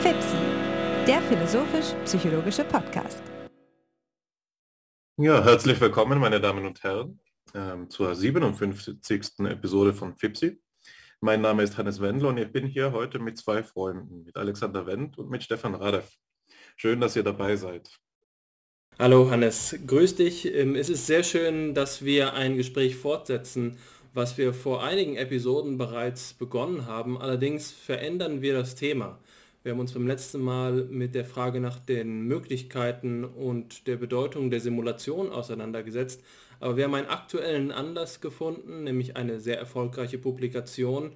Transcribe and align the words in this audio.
FIPSI, 0.00 0.36
der 1.06 1.20
philosophisch-psychologische 1.22 2.64
Podcast. 2.64 3.22
Ja, 5.16 5.44
herzlich 5.44 5.80
willkommen, 5.80 6.20
meine 6.20 6.40
Damen 6.40 6.64
und 6.64 6.82
Herren, 6.82 7.20
ähm, 7.54 7.90
zur 7.90 8.14
57. 8.14 9.40
Episode 9.46 9.92
von 9.92 10.16
FIPSI. 10.16 10.60
Mein 11.20 11.40
Name 11.40 11.64
ist 11.64 11.76
Hannes 11.76 12.00
Wendler 12.00 12.28
und 12.28 12.38
ich 12.38 12.52
bin 12.52 12.66
hier 12.66 12.92
heute 12.92 13.18
mit 13.18 13.36
zwei 13.36 13.64
Freunden, 13.64 14.22
mit 14.22 14.36
Alexander 14.36 14.86
Wendt 14.86 15.18
und 15.18 15.28
mit 15.28 15.42
Stefan 15.42 15.74
Radev. 15.74 16.08
Schön, 16.76 17.00
dass 17.00 17.16
ihr 17.16 17.24
dabei 17.24 17.56
seid. 17.56 17.90
Hallo 19.00 19.30
Hannes, 19.30 19.76
grüß 19.86 20.14
dich. 20.14 20.52
Ähm, 20.52 20.74
es 20.74 20.88
ist 20.88 21.06
sehr 21.06 21.24
schön, 21.24 21.74
dass 21.74 22.04
wir 22.04 22.34
ein 22.34 22.56
Gespräch 22.56 22.96
fortsetzen, 22.96 23.78
was 24.14 24.38
wir 24.38 24.54
vor 24.54 24.82
einigen 24.82 25.16
Episoden 25.16 25.78
bereits 25.78 26.34
begonnen 26.34 26.86
haben. 26.86 27.18
Allerdings 27.18 27.70
verändern 27.70 28.42
wir 28.42 28.54
das 28.54 28.74
Thema. 28.74 29.18
Wir 29.62 29.72
haben 29.72 29.80
uns 29.80 29.92
beim 29.92 30.06
letzten 30.06 30.40
Mal 30.40 30.84
mit 30.84 31.14
der 31.14 31.24
Frage 31.24 31.60
nach 31.60 31.78
den 31.78 32.22
Möglichkeiten 32.22 33.24
und 33.24 33.86
der 33.86 33.96
Bedeutung 33.96 34.50
der 34.50 34.60
Simulation 34.60 35.30
auseinandergesetzt. 35.30 36.22
Aber 36.60 36.76
wir 36.76 36.84
haben 36.84 36.94
einen 36.94 37.08
aktuellen 37.08 37.72
Anlass 37.72 38.20
gefunden, 38.20 38.84
nämlich 38.84 39.16
eine 39.16 39.40
sehr 39.40 39.58
erfolgreiche 39.58 40.18
Publikation, 40.18 41.12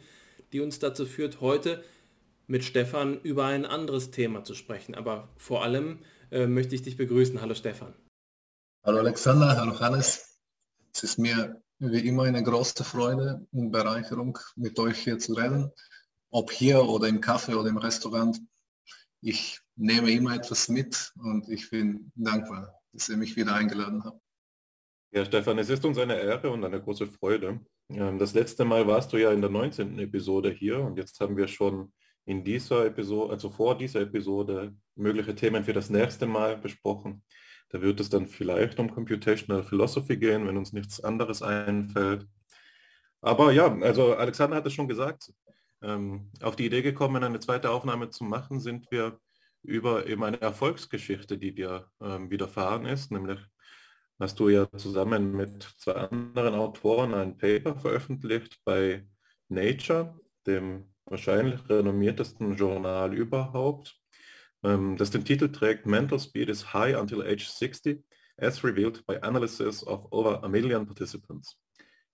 die 0.52 0.60
uns 0.60 0.78
dazu 0.78 1.06
führt, 1.06 1.40
heute 1.40 1.82
mit 2.46 2.64
Stefan 2.64 3.20
über 3.22 3.46
ein 3.46 3.64
anderes 3.64 4.10
Thema 4.10 4.44
zu 4.44 4.54
sprechen. 4.54 4.94
Aber 4.94 5.28
vor 5.36 5.62
allem 5.62 6.00
äh, 6.30 6.46
möchte 6.46 6.74
ich 6.74 6.82
dich 6.82 6.96
begrüßen. 6.96 7.40
Hallo 7.40 7.54
Stefan. 7.54 7.94
Hallo 8.84 8.98
Alexander, 8.98 9.56
hallo 9.56 9.78
Hannes. 9.78 10.40
Es 10.92 11.04
ist 11.04 11.18
mir 11.18 11.61
wie 11.90 12.06
immer 12.06 12.24
eine 12.24 12.42
große 12.42 12.84
Freude 12.84 13.44
und 13.50 13.72
Bereicherung, 13.72 14.38
mit 14.54 14.78
euch 14.78 14.98
hier 14.98 15.18
zu 15.18 15.34
reden. 15.34 15.70
Ob 16.30 16.52
hier 16.52 16.82
oder 16.84 17.08
im 17.08 17.20
Kaffee 17.20 17.54
oder 17.54 17.68
im 17.68 17.76
Restaurant. 17.76 18.40
Ich 19.20 19.60
nehme 19.76 20.10
immer 20.12 20.36
etwas 20.36 20.68
mit 20.68 21.12
und 21.16 21.48
ich 21.48 21.70
bin 21.70 22.12
dankbar, 22.14 22.80
dass 22.92 23.08
ihr 23.08 23.16
mich 23.16 23.36
wieder 23.36 23.54
eingeladen 23.54 24.04
habt. 24.04 24.20
Ja, 25.10 25.24
Stefan, 25.24 25.58
es 25.58 25.68
ist 25.68 25.84
uns 25.84 25.98
eine 25.98 26.18
Ehre 26.18 26.50
und 26.50 26.64
eine 26.64 26.80
große 26.80 27.06
Freude. 27.06 27.60
Ähm, 27.90 28.18
das 28.18 28.32
letzte 28.32 28.64
Mal 28.64 28.86
warst 28.86 29.12
du 29.12 29.18
ja 29.18 29.32
in 29.32 29.40
der 29.40 29.50
19. 29.50 29.98
Episode 29.98 30.50
hier 30.50 30.78
und 30.78 30.96
jetzt 30.96 31.20
haben 31.20 31.36
wir 31.36 31.48
schon 31.48 31.92
in 32.24 32.44
dieser 32.44 32.86
Episode, 32.86 33.32
also 33.32 33.50
vor 33.50 33.76
dieser 33.76 34.02
Episode, 34.02 34.74
mögliche 34.94 35.34
Themen 35.34 35.64
für 35.64 35.72
das 35.72 35.90
nächste 35.90 36.26
Mal 36.26 36.56
besprochen. 36.56 37.24
Da 37.72 37.80
wird 37.80 38.00
es 38.00 38.10
dann 38.10 38.26
vielleicht 38.26 38.78
um 38.78 38.92
Computational 38.92 39.62
Philosophy 39.62 40.18
gehen, 40.18 40.46
wenn 40.46 40.58
uns 40.58 40.74
nichts 40.74 41.02
anderes 41.02 41.42
einfällt. 41.42 42.26
Aber 43.22 43.50
ja, 43.52 43.74
also 43.80 44.14
Alexander 44.14 44.56
hat 44.56 44.66
es 44.66 44.74
schon 44.74 44.88
gesagt, 44.88 45.32
ähm, 45.80 46.30
auf 46.42 46.54
die 46.54 46.66
Idee 46.66 46.82
gekommen, 46.82 47.24
eine 47.24 47.40
zweite 47.40 47.70
Aufnahme 47.70 48.10
zu 48.10 48.24
machen, 48.24 48.60
sind 48.60 48.90
wir 48.90 49.18
über 49.62 50.06
eben 50.06 50.22
eine 50.22 50.40
Erfolgsgeschichte, 50.40 51.38
die 51.38 51.54
dir 51.54 51.88
ähm, 52.00 52.30
widerfahren 52.30 52.84
ist, 52.84 53.10
nämlich 53.10 53.40
hast 54.18 54.38
du 54.38 54.50
ja 54.50 54.70
zusammen 54.76 55.32
mit 55.34 55.62
zwei 55.78 55.94
anderen 55.94 56.54
Autoren 56.54 57.14
ein 57.14 57.38
Paper 57.38 57.74
veröffentlicht 57.76 58.60
bei 58.64 59.06
Nature, 59.48 60.18
dem 60.46 60.92
wahrscheinlich 61.06 61.68
renommiertesten 61.68 62.56
Journal 62.56 63.14
überhaupt, 63.14 64.01
ähm, 64.62 64.96
das 64.96 65.10
den 65.10 65.24
Titel 65.24 65.50
trägt 65.50 65.86
Mental 65.86 66.18
Speed 66.18 66.48
is 66.48 66.72
High 66.72 66.98
Until 66.98 67.22
Age 67.22 67.48
60, 67.48 68.02
as 68.36 68.64
revealed 68.64 69.04
by 69.06 69.16
analysis 69.22 69.86
of 69.86 70.06
over 70.10 70.42
a 70.42 70.48
million 70.48 70.86
participants. 70.86 71.58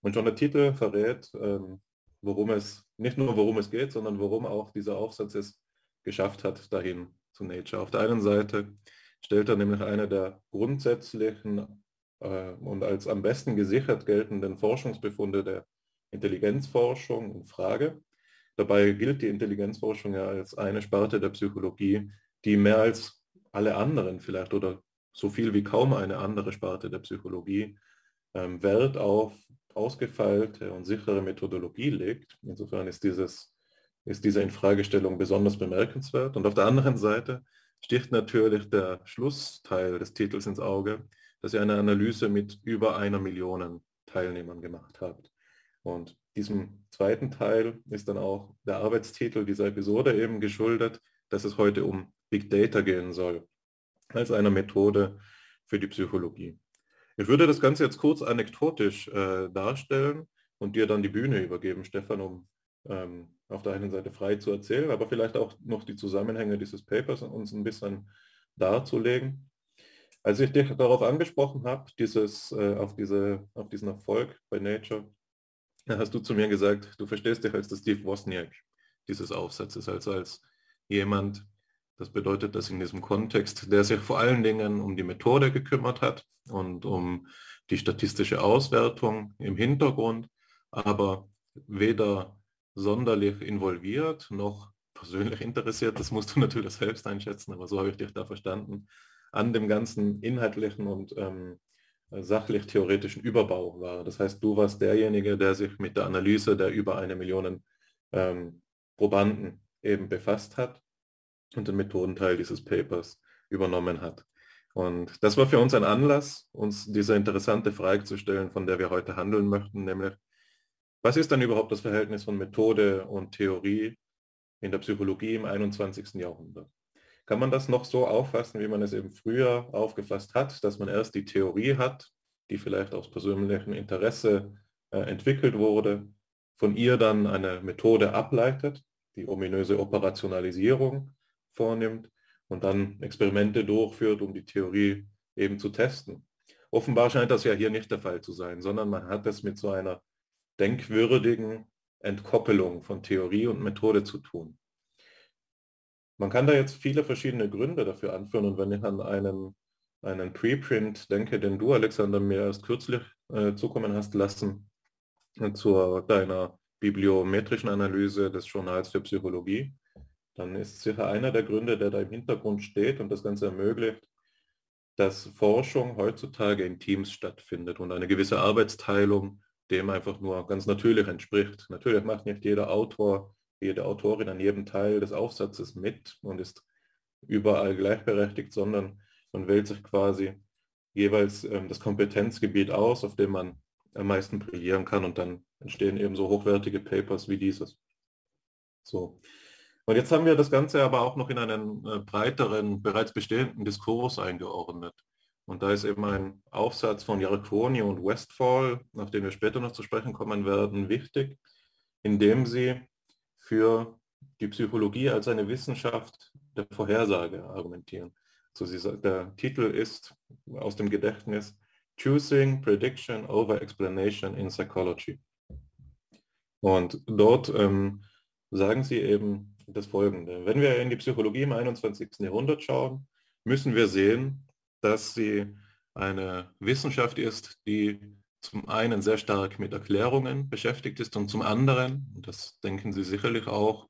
Und 0.01 0.15
schon 0.15 0.25
der 0.25 0.35
Titel 0.35 0.73
verrät, 0.73 1.31
ähm, 1.35 1.81
worum 2.23 2.51
es, 2.51 2.85
nicht 2.97 3.19
nur 3.19 3.37
worum 3.37 3.59
es 3.59 3.71
geht, 3.71 3.93
sondern 3.93 4.19
worum 4.19 4.47
auch 4.47 4.71
dieser 4.71 4.97
Aufsatz 4.97 5.35
es 5.35 5.61
geschafft 6.05 6.45
hat, 6.45 6.73
dahin 6.73 7.09
zu 7.33 7.45
Nature. 7.45 7.83
Auf 7.83 7.91
der 7.91 8.01
einen 8.01 8.21
Seite 8.21 8.73
stellt 9.21 9.49
er 9.49 9.57
nämlich 9.57 9.81
eine 9.81 10.09
der 10.09 10.41
grundsätzlichen 10.51 11.83
äh, 12.21 12.53
und 12.53 12.83
als 12.83 13.07
am 13.07 13.23
besten 13.23 13.57
gesichert 13.57 14.07
geltenden 14.07 14.57
Forschungsbefunde 14.57 15.45
der 15.45 15.67
Intelligenzforschung 16.11 17.35
in 17.35 17.45
Frage. 17.47 18.01
Dabei 18.57 18.91
gilt 18.93 19.23
die 19.23 19.29
Intelligenzforschung 19.29 20.15
ja 20.15 20.27
als 20.27 20.57
eine 20.57 20.83
Sparte 20.83 21.21
der 21.21 21.29
Psychologie, 21.31 22.11
die 22.45 22.57
mehr 22.57 22.79
als 22.79 23.23
alle 23.53 23.77
anderen 23.77 24.21
vielleicht 24.21 24.55
oder 24.55 24.83
so 25.13 25.31
viel 25.31 25.53
wie 25.55 25.65
kaum 25.65 25.93
eine 25.95 26.19
andere 26.19 26.53
Sparte 26.53 26.91
der 26.91 27.01
Psychologie 27.01 27.77
ähm, 28.35 28.63
Wert 28.63 28.97
auf 28.97 29.33
ausgefeilte 29.75 30.73
und 30.73 30.85
sichere 30.85 31.23
Methodologie 31.23 31.91
legt. 31.91 32.37
Insofern 32.43 32.89
ist, 32.89 33.05
dieses, 33.05 33.55
ist 34.05 34.25
diese 34.25 34.43
Infragestellung 34.43 35.19
besonders 35.19 35.57
bemerkenswert. 35.57 36.37
Und 36.37 36.47
auf 36.47 36.55
der 36.55 36.67
anderen 36.67 36.97
Seite 36.97 37.45
sticht 37.81 38.11
natürlich 38.11 38.69
der 38.71 39.01
Schlussteil 39.05 39.99
des 39.99 40.15
Titels 40.15 40.47
ins 40.47 40.59
Auge, 40.59 41.05
dass 41.43 41.55
ihr 41.55 41.63
eine 41.63 41.79
Analyse 41.79 42.29
mit 42.29 42.59
über 42.65 42.97
einer 42.97 43.21
Million 43.21 43.81
Teilnehmern 44.07 44.61
gemacht 44.61 45.01
habt. 45.01 45.31
Und 45.83 46.17
diesem 46.35 46.85
zweiten 46.91 47.31
Teil 47.31 47.81
ist 47.91 48.09
dann 48.09 48.19
auch 48.19 48.55
der 48.65 48.79
Arbeitstitel 48.79 49.45
dieser 49.45 49.67
Episode 49.67 50.21
eben 50.21 50.41
geschuldet, 50.41 51.01
dass 51.29 51.45
es 51.45 51.57
heute 51.57 51.85
um 51.85 52.13
Big 52.31 52.51
Data 52.51 52.81
gehen 52.81 53.13
soll, 53.13 53.47
als 54.09 54.31
eine 54.31 54.51
Methode 54.51 55.19
für 55.67 55.79
die 55.79 55.87
Psychologie. 55.87 56.59
Ich 57.17 57.27
würde 57.27 57.47
das 57.47 57.61
Ganze 57.61 57.85
jetzt 57.85 57.99
kurz 57.99 58.23
anekdotisch 58.23 59.09
äh, 59.09 59.49
darstellen 59.49 60.29
und 60.59 60.77
dir 60.77 60.87
dann 60.87 61.03
die 61.03 61.09
Bühne 61.09 61.43
übergeben, 61.43 61.85
Stefan, 61.85 62.21
um 62.21 62.49
ähm, 62.89 63.29
auf 63.49 63.63
der 63.63 63.73
einen 63.73 63.91
Seite 63.91 64.13
frei 64.13 64.37
zu 64.37 64.53
erzählen, 64.53 64.91
aber 64.91 65.09
vielleicht 65.09 65.37
auch 65.37 65.57
noch 65.65 65.85
die 65.85 65.97
Zusammenhänge 65.97 66.59
dieses 66.59 66.85
Papers 66.85 67.23
uns 67.23 67.53
ein 67.53 67.65
bisschen 67.65 68.11
darzulegen. 68.57 69.51
Als 70.23 70.41
ich 70.41 70.53
dich 70.53 70.71
darauf 70.75 71.03
angesprochen 71.03 71.65
habe, 71.65 71.91
dieses, 71.99 72.53
äh, 72.53 72.75
auf, 72.75 72.95
diese, 72.95 73.49
auf 73.55 73.69
diesen 73.69 73.89
Erfolg 73.89 74.39
bei 74.51 74.59
Nature, 74.59 75.09
hast 75.89 76.13
du 76.13 76.19
zu 76.19 76.35
mir 76.35 76.49
gesagt, 76.49 76.95
du 76.99 77.07
verstehst 77.07 77.45
dich 77.45 77.55
als 77.55 77.69
der 77.69 77.77
Steve 77.77 78.05
Wozniak 78.05 78.53
dieses 79.07 79.33
Aufsatzes, 79.33 79.89
also 79.89 80.13
als 80.13 80.43
jemand, 80.89 81.47
das 81.99 82.11
bedeutet, 82.11 82.55
dass 82.55 82.71
in 82.71 82.79
diesem 82.79 83.01
Kontext, 83.01 83.71
der 83.73 83.83
sich 83.83 83.99
vor 83.99 84.21
allen 84.21 84.43
Dingen 84.43 84.81
um 84.81 84.97
die 84.97 85.03
Methode 85.03 85.51
gekümmert 85.51 86.01
hat 86.01 86.25
und 86.49 86.85
um 86.85 87.27
die 87.71 87.79
statistische 87.79 88.41
Auswertung 88.41 89.35
im 89.39 89.57
Hintergrund, 89.57 90.29
aber 90.71 91.29
weder 91.67 92.39
sonderlich 92.75 93.43
involviert 93.43 94.29
noch 94.31 94.71
persönlich 94.95 95.41
interessiert, 95.41 95.99
das 95.99 96.13
musst 96.13 96.35
du 96.35 96.41
natürlich 96.41 96.75
selbst 96.75 97.07
einschätzen, 97.07 97.53
aber 97.53 97.67
so 97.67 97.79
habe 97.79 97.91
ich 97.91 97.97
dich 97.97 98.13
da 98.13 98.25
verstanden, 98.25 98.87
an 99.33 99.53
dem 99.53 99.67
ganzen 99.69 100.23
inhaltlichen 100.23 100.87
und 100.87 101.15
ähm, 101.19 101.59
sachlich-theoretischen 102.11 103.23
Überbau 103.23 103.81
war. 103.81 104.05
Das 104.05 104.21
heißt, 104.21 104.43
du 104.43 104.57
warst 104.57 104.81
derjenige, 104.81 105.37
der 105.37 105.55
sich 105.55 105.79
mit 105.79 105.97
der 105.97 106.07
Analyse 106.07 106.57
der 106.57 106.71
über 106.71 106.97
eine 106.97 107.17
Million 107.17 107.63
ähm, 108.13 108.63
Probanden 108.97 109.61
eben 109.83 110.09
befasst 110.09 110.57
hat 110.57 110.81
und 111.57 111.69
den 111.69 111.77
Methodenteil 111.77 112.37
dieses 112.37 112.65
Papers 112.65 113.21
übernommen 113.49 114.01
hat. 114.01 114.25
Und 114.75 115.23
das 115.23 115.37
war 115.37 115.47
für 115.47 115.59
uns 115.59 115.75
ein 115.75 115.85
Anlass, 115.85 116.49
uns 116.53 116.87
diese 116.87 117.17
interessante 117.17 117.73
Frage 117.73 118.05
zu 118.05 118.17
stellen, 118.17 118.51
von 118.51 118.67
der 118.67 118.79
wir 118.79 118.91
heute 118.91 119.17
handeln 119.17 119.49
möchten, 119.49 119.85
nämlich, 119.85 120.15
was 121.03 121.17
ist 121.17 121.33
dann 121.33 121.43
überhaupt 121.43 121.73
das 121.73 121.81
Verhältnis 121.81 122.25
von 122.25 122.37
Methode 122.37 123.07
und 123.07 123.33
Theorie 123.33 123.97
in 124.61 124.71
der 124.71 124.79
Psychologie 124.79 125.35
im 125.35 125.45
21. 125.45 126.15
Jahrhundert? 126.15 126.69
kann 127.29 127.39
man 127.39 127.51
das 127.51 127.69
noch 127.69 127.85
so 127.85 128.07
auffassen, 128.07 128.59
wie 128.59 128.69
man 128.69 128.81
es 128.81 128.95
eben 128.95 129.11
früher 129.11 129.69
aufgefasst 129.73 130.35
hat, 130.35 130.65
dass 130.65 130.79
man 130.79 130.89
erst 130.89 131.15
die 131.15 131.27
Theorie 131.27 131.77
hat, 131.77 132.11
die 132.51 132.57
vielleicht 132.57 132.95
aus 132.95 133.11
persönlichem 133.11 133.75
Interesse 133.75 134.55
äh, 134.91 135.01
entwickelt 135.01 135.59
wurde, 135.59 136.09
von 136.57 136.75
ihr 136.75 136.97
dann 136.97 137.27
eine 137.27 137.61
Methode 137.61 138.15
ableitet, 138.15 138.83
die 139.15 139.29
ominöse 139.29 139.79
Operationalisierung 139.79 141.15
vornimmt 141.59 142.09
und 142.47 142.63
dann 142.65 143.03
Experimente 143.03 143.65
durchführt, 143.65 144.23
um 144.23 144.33
die 144.33 144.45
Theorie 144.45 145.07
eben 145.37 145.59
zu 145.59 145.69
testen. 145.69 146.25
Offenbar 146.71 147.11
scheint 147.11 147.31
das 147.31 147.45
ja 147.45 147.53
hier 147.53 147.71
nicht 147.71 147.91
der 147.91 147.99
Fall 147.99 148.21
zu 148.21 148.33
sein, 148.33 148.63
sondern 148.63 148.89
man 148.89 149.09
hat 149.09 149.27
es 149.27 149.43
mit 149.43 149.59
so 149.59 149.71
einer 149.71 150.01
denkwürdigen 150.61 151.67
Entkoppelung 152.01 152.83
von 152.83 153.03
Theorie 153.03 153.49
und 153.49 153.61
Methode 153.61 154.05
zu 154.05 154.19
tun. 154.19 154.57
Man 156.19 156.31
kann 156.31 156.47
da 156.47 156.53
jetzt 156.53 156.77
viele 156.77 157.05
verschiedene 157.05 157.49
Gründe 157.51 157.85
dafür 157.85 158.13
anführen 158.15 158.47
und 158.47 158.59
wenn 158.59 158.73
ich 158.73 158.85
an 158.85 159.01
einen, 159.01 159.57
einen 160.03 160.33
Preprint 160.33 161.11
denke, 161.11 161.41
den 161.41 161.59
du, 161.59 161.73
Alexander, 161.73 162.21
mir 162.21 162.41
erst 162.41 162.65
kürzlich 162.65 163.03
äh, 163.33 163.55
zukommen 163.55 163.95
hast 163.95 164.15
lassen, 164.15 164.69
äh, 165.41 165.53
zu 165.53 166.01
deiner 166.07 166.59
bibliometrischen 166.81 167.69
Analyse 167.69 168.31
des 168.31 168.53
Journals 168.53 168.91
für 168.91 169.01
Psychologie, 169.01 169.75
dann 170.39 170.55
ist 170.57 170.81
sicher 170.81 171.07
einer 171.07 171.33
der 171.33 171.43
Gründe, 171.43 171.77
der 171.79 171.91
da 171.91 172.01
im 172.01 172.11
Hintergrund 172.11 172.63
steht 172.63 173.01
und 173.01 173.09
das 173.11 173.23
Ganze 173.23 173.47
ermöglicht, 173.47 174.07
dass 174.97 175.27
Forschung 175.27 175.97
heutzutage 175.97 176.65
in 176.65 176.79
Teams 176.79 177.13
stattfindet 177.13 177.81
und 177.81 177.93
eine 177.93 178.09
gewisse 178.09 178.39
Arbeitsteilung 178.39 179.41
dem 179.71 179.91
einfach 179.91 180.21
nur 180.21 180.47
ganz 180.47 180.67
natürlich 180.67 181.09
entspricht. 181.09 181.67
Natürlich 181.69 182.05
macht 182.05 182.27
nicht 182.27 182.45
jeder 182.45 182.71
Autor, 182.71 183.35
jede 183.61 183.85
Autorin 183.85 184.29
an 184.29 184.41
jedem 184.41 184.67
Teil 184.67 185.01
des 185.01 185.13
Aufsatzes 185.13 185.75
mit 185.75 186.17
und 186.23 186.41
ist 186.41 186.65
überall 187.27 187.77
gleichberechtigt, 187.77 188.53
sondern 188.53 189.01
man 189.33 189.49
wählt 189.49 189.67
sich 189.67 189.83
quasi 189.83 190.35
jeweils 190.95 191.45
ähm, 191.45 191.69
das 191.69 191.81
Kompetenzgebiet 191.81 192.71
aus, 192.71 193.05
auf 193.05 193.17
dem 193.17 193.33
man 193.33 193.61
am 193.95 194.07
meisten 194.07 194.39
brillieren 194.39 194.85
kann 194.85 195.05
und 195.05 195.19
dann 195.19 195.45
entstehen 195.61 195.97
eben 195.97 196.17
so 196.17 196.29
hochwertige 196.29 196.81
Papers 196.81 197.29
wie 197.29 197.37
dieses. 197.37 197.79
So. 198.83 199.21
Und 199.89 199.97
jetzt 199.97 200.13
haben 200.13 200.27
wir 200.27 200.37
das 200.37 200.51
Ganze 200.51 200.83
aber 200.83 201.01
auch 201.01 201.17
noch 201.17 201.31
in 201.31 201.39
einen 201.39 201.83
äh, 201.87 201.99
breiteren, 202.01 202.83
bereits 202.83 203.15
bestehenden 203.15 203.65
Diskurs 203.65 204.19
eingeordnet. 204.19 204.93
Und 205.47 205.63
da 205.63 205.73
ist 205.73 205.85
eben 205.85 206.05
ein 206.05 206.43
Aufsatz 206.51 207.05
von 207.05 207.23
Yarkoni 207.23 207.81
und 207.81 208.05
Westfall, 208.05 208.81
auf 208.95 209.11
den 209.11 209.25
wir 209.25 209.31
später 209.31 209.61
noch 209.61 209.73
zu 209.73 209.83
sprechen 209.83 210.13
kommen 210.13 210.45
werden, 210.45 210.91
wichtig, 210.91 211.39
indem 212.03 212.45
sie 212.45 212.83
für 213.39 213.99
die 214.43 214.49
Psychologie 214.49 215.09
als 215.09 215.27
eine 215.27 215.49
Wissenschaft 215.49 216.33
der 216.55 216.67
Vorhersage 216.71 217.43
argumentieren. 217.45 218.13
So 218.53 218.67
sie, 218.67 218.79
der 218.99 219.35
Titel 219.37 219.63
ist 219.63 220.15
aus 220.59 220.77
dem 220.77 220.91
Gedächtnis 220.91 221.57
Choosing 221.99 222.61
Prediction 222.61 223.25
over 223.25 223.63
Explanation 223.63 224.37
in 224.37 224.49
Psychology. 224.49 225.19
Und 226.61 227.01
dort 227.07 227.49
ähm, 227.49 228.03
sagen 228.51 228.85
sie 228.85 229.01
eben 229.01 229.55
das 229.73 229.87
Folgende. 229.87 230.45
Wenn 230.47 230.61
wir 230.61 230.81
in 230.81 230.91
die 230.91 230.97
Psychologie 230.97 231.43
im 231.43 231.53
21. 231.53 232.09
Jahrhundert 232.21 232.63
schauen, 232.63 233.07
müssen 233.45 233.75
wir 233.75 233.89
sehen, 233.89 234.47
dass 234.81 235.15
sie 235.15 235.47
eine 235.95 236.51
Wissenschaft 236.61 237.19
ist, 237.19 237.59
die 237.67 238.01
zum 238.41 238.69
einen 238.69 239.03
sehr 239.03 239.19
stark 239.19 239.59
mit 239.59 239.73
Erklärungen 239.73 240.49
beschäftigt 240.49 241.01
ist 241.01 241.17
und 241.17 241.29
zum 241.29 241.43
anderen, 241.43 242.07
und 242.15 242.29
das 242.29 242.61
denken 242.61 242.93
Sie 242.93 243.03
sicherlich 243.03 243.47
auch, 243.47 243.89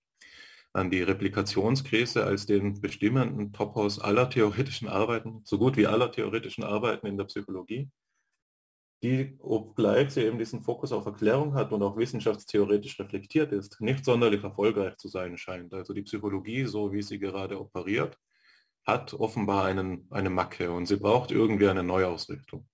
an 0.72 0.90
die 0.90 1.02
Replikationskrise 1.02 2.24
als 2.24 2.46
den 2.46 2.80
bestimmenden 2.80 3.52
Topos 3.52 3.98
aller 3.98 4.30
theoretischen 4.30 4.88
Arbeiten, 4.88 5.40
so 5.44 5.58
gut 5.58 5.76
wie 5.76 5.86
aller 5.86 6.12
theoretischen 6.12 6.64
Arbeiten 6.64 7.06
in 7.06 7.16
der 7.16 7.24
Psychologie, 7.24 7.90
die, 9.02 9.38
obgleich 9.40 10.10
sie 10.10 10.22
eben 10.22 10.38
diesen 10.38 10.62
Fokus 10.62 10.92
auf 10.92 11.06
Erklärung 11.06 11.54
hat 11.54 11.72
und 11.72 11.82
auch 11.82 11.96
wissenschaftstheoretisch 11.96 12.98
reflektiert 12.98 13.52
ist, 13.52 13.80
nicht 13.80 14.04
sonderlich 14.04 14.42
erfolgreich 14.42 14.96
zu 14.96 15.08
sein 15.08 15.38
scheint. 15.38 15.72
Also 15.72 15.94
die 15.94 16.02
Psychologie, 16.02 16.64
so 16.64 16.92
wie 16.92 17.02
sie 17.02 17.18
gerade 17.18 17.60
operiert, 17.60 18.18
hat 18.84 19.14
offenbar 19.14 19.66
einen, 19.66 20.06
eine 20.10 20.30
Macke 20.30 20.72
und 20.72 20.86
sie 20.86 20.96
braucht 20.96 21.30
irgendwie 21.30 21.68
eine 21.68 21.82
Neuausrichtung. 21.84 22.66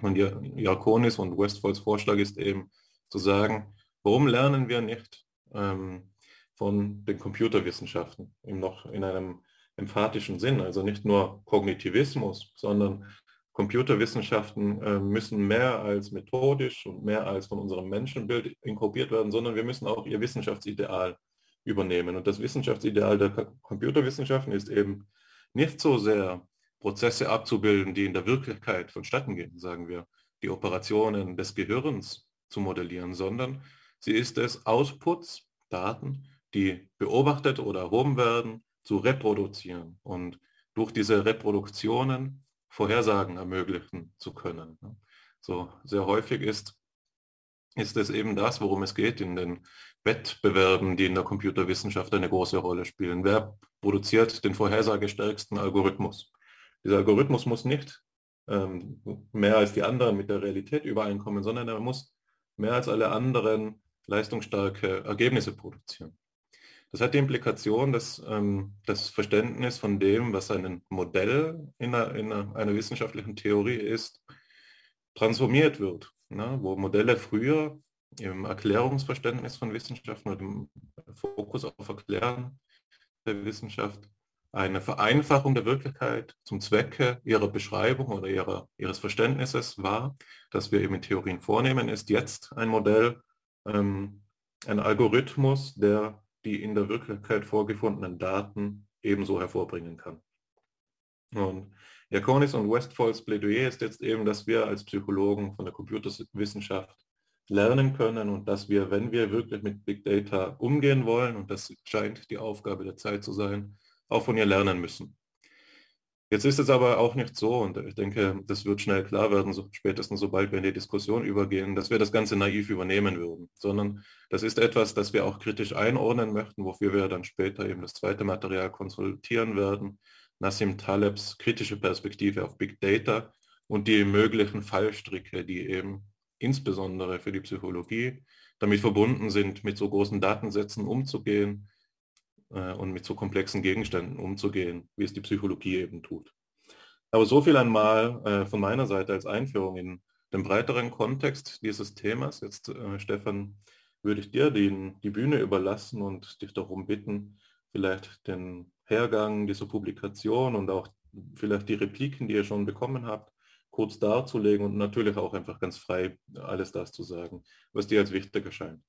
Und 0.00 0.16
Jakonis 0.16 1.18
und 1.18 1.36
Westfalls 1.36 1.80
Vorschlag 1.80 2.16
ist 2.16 2.38
eben 2.38 2.70
zu 3.08 3.18
sagen, 3.18 3.74
warum 4.02 4.26
lernen 4.26 4.68
wir 4.68 4.80
nicht 4.80 5.26
ähm, 5.52 6.10
von 6.54 7.04
den 7.04 7.18
Computerwissenschaften 7.18 8.34
im 8.42 8.60
noch 8.60 8.86
in 8.86 9.04
einem 9.04 9.40
emphatischen 9.76 10.38
Sinn, 10.38 10.60
also 10.60 10.82
nicht 10.82 11.04
nur 11.04 11.42
Kognitivismus, 11.44 12.52
sondern 12.54 13.06
Computerwissenschaften 13.52 14.82
äh, 14.82 14.98
müssen 14.98 15.46
mehr 15.46 15.80
als 15.80 16.10
methodisch 16.10 16.86
und 16.86 17.04
mehr 17.04 17.26
als 17.26 17.46
von 17.46 17.58
unserem 17.58 17.88
Menschenbild 17.88 18.56
inkorporiert 18.62 19.10
werden, 19.10 19.30
sondern 19.30 19.54
wir 19.54 19.64
müssen 19.64 19.86
auch 19.86 20.06
ihr 20.06 20.20
Wissenschaftsideal 20.20 21.18
übernehmen. 21.64 22.16
Und 22.16 22.26
das 22.26 22.40
Wissenschaftsideal 22.40 23.18
der 23.18 23.52
Computerwissenschaften 23.60 24.52
ist 24.52 24.68
eben 24.68 25.06
nicht 25.52 25.80
so 25.80 25.98
sehr 25.98 26.46
Prozesse 26.80 27.28
abzubilden, 27.28 27.94
die 27.94 28.06
in 28.06 28.14
der 28.14 28.26
Wirklichkeit 28.26 28.90
vonstatten 28.90 29.36
gehen, 29.36 29.58
sagen 29.58 29.86
wir, 29.86 30.06
die 30.42 30.50
Operationen 30.50 31.36
des 31.36 31.54
Gehirns 31.54 32.28
zu 32.48 32.60
modellieren, 32.60 33.14
sondern 33.14 33.62
sie 33.98 34.12
ist 34.12 34.38
es, 34.38 34.66
Outputs, 34.66 35.48
Daten, 35.68 36.26
die 36.54 36.88
beobachtet 36.98 37.58
oder 37.58 37.80
erhoben 37.80 38.16
werden, 38.16 38.64
zu 38.82 38.96
reproduzieren 38.96 39.98
und 40.02 40.40
durch 40.74 40.90
diese 40.90 41.24
Reproduktionen 41.24 42.41
Vorhersagen 42.72 43.36
ermöglichen 43.36 44.14
zu 44.16 44.32
können. 44.32 44.78
So 45.42 45.70
sehr 45.84 46.06
häufig 46.06 46.40
ist, 46.40 46.74
ist 47.74 47.98
es 47.98 48.08
eben 48.08 48.34
das, 48.34 48.62
worum 48.62 48.82
es 48.82 48.94
geht 48.94 49.20
in 49.20 49.36
den 49.36 49.66
Wettbewerben, 50.04 50.96
die 50.96 51.04
in 51.04 51.14
der 51.14 51.22
Computerwissenschaft 51.22 52.14
eine 52.14 52.30
große 52.30 52.56
Rolle 52.56 52.86
spielen. 52.86 53.24
Wer 53.24 53.58
produziert 53.82 54.42
den 54.44 54.54
vorhersagestärksten 54.54 55.58
Algorithmus? 55.58 56.32
Dieser 56.82 56.96
Algorithmus 56.96 57.44
muss 57.44 57.66
nicht 57.66 58.02
ähm, 58.48 59.02
mehr 59.32 59.58
als 59.58 59.74
die 59.74 59.82
anderen 59.82 60.16
mit 60.16 60.30
der 60.30 60.40
Realität 60.40 60.86
übereinkommen, 60.86 61.42
sondern 61.42 61.68
er 61.68 61.78
muss 61.78 62.14
mehr 62.56 62.72
als 62.72 62.88
alle 62.88 63.10
anderen 63.10 63.82
leistungsstarke 64.06 65.04
Ergebnisse 65.04 65.54
produzieren. 65.54 66.16
Das 66.92 67.00
hat 67.00 67.14
die 67.14 67.18
Implikation, 67.18 67.90
dass 67.90 68.22
ähm, 68.28 68.74
das 68.84 69.08
Verständnis 69.08 69.78
von 69.78 69.98
dem, 69.98 70.34
was 70.34 70.50
ein 70.50 70.82
Modell 70.90 71.72
in 71.78 71.94
einer, 71.94 72.14
in 72.14 72.32
einer 72.32 72.74
wissenschaftlichen 72.74 73.34
Theorie 73.34 73.76
ist, 73.76 74.22
transformiert 75.14 75.80
wird. 75.80 76.12
Ne? 76.28 76.58
Wo 76.60 76.76
Modelle 76.76 77.16
früher 77.16 77.80
im 78.20 78.44
Erklärungsverständnis 78.44 79.56
von 79.56 79.72
Wissenschaften 79.72 80.28
oder 80.28 80.40
im 80.40 80.70
Fokus 81.14 81.64
auf 81.64 81.88
Erklären 81.88 82.60
der 83.26 83.42
Wissenschaft 83.44 84.00
eine 84.52 84.82
Vereinfachung 84.82 85.54
der 85.54 85.64
Wirklichkeit 85.64 86.36
zum 86.44 86.60
Zwecke 86.60 87.22
ihrer 87.24 87.48
Beschreibung 87.48 88.08
oder 88.08 88.28
ihrer, 88.28 88.68
ihres 88.76 88.98
Verständnisses 88.98 89.82
war, 89.82 90.14
das 90.50 90.70
wir 90.72 90.82
eben 90.82 90.96
in 90.96 91.02
Theorien 91.02 91.40
vornehmen, 91.40 91.88
ist 91.88 92.10
jetzt 92.10 92.52
ein 92.54 92.68
Modell, 92.68 93.22
ähm, 93.66 94.24
ein 94.66 94.78
Algorithmus, 94.78 95.74
der 95.74 96.21
die 96.44 96.62
in 96.62 96.74
der 96.74 96.88
Wirklichkeit 96.88 97.44
vorgefundenen 97.44 98.18
Daten 98.18 98.86
ebenso 99.02 99.40
hervorbringen 99.40 99.96
kann. 99.96 100.20
Und 101.34 101.72
Jakonis 102.10 102.54
und 102.54 102.70
Westfalls 102.70 103.24
Plädoyer 103.24 103.68
ist 103.68 103.80
jetzt 103.80 104.02
eben, 104.02 104.24
dass 104.24 104.46
wir 104.46 104.66
als 104.66 104.84
Psychologen 104.84 105.54
von 105.56 105.64
der 105.64 105.72
Computerwissenschaft 105.72 106.94
lernen 107.48 107.94
können 107.94 108.28
und 108.28 108.46
dass 108.46 108.68
wir, 108.68 108.90
wenn 108.90 109.12
wir 109.12 109.30
wirklich 109.30 109.62
mit 109.62 109.84
Big 109.84 110.04
Data 110.04 110.56
umgehen 110.58 111.06
wollen, 111.06 111.36
und 111.36 111.50
das 111.50 111.72
scheint 111.84 112.30
die 112.30 112.38
Aufgabe 112.38 112.84
der 112.84 112.96
Zeit 112.96 113.24
zu 113.24 113.32
sein, 113.32 113.78
auch 114.08 114.24
von 114.24 114.36
ihr 114.36 114.46
lernen 114.46 114.80
müssen. 114.80 115.16
Jetzt 116.32 116.46
ist 116.46 116.58
es 116.58 116.70
aber 116.70 116.96
auch 116.96 117.14
nicht 117.14 117.36
so, 117.36 117.58
und 117.58 117.76
ich 117.76 117.94
denke, 117.94 118.40
das 118.46 118.64
wird 118.64 118.80
schnell 118.80 119.04
klar 119.04 119.30
werden, 119.30 119.52
so, 119.52 119.68
spätestens 119.70 120.18
sobald 120.18 120.50
wir 120.50 120.56
in 120.56 120.64
die 120.64 120.72
Diskussion 120.72 121.26
übergehen, 121.26 121.76
dass 121.76 121.90
wir 121.90 121.98
das 121.98 122.10
Ganze 122.10 122.36
naiv 122.36 122.70
übernehmen 122.70 123.18
würden, 123.18 123.50
sondern 123.52 124.02
das 124.30 124.42
ist 124.42 124.58
etwas, 124.58 124.94
das 124.94 125.12
wir 125.12 125.26
auch 125.26 125.40
kritisch 125.40 125.76
einordnen 125.76 126.32
möchten, 126.32 126.64
wofür 126.64 126.94
wir 126.94 127.08
dann 127.08 127.24
später 127.24 127.68
eben 127.68 127.82
das 127.82 127.92
zweite 127.92 128.24
Material 128.24 128.72
konsultieren 128.72 129.56
werden, 129.58 129.98
Nassim 130.38 130.78
Talebs 130.78 131.36
kritische 131.36 131.78
Perspektive 131.78 132.46
auf 132.46 132.56
Big 132.56 132.80
Data 132.80 133.30
und 133.66 133.86
die 133.86 134.02
möglichen 134.06 134.62
Fallstricke, 134.62 135.44
die 135.44 135.68
eben 135.68 136.06
insbesondere 136.38 137.18
für 137.18 137.32
die 137.32 137.42
Psychologie 137.42 138.24
damit 138.58 138.80
verbunden 138.80 139.28
sind, 139.28 139.64
mit 139.64 139.76
so 139.76 139.90
großen 139.90 140.18
Datensätzen 140.22 140.86
umzugehen, 140.86 141.68
äh, 142.52 142.72
und 142.72 142.92
mit 142.92 143.04
so 143.04 143.14
komplexen 143.14 143.62
Gegenständen 143.62 144.18
umzugehen, 144.18 144.88
wie 144.96 145.04
es 145.04 145.12
die 145.12 145.20
Psychologie 145.20 145.78
eben 145.78 146.02
tut. 146.02 146.32
Aber 147.10 147.26
so 147.26 147.42
viel 147.42 147.56
einmal 147.56 148.22
äh, 148.24 148.46
von 148.46 148.60
meiner 148.60 148.86
Seite 148.86 149.12
als 149.12 149.26
Einführung 149.26 149.76
in 149.76 150.02
den 150.32 150.42
breiteren 150.42 150.90
Kontext 150.90 151.62
dieses 151.62 151.94
Themas. 151.94 152.40
Jetzt, 152.40 152.68
äh, 152.70 152.98
Stefan, 152.98 153.56
würde 154.02 154.20
ich 154.20 154.30
dir 154.30 154.50
den, 154.50 154.98
die 155.00 155.10
Bühne 155.10 155.38
überlassen 155.38 156.02
und 156.02 156.42
dich 156.42 156.52
darum 156.52 156.86
bitten, 156.86 157.38
vielleicht 157.70 158.26
den 158.26 158.72
Hergang 158.84 159.46
dieser 159.46 159.66
Publikation 159.66 160.56
und 160.56 160.70
auch 160.70 160.88
vielleicht 161.36 161.68
die 161.68 161.74
Repliken, 161.74 162.28
die 162.28 162.34
ihr 162.34 162.44
schon 162.44 162.66
bekommen 162.66 163.06
habt, 163.06 163.32
kurz 163.70 163.98
darzulegen 163.98 164.66
und 164.66 164.76
natürlich 164.76 165.16
auch 165.16 165.34
einfach 165.34 165.60
ganz 165.60 165.78
frei 165.78 166.18
alles 166.34 166.72
das 166.72 166.92
zu 166.92 167.02
sagen, 167.02 167.44
was 167.72 167.86
dir 167.86 168.00
als 168.00 168.10
wichtig 168.10 168.44
erscheint. 168.44 168.82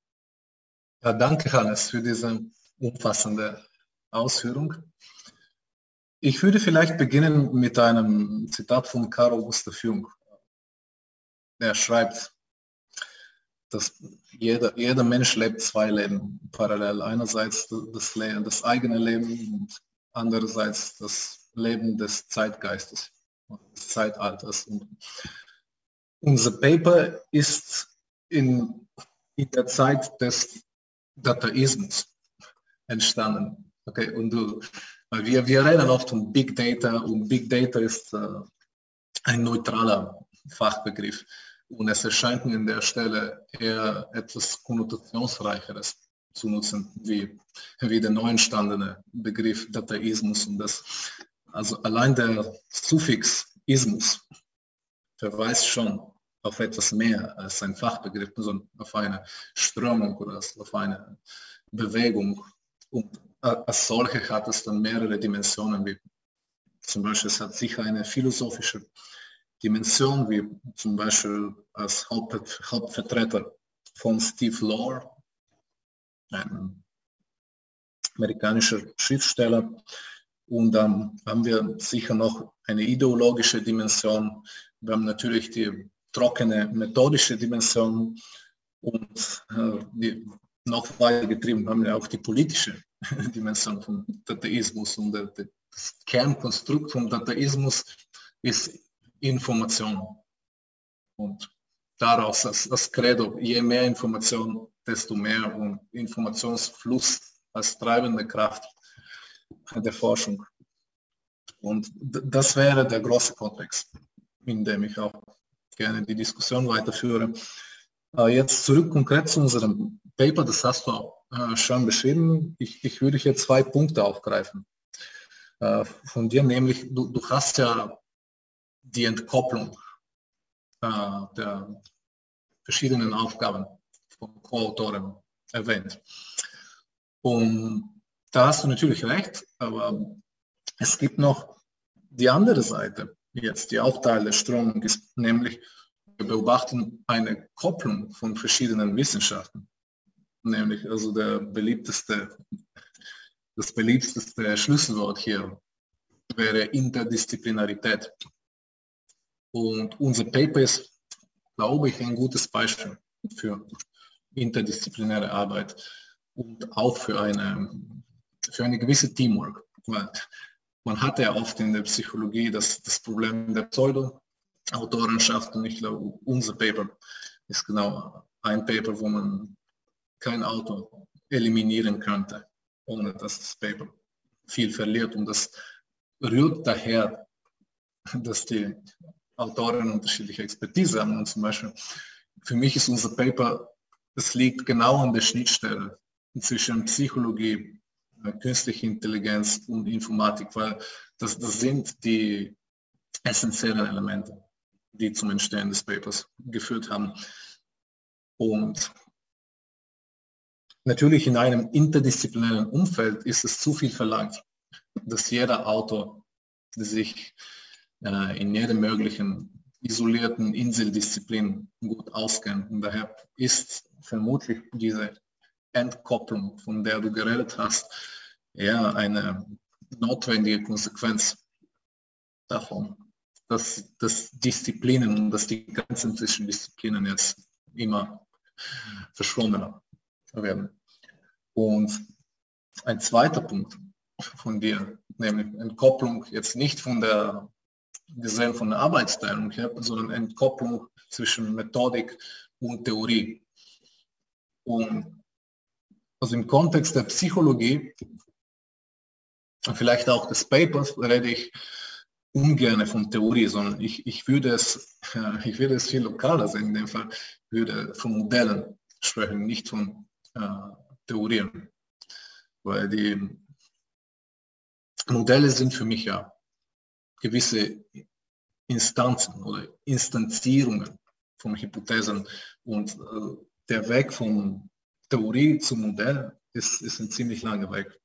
Ja, 1.03 1.13
danke 1.13 1.51
Hannes 1.51 1.89
für 1.89 2.01
diese 2.01 2.41
umfassende 2.77 3.63
Ausführung. 4.11 4.75
Ich 6.19 6.41
würde 6.41 6.59
vielleicht 6.59 6.97
beginnen 6.97 7.53
mit 7.53 7.77
einem 7.77 8.49
Zitat 8.51 8.87
von 8.87 9.09
Carl 9.09 9.41
Gustav 9.41 9.83
Jung. 9.83 10.07
Er 11.59 11.75
schreibt, 11.75 12.33
dass 13.69 14.01
jeder, 14.31 14.77
jeder 14.77 15.03
Mensch 15.03 15.35
lebt 15.35 15.61
zwei 15.61 15.89
Leben 15.89 16.39
parallel. 16.51 17.01
Einerseits 17.01 17.67
das, 17.67 18.15
Leben, 18.15 18.43
das 18.43 18.63
eigene 18.63 18.97
Leben 18.97 19.53
und 19.53 19.77
andererseits 20.13 20.97
das 20.97 21.49
Leben 21.55 21.97
des 21.97 22.27
Zeitgeistes, 22.27 23.11
des 23.75 23.87
Zeitalters. 23.89 24.67
Und 24.67 24.87
unser 26.21 26.51
Paper 26.51 27.19
ist 27.31 27.89
in, 28.29 28.87
in 29.35 29.51
der 29.51 29.65
Zeit 29.65 30.21
des 30.21 30.63
Dataismus 31.15 32.12
entstanden. 32.87 33.71
Okay, 33.85 34.11
und 34.11 34.29
du, 34.29 34.61
wir, 35.11 35.45
wir 35.45 35.65
reden 35.65 35.89
oft 35.89 36.09
von 36.09 36.31
Big 36.31 36.55
Data 36.55 36.97
und 36.99 37.27
Big 37.27 37.49
Data 37.49 37.79
ist 37.79 38.13
äh, 38.13 38.27
ein 39.23 39.43
neutraler 39.43 40.25
Fachbegriff. 40.49 41.25
Und 41.69 41.89
es 41.89 42.03
erscheint 42.03 42.45
mir 42.45 42.55
an 42.55 42.67
der 42.67 42.81
Stelle 42.81 43.45
eher 43.59 44.07
etwas 44.13 44.61
konnotationsreicheres 44.63 45.97
zu 46.33 46.49
nutzen, 46.49 46.91
wie, 46.95 47.39
wie 47.79 48.01
der 48.01 48.11
neu 48.11 48.29
entstandene 48.29 49.03
Begriff 49.11 49.71
Dataismus. 49.71 50.45
Und 50.45 50.57
das, 50.57 50.83
also 51.51 51.81
allein 51.83 52.15
der 52.15 52.55
Suffix 52.69 53.53
Ismus 53.65 54.21
verweist 55.17 55.67
schon 55.67 55.99
auf 56.41 56.59
etwas 56.59 56.91
mehr 56.91 57.37
als 57.37 57.63
ein 57.63 57.75
Fachbegriff, 57.75 58.31
sondern 58.35 58.67
auf 58.77 58.93
eine 58.95 59.23
Strömung 59.53 60.17
oder 60.17 60.37
auf 60.37 60.75
eine 60.75 61.17
Bewegung. 61.71 62.43
Und 62.93 63.19
als 63.41 63.87
solche 63.87 64.29
hat 64.29 64.47
es 64.47 64.63
dann 64.63 64.79
mehrere 64.79 65.17
Dimensionen, 65.17 65.83
wie 65.83 65.97
zum 66.81 67.01
Beispiel 67.01 67.31
es 67.31 67.41
hat 67.41 67.55
sicher 67.55 67.81
eine 67.81 68.05
philosophische 68.05 68.85
Dimension, 69.63 70.29
wie 70.29 70.43
zum 70.75 70.95
Beispiel 70.95 71.55
als 71.73 72.07
Haupt, 72.11 72.61
Hauptvertreter 72.69 73.51
von 73.95 74.19
Steve 74.19 74.63
Lore, 74.63 75.09
ein 76.29 76.83
amerikanischer 78.15 78.81
Schriftsteller. 78.97 79.73
Und 80.45 80.71
dann 80.73 81.19
haben 81.25 81.43
wir 81.45 81.75
sicher 81.79 82.13
noch 82.13 82.53
eine 82.65 82.83
ideologische 82.83 83.59
Dimension. 83.63 84.45
Wir 84.81 84.93
haben 84.93 85.05
natürlich 85.05 85.49
die 85.49 85.89
trockene 86.11 86.67
methodische 86.67 87.37
Dimension 87.37 88.19
und 88.81 89.45
äh, 89.49 89.83
die 89.93 90.29
noch 90.65 90.87
weiter 90.99 91.27
getrieben 91.27 91.67
haben 91.67 91.85
auch 91.87 92.07
die 92.07 92.17
politische 92.17 92.81
Dimension 93.35 93.81
vom 93.81 94.05
Dataismus 94.25 94.97
und 94.97 95.11
der, 95.11 95.31
das 95.71 95.95
Kernkonstrukt 96.05 96.91
vom 96.91 97.09
Dataismus 97.09 97.83
ist 98.41 98.79
Information. 99.19 100.17
Und 101.17 101.49
daraus 101.97 102.43
das, 102.43 102.67
das 102.67 102.91
Credo, 102.91 103.37
je 103.39 103.61
mehr 103.61 103.83
Information, 103.83 104.67
desto 104.85 105.15
mehr 105.15 105.55
und 105.55 105.79
Informationsfluss 105.91 107.39
als 107.53 107.77
treibende 107.77 108.27
Kraft 108.27 108.63
der 109.75 109.93
Forschung. 109.93 110.43
Und 111.61 111.89
das 111.95 112.55
wäre 112.55 112.85
der 112.85 112.99
große 112.99 113.33
Kontext, 113.35 113.91
in 114.45 114.65
dem 114.65 114.83
ich 114.83 114.97
auch 114.97 115.13
gerne 115.77 116.01
die 116.01 116.15
Diskussion 116.15 116.67
weiterführe. 116.67 117.31
Äh, 118.17 118.35
jetzt 118.35 118.65
zurück 118.65 118.91
konkret 118.91 119.29
zu 119.29 119.39
unserem 119.41 119.99
Paper, 120.17 120.43
das 120.43 120.63
hast 120.63 120.87
du 120.87 121.11
äh, 121.31 121.55
schon 121.55 121.85
beschrieben. 121.85 122.55
Ich, 122.59 122.83
ich 122.83 123.01
würde 123.01 123.17
hier 123.17 123.35
zwei 123.35 123.63
Punkte 123.63 124.03
aufgreifen 124.03 124.65
äh, 125.59 125.85
von 126.05 126.29
dir, 126.29 126.43
nämlich 126.43 126.93
du, 126.93 127.09
du 127.09 127.29
hast 127.29 127.57
ja 127.57 127.97
die 128.81 129.05
Entkopplung 129.05 129.77
der 130.81 131.81
verschiedenen 132.65 133.13
Aufgaben 133.13 133.65
von 134.09 134.41
Co-Autoren 134.41 135.15
erwähnt. 135.53 136.01
Und 137.21 138.01
da 138.31 138.47
hast 138.47 138.65
du 138.65 138.67
natürlich 138.67 139.05
recht, 139.05 139.45
aber 139.59 139.97
es 140.79 140.97
gibt 140.97 141.19
noch 141.19 141.55
die 141.93 142.29
andere 142.29 142.61
Seite 142.61 143.15
jetzt, 143.31 143.71
die 143.71 143.79
auch 143.79 144.01
Teil 144.01 144.25
der 144.25 144.33
Strömung 144.33 144.83
ist, 144.83 145.17
nämlich 145.17 145.61
wir 146.17 146.27
beobachten 146.27 147.03
eine 147.07 147.49
Kopplung 147.55 148.11
von 148.11 148.35
verschiedenen 148.35 148.95
Wissenschaften. 148.95 149.67
Nämlich 150.43 150.89
also 150.89 151.11
der 151.11 151.39
beliebteste, 151.39 152.37
das 153.55 153.73
beliebteste 153.73 154.57
Schlüsselwort 154.57 155.17
hier 155.17 155.59
wäre 156.35 156.63
Interdisziplinarität. 156.65 158.11
Und 159.51 159.99
unser 159.99 160.25
Paper 160.25 160.61
ist, 160.61 160.91
glaube 161.55 161.89
ich, 161.89 161.99
ein 162.01 162.15
gutes 162.15 162.47
Beispiel 162.47 162.97
für 163.37 163.65
interdisziplinäre 164.35 165.31
Arbeit 165.31 165.75
und 166.35 166.75
auch 166.75 166.97
für 166.97 167.21
eine, 167.21 167.69
für 168.51 168.65
eine 168.65 168.79
gewisse 168.79 169.13
Teamwork. 169.13 169.63
Weil 169.85 170.09
man 170.83 171.01
hat 171.01 171.19
ja 171.19 171.33
oft 171.33 171.59
in 171.59 171.73
der 171.73 171.83
Psychologie 171.83 172.51
das, 172.51 172.81
das 172.81 172.99
Problem 172.99 173.53
der 173.53 173.63
Pseudo-Autorenschaft 173.63 175.55
und 175.55 175.65
ich 175.65 175.77
glaube, 175.77 176.19
unser 176.25 176.53
Paper 176.53 176.89
ist 177.47 177.65
genau 177.65 178.25
ein 178.41 178.65
Paper, 178.65 178.99
wo 178.99 179.07
man 179.07 179.55
kein 180.23 180.43
Autor 180.43 180.89
eliminieren 181.29 181.99
könnte, 181.99 182.47
ohne 182.85 183.13
dass 183.13 183.39
das 183.39 183.55
Paper 183.57 183.87
viel 184.47 184.71
verliert. 184.71 185.15
Und 185.15 185.25
das 185.25 185.51
rührt 186.21 186.65
daher, 186.65 187.27
dass 188.13 188.45
die 188.45 188.73
Autoren 189.35 189.91
unterschiedliche 189.91 190.43
Expertise 190.43 191.01
haben. 191.01 191.17
Und 191.17 191.25
zum 191.25 191.41
Beispiel, 191.41 191.73
für 192.43 192.55
mich 192.55 192.75
ist 192.75 192.89
unser 192.89 193.15
Paper, 193.15 193.69
es 194.15 194.33
liegt 194.33 194.65
genau 194.65 194.97
an 194.97 195.13
der 195.13 195.21
Schnittstelle 195.21 195.99
zwischen 196.39 196.85
Psychologie, 196.85 197.79
künstliche 198.41 198.85
Intelligenz 198.85 199.63
und 199.67 199.87
Informatik, 199.87 200.55
weil 200.55 200.79
das, 201.17 201.37
das 201.37 201.59
sind 201.59 202.03
die 202.05 202.55
essentiellen 203.23 203.85
Elemente, 203.85 204.41
die 204.93 205.11
zum 205.11 205.31
Entstehen 205.31 205.69
des 205.69 205.83
Papers 205.83 206.27
geführt 206.39 206.89
haben. 206.89 207.13
Und 208.37 208.91
natürlich 210.85 211.27
in 211.27 211.37
einem 211.37 211.69
interdisziplinären 211.71 212.67
Umfeld 212.67 213.23
ist 213.23 213.45
es 213.45 213.59
zu 213.59 213.73
viel 213.73 213.89
verlangt, 213.89 214.43
dass 215.05 215.29
jeder 215.29 215.67
Autor 215.67 216.25
sich 216.75 217.33
äh, 218.03 218.39
in 218.39 218.53
jeder 218.53 218.73
möglichen 218.73 219.63
isolierten 219.81 220.53
Inseldisziplin 220.53 221.69
gut 221.81 222.13
auskennt. 222.13 222.71
Und 222.71 222.81
daher 222.81 223.15
ist 223.35 223.89
vermutlich 224.01 224.61
diese 224.73 225.13
Entkopplung, 225.73 226.57
von 226.57 226.83
der 226.83 227.01
du 227.01 227.11
geredet 227.11 227.57
hast, 227.57 227.91
eher 228.53 228.95
eine 228.95 229.45
notwendige 229.99 230.63
Konsequenz 230.63 231.37
davon, 232.47 232.95
dass, 233.49 233.95
dass 233.97 234.31
Disziplinen 234.31 235.31
dass 235.31 235.47
die 235.47 235.65
Grenzen 235.65 236.15
zwischen 236.15 236.47
Disziplinen 236.47 237.05
jetzt 237.05 237.37
immer 237.73 238.25
verschwommener 239.13 239.81
werden. 240.33 240.69
Und 241.53 242.07
ein 242.85 242.99
zweiter 242.99 243.41
Punkt 243.41 243.77
von 244.19 244.59
dir, 244.59 244.97
nämlich 245.17 245.47
Entkopplung 245.59 246.25
jetzt 246.31 246.55
nicht 246.55 246.79
von 246.79 247.01
der 247.01 247.49
gesehen 248.15 248.53
von 248.53 248.69
der 248.69 248.79
Arbeitsteilung 248.79 249.51
her, 249.51 249.71
sondern 249.77 250.11
Entkopplung 250.11 250.87
zwischen 251.09 251.53
Methodik 251.55 252.17
und 252.59 252.85
Theorie. 252.85 253.41
Und 254.65 255.23
also 256.19 256.35
im 256.35 256.47
Kontext 256.47 256.95
der 256.95 257.03
Psychologie 257.03 257.93
vielleicht 259.73 260.09
auch 260.09 260.27
des 260.27 260.45
Papers 260.45 260.97
rede 260.97 261.29
ich 261.29 261.51
ungern 262.33 262.85
von 262.85 263.09
Theorie, 263.09 263.47
sondern 263.47 263.79
ich, 263.79 264.05
ich, 264.05 264.27
würde 264.27 264.49
es, 264.49 264.99
ich 265.45 265.59
würde 265.59 265.75
es 265.75 265.89
viel 265.89 266.01
lokaler 266.01 266.47
sehen, 266.47 266.67
in 266.67 266.73
dem 266.73 266.87
Fall 266.87 267.09
würde 267.49 267.93
von 267.95 268.17
Modellen 268.17 268.77
sprechen, 268.99 269.45
nicht 269.45 269.69
von 269.69 270.07
Theorien. 271.07 271.69
Weil 272.63 272.89
die 272.89 273.37
Modelle 275.09 275.49
sind 275.49 275.73
für 275.73 275.85
mich 275.85 276.05
ja 276.05 276.31
gewisse 277.21 277.83
Instanzen 278.67 279.43
oder 279.43 279.67
Instanzierungen 279.85 280.97
von 281.37 281.55
Hypothesen 281.55 282.27
und 282.63 282.95
äh, 282.95 283.35
der 283.69 283.89
Weg 283.89 284.13
von 284.13 284.69
Theorie 285.09 285.59
zum 285.59 285.81
Modell 285.81 286.37
ist, 286.53 286.81
ist 286.81 286.99
ein 286.99 287.11
ziemlich 287.11 287.43
langer 287.43 287.71
Weg, 287.71 287.99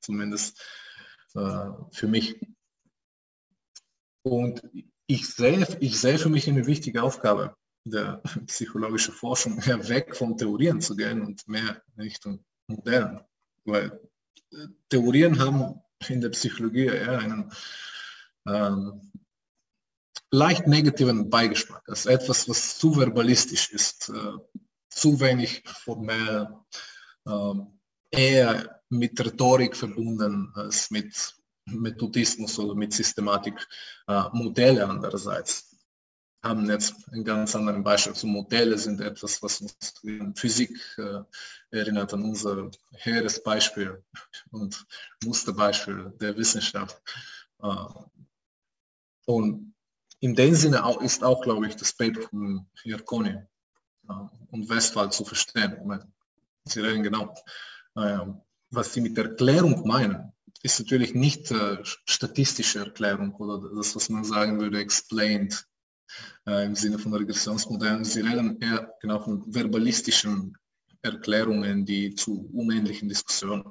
zumindest 0.00 0.60
äh, 1.34 1.70
für 1.92 2.06
mich. 2.06 2.40
Und 4.22 4.62
ich 5.06 5.28
sehe, 5.28 5.66
ich 5.80 6.00
sehe 6.00 6.18
für 6.18 6.28
mich 6.28 6.48
eine 6.48 6.66
wichtige 6.66 7.02
Aufgabe 7.02 7.56
der 7.84 8.22
psychologischen 8.46 9.14
Forschung, 9.14 9.56
mehr 9.66 9.88
weg 9.88 10.16
von 10.16 10.36
Theorien 10.36 10.80
zu 10.80 10.96
gehen 10.96 11.22
und 11.22 11.46
mehr 11.48 11.82
Richtung 11.98 12.44
Modellen. 12.66 13.20
Weil 13.64 14.00
äh, 14.52 14.66
Theorien 14.88 15.38
haben 15.38 15.80
in 16.08 16.20
der 16.20 16.30
Psychologie 16.30 16.86
eher 16.86 17.18
einen 17.18 17.52
ähm, 18.46 19.12
leicht 20.30 20.66
negativen 20.66 21.30
Beigeschmack. 21.30 21.82
Das 21.86 22.00
ist 22.00 22.06
etwas, 22.06 22.48
was 22.48 22.78
zu 22.78 22.92
verbalistisch 22.94 23.70
ist, 23.70 24.10
äh, 24.10 24.60
zu 24.90 25.18
wenig 25.20 25.62
formell, 25.66 26.48
äh, 27.26 27.54
eher 28.10 28.80
mit 28.90 29.18
Rhetorik 29.18 29.76
verbunden 29.76 30.52
als 30.54 30.90
mit 30.90 31.34
Methodismus 31.66 32.58
oder 32.58 32.74
mit 32.74 32.92
Systematik. 32.92 33.66
Äh, 34.06 34.24
Modelle 34.32 34.86
andererseits 34.86 35.73
haben 36.44 36.68
jetzt 36.68 36.94
ein 37.12 37.24
ganz 37.24 37.56
anderes 37.56 37.82
Beispiel. 37.82 38.12
Also 38.12 38.26
Modelle 38.26 38.78
sind 38.78 39.00
etwas, 39.00 39.42
was 39.42 39.60
uns 39.60 39.74
in 40.02 40.34
Physik 40.36 40.78
äh, 40.98 41.22
erinnert 41.70 42.12
an 42.12 42.22
unser 42.22 42.70
hehres 42.92 43.42
Beispiel 43.42 44.04
und 44.50 44.86
Musterbeispiel 45.24 46.12
der 46.20 46.36
Wissenschaft. 46.36 47.00
Äh, 47.62 47.68
und 49.24 49.74
in 50.20 50.34
dem 50.34 50.54
Sinne 50.54 50.84
auch, 50.84 51.00
ist 51.00 51.24
auch, 51.24 51.42
glaube 51.42 51.66
ich, 51.66 51.76
das 51.76 51.92
Paper 51.92 52.22
von 52.22 52.66
Jarkoni 52.84 53.36
und 54.50 54.68
Westphal 54.68 55.10
zu 55.10 55.24
verstehen. 55.24 55.76
Sie 56.64 56.80
reden 56.80 57.02
genau. 57.02 57.34
Was 57.94 58.92
Sie 58.92 59.00
mit 59.00 59.16
Erklärung 59.18 59.86
meinen, 59.86 60.32
ist 60.62 60.80
natürlich 60.80 61.14
nicht 61.14 61.50
äh, 61.50 61.78
statistische 61.82 62.78
Erklärung 62.80 63.34
oder 63.34 63.68
das, 63.76 63.94
was 63.94 64.08
man 64.08 64.24
sagen 64.24 64.58
würde, 64.60 64.80
explained 64.80 65.66
äh, 66.46 66.66
im 66.66 66.74
Sinne 66.74 66.98
von 66.98 67.14
Regressionsmodellen. 67.14 68.04
Sie 68.04 68.20
reden 68.20 68.60
eher 68.60 68.92
genau 69.00 69.20
von 69.20 69.44
verbalistischen 69.52 70.56
Erklärungen, 71.02 71.84
die 71.84 72.14
zu 72.14 72.48
unähnlichen 72.52 73.08
Diskussionen 73.08 73.64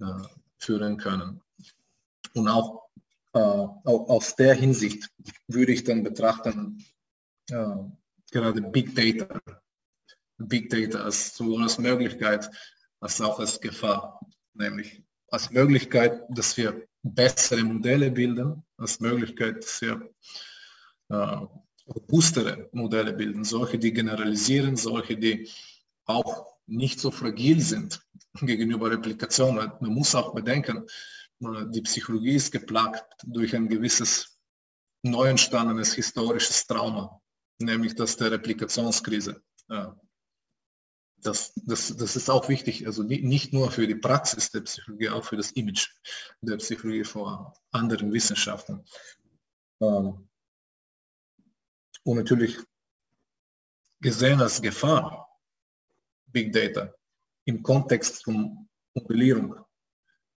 äh, 0.00 0.04
führen 0.58 0.96
können. 0.96 1.40
Und 2.34 2.48
auch, 2.48 2.88
äh, 3.34 3.38
auch, 3.38 4.08
aus 4.08 4.36
der 4.36 4.54
Hinsicht 4.54 5.08
würde 5.48 5.72
ich 5.72 5.84
dann 5.84 6.02
betrachten, 6.02 6.84
äh, 7.50 7.76
gerade 8.30 8.62
Big 8.62 8.94
Data, 8.94 9.40
Big 10.38 10.70
Data 10.70 11.04
als 11.04 11.36
sowohl 11.36 11.62
als 11.62 11.78
Möglichkeit 11.78 12.50
als 13.02 13.20
auch 13.20 13.40
als 13.40 13.60
Gefahr, 13.60 14.20
nämlich 14.54 15.02
als 15.28 15.50
Möglichkeit, 15.50 16.22
dass 16.30 16.56
wir 16.56 16.86
bessere 17.02 17.64
Modelle 17.64 18.10
bilden, 18.10 18.62
als 18.76 19.00
Möglichkeit, 19.00 19.58
dass 19.58 19.80
wir 19.82 20.08
robustere 21.86 22.68
Modelle 22.72 23.12
bilden, 23.12 23.44
solche, 23.44 23.78
die 23.78 23.92
generalisieren, 23.92 24.76
solche, 24.76 25.16
die 25.16 25.48
auch 26.04 26.46
nicht 26.66 27.00
so 27.00 27.10
fragil 27.10 27.60
sind 27.60 28.00
gegenüber 28.40 28.90
Replikation. 28.90 29.56
Man 29.56 29.92
muss 29.92 30.14
auch 30.14 30.34
bedenken, 30.34 30.86
die 31.40 31.82
Psychologie 31.82 32.36
ist 32.36 32.52
geplagt 32.52 33.04
durch 33.24 33.54
ein 33.54 33.68
gewisses 33.68 34.38
neu 35.02 35.28
entstandenes 35.28 35.94
historisches 35.94 36.66
Trauma, 36.66 37.20
nämlich 37.58 37.94
das 37.96 38.16
der 38.16 38.30
Replikationskrise. 38.30 39.42
Das, 41.16 41.52
das, 41.54 41.96
das 41.96 42.16
ist 42.16 42.30
auch 42.30 42.48
wichtig, 42.48 42.86
also 42.86 43.02
nicht 43.02 43.52
nur 43.52 43.70
für 43.70 43.86
die 43.86 43.94
Praxis 43.94 44.50
der 44.50 44.62
Psychologie, 44.62 45.08
auch 45.08 45.24
für 45.24 45.36
das 45.36 45.52
Image 45.52 45.88
der 46.40 46.56
Psychologie 46.56 47.04
vor 47.04 47.54
anderen 47.70 48.12
Wissenschaften. 48.12 48.84
Ähm, 49.80 50.28
und 52.04 52.16
natürlich 52.16 52.58
gesehen 54.00 54.40
als 54.40 54.60
Gefahr 54.60 55.28
Big 56.26 56.52
Data. 56.52 56.92
Im 57.44 57.62
Kontext 57.62 58.24
von 58.24 58.68
Modellierung 58.94 59.56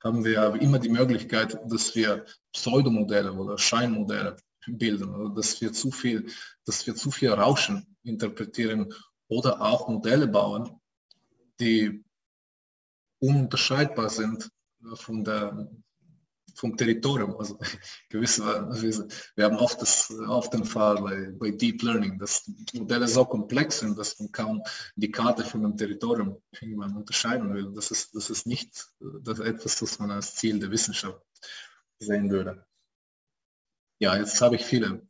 haben 0.03 0.25
wir 0.25 0.55
immer 0.61 0.79
die 0.79 0.89
Möglichkeit, 0.91 1.59
dass 1.67 1.95
wir 1.95 2.25
Pseudomodelle 2.53 3.33
oder 3.33 3.57
Scheinmodelle 3.57 4.37
bilden 4.67 5.15
oder 5.15 5.35
dass 5.35 5.61
wir 5.61 5.73
zu 5.73 5.91
viel, 5.91 6.31
dass 6.65 6.87
wir 6.87 6.95
zu 6.95 7.11
viel 7.11 7.31
Rauschen 7.31 7.97
interpretieren 8.03 8.93
oder 9.29 9.61
auch 9.61 9.89
Modelle 9.89 10.27
bauen, 10.29 10.81
die 11.59 12.05
ununterscheidbar 13.21 14.11
sind 14.11 14.51
von 14.95 15.25
der 15.25 15.71
vom 16.55 16.77
Territorium. 16.77 17.37
Also 17.37 17.59
gewisse, 18.09 18.43
wir 19.37 19.45
haben 19.45 19.57
oft, 19.57 19.81
das, 19.81 20.11
oft 20.29 20.53
den 20.53 20.65
Fall 20.65 21.01
bei, 21.03 21.31
bei 21.39 21.51
Deep 21.51 21.83
Learning, 21.83 22.19
dass 22.19 22.51
Modelle 22.73 23.09
so 23.09 23.25
komplex 23.25 23.81
sind, 23.81 23.99
dass 23.99 24.19
man 24.19 24.33
kaum 24.33 24.63
die 24.97 25.11
Karte 25.11 25.45
von 25.45 25.63
dem 25.63 25.77
Territorium 25.77 26.41
unterscheiden 26.97 27.53
will. 27.55 27.73
Das 27.75 27.91
ist, 27.91 28.15
das 28.15 28.31
ist 28.31 28.47
nicht 28.47 28.87
das 29.23 29.39
etwas, 29.41 29.79
das 29.79 29.99
man 29.99 30.11
als 30.11 30.35
Ziel 30.37 30.59
der 30.59 30.71
Wissenschaft 30.71 31.21
sehen 31.99 32.31
würde. 32.31 32.65
Ja, 33.99 34.17
jetzt 34.17 34.41
habe 34.41 34.57
ich 34.57 34.65
viele 34.65 35.07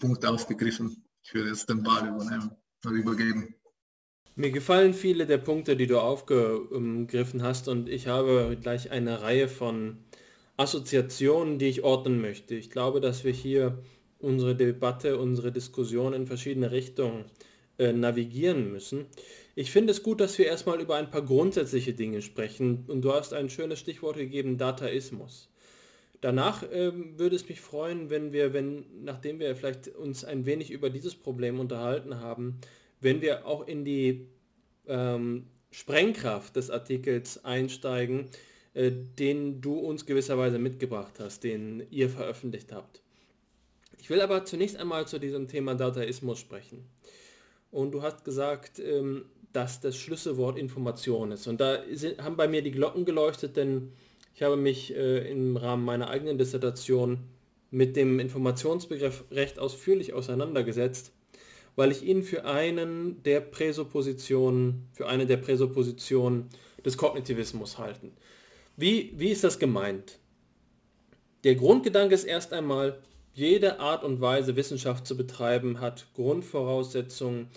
Punkte 0.00 0.30
aufgegriffen. 0.30 1.04
Ich 1.22 1.34
würde 1.34 1.50
jetzt 1.50 1.68
den 1.68 1.82
Ball 1.82 2.08
übernehmen, 2.08 2.50
übergeben. 2.84 3.54
Mir 4.34 4.50
gefallen 4.50 4.94
viele 4.94 5.26
der 5.26 5.38
Punkte, 5.38 5.76
die 5.76 5.86
du 5.86 6.00
aufgegriffen 6.00 7.42
hast 7.42 7.68
und 7.68 7.88
ich 7.88 8.06
habe 8.06 8.56
gleich 8.60 8.90
eine 8.90 9.20
Reihe 9.20 9.46
von 9.46 10.04
Assoziationen, 10.62 11.58
die 11.58 11.66
ich 11.66 11.82
ordnen 11.82 12.20
möchte. 12.20 12.54
Ich 12.54 12.70
glaube, 12.70 13.00
dass 13.00 13.24
wir 13.24 13.32
hier 13.32 13.78
unsere 14.20 14.54
Debatte, 14.54 15.18
unsere 15.18 15.50
Diskussion 15.50 16.12
in 16.12 16.26
verschiedene 16.26 16.70
Richtungen 16.70 17.24
äh, 17.78 17.92
navigieren 17.92 18.70
müssen. 18.70 19.06
Ich 19.56 19.72
finde 19.72 19.90
es 19.90 20.04
gut, 20.04 20.20
dass 20.20 20.38
wir 20.38 20.46
erstmal 20.46 20.80
über 20.80 20.96
ein 20.96 21.10
paar 21.10 21.22
grundsätzliche 21.22 21.94
Dinge 21.94 22.22
sprechen 22.22 22.84
und 22.86 23.02
du 23.02 23.12
hast 23.12 23.34
ein 23.34 23.50
schönes 23.50 23.80
Stichwort 23.80 24.16
gegeben, 24.16 24.56
Dataismus. 24.56 25.50
Danach 26.20 26.62
ähm, 26.70 27.18
würde 27.18 27.34
es 27.34 27.48
mich 27.48 27.60
freuen, 27.60 28.08
wenn 28.08 28.32
wir, 28.32 28.52
wenn, 28.52 28.84
nachdem 29.02 29.40
wir 29.40 29.56
vielleicht 29.56 29.88
uns 29.88 30.24
ein 30.24 30.46
wenig 30.46 30.70
über 30.70 30.88
dieses 30.88 31.16
Problem 31.16 31.58
unterhalten 31.58 32.20
haben, 32.20 32.60
wenn 33.00 33.20
wir 33.20 33.46
auch 33.46 33.66
in 33.66 33.84
die 33.84 34.28
ähm, 34.86 35.46
Sprengkraft 35.72 36.54
des 36.54 36.70
Artikels 36.70 37.44
einsteigen, 37.44 38.28
äh, 38.74 38.90
den 39.18 39.60
du 39.60 39.78
uns 39.78 40.06
gewisserweise 40.06 40.58
mitgebracht 40.58 41.14
hast, 41.18 41.44
den 41.44 41.86
ihr 41.90 42.08
veröffentlicht 42.08 42.72
habt. 42.72 43.02
Ich 43.98 44.10
will 44.10 44.20
aber 44.20 44.44
zunächst 44.44 44.76
einmal 44.76 45.06
zu 45.06 45.18
diesem 45.18 45.46
Thema 45.46 45.74
Dataismus 45.74 46.38
sprechen. 46.38 46.84
Und 47.70 47.92
du 47.92 48.02
hast 48.02 48.24
gesagt, 48.24 48.78
ähm, 48.78 49.26
dass 49.52 49.80
das 49.80 49.96
Schlüsselwort 49.96 50.58
Information 50.58 51.32
ist. 51.32 51.46
Und 51.46 51.60
da 51.60 51.82
haben 52.18 52.36
bei 52.36 52.48
mir 52.48 52.62
die 52.62 52.70
Glocken 52.70 53.04
geleuchtet, 53.04 53.56
denn 53.56 53.92
ich 54.34 54.42
habe 54.42 54.56
mich 54.56 54.94
äh, 54.94 55.30
im 55.30 55.56
Rahmen 55.56 55.84
meiner 55.84 56.08
eigenen 56.08 56.38
Dissertation 56.38 57.18
mit 57.70 57.96
dem 57.96 58.18
Informationsbegriff 58.18 59.24
recht 59.30 59.58
ausführlich 59.58 60.12
auseinandergesetzt, 60.12 61.12
weil 61.76 61.90
ich 61.90 62.02
ihn 62.02 62.22
für 62.22 62.44
einen 62.44 63.22
der 63.22 63.40
Präsuppositionen, 63.40 64.88
für 64.92 65.08
eine 65.08 65.26
der 65.26 65.38
Präsuppositionen 65.38 66.48
des 66.84 66.96
Kognitivismus 66.96 67.78
halten. 67.78 68.12
Wie, 68.76 69.12
wie 69.16 69.28
ist 69.28 69.44
das 69.44 69.58
gemeint? 69.58 70.18
Der 71.44 71.54
Grundgedanke 71.56 72.14
ist 72.14 72.24
erst 72.24 72.52
einmal, 72.52 73.02
jede 73.34 73.80
Art 73.80 74.04
und 74.04 74.20
Weise 74.20 74.56
Wissenschaft 74.56 75.06
zu 75.06 75.16
betreiben 75.16 75.80
hat 75.80 76.06
Grundvoraussetzungen, 76.14 77.48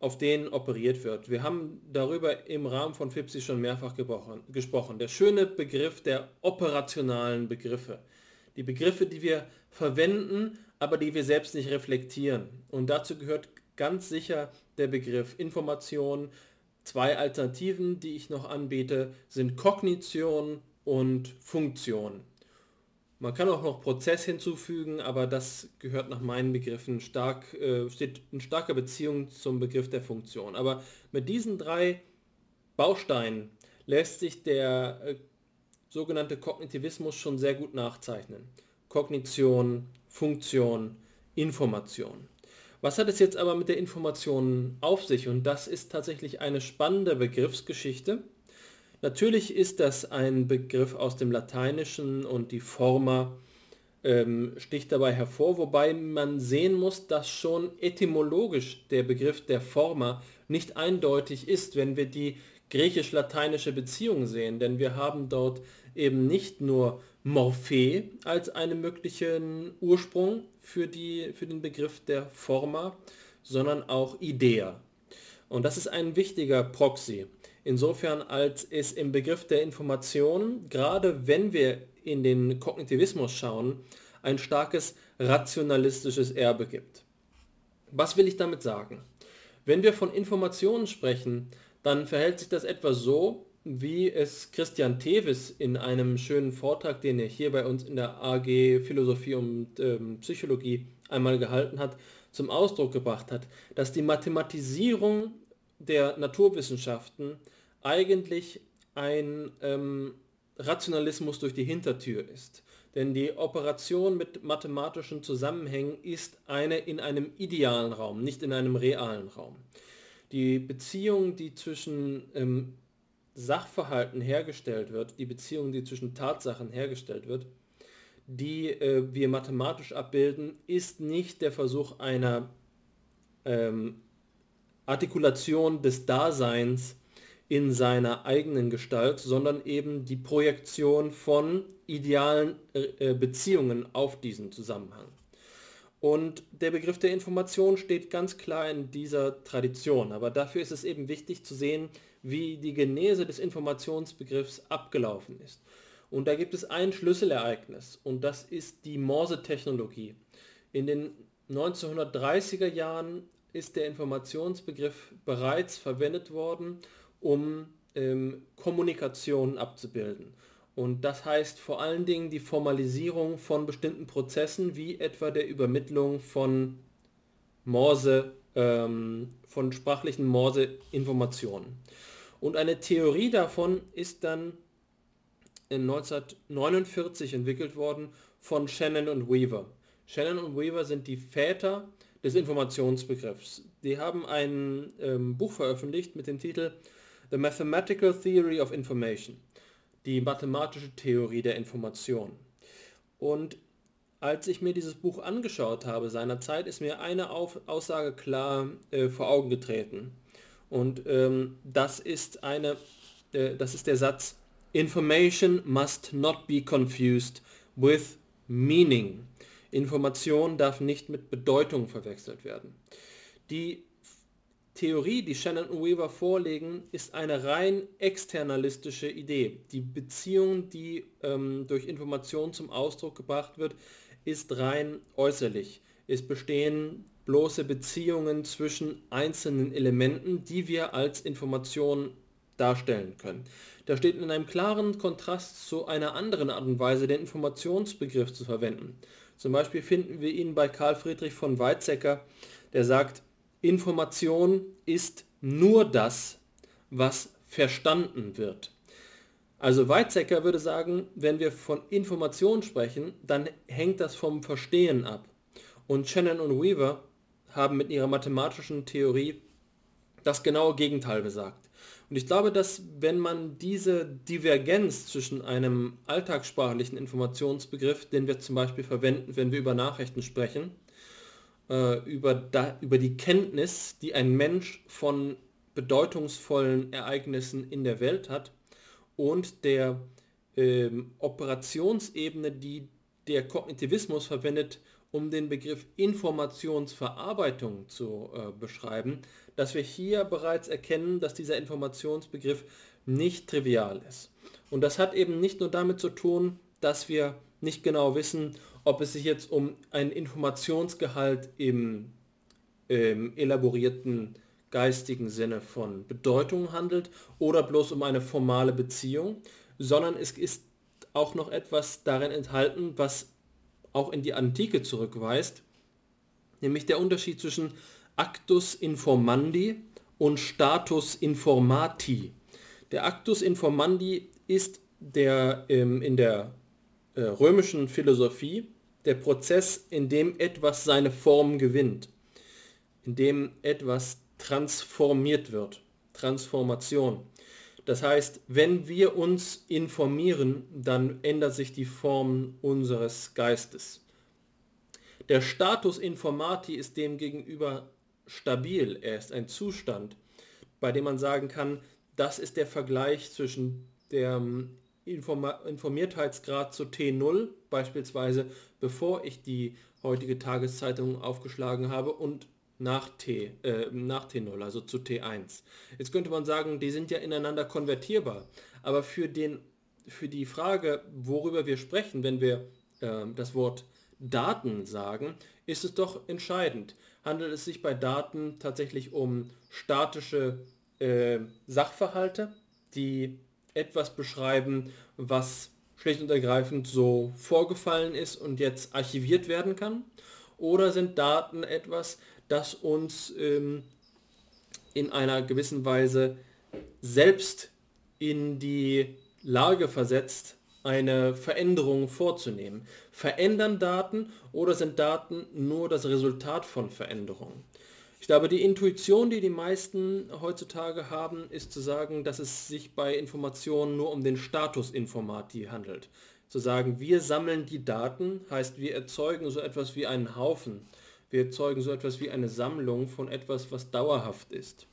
auf 0.00 0.18
denen 0.18 0.48
operiert 0.48 1.04
wird. 1.04 1.30
Wir 1.30 1.42
haben 1.42 1.80
darüber 1.92 2.46
im 2.46 2.66
Rahmen 2.66 2.94
von 2.94 3.10
FIPSI 3.10 3.40
schon 3.40 3.60
mehrfach 3.60 3.94
gesprochen. 3.94 4.98
Der 4.98 5.08
schöne 5.08 5.46
Begriff 5.46 6.02
der 6.02 6.28
operationalen 6.40 7.48
Begriffe. 7.48 8.00
Die 8.56 8.62
Begriffe, 8.62 9.06
die 9.06 9.22
wir 9.22 9.46
verwenden, 9.70 10.58
aber 10.78 10.98
die 10.98 11.14
wir 11.14 11.24
selbst 11.24 11.54
nicht 11.54 11.70
reflektieren. 11.70 12.48
Und 12.68 12.90
dazu 12.90 13.16
gehört 13.16 13.48
ganz 13.76 14.08
sicher 14.08 14.50
der 14.78 14.86
Begriff 14.88 15.34
Information, 15.38 16.30
Zwei 16.84 17.16
Alternativen, 17.16 17.98
die 17.98 18.14
ich 18.14 18.30
noch 18.30 18.48
anbiete, 18.48 19.14
sind 19.28 19.56
Kognition 19.56 20.60
und 20.84 21.28
Funktion. 21.40 22.20
Man 23.20 23.32
kann 23.32 23.48
auch 23.48 23.62
noch 23.62 23.80
Prozess 23.80 24.24
hinzufügen, 24.24 25.00
aber 25.00 25.26
das 25.26 25.70
gehört 25.78 26.10
nach 26.10 26.20
meinen 26.20 26.52
Begriffen 26.52 27.00
stark, 27.00 27.54
äh, 27.54 27.88
steht 27.88 28.20
in 28.32 28.40
starker 28.42 28.74
Beziehung 28.74 29.30
zum 29.30 29.60
Begriff 29.60 29.88
der 29.88 30.02
Funktion. 30.02 30.54
Aber 30.56 30.82
mit 31.10 31.26
diesen 31.28 31.56
drei 31.56 32.02
Bausteinen 32.76 33.50
lässt 33.86 34.20
sich 34.20 34.42
der 34.42 35.00
äh, 35.04 35.14
sogenannte 35.88 36.36
Kognitivismus 36.36 37.14
schon 37.14 37.38
sehr 37.38 37.54
gut 37.54 37.72
nachzeichnen. 37.72 38.46
Kognition, 38.88 39.88
Funktion, 40.06 40.96
Information. 41.34 42.28
Was 42.84 42.98
hat 42.98 43.08
es 43.08 43.18
jetzt 43.18 43.38
aber 43.38 43.54
mit 43.54 43.70
der 43.70 43.78
Information 43.78 44.76
auf 44.82 45.06
sich? 45.06 45.26
Und 45.26 45.44
das 45.44 45.68
ist 45.68 45.90
tatsächlich 45.90 46.42
eine 46.42 46.60
spannende 46.60 47.16
Begriffsgeschichte. 47.16 48.18
Natürlich 49.00 49.56
ist 49.56 49.80
das 49.80 50.12
ein 50.12 50.48
Begriff 50.48 50.94
aus 50.94 51.16
dem 51.16 51.32
Lateinischen 51.32 52.26
und 52.26 52.52
die 52.52 52.60
Forma 52.60 53.38
ähm, 54.02 54.52
sticht 54.58 54.92
dabei 54.92 55.14
hervor, 55.14 55.56
wobei 55.56 55.94
man 55.94 56.40
sehen 56.40 56.74
muss, 56.74 57.06
dass 57.06 57.26
schon 57.26 57.70
etymologisch 57.80 58.86
der 58.90 59.02
Begriff 59.02 59.46
der 59.46 59.62
Forma 59.62 60.22
nicht 60.48 60.76
eindeutig 60.76 61.48
ist, 61.48 61.76
wenn 61.76 61.96
wir 61.96 62.04
die 62.04 62.36
griechisch-lateinische 62.68 63.72
Beziehung 63.72 64.26
sehen, 64.26 64.58
denn 64.58 64.78
wir 64.78 64.94
haben 64.94 65.30
dort 65.30 65.62
eben 65.94 66.26
nicht 66.26 66.60
nur 66.60 67.00
Morphe 67.22 68.10
als 68.24 68.50
einen 68.50 68.82
möglichen 68.82 69.72
Ursprung 69.80 70.42
für, 70.64 70.88
die, 70.88 71.32
für 71.34 71.46
den 71.46 71.60
Begriff 71.60 72.00
der 72.00 72.26
Forma, 72.26 72.96
sondern 73.42 73.82
auch 73.88 74.20
Idea. 74.20 74.80
Und 75.48 75.62
das 75.62 75.76
ist 75.76 75.88
ein 75.88 76.16
wichtiger 76.16 76.64
Proxy. 76.64 77.26
Insofern 77.62 78.22
als 78.22 78.64
es 78.64 78.92
im 78.92 79.12
Begriff 79.12 79.46
der 79.46 79.62
Information, 79.62 80.68
gerade 80.68 81.26
wenn 81.26 81.52
wir 81.52 81.82
in 82.02 82.22
den 82.22 82.58
Kognitivismus 82.60 83.32
schauen, 83.32 83.80
ein 84.22 84.38
starkes 84.38 84.94
rationalistisches 85.18 86.30
Erbe 86.30 86.66
gibt. 86.66 87.04
Was 87.90 88.16
will 88.16 88.26
ich 88.26 88.36
damit 88.36 88.62
sagen? 88.62 89.02
Wenn 89.64 89.82
wir 89.82 89.92
von 89.92 90.12
Informationen 90.12 90.86
sprechen, 90.86 91.50
dann 91.82 92.06
verhält 92.06 92.38
sich 92.38 92.48
das 92.48 92.64
etwa 92.64 92.92
so, 92.92 93.46
wie 93.64 94.12
es 94.12 94.52
Christian 94.52 94.98
Tevis 94.98 95.50
in 95.50 95.78
einem 95.78 96.18
schönen 96.18 96.52
Vortrag, 96.52 97.00
den 97.00 97.18
er 97.18 97.26
hier 97.26 97.50
bei 97.50 97.64
uns 97.64 97.82
in 97.82 97.96
der 97.96 98.22
AG 98.22 98.44
Philosophie 98.84 99.34
und 99.34 99.80
ähm, 99.80 100.20
Psychologie 100.20 100.86
einmal 101.08 101.38
gehalten 101.38 101.78
hat, 101.78 101.96
zum 102.30 102.50
Ausdruck 102.50 102.92
gebracht 102.92 103.32
hat, 103.32 103.46
dass 103.74 103.92
die 103.92 104.02
Mathematisierung 104.02 105.32
der 105.78 106.18
Naturwissenschaften 106.18 107.36
eigentlich 107.82 108.60
ein 108.94 109.50
ähm, 109.62 110.14
Rationalismus 110.58 111.38
durch 111.38 111.54
die 111.54 111.64
Hintertür 111.64 112.28
ist. 112.28 112.62
Denn 112.94 113.14
die 113.14 113.32
Operation 113.36 114.16
mit 114.16 114.44
mathematischen 114.44 115.22
Zusammenhängen 115.22 115.96
ist 116.02 116.38
eine 116.46 116.78
in 116.78 117.00
einem 117.00 117.32
idealen 117.38 117.92
Raum, 117.92 118.22
nicht 118.22 118.42
in 118.42 118.52
einem 118.52 118.76
realen 118.76 119.28
Raum. 119.28 119.56
Die 120.32 120.58
Beziehung, 120.58 121.34
die 121.34 121.54
zwischen 121.54 122.30
ähm, 122.34 122.74
Sachverhalten 123.34 124.20
hergestellt 124.20 124.92
wird, 124.92 125.18
die 125.18 125.26
Beziehung, 125.26 125.72
die 125.72 125.84
zwischen 125.84 126.14
Tatsachen 126.14 126.70
hergestellt 126.70 127.26
wird, 127.26 127.46
die 128.26 128.70
äh, 128.70 129.12
wir 129.12 129.28
mathematisch 129.28 129.92
abbilden, 129.92 130.56
ist 130.66 131.00
nicht 131.00 131.42
der 131.42 131.52
Versuch 131.52 131.98
einer 131.98 132.48
ähm, 133.44 134.00
Artikulation 134.86 135.82
des 135.82 136.06
Daseins 136.06 136.96
in 137.48 137.72
seiner 137.72 138.24
eigenen 138.24 138.70
Gestalt, 138.70 139.18
sondern 139.18 139.64
eben 139.64 140.04
die 140.04 140.16
Projektion 140.16 141.10
von 141.10 141.64
idealen 141.86 142.56
äh, 142.72 143.14
Beziehungen 143.14 143.86
auf 143.94 144.20
diesen 144.20 144.52
Zusammenhang. 144.52 145.08
Und 146.00 146.42
der 146.52 146.70
Begriff 146.70 146.98
der 146.98 147.12
Information 147.12 147.76
steht 147.76 148.10
ganz 148.10 148.36
klar 148.36 148.70
in 148.70 148.90
dieser 148.90 149.42
Tradition, 149.44 150.12
aber 150.12 150.30
dafür 150.30 150.60
ist 150.60 150.70
es 150.70 150.84
eben 150.84 151.08
wichtig 151.08 151.44
zu 151.44 151.54
sehen, 151.54 151.88
wie 152.24 152.56
die 152.56 152.72
Genese 152.72 153.26
des 153.26 153.38
Informationsbegriffs 153.38 154.62
abgelaufen 154.70 155.38
ist. 155.40 155.62
Und 156.10 156.26
da 156.26 156.34
gibt 156.34 156.54
es 156.54 156.64
ein 156.64 156.92
Schlüsselereignis 156.92 158.00
und 158.02 158.24
das 158.24 158.42
ist 158.42 158.84
die 158.84 158.98
Morse-Technologie. 158.98 160.14
In 160.72 160.86
den 160.86 161.10
1930er 161.50 162.66
Jahren 162.66 163.28
ist 163.52 163.76
der 163.76 163.86
Informationsbegriff 163.86 165.12
bereits 165.24 165.76
verwendet 165.76 166.32
worden, 166.32 166.78
um 167.20 167.66
ähm, 167.94 168.42
Kommunikation 168.56 169.58
abzubilden. 169.58 170.34
Und 170.74 171.02
das 171.02 171.24
heißt 171.24 171.60
vor 171.60 171.80
allen 171.80 172.06
Dingen 172.06 172.30
die 172.30 172.40
Formalisierung 172.40 173.38
von 173.38 173.66
bestimmten 173.66 174.06
Prozessen, 174.06 174.76
wie 174.76 174.98
etwa 174.98 175.30
der 175.30 175.46
Übermittlung 175.46 176.20
von 176.20 176.78
Morse, 177.64 178.32
ähm, 178.56 179.34
von 179.46 179.72
sprachlichen 179.72 180.24
Morse-Informationen. 180.26 181.78
Und 182.44 182.58
eine 182.58 182.78
Theorie 182.78 183.30
davon 183.30 183.80
ist 183.94 184.22
dann 184.22 184.52
in 185.70 185.88
1949 185.88 187.32
entwickelt 187.32 187.74
worden 187.74 188.10
von 188.38 188.68
Shannon 188.68 189.08
und 189.08 189.30
Weaver. 189.30 189.64
Shannon 190.04 190.44
und 190.44 190.54
Weaver 190.54 190.84
sind 190.84 191.06
die 191.06 191.16
Väter 191.16 191.88
des 192.22 192.34
Informationsbegriffs. 192.34 193.62
Die 193.82 193.96
haben 193.96 194.26
ein 194.26 194.92
ähm, 195.00 195.38
Buch 195.38 195.52
veröffentlicht 195.52 196.16
mit 196.16 196.26
dem 196.26 196.38
Titel 196.38 196.72
The 197.30 197.38
Mathematical 197.38 198.12
Theory 198.12 198.60
of 198.60 198.72
Information, 198.72 199.38
die 200.04 200.20
mathematische 200.20 200.94
Theorie 200.96 201.40
der 201.40 201.56
Information. 201.56 202.30
Und 203.18 203.56
als 204.20 204.48
ich 204.48 204.60
mir 204.60 204.74
dieses 204.74 204.96
Buch 204.96 205.18
angeschaut 205.20 205.86
habe 205.86 206.10
seinerzeit, 206.10 206.66
ist 206.66 206.82
mir 206.82 207.00
eine 207.00 207.30
Auf 207.30 207.58
Aussage 207.64 208.12
klar 208.12 208.68
äh, 208.90 209.08
vor 209.08 209.30
Augen 209.30 209.48
getreten. 209.48 210.12
Und 210.74 211.02
ähm, 211.06 211.58
das 211.62 212.00
ist 212.00 212.42
eine, 212.42 212.76
äh, 213.32 213.54
das 213.54 213.74
ist 213.74 213.86
der 213.86 213.96
Satz, 213.96 214.36
Information 214.72 215.62
must 215.64 216.12
not 216.12 216.48
be 216.48 216.62
confused 216.62 217.42
with 217.76 218.18
meaning. 218.48 219.24
Information 219.70 220.58
darf 220.58 220.80
nicht 220.80 221.08
mit 221.08 221.30
Bedeutung 221.30 221.86
verwechselt 221.86 222.44
werden. 222.44 222.74
Die 223.50 223.84
Theorie, 224.74 225.22
die 225.22 225.36
Shannon 225.36 225.66
und 225.66 225.84
Weaver 225.84 226.08
vorlegen, 226.08 226.82
ist 226.90 227.14
eine 227.14 227.44
rein 227.44 227.82
externalistische 228.00 229.08
Idee. 229.08 229.60
Die 229.70 229.80
Beziehung, 229.80 230.70
die 230.70 231.04
ähm, 231.22 231.68
durch 231.68 231.86
Information 231.86 232.52
zum 232.52 232.70
Ausdruck 232.70 233.14
gebracht 233.14 233.58
wird, 233.58 233.76
ist 234.24 234.58
rein 234.58 234.98
äußerlich. 235.16 235.82
Es 236.08 236.26
bestehen 236.26 237.04
bloße 237.26 237.64
Beziehungen 237.64 238.44
zwischen 238.44 239.02
einzelnen 239.10 239.72
Elementen, 239.72 240.44
die 240.44 240.68
wir 240.68 240.94
als 240.94 241.20
Information 241.20 242.10
darstellen 242.56 243.16
können. 243.18 243.44
Das 243.86 243.98
steht 243.98 244.16
in 244.16 244.30
einem 244.30 244.46
klaren 244.46 244.98
Kontrast 244.98 245.68
zu 245.68 245.86
einer 245.86 246.14
anderen 246.14 246.50
Art 246.50 246.64
und 246.64 246.78
Weise, 246.78 247.06
den 247.06 247.20
Informationsbegriff 247.20 248.32
zu 248.32 248.44
verwenden. 248.44 248.98
Zum 249.36 249.52
Beispiel 249.52 249.82
finden 249.82 250.20
wir 250.20 250.30
ihn 250.30 250.54
bei 250.54 250.68
Karl 250.68 250.94
Friedrich 250.94 251.34
von 251.34 251.58
Weizsäcker, 251.58 252.24
der 252.72 252.84
sagt, 252.84 253.22
Information 253.60 254.62
ist 254.86 255.24
nur 255.40 255.84
das, 255.84 256.38
was 256.90 257.30
verstanden 257.46 258.36
wird. 258.36 258.70
Also 259.58 259.88
Weizsäcker 259.88 260.44
würde 260.44 260.58
sagen, 260.58 261.08
wenn 261.14 261.38
wir 261.38 261.50
von 261.50 261.80
Information 261.90 262.62
sprechen, 262.62 263.14
dann 263.22 263.48
hängt 263.66 264.00
das 264.00 264.14
vom 264.14 264.42
Verstehen 264.42 265.04
ab. 265.04 265.28
Und 265.86 266.08
Shannon 266.08 266.40
und 266.40 266.62
Weaver 266.62 267.02
haben 267.54 267.76
mit 267.76 267.90
ihrer 267.90 268.06
mathematischen 268.06 268.84
Theorie 268.84 269.40
das 270.22 270.42
genaue 270.42 270.74
Gegenteil 270.74 271.22
besagt. 271.22 271.68
Und 272.10 272.16
ich 272.16 272.26
glaube, 272.26 272.52
dass 272.52 272.82
wenn 272.98 273.18
man 273.18 273.58
diese 273.58 274.04
Divergenz 274.06 275.06
zwischen 275.06 275.42
einem 275.42 275.98
alltagssprachlichen 276.06 276.98
Informationsbegriff, 276.98 278.06
den 278.06 278.26
wir 278.26 278.38
zum 278.38 278.54
Beispiel 278.54 278.84
verwenden, 278.84 279.36
wenn 279.36 279.52
wir 279.52 279.58
über 279.58 279.74
Nachrichten 279.74 280.22
sprechen, 280.22 280.72
äh, 281.70 281.98
über, 282.08 282.34
da, 282.34 282.76
über 282.80 282.98
die 282.98 283.16
Kenntnis, 283.16 283.98
die 283.98 284.14
ein 284.14 284.36
Mensch 284.36 284.84
von 284.86 285.36
bedeutungsvollen 285.74 286.92
Ereignissen 286.92 287.70
in 287.70 287.84
der 287.84 288.00
Welt 288.00 288.28
hat 288.30 288.52
und 289.16 289.64
der 289.64 290.00
ähm, 290.56 291.12
Operationsebene, 291.18 292.52
die 292.52 292.88
der 293.26 293.48
Kognitivismus 293.48 294.26
verwendet, 294.26 294.78
um 295.14 295.30
den 295.30 295.48
Begriff 295.48 295.86
Informationsverarbeitung 295.94 297.88
zu 297.88 298.30
äh, 298.34 298.50
beschreiben, 298.50 299.20
dass 299.54 299.72
wir 299.72 299.82
hier 299.82 300.24
bereits 300.24 300.66
erkennen, 300.66 301.20
dass 301.20 301.34
dieser 301.34 301.56
Informationsbegriff 301.56 302.64
nicht 303.06 303.48
trivial 303.48 304.02
ist. 304.08 304.32
Und 304.70 304.80
das 304.80 304.98
hat 304.98 305.14
eben 305.14 305.38
nicht 305.38 305.60
nur 305.60 305.70
damit 305.70 306.00
zu 306.00 306.08
tun, 306.08 306.58
dass 306.80 307.08
wir 307.08 307.36
nicht 307.60 307.84
genau 307.84 308.16
wissen, 308.16 308.56
ob 308.82 309.00
es 309.00 309.12
sich 309.12 309.22
jetzt 309.22 309.52
um 309.52 309.76
einen 309.92 310.10
Informationsgehalt 310.10 311.48
im 311.58 312.10
ähm, 312.88 313.34
elaborierten 313.36 314.34
geistigen 314.72 315.28
Sinne 315.28 315.60
von 315.60 316.08
Bedeutung 316.08 316.72
handelt 316.72 317.08
oder 317.38 317.62
bloß 317.62 317.92
um 317.92 318.02
eine 318.02 318.20
formale 318.20 318.72
Beziehung, 318.72 319.42
sondern 319.78 320.16
es 320.16 320.32
ist 320.32 320.64
auch 321.12 321.36
noch 321.36 321.52
etwas 321.52 322.02
darin 322.02 322.32
enthalten, 322.32 322.94
was 322.96 323.33
auch 323.94 324.12
in 324.12 324.20
die 324.20 324.34
Antike 324.34 324.82
zurückweist, 324.82 325.62
nämlich 326.60 326.84
der 326.84 327.00
Unterschied 327.00 327.40
zwischen 327.40 327.72
Actus 328.16 328.74
informandi 328.74 329.76
und 330.18 330.38
Status 330.38 331.14
informati. 331.14 332.32
Der 332.90 333.06
Actus 333.06 333.40
informandi 333.40 334.28
ist 334.46 334.80
der 335.00 335.64
ähm, 335.68 336.02
in 336.02 336.16
der 336.16 336.54
äh, 337.14 337.22
römischen 337.22 337.88
Philosophie 337.88 338.68
der 339.04 339.14
Prozess, 339.14 339.86
in 339.90 340.08
dem 340.08 340.38
etwas 340.38 340.84
seine 340.84 341.10
Form 341.10 341.58
gewinnt, 341.58 342.08
in 343.04 343.14
dem 343.14 343.52
etwas 343.62 344.18
transformiert 344.38 345.52
wird. 345.52 345.82
Transformation. 346.12 347.20
Das 347.84 348.02
heißt, 348.02 348.40
wenn 348.48 348.88
wir 348.88 349.16
uns 349.16 349.64
informieren, 349.68 350.64
dann 350.74 351.18
ändert 351.22 351.54
sich 351.54 351.72
die 351.72 351.84
Form 351.84 352.54
unseres 352.62 353.34
Geistes. 353.34 354.00
Der 355.28 355.40
Status 355.40 355.98
Informati 355.98 356.74
ist 356.74 356.96
demgegenüber 356.96 357.90
stabil. 358.26 358.98
Er 359.00 359.18
ist 359.18 359.32
ein 359.32 359.48
Zustand, 359.48 360.16
bei 360.80 360.92
dem 360.92 361.04
man 361.04 361.18
sagen 361.18 361.48
kann, 361.48 361.80
das 362.16 362.38
ist 362.38 362.56
der 362.56 362.66
Vergleich 362.66 363.32
zwischen 363.32 363.88
dem 364.12 364.70
Informiertheitsgrad 365.04 366.72
zu 366.72 366.84
T0, 366.84 367.48
beispielsweise 367.68 368.46
bevor 368.80 369.24
ich 369.24 369.42
die 369.42 369.76
heutige 370.02 370.38
Tageszeitung 370.38 371.20
aufgeschlagen 371.20 371.90
habe, 371.90 372.12
und 372.12 372.46
nach, 372.78 373.08
T, 373.18 373.52
äh, 373.62 373.86
nach 373.92 374.28
T0, 374.28 374.62
also 374.62 374.80
zu 374.80 374.98
T1. 374.98 375.62
Jetzt 375.98 376.12
könnte 376.12 376.30
man 376.30 376.44
sagen, 376.44 376.80
die 376.80 376.90
sind 376.90 377.10
ja 377.10 377.18
ineinander 377.18 377.64
konvertierbar. 377.64 378.46
Aber 378.82 379.02
für, 379.02 379.28
den, 379.28 379.60
für 380.08 380.28
die 380.28 380.44
Frage, 380.44 381.02
worüber 381.14 381.66
wir 381.66 381.76
sprechen, 381.76 382.22
wenn 382.22 382.40
wir 382.40 382.68
äh, 383.00 383.24
das 383.34 383.54
Wort 383.54 383.84
Daten 384.18 384.86
sagen, 384.86 385.34
ist 385.66 385.84
es 385.84 385.94
doch 385.94 386.28
entscheidend. 386.28 386.94
Handelt 387.24 387.52
es 387.52 387.64
sich 387.64 387.82
bei 387.82 387.94
Daten 387.94 388.58
tatsächlich 388.58 389.12
um 389.12 389.50
statische 389.70 390.58
äh, 390.98 391.40
Sachverhalte, 391.66 392.52
die 392.94 393.38
etwas 393.74 394.14
beschreiben, 394.14 394.92
was 395.16 395.70
schlicht 395.96 396.20
und 396.20 396.30
ergreifend 396.30 396.86
so 396.86 397.32
vorgefallen 397.36 398.14
ist 398.14 398.36
und 398.36 398.60
jetzt 398.60 398.94
archiviert 398.94 399.48
werden 399.48 399.76
kann? 399.76 400.04
Oder 400.56 400.92
sind 400.92 401.18
Daten 401.18 401.64
etwas, 401.64 402.18
das 402.48 402.74
uns 402.74 403.32
ähm, 403.38 403.82
in 404.92 405.10
einer 405.12 405.42
gewissen 405.42 405.84
Weise 405.84 406.36
selbst 407.00 407.70
in 408.18 408.58
die 408.58 409.16
Lage 409.42 409.88
versetzt, 409.88 410.56
eine 410.82 411.34
Veränderung 411.34 412.08
vorzunehmen. 412.08 412.86
Verändern 413.10 413.78
Daten 413.78 414.32
oder 414.52 414.74
sind 414.74 414.98
Daten 414.98 415.46
nur 415.54 415.88
das 415.88 416.04
Resultat 416.04 416.64
von 416.66 416.90
Veränderungen? 416.90 417.64
Ich 418.20 418.26
glaube, 418.26 418.48
die 418.48 418.62
Intuition, 418.62 419.28
die 419.28 419.42
die 419.42 419.50
meisten 419.50 420.30
heutzutage 420.40 421.10
haben, 421.10 421.50
ist 421.50 421.72
zu 421.72 421.80
sagen, 421.80 422.24
dass 422.24 422.38
es 422.38 422.68
sich 422.68 422.94
bei 422.94 423.14
Informationen 423.14 423.98
nur 423.98 424.10
um 424.12 424.24
den 424.24 424.38
Status 424.38 424.90
Informati 424.90 425.64
handelt. 425.64 426.08
Zu 426.48 426.58
sagen, 426.58 427.00
wir 427.00 427.20
sammeln 427.20 427.66
die 427.66 427.84
Daten, 427.84 428.40
heißt, 428.50 428.78
wir 428.78 428.94
erzeugen 428.94 429.50
so 429.50 429.60
etwas 429.60 429.96
wie 429.96 430.06
einen 430.06 430.36
Haufen. 430.36 430.88
Wir 431.34 431.46
erzeugen 431.46 431.82
so 431.82 431.90
etwas 431.90 432.20
wie 432.20 432.30
eine 432.30 432.48
Sammlung 432.48 433.08
von 433.08 433.26
etwas, 433.26 433.72
was 433.72 433.90
dauerhaft 433.90 434.52
ist. 434.52 434.86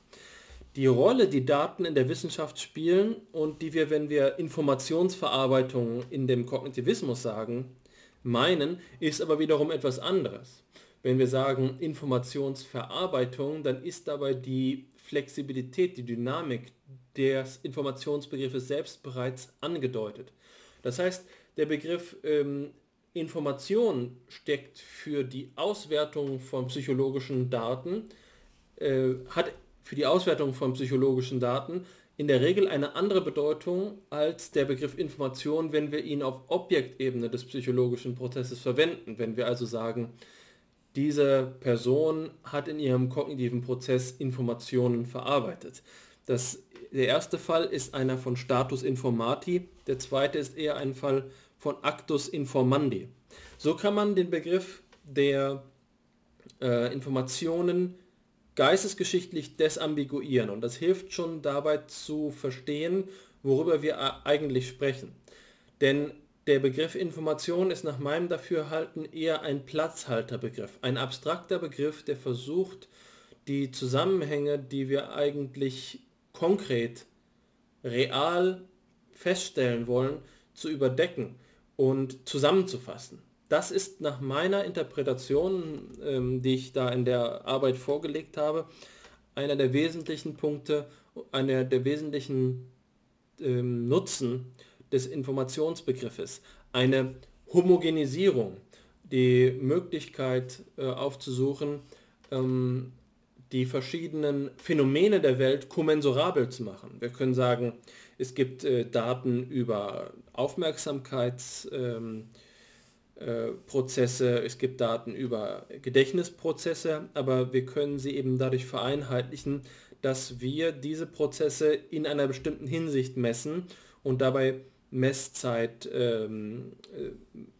Die 0.74 0.86
Rolle, 0.86 1.28
die 1.28 1.44
Daten 1.44 1.84
in 1.84 1.94
der 1.94 2.08
Wissenschaft 2.08 2.58
spielen 2.58 3.14
und 3.30 3.62
die 3.62 3.74
wir, 3.74 3.90
wenn 3.90 4.10
wir 4.10 4.40
Informationsverarbeitung 4.40 6.02
in 6.10 6.26
dem 6.26 6.44
Kognitivismus 6.44 7.22
sagen, 7.22 7.76
meinen, 8.24 8.80
ist 8.98 9.22
aber 9.22 9.38
wiederum 9.38 9.70
etwas 9.70 10.00
anderes. 10.00 10.64
Wenn 11.04 11.20
wir 11.20 11.28
sagen 11.28 11.76
Informationsverarbeitung, 11.78 13.62
dann 13.62 13.84
ist 13.84 14.08
dabei 14.08 14.34
die 14.34 14.88
Flexibilität, 14.96 15.96
die 15.96 16.04
Dynamik 16.04 16.72
des 17.16 17.60
Informationsbegriffes 17.62 18.66
selbst 18.66 19.04
bereits 19.04 19.52
angedeutet. 19.60 20.32
Das 20.82 20.98
heißt, 20.98 21.24
der 21.56 21.66
Begriff 21.66 22.16
ähm, 22.24 22.72
Information 23.14 24.16
steckt 24.28 24.78
für 24.78 25.24
die 25.24 25.50
Auswertung 25.56 26.40
von 26.40 26.66
psychologischen 26.68 27.50
Daten, 27.50 28.04
äh, 28.76 29.14
hat 29.30 29.52
für 29.82 29.96
die 29.96 30.06
Auswertung 30.06 30.54
von 30.54 30.72
psychologischen 30.72 31.40
Daten 31.40 31.84
in 32.16 32.28
der 32.28 32.40
Regel 32.40 32.68
eine 32.68 32.94
andere 32.94 33.20
Bedeutung 33.20 33.98
als 34.10 34.50
der 34.50 34.64
Begriff 34.64 34.96
Information, 34.98 35.72
wenn 35.72 35.92
wir 35.92 36.04
ihn 36.04 36.22
auf 36.22 36.40
Objektebene 36.48 37.28
des 37.28 37.44
psychologischen 37.44 38.14
Prozesses 38.14 38.60
verwenden. 38.60 39.18
Wenn 39.18 39.36
wir 39.36 39.46
also 39.46 39.66
sagen, 39.66 40.12
diese 40.94 41.54
Person 41.60 42.30
hat 42.44 42.68
in 42.68 42.78
ihrem 42.78 43.08
kognitiven 43.08 43.62
Prozess 43.62 44.12
Informationen 44.12 45.06
verarbeitet. 45.06 45.82
Das, 46.26 46.62
der 46.92 47.08
erste 47.08 47.38
Fall 47.38 47.64
ist 47.64 47.94
einer 47.94 48.18
von 48.18 48.36
Status 48.36 48.82
Informati, 48.82 49.68
der 49.86 49.98
zweite 49.98 50.38
ist 50.38 50.56
eher 50.56 50.76
ein 50.76 50.94
Fall 50.94 51.30
von 51.62 51.76
Actus 51.82 52.28
Informandi. 52.28 53.06
So 53.56 53.76
kann 53.76 53.94
man 53.94 54.16
den 54.16 54.30
Begriff 54.30 54.82
der 55.04 55.62
äh, 56.60 56.92
Informationen 56.92 57.94
geistesgeschichtlich 58.56 59.56
desambiguieren 59.56 60.50
und 60.50 60.60
das 60.60 60.74
hilft 60.74 61.12
schon 61.12 61.40
dabei 61.40 61.76
zu 61.76 62.32
verstehen, 62.32 63.04
worüber 63.44 63.80
wir 63.80 64.26
eigentlich 64.26 64.66
sprechen. 64.66 65.14
Denn 65.80 66.10
der 66.48 66.58
Begriff 66.58 66.96
Information 66.96 67.70
ist 67.70 67.84
nach 67.84 68.00
meinem 68.00 68.28
Dafürhalten 68.28 69.04
eher 69.04 69.42
ein 69.42 69.64
Platzhalterbegriff, 69.64 70.80
ein 70.82 70.96
abstrakter 70.96 71.60
Begriff, 71.60 72.02
der 72.02 72.16
versucht, 72.16 72.88
die 73.46 73.70
Zusammenhänge, 73.70 74.58
die 74.58 74.88
wir 74.88 75.14
eigentlich 75.14 76.00
konkret, 76.32 77.06
real 77.84 78.64
feststellen 79.12 79.86
wollen, 79.86 80.18
zu 80.54 80.68
überdecken 80.68 81.36
und 81.76 82.28
zusammenzufassen. 82.28 83.18
Das 83.48 83.70
ist 83.70 84.00
nach 84.00 84.20
meiner 84.20 84.64
Interpretation, 84.64 85.90
ähm, 86.02 86.42
die 86.42 86.54
ich 86.54 86.72
da 86.72 86.88
in 86.88 87.04
der 87.04 87.46
Arbeit 87.46 87.76
vorgelegt 87.76 88.36
habe, 88.36 88.66
einer 89.34 89.56
der 89.56 89.72
wesentlichen 89.72 90.36
Punkte, 90.36 90.86
einer 91.32 91.64
der 91.64 91.84
wesentlichen 91.84 92.70
ähm, 93.40 93.88
Nutzen 93.88 94.52
des 94.90 95.06
Informationsbegriffes, 95.06 96.42
eine 96.72 97.14
Homogenisierung, 97.52 98.56
die 99.04 99.50
Möglichkeit 99.60 100.62
äh, 100.78 100.86
aufzusuchen, 100.86 101.80
ähm, 102.30 102.92
die 103.52 103.66
verschiedenen 103.66 104.50
Phänomene 104.56 105.20
der 105.20 105.38
Welt 105.38 105.68
kommensurabel 105.68 106.48
zu 106.48 106.62
machen. 106.62 106.96
Wir 107.00 107.10
können 107.10 107.34
sagen, 107.34 107.74
es 108.18 108.34
gibt 108.34 108.64
äh, 108.64 108.88
Daten 108.88 109.44
über 109.44 110.12
Aufmerksamkeitsprozesse, 110.32 111.70
ähm, 111.70 112.28
äh, 114.40 114.46
es 114.46 114.58
gibt 114.58 114.80
Daten 114.80 115.14
über 115.14 115.66
Gedächtnisprozesse, 115.82 117.08
aber 117.14 117.52
wir 117.52 117.66
können 117.66 117.98
sie 117.98 118.16
eben 118.16 118.38
dadurch 118.38 118.66
vereinheitlichen, 118.66 119.62
dass 120.02 120.40
wir 120.40 120.72
diese 120.72 121.06
Prozesse 121.06 121.72
in 121.72 122.06
einer 122.06 122.26
bestimmten 122.26 122.66
Hinsicht 122.66 123.16
messen 123.16 123.64
und 124.02 124.20
dabei 124.20 124.60
Messzeit, 124.90 125.88
ähm, 125.92 126.72
äh, 126.92 127.10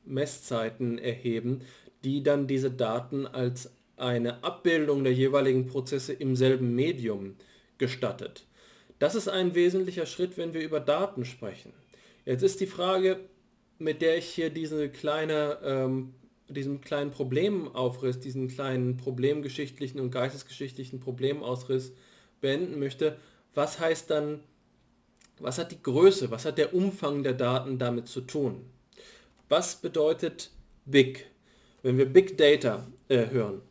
Messzeiten 0.05 0.99
erheben, 0.99 1.63
die 2.05 2.23
dann 2.23 2.47
diese 2.47 2.71
Daten 2.71 3.27
als 3.27 3.71
eine 3.97 4.43
Abbildung 4.43 5.05
der 5.05 5.15
jeweiligen 5.15 5.67
Prozesse 5.67 6.13
im 6.13 6.37
selben 6.37 6.75
Medium 6.75 7.37
gestattet. 7.79 8.45
Das 9.03 9.17
ist 9.17 9.27
ein 9.27 9.57
wesentlicher 9.57 10.07
Schritt, 10.07 10.39
wenn 10.39 10.55
wir 10.55 10.61
über 10.61 10.79
Daten 10.79 11.25
sprechen. 11.25 11.73
Jetzt 12.25 12.45
ist 12.45 12.61
die 12.61 12.69
Frage, 12.69 13.19
mit 13.81 14.01
der 14.01 14.17
ich 14.17 14.27
hier 14.27 14.49
diese 14.49 14.89
kleine, 14.91 15.59
ähm, 15.65 16.15
diesen 16.49 16.81
kleinen 16.81 17.11
Problemaufriss, 17.11 18.21
diesen 18.21 18.47
kleinen 18.47 18.97
problemgeschichtlichen 18.97 19.99
und 19.99 20.13
geistesgeschichtlichen 20.13 21.01
Problemausriss 21.01 21.91
beenden 22.41 22.79
möchte, 22.79 23.17
was 23.57 23.81
heißt 23.81 24.09
dann 24.09 24.39
was 25.41 25.59
hat 25.59 25.73
die 25.73 25.83
Größe, 25.83 26.31
was 26.31 26.45
hat 26.45 26.57
der 26.57 26.73
Umfang 26.73 27.25
der 27.25 27.33
Daten 27.33 27.81
damit 27.81 28.07
zu 28.07 28.21
tun? 28.21 28.67
Was 29.49 29.75
bedeutet 29.75 30.53
Big, 30.85 31.27
wenn 31.83 31.99
wir 31.99 32.07
Big 32.07 32.39
Data 32.39 32.87
äh, 33.09 33.27
hören? 33.31 33.63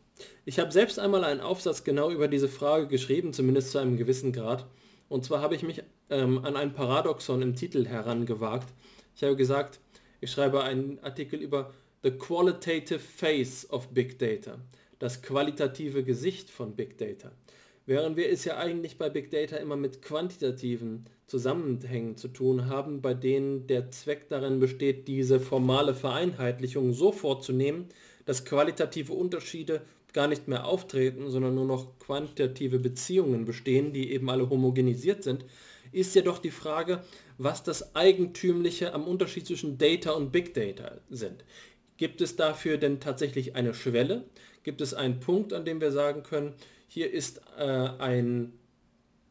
Ich 0.44 0.58
habe 0.58 0.72
selbst 0.72 0.98
einmal 0.98 1.24
einen 1.24 1.40
Aufsatz 1.40 1.84
genau 1.84 2.10
über 2.10 2.28
diese 2.28 2.48
Frage 2.50 2.86
geschrieben, 2.86 3.32
zumindest 3.32 3.70
zu 3.70 3.78
einem 3.78 3.96
gewissen 3.96 4.34
Grad. 4.34 4.66
Und 5.12 5.26
zwar 5.26 5.42
habe 5.42 5.54
ich 5.54 5.62
mich 5.62 5.82
ähm, 6.08 6.42
an 6.42 6.56
ein 6.56 6.72
Paradoxon 6.72 7.42
im 7.42 7.54
Titel 7.54 7.84
herangewagt. 7.84 8.72
Ich 9.14 9.22
habe 9.22 9.36
gesagt, 9.36 9.78
ich 10.22 10.30
schreibe 10.30 10.62
einen 10.62 10.98
Artikel 11.00 11.38
über 11.38 11.74
The 12.02 12.12
Qualitative 12.12 12.98
Face 12.98 13.68
of 13.68 13.88
Big 13.88 14.18
Data, 14.18 14.56
das 14.98 15.20
qualitative 15.20 16.02
Gesicht 16.02 16.48
von 16.48 16.76
Big 16.76 16.96
Data. 16.96 17.30
Während 17.84 18.16
wir 18.16 18.30
es 18.30 18.46
ja 18.46 18.56
eigentlich 18.56 18.96
bei 18.96 19.10
Big 19.10 19.30
Data 19.30 19.56
immer 19.56 19.76
mit 19.76 20.00
quantitativen 20.00 21.04
Zusammenhängen 21.26 22.16
zu 22.16 22.28
tun 22.28 22.70
haben, 22.70 23.02
bei 23.02 23.12
denen 23.12 23.66
der 23.66 23.90
Zweck 23.90 24.30
darin 24.30 24.60
besteht, 24.60 25.08
diese 25.08 25.40
formale 25.40 25.92
Vereinheitlichung 25.92 26.94
so 26.94 27.12
vorzunehmen, 27.12 27.90
dass 28.24 28.46
qualitative 28.46 29.12
Unterschiede 29.12 29.82
gar 30.12 30.28
nicht 30.28 30.48
mehr 30.48 30.66
auftreten, 30.66 31.30
sondern 31.30 31.54
nur 31.54 31.66
noch 31.66 31.98
quantitative 31.98 32.78
Beziehungen 32.78 33.44
bestehen, 33.44 33.92
die 33.92 34.12
eben 34.12 34.28
alle 34.30 34.48
homogenisiert 34.48 35.22
sind, 35.22 35.44
ist 35.90 36.14
ja 36.14 36.22
doch 36.22 36.38
die 36.38 36.50
Frage, 36.50 37.02
was 37.38 37.62
das 37.62 37.94
Eigentümliche 37.94 38.92
am 38.94 39.06
Unterschied 39.06 39.46
zwischen 39.46 39.78
Data 39.78 40.12
und 40.12 40.32
Big 40.32 40.54
Data 40.54 40.98
sind. 41.10 41.44
Gibt 41.96 42.20
es 42.20 42.36
dafür 42.36 42.78
denn 42.78 43.00
tatsächlich 43.00 43.54
eine 43.54 43.74
Schwelle? 43.74 44.24
Gibt 44.64 44.80
es 44.80 44.94
einen 44.94 45.20
Punkt, 45.20 45.52
an 45.52 45.64
dem 45.64 45.80
wir 45.80 45.92
sagen 45.92 46.22
können, 46.22 46.54
hier 46.88 47.10
ist 47.10 47.40
äh, 47.58 47.62
ein 47.62 48.52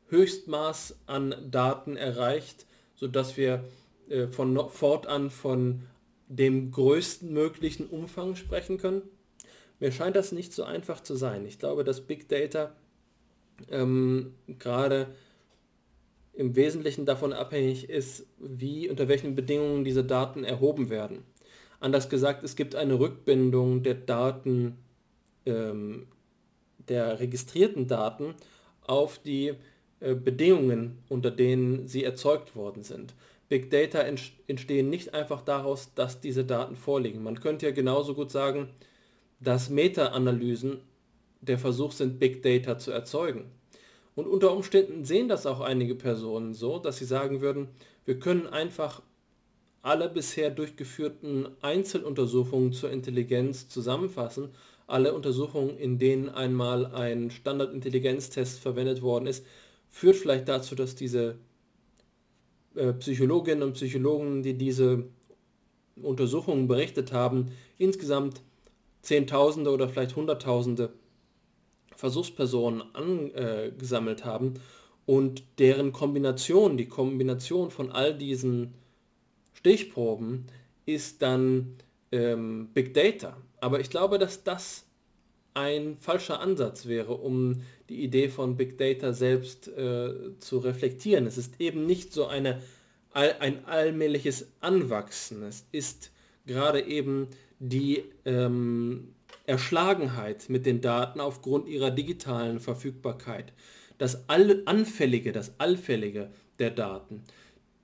Höchstmaß 0.10 1.00
an 1.06 1.36
Daten 1.50 1.96
erreicht, 1.96 2.66
sodass 2.96 3.38
wir 3.38 3.64
äh, 4.10 4.28
von 4.28 4.70
fortan 4.70 5.30
von 5.30 5.84
dem 6.28 6.72
größten 6.72 7.32
möglichen 7.32 7.88
Umfang 7.88 8.36
sprechen 8.36 8.78
können? 8.78 9.04
Mir 9.82 9.92
scheint 9.92 10.16
das 10.16 10.32
nicht 10.32 10.54
so 10.54 10.64
einfach 10.64 11.02
zu 11.02 11.16
sein. 11.16 11.46
Ich 11.48 11.58
glaube, 11.58 11.84
dass 11.84 12.02
Big 12.02 12.30
Data 12.30 12.72
ähm, 13.70 14.36
gerade 14.60 15.08
im 16.34 16.56
Wesentlichen 16.56 17.08
davon 17.08 17.34
abhängig 17.34 17.90
ist, 17.90 18.28
wie 18.38 18.90
unter 18.90 19.08
welchen 19.08 19.34
Bedingungen 19.34 19.84
diese 19.84 20.04
Daten 20.04 20.44
erhoben 20.44 20.92
werden. 20.92 21.24
Anders 21.80 22.10
gesagt, 22.10 22.44
es 22.44 22.56
gibt 22.56 22.76
eine 22.76 23.00
Rückbindung 23.00 23.82
der 23.82 23.96
Daten 23.96 24.78
ähm, 25.48 26.06
der 26.88 27.20
registrierten 27.20 27.88
Daten 27.88 28.36
auf 28.86 29.18
die 29.18 29.56
äh, 30.00 30.14
Bedingungen, 30.14 31.00
unter 31.10 31.32
denen 31.32 31.88
sie 31.88 32.04
erzeugt 32.04 32.56
worden 32.56 32.84
sind. 32.84 33.16
Big 33.50 33.72
Data 33.72 34.00
entstehen 34.00 34.92
nicht 34.92 35.16
einfach 35.16 35.42
daraus, 35.42 35.92
dass 35.96 36.22
diese 36.22 36.46
Daten 36.46 36.76
vorliegen. 36.76 37.24
Man 37.24 37.40
könnte 37.40 37.66
ja 37.66 37.72
genauso 37.72 38.14
gut 38.14 38.30
sagen, 38.30 38.70
dass 39.42 39.70
Meta-Analysen 39.70 40.80
der 41.42 41.58
Versuch 41.58 41.92
sind, 41.92 42.20
Big 42.20 42.42
Data 42.44 42.78
zu 42.78 42.92
erzeugen. 42.92 43.52
Und 44.16 44.28
unter 44.28 44.56
Umständen 44.56 45.06
sehen 45.06 45.28
das 45.28 45.46
auch 45.46 45.62
einige 45.62 45.96
Personen 45.96 46.54
so, 46.54 46.80
dass 46.80 46.98
sie 46.98 47.06
sagen 47.06 47.42
würden, 47.42 47.70
wir 48.06 48.20
können 48.20 48.48
einfach 48.48 49.02
alle 49.82 50.10
bisher 50.10 50.52
durchgeführten 50.52 51.48
Einzeluntersuchungen 51.62 52.72
zur 52.72 52.92
Intelligenz 52.92 53.68
zusammenfassen 53.68 54.50
alle 54.92 55.14
Untersuchungen, 55.14 55.78
in 55.78 55.98
denen 55.98 56.30
einmal 56.30 56.86
ein 56.88 57.32
Standardintelligenztest 57.32 58.60
verwendet 58.60 59.02
worden 59.02 59.26
ist, 59.26 59.46
führt 59.90 60.18
vielleicht 60.18 60.48
dazu, 60.48 60.76
dass 60.76 60.96
diese 60.96 61.38
äh, 62.76 62.94
Psychologinnen 62.94 63.64
und 63.64 63.74
Psychologen, 63.74 64.44
die 64.44 64.54
diese 64.54 65.06
Untersuchungen 66.02 66.68
berichtet 66.68 67.12
haben, 67.12 67.52
insgesamt 67.78 68.42
Zehntausende 69.02 69.72
oder 69.72 69.90
vielleicht 69.90 70.16
Hunderttausende 70.16 70.94
Versuchspersonen 71.96 72.84
angesammelt 72.96 74.26
haben 74.26 74.56
und 75.06 75.44
deren 75.60 75.92
Kombination, 75.92 76.78
die 76.78 76.88
Kombination 76.88 77.72
von 77.72 77.92
all 77.92 78.18
diesen 78.18 78.74
Stichproben 79.54 80.46
ist 80.86 81.22
dann 81.22 81.76
ähm, 82.12 82.70
Big 82.74 82.94
Data. 82.94 83.38
Aber 83.60 83.80
ich 83.80 83.90
glaube, 83.90 84.18
dass 84.20 84.44
das 84.44 84.86
ein 85.54 85.98
falscher 85.98 86.40
Ansatz 86.40 86.86
wäre, 86.86 87.14
um 87.14 87.62
die 87.90 88.04
Idee 88.04 88.30
von 88.30 88.56
Big 88.56 88.78
Data 88.78 89.14
selbst 89.14 89.68
äh, 89.68 90.38
zu 90.40 90.60
reflektieren. 90.60 91.28
Es 91.28 91.38
ist 91.38 91.60
eben 91.60 91.86
nicht 91.86 92.14
so 92.14 92.28
eine, 92.28 92.62
ein 93.12 93.66
allmähliches 93.66 94.48
Anwachsen. 94.62 95.44
Es 95.44 95.66
ist 95.72 96.12
gerade 96.46 96.82
eben 96.82 97.28
die 97.62 98.06
ähm, 98.26 99.14
Erschlagenheit 99.46 100.50
mit 100.50 100.66
den 100.66 100.82
Daten 100.82 101.20
aufgrund 101.20 101.68
ihrer 101.68 101.92
digitalen 101.92 102.60
Verfügbarkeit. 102.60 103.54
Das 104.00 104.28
All 104.28 104.64
Anfällige, 104.66 105.32
das 105.32 105.60
Allfällige 105.60 106.32
der 106.58 106.72
Daten, 106.72 107.22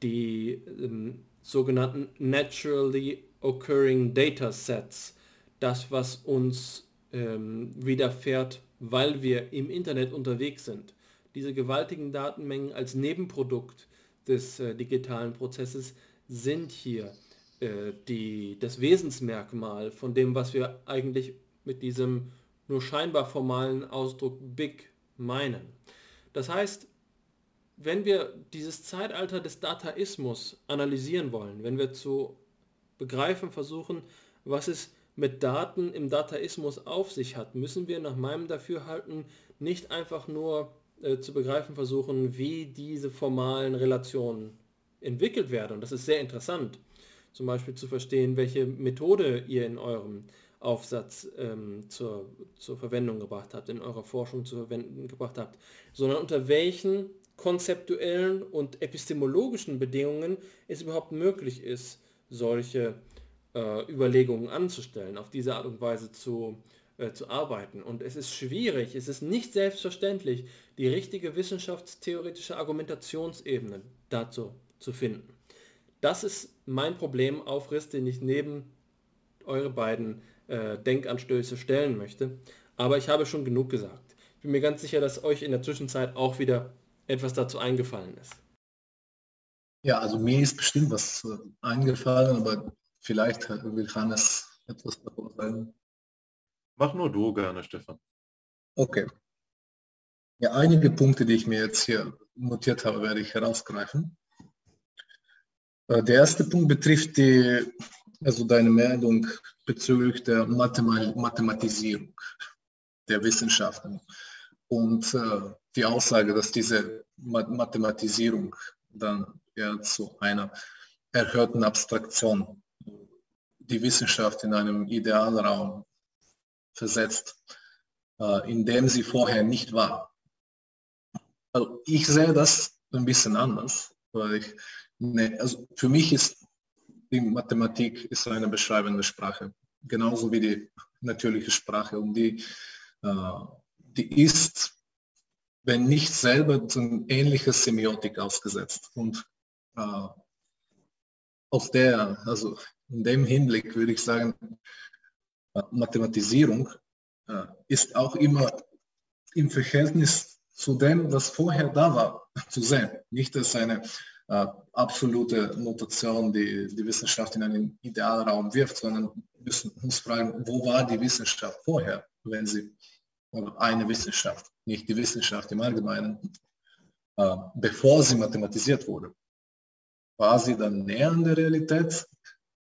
die 0.01 0.63
ähm, 0.79 1.19
sogenannten 1.43 2.09
Naturally 2.17 3.23
Occurring 3.41 4.15
Data 4.15 4.51
Sets, 4.51 5.15
das, 5.59 5.91
was 5.91 6.15
uns 6.15 6.87
ähm, 7.13 7.73
widerfährt, 7.77 8.61
weil 8.79 9.21
wir 9.21 9.53
im 9.53 9.69
Internet 9.69 10.11
unterwegs 10.11 10.65
sind. 10.65 10.95
Diese 11.35 11.53
gewaltigen 11.53 12.11
Datenmengen 12.11 12.73
als 12.73 12.95
Nebenprodukt 12.95 13.87
des 14.27 14.59
äh, 14.59 14.73
digitalen 14.73 15.33
Prozesses 15.33 15.93
sind 16.27 16.71
hier 16.71 17.13
äh, 17.59 17.93
die, 18.07 18.57
das 18.59 18.81
Wesensmerkmal 18.81 19.91
von 19.91 20.13
dem, 20.13 20.35
was 20.35 20.53
wir 20.53 20.81
eigentlich 20.85 21.33
mit 21.65 21.81
diesem 21.81 22.31
nur 22.67 22.81
scheinbar 22.81 23.25
formalen 23.25 23.85
Ausdruck 23.85 24.37
Big 24.55 24.91
meinen. 25.17 25.73
Das 26.33 26.49
heißt, 26.49 26.87
wenn 27.77 28.05
wir 28.05 28.33
dieses 28.53 28.83
Zeitalter 28.83 29.39
des 29.39 29.59
Dataismus 29.59 30.61
analysieren 30.67 31.31
wollen, 31.31 31.63
wenn 31.63 31.77
wir 31.77 31.93
zu 31.93 32.37
begreifen 32.97 33.51
versuchen, 33.51 34.01
was 34.43 34.67
es 34.67 34.91
mit 35.15 35.43
Daten 35.43 35.93
im 35.93 36.09
Dataismus 36.09 36.85
auf 36.85 37.11
sich 37.11 37.37
hat, 37.37 37.55
müssen 37.55 37.87
wir 37.87 37.99
nach 37.99 38.15
meinem 38.15 38.47
Dafürhalten 38.47 39.25
nicht 39.59 39.91
einfach 39.91 40.27
nur 40.27 40.71
äh, 41.01 41.19
zu 41.19 41.33
begreifen 41.33 41.75
versuchen, 41.75 42.37
wie 42.37 42.65
diese 42.65 43.09
formalen 43.09 43.75
Relationen 43.75 44.57
entwickelt 45.01 45.51
werden. 45.51 45.73
Und 45.73 45.81
das 45.81 45.91
ist 45.91 46.05
sehr 46.05 46.19
interessant, 46.19 46.79
zum 47.37 47.45
Beispiel 47.45 47.75
zu 47.75 47.87
verstehen, 47.87 48.35
welche 48.35 48.65
Methode 48.65 49.43
ihr 49.47 49.67
in 49.67 49.77
eurem 49.77 50.23
Aufsatz 50.59 51.27
ähm, 51.37 51.87
zur, 51.87 52.25
zur 52.55 52.79
Verwendung 52.79 53.19
gebracht 53.19 53.53
habt, 53.53 53.69
in 53.69 53.79
eurer 53.79 54.03
Forschung 54.03 54.43
zu 54.43 54.55
verwenden 54.55 55.07
gebracht 55.07 55.37
habt, 55.37 55.55
sondern 55.93 56.17
unter 56.17 56.47
welchen 56.47 57.11
konzeptuellen 57.35 58.41
und 58.41 58.81
epistemologischen 58.81 59.77
Bedingungen 59.77 60.37
es 60.67 60.81
überhaupt 60.81 61.11
möglich 61.11 61.61
ist, 61.61 61.99
solche 62.31 62.95
äh, 63.53 63.83
Überlegungen 63.83 64.49
anzustellen, 64.49 65.19
auf 65.19 65.29
diese 65.29 65.53
Art 65.53 65.67
und 65.67 65.79
Weise 65.79 66.11
zu, 66.11 66.57
äh, 66.97 67.11
zu 67.11 67.29
arbeiten. 67.29 67.83
Und 67.83 68.01
es 68.01 68.15
ist 68.15 68.33
schwierig, 68.33 68.95
es 68.95 69.07
ist 69.07 69.21
nicht 69.21 69.53
selbstverständlich, 69.53 70.45
die 70.79 70.87
richtige 70.87 71.35
wissenschaftstheoretische 71.35 72.57
Argumentationsebene 72.57 73.83
dazu 74.09 74.55
zu 74.79 74.91
finden. 74.91 75.37
Das 76.01 76.23
ist 76.23 76.56
mein 76.67 76.97
Problemaufriss, 76.97 77.89
den 77.89 78.05
ich 78.05 78.21
neben 78.21 78.71
eure 79.45 79.69
beiden 79.69 80.21
äh, 80.47 80.77
Denkanstöße 80.77 81.57
stellen 81.57 81.97
möchte. 81.97 82.37
Aber 82.75 82.97
ich 82.97 83.09
habe 83.09 83.25
schon 83.25 83.45
genug 83.45 83.69
gesagt. 83.69 84.15
Ich 84.35 84.43
bin 84.43 84.51
mir 84.51 84.61
ganz 84.61 84.81
sicher, 84.81 84.99
dass 84.99 85.23
euch 85.23 85.41
in 85.41 85.51
der 85.51 85.61
Zwischenzeit 85.61 86.15
auch 86.15 86.37
wieder 86.39 86.73
etwas 87.07 87.33
dazu 87.33 87.57
eingefallen 87.57 88.15
ist. 88.17 88.33
Ja, 89.83 89.99
also 89.99 90.19
mir 90.19 90.39
ist 90.39 90.57
bestimmt 90.57 90.91
was 90.91 91.23
äh, 91.23 91.37
eingefallen, 91.61 92.37
aber 92.37 92.71
vielleicht 92.99 93.49
will 93.49 93.87
Hannes 93.93 94.61
etwas 94.67 95.01
davon 95.01 95.33
sagen. 95.35 95.73
Mach 96.75 96.93
nur 96.93 97.11
du 97.11 97.33
gerne, 97.33 97.63
Stefan. 97.63 97.97
Okay. 98.75 99.07
Ja, 100.39 100.51
einige 100.51 100.91
Punkte, 100.91 101.25
die 101.25 101.33
ich 101.33 101.47
mir 101.47 101.59
jetzt 101.59 101.83
hier 101.83 102.15
notiert 102.35 102.85
habe, 102.85 103.01
werde 103.01 103.21
ich 103.21 103.33
herausgreifen. 103.33 104.17
Äh, 105.87 106.03
der 106.03 106.15
erste 106.15 106.43
Punkt 106.43 106.67
betrifft 106.67 107.17
die, 107.17 107.65
also 108.23 108.43
deine 108.43 108.69
Meldung 108.69 109.27
bezüglich 109.65 110.23
der 110.23 110.45
Mathematisierung 110.45 112.13
der 113.07 113.23
Wissenschaften 113.23 114.01
und 114.67 115.13
äh, 115.13 115.41
die 115.75 115.85
Aussage, 115.85 116.33
dass 116.33 116.51
diese 116.51 117.05
Mathematisierung 117.17 118.55
dann 118.89 119.39
ja 119.55 119.79
zu 119.81 120.17
einer 120.19 120.51
erhöhten 121.11 121.63
Abstraktion 121.63 122.61
die 123.59 123.81
Wissenschaft 123.81 124.43
in 124.43 124.53
einem 124.53 124.87
Idealraum 124.87 125.85
versetzt, 126.73 127.35
äh, 128.19 128.51
in 128.51 128.65
dem 128.65 128.87
sie 128.87 129.03
vorher 129.03 129.43
nicht 129.43 129.73
war. 129.73 130.13
Also 131.53 131.81
ich 131.85 132.07
sehe 132.07 132.33
das 132.33 132.79
ein 132.93 133.05
bisschen 133.05 133.35
anders, 133.35 133.95
weil 134.11 134.35
ich, 134.35 134.55
ne, 134.99 135.37
also 135.39 135.67
für 135.75 135.89
mich 135.89 136.13
ist 136.13 136.47
die 137.11 137.21
Mathematik 137.21 138.05
ist 138.05 138.27
eine 138.27 138.47
beschreibende 138.47 139.03
Sprache, 139.03 139.53
genauso 139.83 140.31
wie 140.31 140.39
die 140.39 140.71
natürliche 141.01 141.51
Sprache. 141.51 141.99
Und 141.99 142.13
die, 142.13 142.43
äh, 143.01 143.39
die 143.77 144.21
ist, 144.21 144.75
wenn 145.63 145.85
nicht 145.85 146.13
selber, 146.13 146.67
so 146.67 146.79
ein 146.79 147.05
ähnliches 147.07 147.63
Semiotik 147.63 148.19
ausgesetzt. 148.19 148.91
Und 148.93 149.25
äh, 149.75 150.07
aus 151.49 151.71
der, 151.71 152.17
also 152.25 152.57
in 152.89 153.03
dem 153.03 153.25
Hinblick 153.25 153.75
würde 153.75 153.93
ich 153.93 154.03
sagen, 154.03 154.35
äh, 155.53 155.61
Mathematisierung 155.71 156.69
ist 157.67 157.93
auch 157.97 158.15
immer 158.15 158.49
im 159.33 159.49
Verhältnis 159.49 160.39
zu 160.53 160.77
dem, 160.77 161.11
was 161.11 161.29
vorher 161.29 161.67
da 161.67 161.93
war, 161.93 162.31
zu 162.47 162.61
sehen. 162.61 162.89
Nicht 163.09 163.35
als 163.35 163.53
eine 163.53 163.83
äh, 164.27 164.45
absolute 164.73 165.55
Notation, 165.57 166.33
die 166.33 166.67
die 166.67 166.85
Wissenschaft 166.85 167.35
in 167.35 167.43
einen 167.43 167.79
Idealraum 167.81 168.53
wirft, 168.53 168.77
sondern 168.77 169.11
müssen 169.39 169.71
uns 169.81 169.99
fragen, 169.99 170.45
wo 170.45 170.65
war 170.65 170.85
die 170.85 170.99
Wissenschaft 170.99 171.59
vorher, 171.63 172.05
wenn 172.23 172.45
sie, 172.45 172.75
eine 173.57 173.87
Wissenschaft, 173.87 174.51
nicht 174.65 174.87
die 174.89 174.95
Wissenschaft 174.95 175.51
im 175.51 175.61
Allgemeinen, 175.61 176.17
äh, 177.17 177.35
bevor 177.55 178.03
sie 178.03 178.15
mathematisiert 178.15 178.87
wurde. 178.87 179.13
War 180.17 180.39
sie 180.39 180.57
dann 180.57 180.85
näher 180.85 181.11
an 181.11 181.23
der 181.23 181.37
Realität 181.37 182.05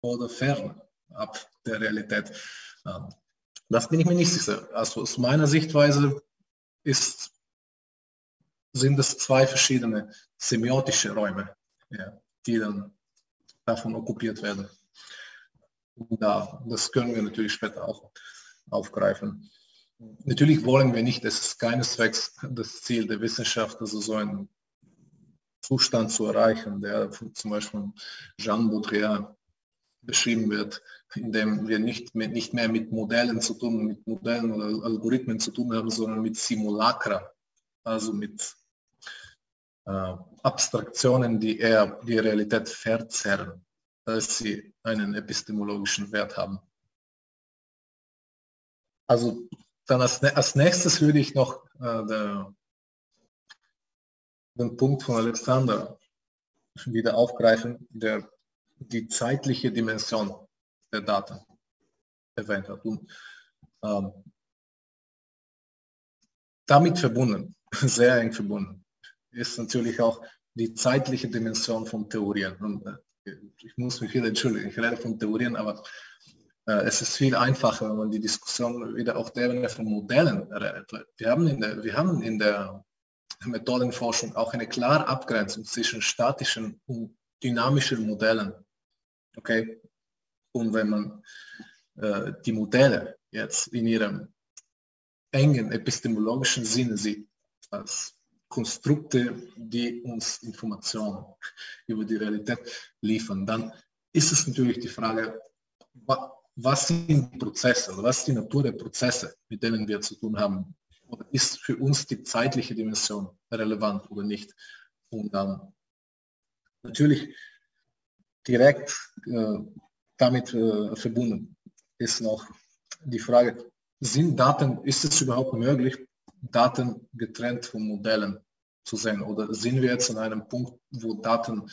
oder 0.00 0.28
fern 0.28 0.80
ab 1.10 1.38
der 1.64 1.80
Realität? 1.80 2.32
Ähm, 2.86 3.08
das 3.68 3.88
bin 3.88 4.00
ich 4.00 4.06
mir 4.06 4.14
nicht 4.14 4.32
sicher. 4.32 4.68
Also 4.74 5.02
aus 5.02 5.18
meiner 5.18 5.46
Sichtweise 5.46 6.22
ist, 6.82 7.33
sind 8.74 8.98
es 8.98 9.16
zwei 9.16 9.46
verschiedene 9.46 10.12
semiotische 10.36 11.12
Räume, 11.12 11.48
ja, 11.90 12.20
die 12.46 12.58
dann 12.58 12.92
davon 13.64 13.94
okkupiert 13.94 14.42
werden. 14.42 14.68
Da, 15.96 16.62
das 16.68 16.90
können 16.90 17.14
wir 17.14 17.22
natürlich 17.22 17.52
später 17.52 17.86
auch 17.88 18.10
aufgreifen. 18.70 19.48
Natürlich 20.24 20.64
wollen 20.64 20.92
wir 20.92 21.02
nicht, 21.02 21.24
es 21.24 21.38
ist 21.38 21.58
keineswegs 21.58 22.36
das 22.50 22.82
Ziel 22.82 23.06
der 23.06 23.20
Wissenschaft, 23.20 23.80
also 23.80 24.00
so 24.00 24.16
einen 24.16 24.48
Zustand 25.60 26.10
zu 26.10 26.26
erreichen, 26.26 26.80
der 26.80 27.10
zum 27.10 27.50
Beispiel 27.52 27.80
von 27.80 27.94
Jean 28.38 28.68
Baudrillard 28.68 29.34
beschrieben 30.02 30.50
wird, 30.50 30.82
in 31.14 31.32
dem 31.32 31.68
wir 31.68 31.78
nicht, 31.78 32.14
mehr, 32.14 32.28
nicht 32.28 32.52
mehr 32.52 32.68
mit 32.68 32.92
Modellen 32.92 33.40
zu 33.40 33.54
tun, 33.54 33.86
mit 33.86 34.06
Modellen 34.06 34.52
oder 34.52 34.84
Algorithmen 34.84 35.38
zu 35.38 35.52
tun 35.52 35.72
haben, 35.74 35.90
sondern 35.90 36.20
mit 36.20 36.36
Simulacra, 36.36 37.30
also 37.84 38.12
mit 38.12 38.56
Abstraktionen, 39.86 41.38
die 41.38 41.58
eher 41.58 42.00
die 42.02 42.18
Realität 42.18 42.68
verzerren, 42.68 43.64
als 44.06 44.38
sie 44.38 44.74
einen 44.82 45.14
epistemologischen 45.14 46.10
Wert 46.10 46.36
haben. 46.36 46.58
Also 49.06 49.46
dann 49.86 50.00
als, 50.00 50.22
als 50.22 50.54
nächstes 50.54 51.00
würde 51.00 51.18
ich 51.18 51.34
noch 51.34 51.64
äh, 51.74 52.06
der, 52.06 52.54
den 54.54 54.76
Punkt 54.76 55.02
von 55.02 55.16
Alexander 55.16 55.98
wieder 56.86 57.16
aufgreifen, 57.16 57.86
der 57.90 58.28
die 58.76 59.06
zeitliche 59.06 59.70
Dimension 59.70 60.34
der 60.92 61.02
Daten 61.02 61.38
erwähnt 62.36 62.68
hat. 62.68 62.84
Und, 62.84 63.10
ähm, 63.82 64.12
damit 66.66 66.98
verbunden, 66.98 67.54
sehr 67.72 68.16
eng 68.16 68.32
verbunden, 68.32 68.83
ist 69.34 69.58
natürlich 69.58 70.00
auch 70.00 70.22
die 70.54 70.74
zeitliche 70.74 71.28
Dimension 71.28 71.86
von 71.86 72.08
Theorien. 72.08 72.56
Und, 72.56 72.86
äh, 72.86 73.32
ich 73.58 73.76
muss 73.76 74.00
mich 74.00 74.14
wieder 74.14 74.28
entschuldigen, 74.28 74.68
ich 74.68 74.78
rede 74.78 74.96
von 74.96 75.18
Theorien, 75.18 75.56
aber 75.56 75.82
äh, 76.66 76.84
es 76.84 77.02
ist 77.02 77.16
viel 77.16 77.34
einfacher, 77.34 77.88
wenn 77.90 77.96
man 77.96 78.10
die 78.10 78.20
Diskussion 78.20 78.96
wieder 78.96 79.16
auf 79.16 79.32
der 79.32 79.46
Ebene 79.46 79.68
von 79.68 79.84
Modellen 79.84 80.52
redet. 80.52 80.90
Wir 81.16 81.30
haben 81.30 81.46
in 81.48 81.60
der, 81.60 81.82
wir 81.82 81.96
haben 81.96 82.22
in 82.22 82.38
der 82.38 82.84
Methodenforschung 83.44 84.34
auch 84.36 84.52
eine 84.54 84.66
klare 84.66 85.06
Abgrenzung 85.06 85.64
zwischen 85.64 86.00
statischen 86.00 86.80
und 86.86 87.16
dynamischen 87.42 88.06
Modellen. 88.06 88.54
Okay? 89.36 89.80
Und 90.52 90.72
wenn 90.72 90.88
man 90.88 91.22
äh, 91.96 92.32
die 92.44 92.52
Modelle 92.52 93.18
jetzt 93.30 93.68
in 93.68 93.86
ihrem 93.86 94.32
engen 95.32 95.72
epistemologischen 95.72 96.64
Sinne 96.64 96.96
sieht, 96.96 97.28
als 97.70 98.13
Konstrukte, 98.54 99.34
die 99.56 100.00
uns 100.02 100.38
Informationen 100.44 101.24
über 101.88 102.04
die 102.04 102.14
Realität 102.14 102.60
liefern, 103.00 103.44
dann 103.44 103.72
ist 104.12 104.30
es 104.30 104.46
natürlich 104.46 104.78
die 104.78 104.94
Frage, 104.98 105.40
was 106.54 106.86
sind 106.86 107.08
die 107.08 107.38
Prozesse 107.38 107.92
oder 107.92 108.04
was 108.04 108.18
ist 108.18 108.28
die 108.28 108.32
Natur 108.32 108.62
der 108.62 108.72
Prozesse, 108.72 109.34
mit 109.48 109.60
denen 109.60 109.88
wir 109.88 110.00
zu 110.00 110.14
tun 110.14 110.38
haben? 110.38 110.76
Oder 111.08 111.26
ist 111.32 111.58
für 111.58 111.76
uns 111.76 112.06
die 112.06 112.22
zeitliche 112.22 112.76
Dimension 112.76 113.28
relevant 113.50 114.08
oder 114.08 114.22
nicht? 114.22 114.54
Und 115.10 115.34
dann 115.34 115.74
natürlich 116.84 117.34
direkt 118.46 118.96
äh, 119.26 119.58
damit 120.16 120.54
äh, 120.54 120.94
verbunden 120.94 121.56
ist 121.98 122.20
noch 122.20 122.46
die 123.04 123.18
Frage, 123.18 123.72
sind 123.98 124.38
Daten, 124.38 124.84
ist 124.84 125.04
es 125.04 125.20
überhaupt 125.20 125.54
möglich, 125.54 125.98
Daten 126.40 127.08
getrennt 127.14 127.66
von 127.66 127.82
Modellen 127.82 128.43
zu 128.84 128.96
sehen? 128.96 129.22
Oder 129.22 129.52
sind 129.54 129.82
wir 129.82 129.90
jetzt 129.90 130.10
an 130.10 130.18
einem 130.18 130.48
Punkt, 130.48 130.78
wo 130.90 131.14
Daten 131.14 131.70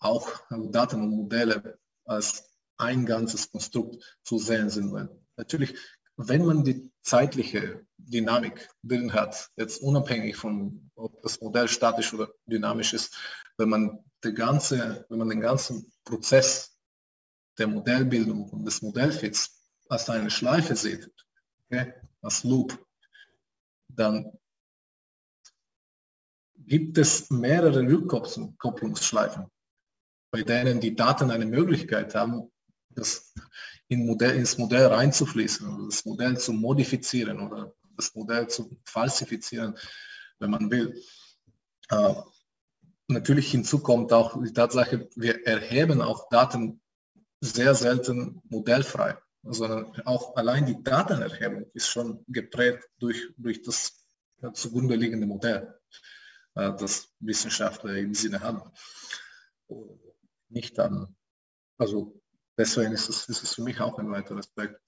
auch, 0.00 0.28
Daten 0.50 1.02
und 1.02 1.10
Modelle 1.10 1.78
als 2.04 2.50
ein 2.76 3.06
ganzes 3.06 3.50
Konstrukt 3.50 4.18
zu 4.22 4.38
sehen 4.38 4.70
sind? 4.70 4.92
Weil 4.92 5.08
natürlich, 5.36 5.76
wenn 6.16 6.44
man 6.44 6.64
die 6.64 6.90
zeitliche 7.02 7.86
Dynamik 7.96 8.68
drin 8.82 9.12
hat, 9.12 9.50
jetzt 9.56 9.82
unabhängig 9.82 10.36
von, 10.36 10.90
ob 10.94 11.22
das 11.22 11.40
Modell 11.40 11.68
statisch 11.68 12.12
oder 12.14 12.28
dynamisch 12.46 12.92
ist, 12.92 13.16
wenn 13.56 13.68
man, 13.68 14.04
die 14.24 14.34
ganze, 14.34 15.06
wenn 15.08 15.18
man 15.18 15.28
den 15.28 15.40
ganzen 15.40 15.92
Prozess 16.04 16.76
der 17.58 17.66
Modellbildung 17.66 18.48
und 18.50 18.64
des 18.64 18.82
Modellfits 18.82 19.62
als 19.88 20.08
eine 20.10 20.30
Schleife 20.30 20.74
sieht, 20.74 21.10
okay, 21.66 21.94
als 22.22 22.44
Loop, 22.44 22.84
dann 23.88 24.32
gibt 26.68 26.98
es 26.98 27.30
mehrere 27.30 27.80
Rückkopplungsschleifen, 27.80 29.46
bei 30.30 30.42
denen 30.42 30.80
die 30.80 30.94
Daten 30.94 31.30
eine 31.30 31.46
Möglichkeit 31.46 32.14
haben, 32.14 32.50
das 32.90 33.32
in 33.88 34.06
Modell, 34.06 34.36
ins 34.36 34.58
Modell 34.58 34.86
reinzufließen, 34.86 35.88
das 35.88 36.04
Modell 36.04 36.38
zu 36.38 36.52
modifizieren 36.52 37.40
oder 37.40 37.74
das 37.96 38.14
Modell 38.14 38.48
zu 38.48 38.78
falsifizieren, 38.84 39.76
wenn 40.38 40.50
man 40.50 40.70
will. 40.70 41.02
Äh, 41.90 42.14
natürlich 43.08 43.50
hinzu 43.50 43.80
kommt 43.80 44.12
auch 44.12 44.40
die 44.42 44.52
Tatsache, 44.52 45.08
wir 45.16 45.46
erheben 45.46 46.02
auch 46.02 46.28
Daten 46.28 46.80
sehr 47.40 47.74
selten 47.74 48.42
modellfrei, 48.48 49.16
sondern 49.42 49.92
auch 50.04 50.36
allein 50.36 50.66
die 50.66 50.82
Datenerhebung 50.82 51.66
ist 51.72 51.88
schon 51.88 52.24
geprägt 52.28 52.84
durch, 52.98 53.28
durch 53.38 53.62
das 53.62 54.04
zugrunde 54.52 54.96
liegende 54.96 55.26
Modell, 55.26 55.77
das 56.58 57.14
Wissenschaftler 57.20 57.96
im 57.96 58.14
Sinne 58.14 58.40
haben. 58.40 58.62
Nicht 60.48 60.78
dann, 60.78 61.16
also 61.78 62.20
deswegen 62.56 62.92
ist 62.92 63.08
es, 63.08 63.28
ist 63.28 63.42
es 63.42 63.54
für 63.54 63.62
mich 63.62 63.80
auch 63.80 63.98
ein 63.98 64.10
weiterer 64.10 64.38
Aspekt. 64.38 64.80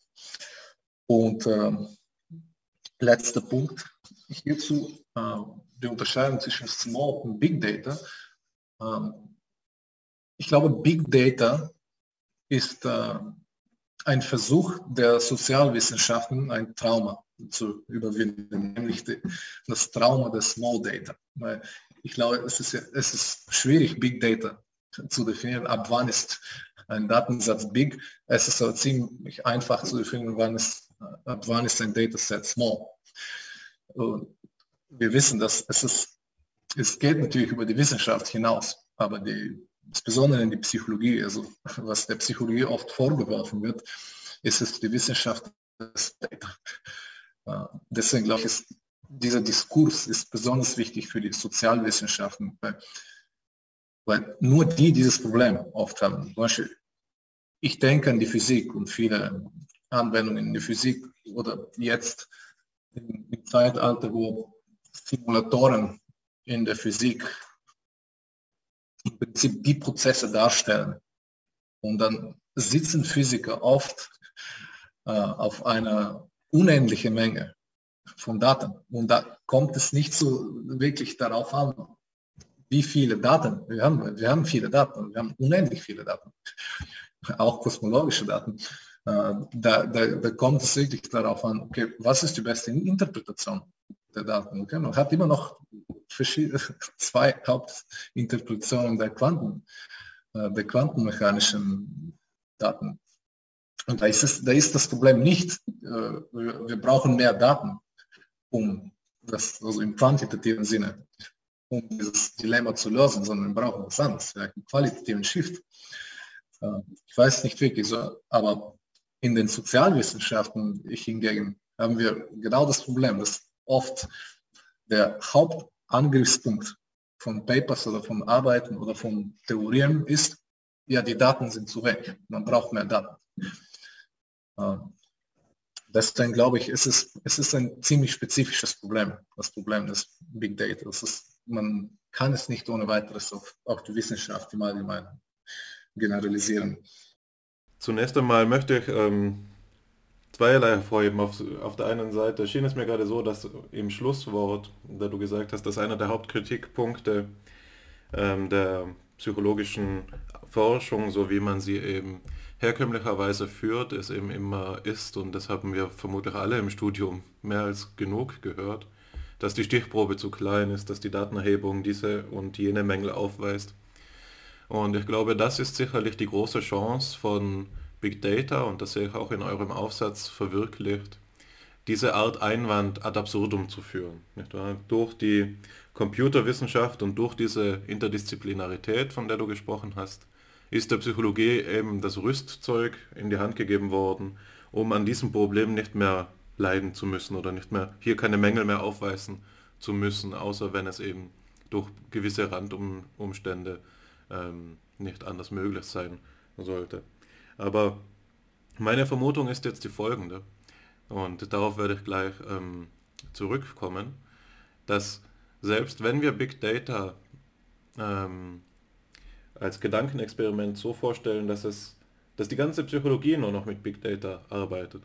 Und 1.06 1.46
äh, 1.46 1.72
letzter 3.00 3.40
Punkt 3.40 3.84
hierzu, 4.28 5.04
äh, 5.14 5.36
die 5.76 5.86
Unterscheidung 5.86 6.40
zwischen 6.40 6.68
Small 6.68 7.22
und 7.22 7.40
Big 7.40 7.60
Data. 7.60 7.98
Ähm, 8.80 9.36
ich 10.36 10.48
glaube, 10.48 10.70
Big 10.70 11.10
Data 11.10 11.70
ist 12.48 12.84
äh, 12.84 13.18
ein 14.04 14.22
Versuch 14.22 14.78
der 14.88 15.20
Sozialwissenschaften, 15.20 16.50
ein 16.50 16.74
Trauma 16.74 17.22
zu 17.50 17.84
überwinden, 17.88 18.72
nämlich 18.74 19.04
die, 19.04 19.20
das 19.66 19.90
Trauma 19.90 20.30
des 20.30 20.52
Small 20.52 20.80
Data. 20.82 21.14
Weil 21.34 21.62
ich 22.02 22.12
glaube, 22.12 22.36
es 22.38 22.60
ist, 22.60 22.74
es 22.74 23.14
ist 23.14 23.54
schwierig, 23.54 24.00
Big 24.00 24.20
Data 24.20 24.62
zu 25.08 25.24
definieren. 25.24 25.66
Ab 25.66 25.90
wann 25.90 26.08
ist 26.08 26.40
ein 26.88 27.08
Datensatz 27.08 27.72
big? 27.72 28.00
Es 28.26 28.48
ist 28.48 28.60
aber 28.60 28.74
ziemlich 28.74 29.46
einfach 29.46 29.84
zu 29.84 29.98
definieren, 29.98 30.36
wann 30.36 30.56
ist, 30.56 30.90
ab 31.24 31.46
wann 31.46 31.66
ist 31.66 31.80
ein 31.80 31.94
Dataset 31.94 32.44
small. 32.44 32.86
Und 33.88 34.36
wir 34.88 35.12
wissen, 35.12 35.38
dass 35.38 35.64
es 35.68 35.84
ist, 35.84 36.20
es 36.76 36.98
geht 36.98 37.18
natürlich 37.18 37.50
über 37.50 37.64
die 37.64 37.76
Wissenschaft 37.76 38.28
hinaus, 38.28 38.76
aber 38.96 39.18
die 39.18 39.66
insbesondere 39.90 40.42
in 40.42 40.50
die 40.50 40.56
Psychologie, 40.56 41.22
also 41.22 41.52
was 41.76 42.06
der 42.06 42.14
Psychologie 42.16 42.64
oft 42.64 42.90
vorgeworfen 42.92 43.62
wird, 43.62 43.82
ist 44.42 44.60
es 44.60 44.78
die 44.78 44.90
Wissenschaft. 44.90 45.50
Deswegen 47.90 48.24
glaube 48.24 48.42
ich, 48.46 48.64
dieser 49.08 49.40
Diskurs 49.40 50.06
ist 50.06 50.30
besonders 50.30 50.76
wichtig 50.76 51.08
für 51.08 51.20
die 51.20 51.32
Sozialwissenschaften, 51.32 52.56
weil, 52.60 52.78
weil 54.06 54.36
nur 54.40 54.64
die 54.64 54.92
dieses 54.92 55.20
Problem 55.20 55.56
oft 55.72 56.00
haben. 56.00 56.32
Beispiel, 56.34 56.70
ich 57.60 57.80
denke 57.80 58.10
an 58.10 58.20
die 58.20 58.26
Physik 58.26 58.74
und 58.74 58.88
viele 58.88 59.50
Anwendungen 59.90 60.46
in 60.46 60.52
der 60.52 60.62
Physik 60.62 61.04
oder 61.34 61.66
jetzt 61.76 62.28
im, 62.92 63.26
im 63.28 63.44
Zeitalter, 63.44 64.12
wo 64.12 64.54
Simulatoren 64.92 66.00
in 66.44 66.64
der 66.64 66.76
Physik 66.76 67.24
im 69.04 69.18
Prinzip 69.18 69.62
die 69.62 69.74
Prozesse 69.74 70.30
darstellen. 70.30 70.96
Und 71.82 71.98
dann 71.98 72.34
sitzen 72.54 73.04
Physiker 73.04 73.62
oft 73.62 74.10
äh, 75.06 75.12
auf 75.12 75.64
einer 75.64 76.28
unendlichen 76.50 77.14
Menge 77.14 77.54
von 78.16 78.40
Daten. 78.40 78.74
Und 78.90 79.08
da 79.08 79.38
kommt 79.46 79.76
es 79.76 79.92
nicht 79.92 80.12
so 80.14 80.50
wirklich 80.64 81.16
darauf 81.16 81.54
an, 81.54 81.74
wie 82.68 82.82
viele 82.82 83.18
Daten. 83.18 83.68
Wir 83.68 83.82
haben, 83.82 84.16
wir 84.18 84.30
haben 84.30 84.44
viele 84.44 84.70
Daten, 84.70 85.12
wir 85.12 85.18
haben 85.18 85.34
unendlich 85.38 85.82
viele 85.82 86.04
Daten, 86.04 86.32
auch 87.38 87.60
kosmologische 87.60 88.26
Daten. 88.26 88.56
Äh, 89.06 89.34
da, 89.52 89.86
da, 89.86 90.06
da 90.06 90.30
kommt 90.30 90.62
es 90.62 90.76
wirklich 90.76 91.02
darauf 91.02 91.44
an, 91.44 91.60
okay, 91.62 91.92
was 91.98 92.22
ist 92.22 92.36
die 92.36 92.42
beste 92.42 92.70
Interpretation 92.70 93.62
der 94.14 94.24
Daten? 94.24 94.60
Okay, 94.60 94.78
man 94.78 94.94
hat 94.94 95.12
immer 95.12 95.26
noch 95.26 95.58
zwei 96.98 97.34
Hauptinterpretationen 97.46 98.98
der 98.98 99.10
Quanten, 99.10 99.64
äh, 100.34 100.50
der 100.50 100.66
quantenmechanischen 100.66 102.18
Daten. 102.58 102.98
Und 103.86 104.00
da 104.00 104.06
ist, 104.06 104.22
es, 104.22 104.44
da 104.44 104.52
ist 104.52 104.74
das 104.74 104.88
Problem 104.88 105.22
nicht, 105.22 105.52
äh, 105.82 106.20
wir 106.32 106.80
brauchen 106.80 107.16
mehr 107.16 107.32
Daten, 107.32 107.78
um 108.50 108.92
das, 109.22 109.62
also 109.62 109.80
im 109.80 109.96
quantitativen 109.96 110.64
Sinne, 110.64 111.06
um 111.68 111.88
dieses 111.88 112.34
Dilemma 112.36 112.74
zu 112.74 112.90
lösen, 112.90 113.24
sondern 113.24 113.48
wir 113.48 113.62
brauchen 113.62 113.86
was 113.86 114.00
anderes, 114.00 114.36
einen 114.36 114.64
qualitativen 114.68 115.24
Shift. 115.24 115.62
Äh, 116.60 116.80
ich 117.06 117.16
weiß 117.16 117.44
nicht 117.44 117.60
wirklich 117.60 117.88
so, 117.88 118.16
aber 118.28 118.78
in 119.20 119.34
den 119.34 119.48
Sozialwissenschaften 119.48 120.82
hingegen 120.88 121.60
haben 121.78 121.98
wir 121.98 122.28
genau 122.36 122.66
das 122.66 122.84
Problem, 122.84 123.18
dass 123.18 123.48
oft 123.64 124.08
der 124.86 125.18
Haupt 125.32 125.69
Angriffspunkt 125.90 126.76
von 127.18 127.44
Papers 127.44 127.86
oder 127.86 128.02
von 128.02 128.22
Arbeiten 128.28 128.76
oder 128.76 128.94
von 128.94 129.36
Theorien 129.46 130.06
ist, 130.06 130.38
ja, 130.86 131.02
die 131.02 131.16
Daten 131.16 131.50
sind 131.50 131.68
zu 131.68 131.84
wenig. 131.84 132.16
Man 132.28 132.44
braucht 132.44 132.72
mehr 132.72 132.84
Daten. 132.84 133.16
Ähm, 134.58 134.92
deswegen 135.88 136.32
glaube 136.32 136.58
ich, 136.58 136.68
es 136.68 136.86
ist, 136.86 137.20
es 137.24 137.38
ist 137.38 137.54
ein 137.54 137.82
ziemlich 137.82 138.12
spezifisches 138.12 138.80
Problem, 138.80 139.12
das 139.36 139.50
Problem 139.50 139.86
des 139.86 140.16
Big 140.20 140.56
Data. 140.56 140.84
Das 140.84 141.02
ist, 141.02 141.38
man 141.46 141.98
kann 142.12 142.32
es 142.32 142.48
nicht 142.48 142.68
ohne 142.68 142.88
weiteres 142.88 143.32
auf, 143.32 143.54
auf 143.64 143.82
die 143.82 143.94
Wissenschaft 143.94 144.52
im 144.54 144.62
Allgemeinen 144.62 145.20
generalisieren. 145.96 146.78
Zunächst 147.78 148.16
einmal 148.16 148.46
möchte 148.46 148.78
ich 148.78 148.88
ähm, 148.88 149.50
zweierlei 150.40 150.70
hervorheben. 150.70 151.20
Auf, 151.20 151.42
auf 151.62 151.76
der 151.76 151.86
einen 151.86 152.12
Seite 152.12 152.48
schien 152.48 152.64
es 152.64 152.74
mir 152.74 152.86
gerade 152.86 153.04
so, 153.04 153.20
dass 153.20 153.46
im 153.72 153.90
Schlusswort, 153.90 154.72
da 154.84 155.08
du 155.08 155.18
gesagt 155.18 155.52
hast, 155.52 155.66
dass 155.66 155.76
einer 155.76 155.98
der 155.98 156.08
Hauptkritikpunkte 156.08 157.26
ähm, 158.14 158.48
der 158.48 158.86
psychologischen 159.18 160.04
Forschung, 160.50 161.10
so 161.10 161.28
wie 161.28 161.40
man 161.40 161.60
sie 161.60 161.76
eben 161.76 162.22
herkömmlicherweise 162.56 163.48
führt, 163.48 163.92
es 163.92 164.08
eben 164.08 164.30
immer 164.30 164.80
ist, 164.84 165.18
und 165.18 165.34
das 165.34 165.50
haben 165.50 165.74
wir 165.74 165.90
vermutlich 165.90 166.34
alle 166.34 166.58
im 166.58 166.70
Studium 166.70 167.22
mehr 167.42 167.64
als 167.64 167.94
genug 167.96 168.40
gehört, 168.40 168.86
dass 169.40 169.52
die 169.52 169.64
Stichprobe 169.64 170.16
zu 170.16 170.30
klein 170.30 170.70
ist, 170.70 170.88
dass 170.88 171.00
die 171.00 171.10
Datenerhebung 171.10 171.82
diese 171.82 172.24
und 172.30 172.56
jene 172.56 172.82
Mängel 172.82 173.10
aufweist. 173.10 173.74
Und 174.68 174.96
ich 174.96 175.04
glaube, 175.04 175.36
das 175.36 175.58
ist 175.58 175.76
sicherlich 175.76 176.16
die 176.16 176.26
große 176.26 176.60
Chance 176.60 177.18
von 177.18 177.66
Big 178.00 178.22
Data, 178.22 178.62
und 178.62 178.80
das 178.80 178.92
sehe 178.92 179.08
ich 179.08 179.14
auch 179.14 179.30
in 179.30 179.42
eurem 179.42 179.70
Aufsatz 179.70 180.28
verwirklicht, 180.28 181.18
diese 181.86 182.14
Art 182.14 182.40
Einwand 182.42 183.04
ad 183.04 183.18
absurdum 183.18 183.68
zu 183.68 183.82
führen. 183.82 184.22
Durch 184.88 185.14
die 185.14 185.56
Computerwissenschaft 185.92 187.02
und 187.02 187.16
durch 187.16 187.34
diese 187.34 187.80
Interdisziplinarität, 187.86 189.12
von 189.12 189.28
der 189.28 189.36
du 189.36 189.46
gesprochen 189.46 189.94
hast, 189.96 190.26
ist 190.70 190.90
der 190.90 190.98
Psychologie 190.98 191.60
eben 191.60 192.00
das 192.00 192.18
Rüstzeug 192.18 192.96
in 193.16 193.28
die 193.28 193.38
Hand 193.38 193.56
gegeben 193.56 193.90
worden, 193.90 194.36
um 194.70 194.92
an 194.92 195.04
diesem 195.04 195.32
Problem 195.32 195.74
nicht 195.74 195.94
mehr 195.94 196.28
leiden 196.56 196.94
zu 196.94 197.06
müssen 197.06 197.36
oder 197.36 197.52
nicht 197.52 197.72
mehr 197.72 197.94
hier 197.98 198.16
keine 198.16 198.36
Mängel 198.36 198.64
mehr 198.64 198.82
aufweisen 198.82 199.42
zu 199.78 199.92
müssen, 199.92 200.32
außer 200.34 200.72
wenn 200.72 200.86
es 200.86 201.00
eben 201.00 201.30
durch 201.70 201.88
gewisse 202.10 202.52
Randumstände 202.52 203.80
ähm, 204.30 204.76
nicht 204.98 205.24
anders 205.24 205.50
möglich 205.50 205.84
sein 205.84 206.18
sollte. 206.56 207.02
Aber 207.60 207.98
meine 208.78 209.04
Vermutung 209.04 209.48
ist 209.48 209.66
jetzt 209.66 209.84
die 209.84 209.90
folgende, 209.90 210.40
und 211.10 211.52
darauf 211.52 211.76
werde 211.76 211.94
ich 211.94 212.04
gleich 212.04 212.32
ähm, 212.48 212.86
zurückkommen, 213.34 214.14
dass 214.86 215.20
selbst 215.60 216.02
wenn 216.02 216.22
wir 216.22 216.32
Big 216.32 216.60
Data 216.62 217.16
ähm, 217.98 218.62
als 219.54 219.78
Gedankenexperiment 219.78 220.78
so 220.78 220.94
vorstellen, 220.94 221.48
dass 221.48 221.64
es, 221.64 221.98
dass 222.36 222.48
die 222.48 222.56
ganze 222.56 222.82
Psychologie 222.84 223.36
nur 223.36 223.52
noch 223.52 223.66
mit 223.66 223.82
Big 223.82 224.00
Data 224.00 224.42
arbeitet, 224.48 225.02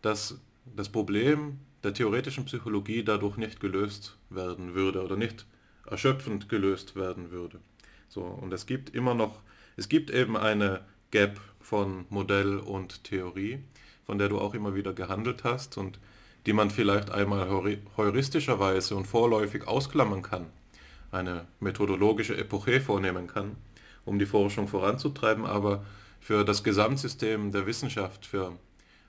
dass 0.00 0.40
das 0.64 0.88
Problem 0.88 1.58
der 1.82 1.92
theoretischen 1.92 2.46
Psychologie 2.46 3.04
dadurch 3.04 3.36
nicht 3.36 3.60
gelöst 3.60 4.16
werden 4.30 4.74
würde 4.74 5.02
oder 5.04 5.16
nicht 5.16 5.44
erschöpfend 5.84 6.48
gelöst 6.48 6.96
werden 6.96 7.30
würde. 7.30 7.60
So, 8.08 8.22
und 8.22 8.50
es 8.54 8.64
gibt 8.64 8.94
immer 8.94 9.12
noch, 9.12 9.42
es 9.76 9.90
gibt 9.90 10.10
eben 10.10 10.38
eine 10.38 10.80
Gap 11.10 11.38
von 11.68 12.06
Modell 12.08 12.56
und 12.56 13.04
Theorie, 13.04 13.58
von 14.06 14.16
der 14.16 14.30
du 14.30 14.38
auch 14.38 14.54
immer 14.54 14.74
wieder 14.74 14.94
gehandelt 14.94 15.44
hast 15.44 15.76
und 15.76 16.00
die 16.46 16.54
man 16.54 16.70
vielleicht 16.70 17.10
einmal 17.10 17.46
heuristischerweise 17.98 18.96
und 18.96 19.06
vorläufig 19.06 19.68
ausklammern 19.68 20.22
kann, 20.22 20.46
eine 21.12 21.46
methodologische 21.60 22.38
Epoche 22.38 22.80
vornehmen 22.80 23.26
kann, 23.26 23.56
um 24.06 24.18
die 24.18 24.24
Forschung 24.24 24.66
voranzutreiben, 24.66 25.44
aber 25.44 25.84
für 26.20 26.42
das 26.42 26.64
Gesamtsystem 26.64 27.52
der 27.52 27.66
Wissenschaft, 27.66 28.24
für, 28.24 28.54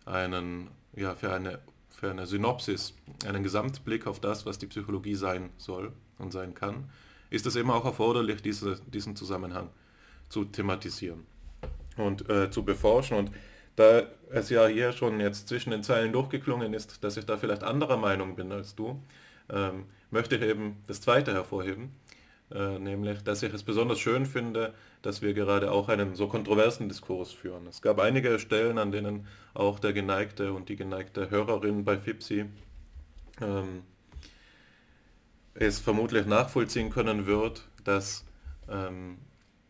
einen, 0.06 0.68
ja, 0.98 1.16
für, 1.16 1.32
eine, 1.32 1.60
für 1.90 2.12
eine 2.12 2.28
Synopsis, 2.28 2.94
einen 3.26 3.42
Gesamtblick 3.42 4.06
auf 4.06 4.20
das, 4.20 4.46
was 4.46 4.60
die 4.60 4.68
Psychologie 4.68 5.16
sein 5.16 5.50
soll 5.56 5.94
und 6.18 6.34
sein 6.34 6.56
kann, 6.56 6.90
ist 7.30 7.46
es 7.46 7.56
eben 7.56 7.72
auch 7.72 7.86
erforderlich, 7.86 8.42
diese, 8.42 8.82
diesen 8.88 9.16
Zusammenhang 9.16 9.70
zu 10.28 10.44
thematisieren 10.44 11.26
und 12.00 12.30
äh, 12.30 12.50
zu 12.50 12.64
beforschen. 12.64 13.18
Und 13.18 13.32
da 13.76 14.04
es 14.32 14.50
ja 14.50 14.68
hier 14.68 14.92
schon 14.92 15.20
jetzt 15.20 15.48
zwischen 15.48 15.72
den 15.72 15.84
Zeilen 15.84 16.12
durchgeklungen 16.12 16.74
ist, 16.74 17.04
dass 17.04 17.18
ich 17.18 17.26
da 17.26 17.38
vielleicht 17.38 17.64
anderer 17.64 17.98
Meinung 17.98 18.36
bin 18.36 18.52
als 18.52 18.76
du, 18.76 19.02
ähm, 19.52 19.86
möchte 20.12 20.36
ich 20.36 20.42
eben 20.42 20.78
das 20.88 21.02
Zweite 21.02 21.34
hervorheben, 21.34 21.92
äh, 22.52 22.80
nämlich, 22.80 23.24
dass 23.24 23.44
ich 23.44 23.54
es 23.54 23.64
besonders 23.64 24.00
schön 24.00 24.26
finde, 24.26 24.74
dass 25.02 25.22
wir 25.22 25.34
gerade 25.34 25.72
auch 25.72 25.88
einen 25.88 26.16
so 26.16 26.28
kontroversen 26.28 26.90
Diskurs 26.90 27.32
führen. 27.32 27.68
Es 27.68 27.82
gab 27.82 28.00
einige 28.00 28.38
Stellen, 28.40 28.78
an 28.78 28.92
denen 28.92 29.28
auch 29.54 29.80
der 29.80 29.94
geneigte 29.94 30.54
und 30.54 30.70
die 30.70 30.76
geneigte 30.76 31.30
Hörerin 31.30 31.86
bei 31.86 31.98
FIPSI 31.98 32.46
ähm, 33.42 33.84
es 35.54 35.80
vermutlich 35.80 36.26
nachvollziehen 36.26 36.90
können 36.90 37.26
wird, 37.26 37.68
dass 37.84 38.26
ähm, 38.70 39.18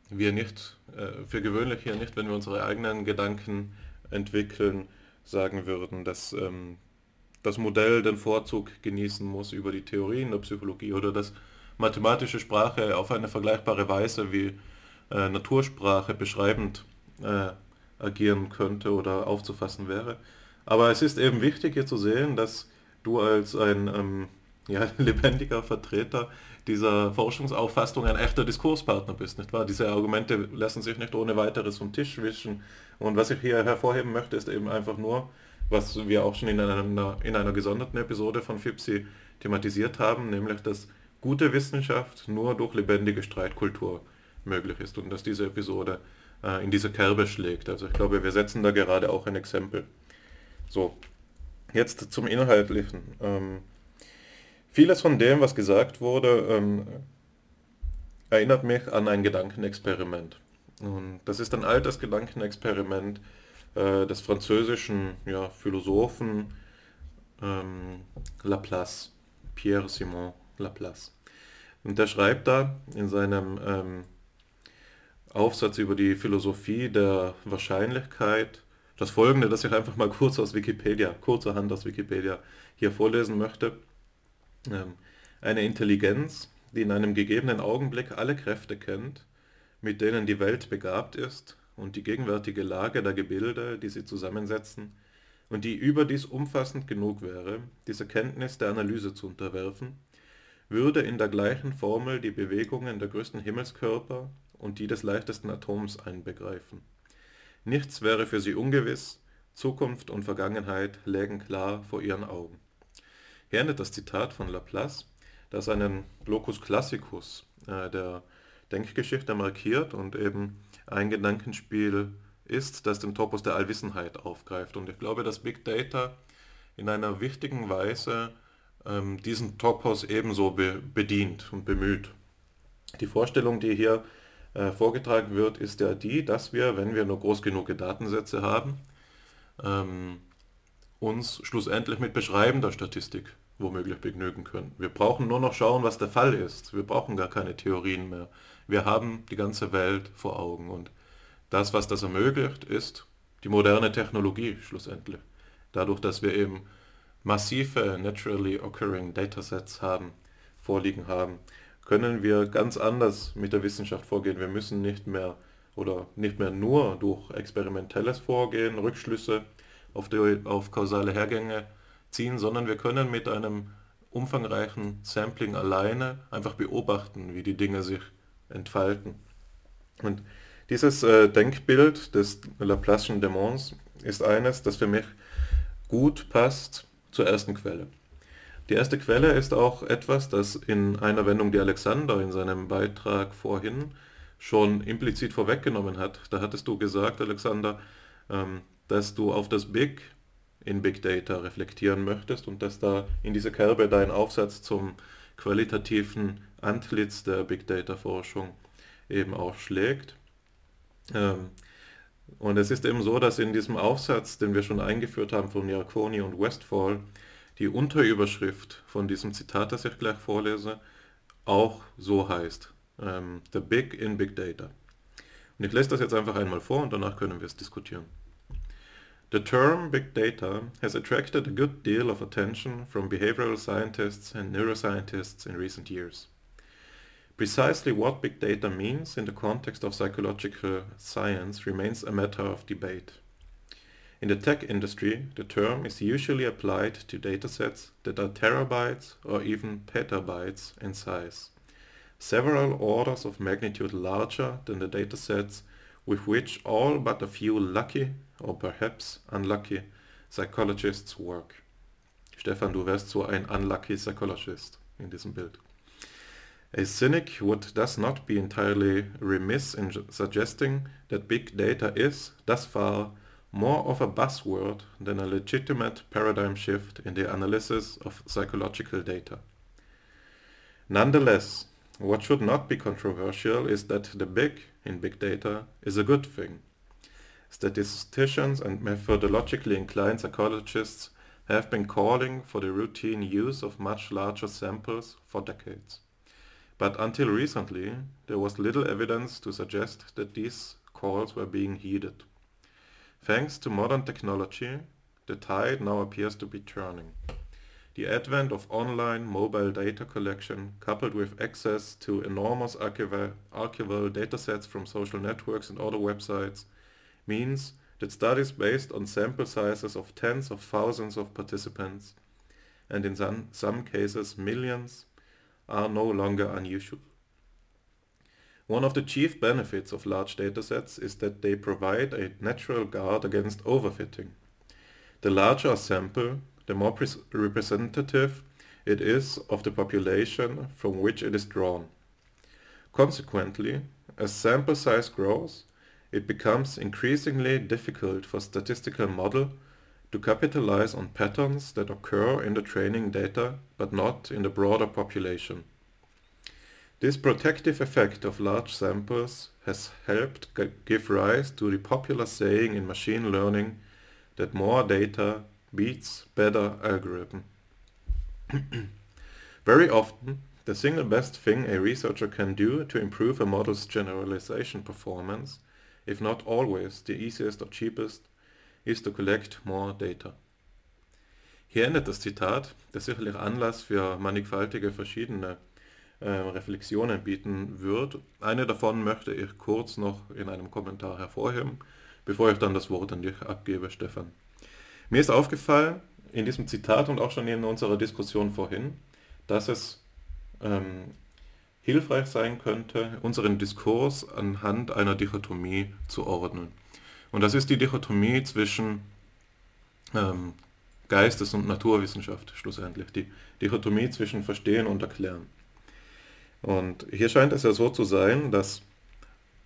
wir 0.10 0.32
nicht, 0.32 0.78
äh, 0.96 1.26
für 1.28 1.42
gewöhnlich 1.42 1.82
hier 1.84 1.96
nicht, 1.96 2.16
wenn 2.16 2.28
wir 2.28 2.36
unsere 2.36 2.64
eigenen 2.64 3.06
Gedanken 3.06 3.74
entwickeln, 4.12 4.88
sagen 5.24 5.66
würden, 5.66 6.04
dass 6.06 6.34
ähm, 6.34 6.78
das 7.44 7.58
Modell 7.58 8.02
den 8.02 8.18
Vorzug 8.18 8.70
genießen 8.82 9.26
muss 9.26 9.54
über 9.54 9.72
die 9.72 9.84
Theorien 9.86 10.32
der 10.32 10.40
Psychologie 10.40 10.94
oder 10.94 11.12
dass 11.12 11.34
mathematische 11.78 12.40
Sprache 12.40 12.98
auf 12.98 13.12
eine 13.12 13.28
vergleichbare 13.28 13.88
Weise 13.88 14.32
wie 14.32 14.60
äh, 15.12 15.30
Natursprache 15.30 16.14
beschreibend 16.14 16.86
äh, 17.24 17.52
agieren 18.00 18.50
könnte 18.50 18.94
oder 18.94 19.28
aufzufassen 19.28 19.88
wäre. 19.88 20.18
Aber 20.66 20.92
es 20.92 21.02
ist 21.02 21.18
eben 21.18 21.42
wichtig 21.42 21.74
hier 21.74 21.86
zu 21.86 21.98
sehen, 21.98 22.36
dass 22.36 22.70
du 23.04 23.20
als 23.20 23.56
ein 23.56 23.88
ähm, 23.88 24.28
ja, 24.68 24.88
lebendiger 24.98 25.64
Vertreter 25.64 26.30
dieser 26.70 27.12
Forschungsauffassung 27.12 28.06
ein 28.06 28.16
echter 28.16 28.46
Diskurspartner 28.46 29.14
bist, 29.14 29.38
nicht 29.40 29.52
wahr? 29.52 29.66
Diese 29.66 29.90
Argumente 29.90 30.36
lassen 30.54 30.82
sich 30.82 30.98
nicht 30.98 31.16
ohne 31.16 31.36
weiteres 31.36 31.80
vom 31.80 31.92
Tisch 31.92 32.22
wischen. 32.22 32.62
Und 33.00 33.18
was 33.18 33.32
ich 33.32 33.42
hier 33.42 33.64
hervorheben 33.66 34.14
möchte, 34.14 34.38
ist 34.38 34.48
eben 34.48 34.70
einfach 34.70 34.98
nur, 34.98 35.30
was 35.70 36.08
wir 36.08 36.24
auch 36.24 36.36
schon 36.36 36.48
in 36.48 36.60
einer, 36.60 37.18
in 37.24 37.36
einer 37.36 37.52
gesonderten 37.52 38.00
Episode 38.00 38.42
von 38.42 38.60
FIPSI 38.60 39.06
thematisiert 39.40 40.00
haben, 40.00 40.30
nämlich, 40.30 40.62
dass 40.62 40.88
gute 41.22 41.52
Wissenschaft 41.52 42.28
nur 42.28 42.56
durch 42.56 42.74
lebendige 42.74 43.24
Streitkultur 43.24 44.02
möglich 44.46 44.80
ist 44.80 44.98
und 44.98 45.10
dass 45.10 45.24
diese 45.24 45.48
Episode 45.48 46.00
äh, 46.44 46.64
in 46.64 46.72
diese 46.72 46.92
Kerbe 46.92 47.28
schlägt. 47.28 47.68
Also 47.68 47.88
ich 47.88 47.94
glaube, 47.94 48.24
wir 48.24 48.32
setzen 48.32 48.64
da 48.64 48.72
gerade 48.72 49.10
auch 49.10 49.28
ein 49.28 49.36
Exempel. 49.36 49.86
So, 50.70 50.96
jetzt 51.74 52.12
zum 52.14 52.28
Inhaltlichen. 52.28 53.02
Ähm, 53.22 53.60
Vieles 54.72 55.02
von 55.02 55.18
dem, 55.18 55.42
was 55.42 55.56
gesagt 55.56 56.00
wurde, 56.00 56.48
ähm, 56.50 56.88
erinnert 58.30 58.64
mich 58.64 58.88
an 58.92 59.08
ein 59.08 59.24
Gedankenexperiment. 59.24 60.40
Und 60.82 61.20
das 61.26 61.40
ist 61.40 61.54
ein 61.54 61.64
altes 61.64 62.00
Gedankenexperiment 62.00 63.20
äh, 63.76 64.06
des 64.06 64.22
französischen 64.22 65.16
ja, 65.26 65.50
Philosophen 65.50 66.54
ähm, 67.42 68.02
Laplace, 68.44 69.12
Pierre 69.56 69.90
Simon 69.90 70.34
Laplace. 70.58 71.16
Und 71.84 71.98
der 71.98 72.08
schreibt 72.08 72.48
da 72.48 72.80
in 72.94 73.08
seinem 73.10 73.60
ähm, 73.66 74.04
Aufsatz 75.34 75.78
über 75.78 75.96
die 75.96 76.16
Philosophie 76.16 76.90
der 76.90 77.34
Wahrscheinlichkeit 77.46 78.64
das 78.98 79.12
folgende, 79.12 79.48
das 79.48 79.64
ich 79.64 79.72
einfach 79.72 79.96
mal 79.96 80.10
kurz 80.10 80.40
aus 80.40 80.54
Wikipedia, 80.54 81.16
kurzerhand 81.22 81.72
aus 81.72 81.86
Wikipedia 81.86 82.40
hier 82.76 82.92
vorlesen 82.92 83.38
möchte. 83.38 83.78
Ähm, 84.68 84.96
eine 85.42 85.62
Intelligenz, 85.62 86.52
die 86.72 86.82
in 86.82 86.92
einem 86.92 87.14
gegebenen 87.14 87.60
Augenblick 87.60 88.12
alle 88.12 88.36
Kräfte 88.36 88.78
kennt, 88.78 89.26
mit 89.82 90.02
denen 90.02 90.26
die 90.26 90.40
Welt 90.40 90.70
begabt 90.70 91.16
ist 91.16 91.58
und 91.76 91.96
die 91.96 92.04
gegenwärtige 92.04 92.64
Lage 92.64 93.02
der 93.02 93.14
Gebilde, 93.14 93.80
die 93.80 93.90
sie 93.90 94.06
zusammensetzen, 94.06 94.94
und 95.50 95.66
die 95.66 95.76
überdies 95.76 96.26
umfassend 96.26 96.88
genug 96.88 97.22
wäre, 97.22 97.62
diese 97.88 98.06
Kenntnis 98.06 98.58
der 98.60 98.70
Analyse 98.70 99.14
zu 99.14 99.28
unterwerfen, 99.28 99.98
würde 100.68 101.02
in 101.02 101.18
der 101.18 101.28
gleichen 101.28 101.74
Formel 101.74 102.22
die 102.22 102.30
Bewegungen 102.30 103.00
der 103.00 103.08
größten 103.08 103.40
Himmelskörper 103.40 104.30
und 104.54 104.78
die 104.78 104.86
des 104.86 105.02
leichtesten 105.02 105.50
Atoms 105.50 105.98
einbegreifen. 105.98 106.82
Nichts 107.66 108.02
wäre 108.04 108.28
für 108.28 108.40
sie 108.40 108.54
ungewiss, 108.54 109.22
Zukunft 109.54 110.12
und 110.12 110.24
Vergangenheit 110.24 111.00
lägen 111.06 111.40
klar 111.40 111.84
vor 111.84 112.02
ihren 112.02 112.24
Augen. 112.24 112.60
Hier 113.52 113.64
das 113.64 113.92
Zitat 113.92 114.32
von 114.32 114.48
Laplace, 114.48 115.08
das 115.50 115.70
einen 115.70 116.04
Locus 116.28 116.62
Classicus 116.62 117.48
äh, 117.66 117.90
der 117.90 118.22
Denkgeschichte 118.72 119.34
markiert 119.34 119.96
und 119.96 120.16
eben 120.16 120.60
ein 120.86 121.10
Gedankenspiel 121.10 122.14
ist, 122.46 122.86
das 122.86 123.00
den 123.00 123.16
Topos 123.16 123.42
der 123.42 123.56
Allwissenheit 123.56 124.18
aufgreift. 124.24 124.78
Und 124.78 124.88
ich 124.88 125.00
glaube, 125.00 125.24
dass 125.24 125.40
Big 125.40 125.66
Data 125.66 126.16
in 126.78 126.90
einer 126.90 127.22
wichtigen 127.22 127.70
Weise 127.70 128.34
ähm, 128.86 129.20
diesen 129.24 129.58
Topos 129.58 130.04
ebenso 130.04 130.52
be 130.52 130.80
bedient 130.94 131.52
und 131.52 131.66
bemüht. 131.66 132.12
Die 133.00 133.08
Vorstellung, 133.08 133.60
die 133.60 133.74
hier 133.74 134.04
äh, 134.54 134.72
vorgetragen 134.72 135.34
wird, 135.34 135.58
ist 135.58 135.80
ja 135.80 135.96
die, 135.96 136.24
dass 136.24 136.54
wir, 136.54 136.78
wenn 136.78 136.94
wir 136.94 137.06
nur 137.06 137.20
groß 137.20 137.42
genug 137.42 137.76
Datensätze 137.76 138.44
haben, 138.44 138.78
ähm, 139.64 140.22
uns 141.00 141.42
schlussendlich 141.44 141.98
mit 141.98 142.14
beschreibender 142.14 142.72
Statistik 142.72 143.36
womöglich 143.60 144.00
begnügen 144.00 144.44
können. 144.44 144.74
Wir 144.78 144.90
brauchen 144.90 145.28
nur 145.28 145.40
noch 145.40 145.54
schauen, 145.54 145.84
was 145.84 145.98
der 145.98 146.08
Fall 146.08 146.34
ist. 146.34 146.74
Wir 146.74 146.84
brauchen 146.84 147.18
gar 147.18 147.30
keine 147.30 147.56
Theorien 147.56 148.10
mehr. 148.10 148.30
Wir 148.68 148.86
haben 148.86 149.26
die 149.30 149.36
ganze 149.36 149.72
Welt 149.72 150.10
vor 150.16 150.40
Augen 150.40 150.70
und 150.70 150.92
das, 151.50 151.74
was 151.74 151.88
das 151.88 152.04
ermöglicht, 152.04 152.64
ist 152.64 153.06
die 153.44 153.50
moderne 153.50 153.92
Technologie 153.92 154.58
schlussendlich. 154.62 155.20
Dadurch, 155.72 156.00
dass 156.00 156.22
wir 156.22 156.36
eben 156.36 156.62
massive 157.24 157.98
naturally 158.00 158.60
occurring 158.60 159.14
Datasets 159.14 159.82
haben, 159.82 160.14
vorliegen 160.62 161.08
haben, 161.08 161.40
können 161.86 162.22
wir 162.22 162.46
ganz 162.46 162.78
anders 162.78 163.36
mit 163.36 163.54
der 163.54 163.64
Wissenschaft 163.64 164.06
vorgehen. 164.06 164.40
Wir 164.40 164.48
müssen 164.48 164.82
nicht 164.82 165.08
mehr 165.08 165.36
oder 165.76 166.08
nicht 166.16 166.38
mehr 166.38 166.52
nur 166.52 166.98
durch 166.98 167.32
experimentelles 167.32 168.20
Vorgehen, 168.20 168.78
Rückschlüsse 168.78 169.44
auf, 169.94 170.10
die, 170.10 170.42
auf 170.46 170.72
kausale 170.72 171.14
Hergänge 171.14 171.66
ziehen, 172.12 172.40
sondern 172.40 172.68
wir 172.68 172.78
können 172.78 173.12
mit 173.12 173.28
einem 173.28 173.72
umfangreichen 174.12 175.00
Sampling 175.04 175.56
alleine 175.56 176.20
einfach 176.32 176.56
beobachten, 176.56 177.36
wie 177.36 177.44
die 177.44 177.58
Dinge 177.58 177.84
sich 177.84 178.02
entfalten. 178.50 179.16
Und 180.02 180.24
dieses 180.70 181.04
äh, 181.04 181.30
Denkbild 181.30 182.16
des 182.16 182.42
Laplace'schen 182.60 183.20
Dämons 183.20 183.76
ist 184.04 184.24
eines, 184.24 184.62
das 184.64 184.78
für 184.78 184.88
mich 184.88 185.06
gut 185.88 186.30
passt 186.30 186.88
zur 187.12 187.28
ersten 187.28 187.54
Quelle. 187.56 187.88
Die 188.70 188.76
erste 188.76 189.00
Quelle 189.00 189.32
ist 189.34 189.54
auch 189.54 189.82
etwas, 189.84 190.30
das 190.30 190.56
in 190.56 191.00
einer 191.00 191.26
Wendung, 191.26 191.52
die 191.52 191.60
Alexander 191.60 192.22
in 192.22 192.32
seinem 192.32 192.68
Beitrag 192.68 193.34
vorhin 193.34 193.92
schon 194.38 194.82
implizit 194.82 195.34
vorweggenommen 195.34 195.98
hat. 195.98 196.20
Da 196.30 196.40
hattest 196.40 196.68
du 196.68 196.78
gesagt, 196.78 197.20
Alexander, 197.20 197.80
ähm, 198.30 198.62
dass 198.88 199.16
du 199.16 199.34
auf 199.34 199.50
das 199.50 199.72
Big 199.72 200.02
in 200.66 200.82
Big 200.82 201.02
Data 201.02 201.38
reflektieren 201.38 202.04
möchtest 202.04 202.48
und 202.48 202.62
dass 202.62 202.80
da 202.80 203.08
in 203.24 203.34
diese 203.34 203.52
Kerbe 203.52 203.88
dein 203.88 204.12
Aufsatz 204.12 204.62
zum 204.62 204.96
qualitativen 205.38 206.42
Antlitz 206.62 207.24
der 207.24 207.44
Big 207.44 207.66
Data 207.68 207.96
Forschung 207.96 208.50
eben 209.10 209.34
auch 209.34 209.56
schlägt. 209.56 210.16
Ähm, 211.14 211.50
und 212.38 212.58
es 212.58 212.70
ist 212.72 212.86
eben 212.86 213.02
so, 213.02 213.20
dass 213.20 213.40
in 213.40 213.54
diesem 213.54 213.78
Aufsatz, 213.78 214.38
den 214.38 214.54
wir 214.54 214.62
schon 214.62 214.80
eingeführt 214.80 215.34
haben 215.34 215.50
von 215.50 215.68
Yarkoni 215.68 216.22
und 216.22 216.40
Westfall, 216.40 217.00
die 217.58 217.68
Unterüberschrift 217.68 218.84
von 218.86 219.08
diesem 219.08 219.34
Zitat, 219.34 219.72
das 219.72 219.86
ich 219.86 219.98
gleich 219.98 220.18
vorlese, 220.18 220.80
auch 221.46 221.82
so 221.98 222.30
heißt. 222.30 222.72
Ähm, 223.02 223.42
The 223.52 223.60
Big 223.60 223.94
in 223.94 224.18
Big 224.18 224.36
Data. 224.36 224.70
Und 225.58 225.66
ich 225.66 225.74
lese 225.74 225.90
das 225.90 226.00
jetzt 226.00 226.14
einfach 226.14 226.36
einmal 226.36 226.62
vor 226.62 226.84
und 226.84 226.94
danach 226.94 227.18
können 227.18 227.40
wir 227.40 227.48
es 227.48 227.56
diskutieren. 227.56 228.06
The 229.32 229.40
term 229.40 229.92
big 229.92 230.16
data 230.16 230.64
has 230.82 230.96
attracted 230.96 231.46
a 231.46 231.52
good 231.52 231.84
deal 231.84 232.10
of 232.10 232.20
attention 232.20 232.88
from 232.88 233.08
behavioral 233.08 233.60
scientists 233.60 234.34
and 234.34 234.52
neuroscientists 234.52 235.46
in 235.46 235.56
recent 235.56 235.92
years. 235.92 236.26
Precisely 237.38 237.92
what 237.92 238.24
big 238.24 238.40
data 238.40 238.72
means 238.72 239.18
in 239.18 239.26
the 239.26 239.32
context 239.32 239.84
of 239.84 239.94
psychological 239.94 240.82
science 240.98 241.68
remains 241.68 242.04
a 242.04 242.12
matter 242.12 242.42
of 242.42 242.66
debate. 242.66 243.12
In 244.20 244.30
the 244.30 244.36
tech 244.36 244.64
industry, 244.64 245.28
the 245.36 245.44
term 245.44 245.86
is 245.86 246.02
usually 246.02 246.44
applied 246.44 246.96
to 246.96 247.20
datasets 247.20 247.92
that 248.04 248.18
are 248.18 248.30
terabytes 248.30 249.14
or 249.24 249.44
even 249.44 249.82
petabytes 249.86 250.76
in 250.82 250.96
size, 250.96 251.52
several 252.18 252.74
orders 252.82 253.26
of 253.26 253.40
magnitude 253.40 253.94
larger 253.94 254.58
than 254.66 254.80
the 254.80 254.88
datasets 254.88 255.62
with 256.08 256.26
which 256.26 256.60
all 256.66 256.98
but 256.98 257.22
a 257.22 257.28
few 257.28 257.60
lucky 257.60 258.16
or 258.42 258.58
perhaps 258.58 259.20
unlucky 259.30 259.82
psychologists 260.30 261.18
work. 261.20 261.64
Stefan, 262.38 262.74
du 262.74 262.86
wärst 262.86 263.10
so 263.10 263.26
ein 263.26 263.46
unlucky 263.50 263.98
psychologist 263.98 264.80
in 264.98 265.10
diesem 265.10 265.34
Bild. 265.34 265.60
A 266.74 266.86
cynic 266.86 267.42
would 267.42 267.64
thus 267.74 267.98
not 267.98 268.28
be 268.28 268.38
entirely 268.38 269.06
remiss 269.20 269.74
in 269.74 269.92
suggesting 270.12 270.88
that 271.08 271.28
big 271.28 271.58
data 271.58 271.92
is, 271.96 272.32
thus 272.46 272.66
far, 272.66 273.12
more 273.52 273.84
of 273.88 274.02
a 274.02 274.08
buzzword 274.08 274.82
than 275.02 275.20
a 275.20 275.26
legitimate 275.26 276.04
paradigm 276.12 276.54
shift 276.56 277.00
in 277.00 277.16
the 277.16 277.34
analysis 277.34 277.98
of 278.06 278.22
psychological 278.28 279.02
data. 279.02 279.40
Nonetheless, 280.88 281.66
what 281.98 282.22
should 282.22 282.42
not 282.42 282.70
be 282.70 282.78
controversial 282.78 283.68
is 283.68 283.86
that 283.88 284.04
the 284.16 284.26
big 284.26 284.62
in 284.86 285.00
big 285.00 285.20
data 285.20 285.66
is 285.82 285.98
a 285.98 286.04
good 286.04 286.26
thing. 286.26 286.60
Statisticians 287.50 288.62
and 288.62 288.80
methodologically 288.80 289.76
inclined 289.76 290.22
psychologists 290.22 291.10
have 291.46 291.70
been 291.70 291.86
calling 291.86 292.44
for 292.44 292.62
the 292.62 292.72
routine 292.72 293.24
use 293.24 293.64
of 293.64 293.80
much 293.80 294.12
larger 294.12 294.48
samples 294.48 295.18
for 295.26 295.42
decades. 295.42 296.00
But 296.78 296.96
until 297.00 297.28
recently, 297.28 297.96
there 298.28 298.38
was 298.38 298.60
little 298.60 298.88
evidence 298.88 299.40
to 299.42 299.52
suggest 299.52 300.16
that 300.16 300.36
these 300.36 300.76
calls 300.94 301.36
were 301.36 301.48
being 301.48 301.76
heeded. 301.76 302.24
Thanks 303.24 303.58
to 303.60 303.70
modern 303.70 304.04
technology, 304.04 304.80
the 305.26 305.36
tide 305.36 305.82
now 305.82 306.00
appears 306.00 306.36
to 306.36 306.46
be 306.46 306.60
turning. 306.60 307.12
The 307.96 308.08
advent 308.08 308.52
of 308.52 308.68
online 308.70 309.26
mobile 309.26 309.72
data 309.72 310.06
collection 310.06 310.74
coupled 310.80 311.16
with 311.16 311.42
access 311.42 311.96
to 311.96 312.22
enormous 312.22 312.76
archival, 312.76 313.34
archival 313.52 314.10
datasets 314.10 314.68
from 314.68 314.86
social 314.86 315.20
networks 315.20 315.70
and 315.70 315.80
other 315.80 315.98
websites 315.98 316.66
means 317.30 317.74
that 318.00 318.12
studies 318.12 318.52
based 318.52 318.92
on 318.92 319.06
sample 319.06 319.46
sizes 319.46 319.96
of 319.96 320.14
tens 320.16 320.52
of 320.52 320.60
thousands 320.60 321.16
of 321.16 321.34
participants 321.34 322.16
and 322.90 323.06
in 323.06 323.16
some, 323.16 323.48
some 323.52 323.84
cases 323.84 324.38
millions 324.38 325.06
are 325.68 325.88
no 325.88 326.04
longer 326.04 326.50
unusual. 326.50 327.00
One 328.68 328.84
of 328.84 328.94
the 328.94 329.02
chief 329.02 329.40
benefits 329.40 329.92
of 329.92 330.06
large 330.06 330.36
datasets 330.36 331.02
is 331.02 331.16
that 331.16 331.42
they 331.42 331.56
provide 331.56 332.14
a 332.14 332.32
natural 332.40 332.86
guard 332.86 333.26
against 333.26 333.64
overfitting. 333.64 334.30
The 335.22 335.30
larger 335.30 335.74
a 335.74 335.78
sample, 335.78 336.42
the 336.66 336.76
more 336.76 336.96
representative 337.34 338.44
it 338.86 339.02
is 339.02 339.38
of 339.50 339.64
the 339.64 339.72
population 339.72 340.68
from 340.76 341.00
which 341.00 341.24
it 341.24 341.36
is 341.36 341.46
drawn. 341.46 341.88
Consequently, 342.94 343.82
as 344.18 344.32
sample 344.32 344.76
size 344.76 345.10
grows, 345.10 345.64
it 346.12 346.26
becomes 346.26 346.78
increasingly 346.78 347.60
difficult 347.60 348.26
for 348.26 348.40
statistical 348.40 349.08
model 349.08 349.52
to 350.12 350.20
capitalize 350.20 350.96
on 350.96 351.10
patterns 351.10 351.72
that 351.74 351.90
occur 351.90 352.42
in 352.42 352.56
the 352.56 352.62
training 352.62 353.12
data 353.12 353.56
but 353.78 353.94
not 353.94 354.32
in 354.32 354.42
the 354.42 354.50
broader 354.50 354.88
population. 354.88 355.64
This 357.00 357.16
protective 357.16 357.80
effect 357.80 358.26
of 358.26 358.40
large 358.40 358.74
samples 358.74 359.50
has 359.66 359.92
helped 360.06 360.48
give 360.86 361.10
rise 361.10 361.52
to 361.52 361.72
the 361.72 361.78
popular 361.78 362.26
saying 362.26 362.76
in 362.76 362.88
machine 362.88 363.32
learning 363.32 363.80
that 364.36 364.54
more 364.54 364.84
data 364.84 365.44
beats 365.74 366.26
better 366.36 366.78
algorithm. 366.84 367.46
Very 369.66 369.90
often, 369.90 370.40
the 370.66 370.76
single 370.76 371.04
best 371.04 371.38
thing 371.38 371.68
a 371.68 371.80
researcher 371.80 372.28
can 372.28 372.54
do 372.54 372.84
to 372.86 373.00
improve 373.00 373.40
a 373.40 373.46
model's 373.46 373.86
generalization 373.86 374.82
performance, 374.82 375.60
if 376.10 376.22
not 376.22 376.46
always 376.48 377.04
the 377.06 377.14
easiest 377.14 377.62
or 377.62 377.70
cheapest, 377.70 378.24
is 378.86 379.02
to 379.04 379.12
collect 379.12 379.60
more 379.64 379.94
data. 379.94 380.34
Hier 381.68 381.86
endet 381.86 382.08
das 382.08 382.20
Zitat, 382.20 382.74
das 382.92 383.06
sicherlich 383.06 383.36
Anlass 383.36 383.84
für 383.84 384.18
mannigfaltige 384.18 384.92
verschiedene 384.92 385.58
äh, 386.20 386.30
Reflexionen 386.30 387.24
bieten 387.24 387.80
wird. 387.80 388.18
Eine 388.42 388.66
davon 388.66 389.04
möchte 389.04 389.34
ich 389.34 389.58
kurz 389.60 389.98
noch 389.98 390.32
in 390.32 390.50
einem 390.50 390.72
Kommentar 390.72 391.20
hervorheben, 391.20 391.78
bevor 392.26 392.52
ich 392.52 392.58
dann 392.58 392.74
das 392.74 392.90
Wort 392.90 393.12
an 393.14 393.22
dich 393.22 393.40
abgebe, 393.44 393.92
Stefan. 393.92 394.32
Mir 395.12 395.22
ist 395.22 395.30
aufgefallen, 395.30 396.02
in 396.32 396.46
diesem 396.46 396.68
Zitat 396.68 397.10
und 397.10 397.20
auch 397.20 397.32
schon 397.32 397.48
in 397.48 397.64
unserer 397.64 397.98
Diskussion 397.98 398.52
vorhin, 398.52 398.98
dass 399.48 399.68
es 399.68 400.04
ähm, 400.62 401.14
hilfreich 401.82 402.28
sein 402.28 402.60
könnte, 402.60 403.18
unseren 403.22 403.58
Diskurs 403.58 404.28
anhand 404.28 404.92
einer 404.92 405.16
Dichotomie 405.16 405.94
zu 406.08 406.26
ordnen. 406.28 406.72
Und 407.32 407.42
das 407.42 407.54
ist 407.54 407.70
die 407.70 407.78
Dichotomie 407.78 408.44
zwischen 408.44 409.02
ähm, 410.14 410.54
Geistes- 411.08 411.54
und 411.54 411.68
Naturwissenschaft 411.68 412.54
schlussendlich, 412.56 413.12
die 413.12 413.28
Dichotomie 413.62 414.10
zwischen 414.10 414.44
Verstehen 414.44 414.88
und 414.88 415.02
Erklären. 415.02 415.48
Und 416.62 417.08
hier 417.12 417.30
scheint 417.30 417.54
es 417.54 417.64
ja 417.64 417.72
so 417.72 417.90
zu 417.90 418.04
sein, 418.04 418.52
dass 418.52 418.82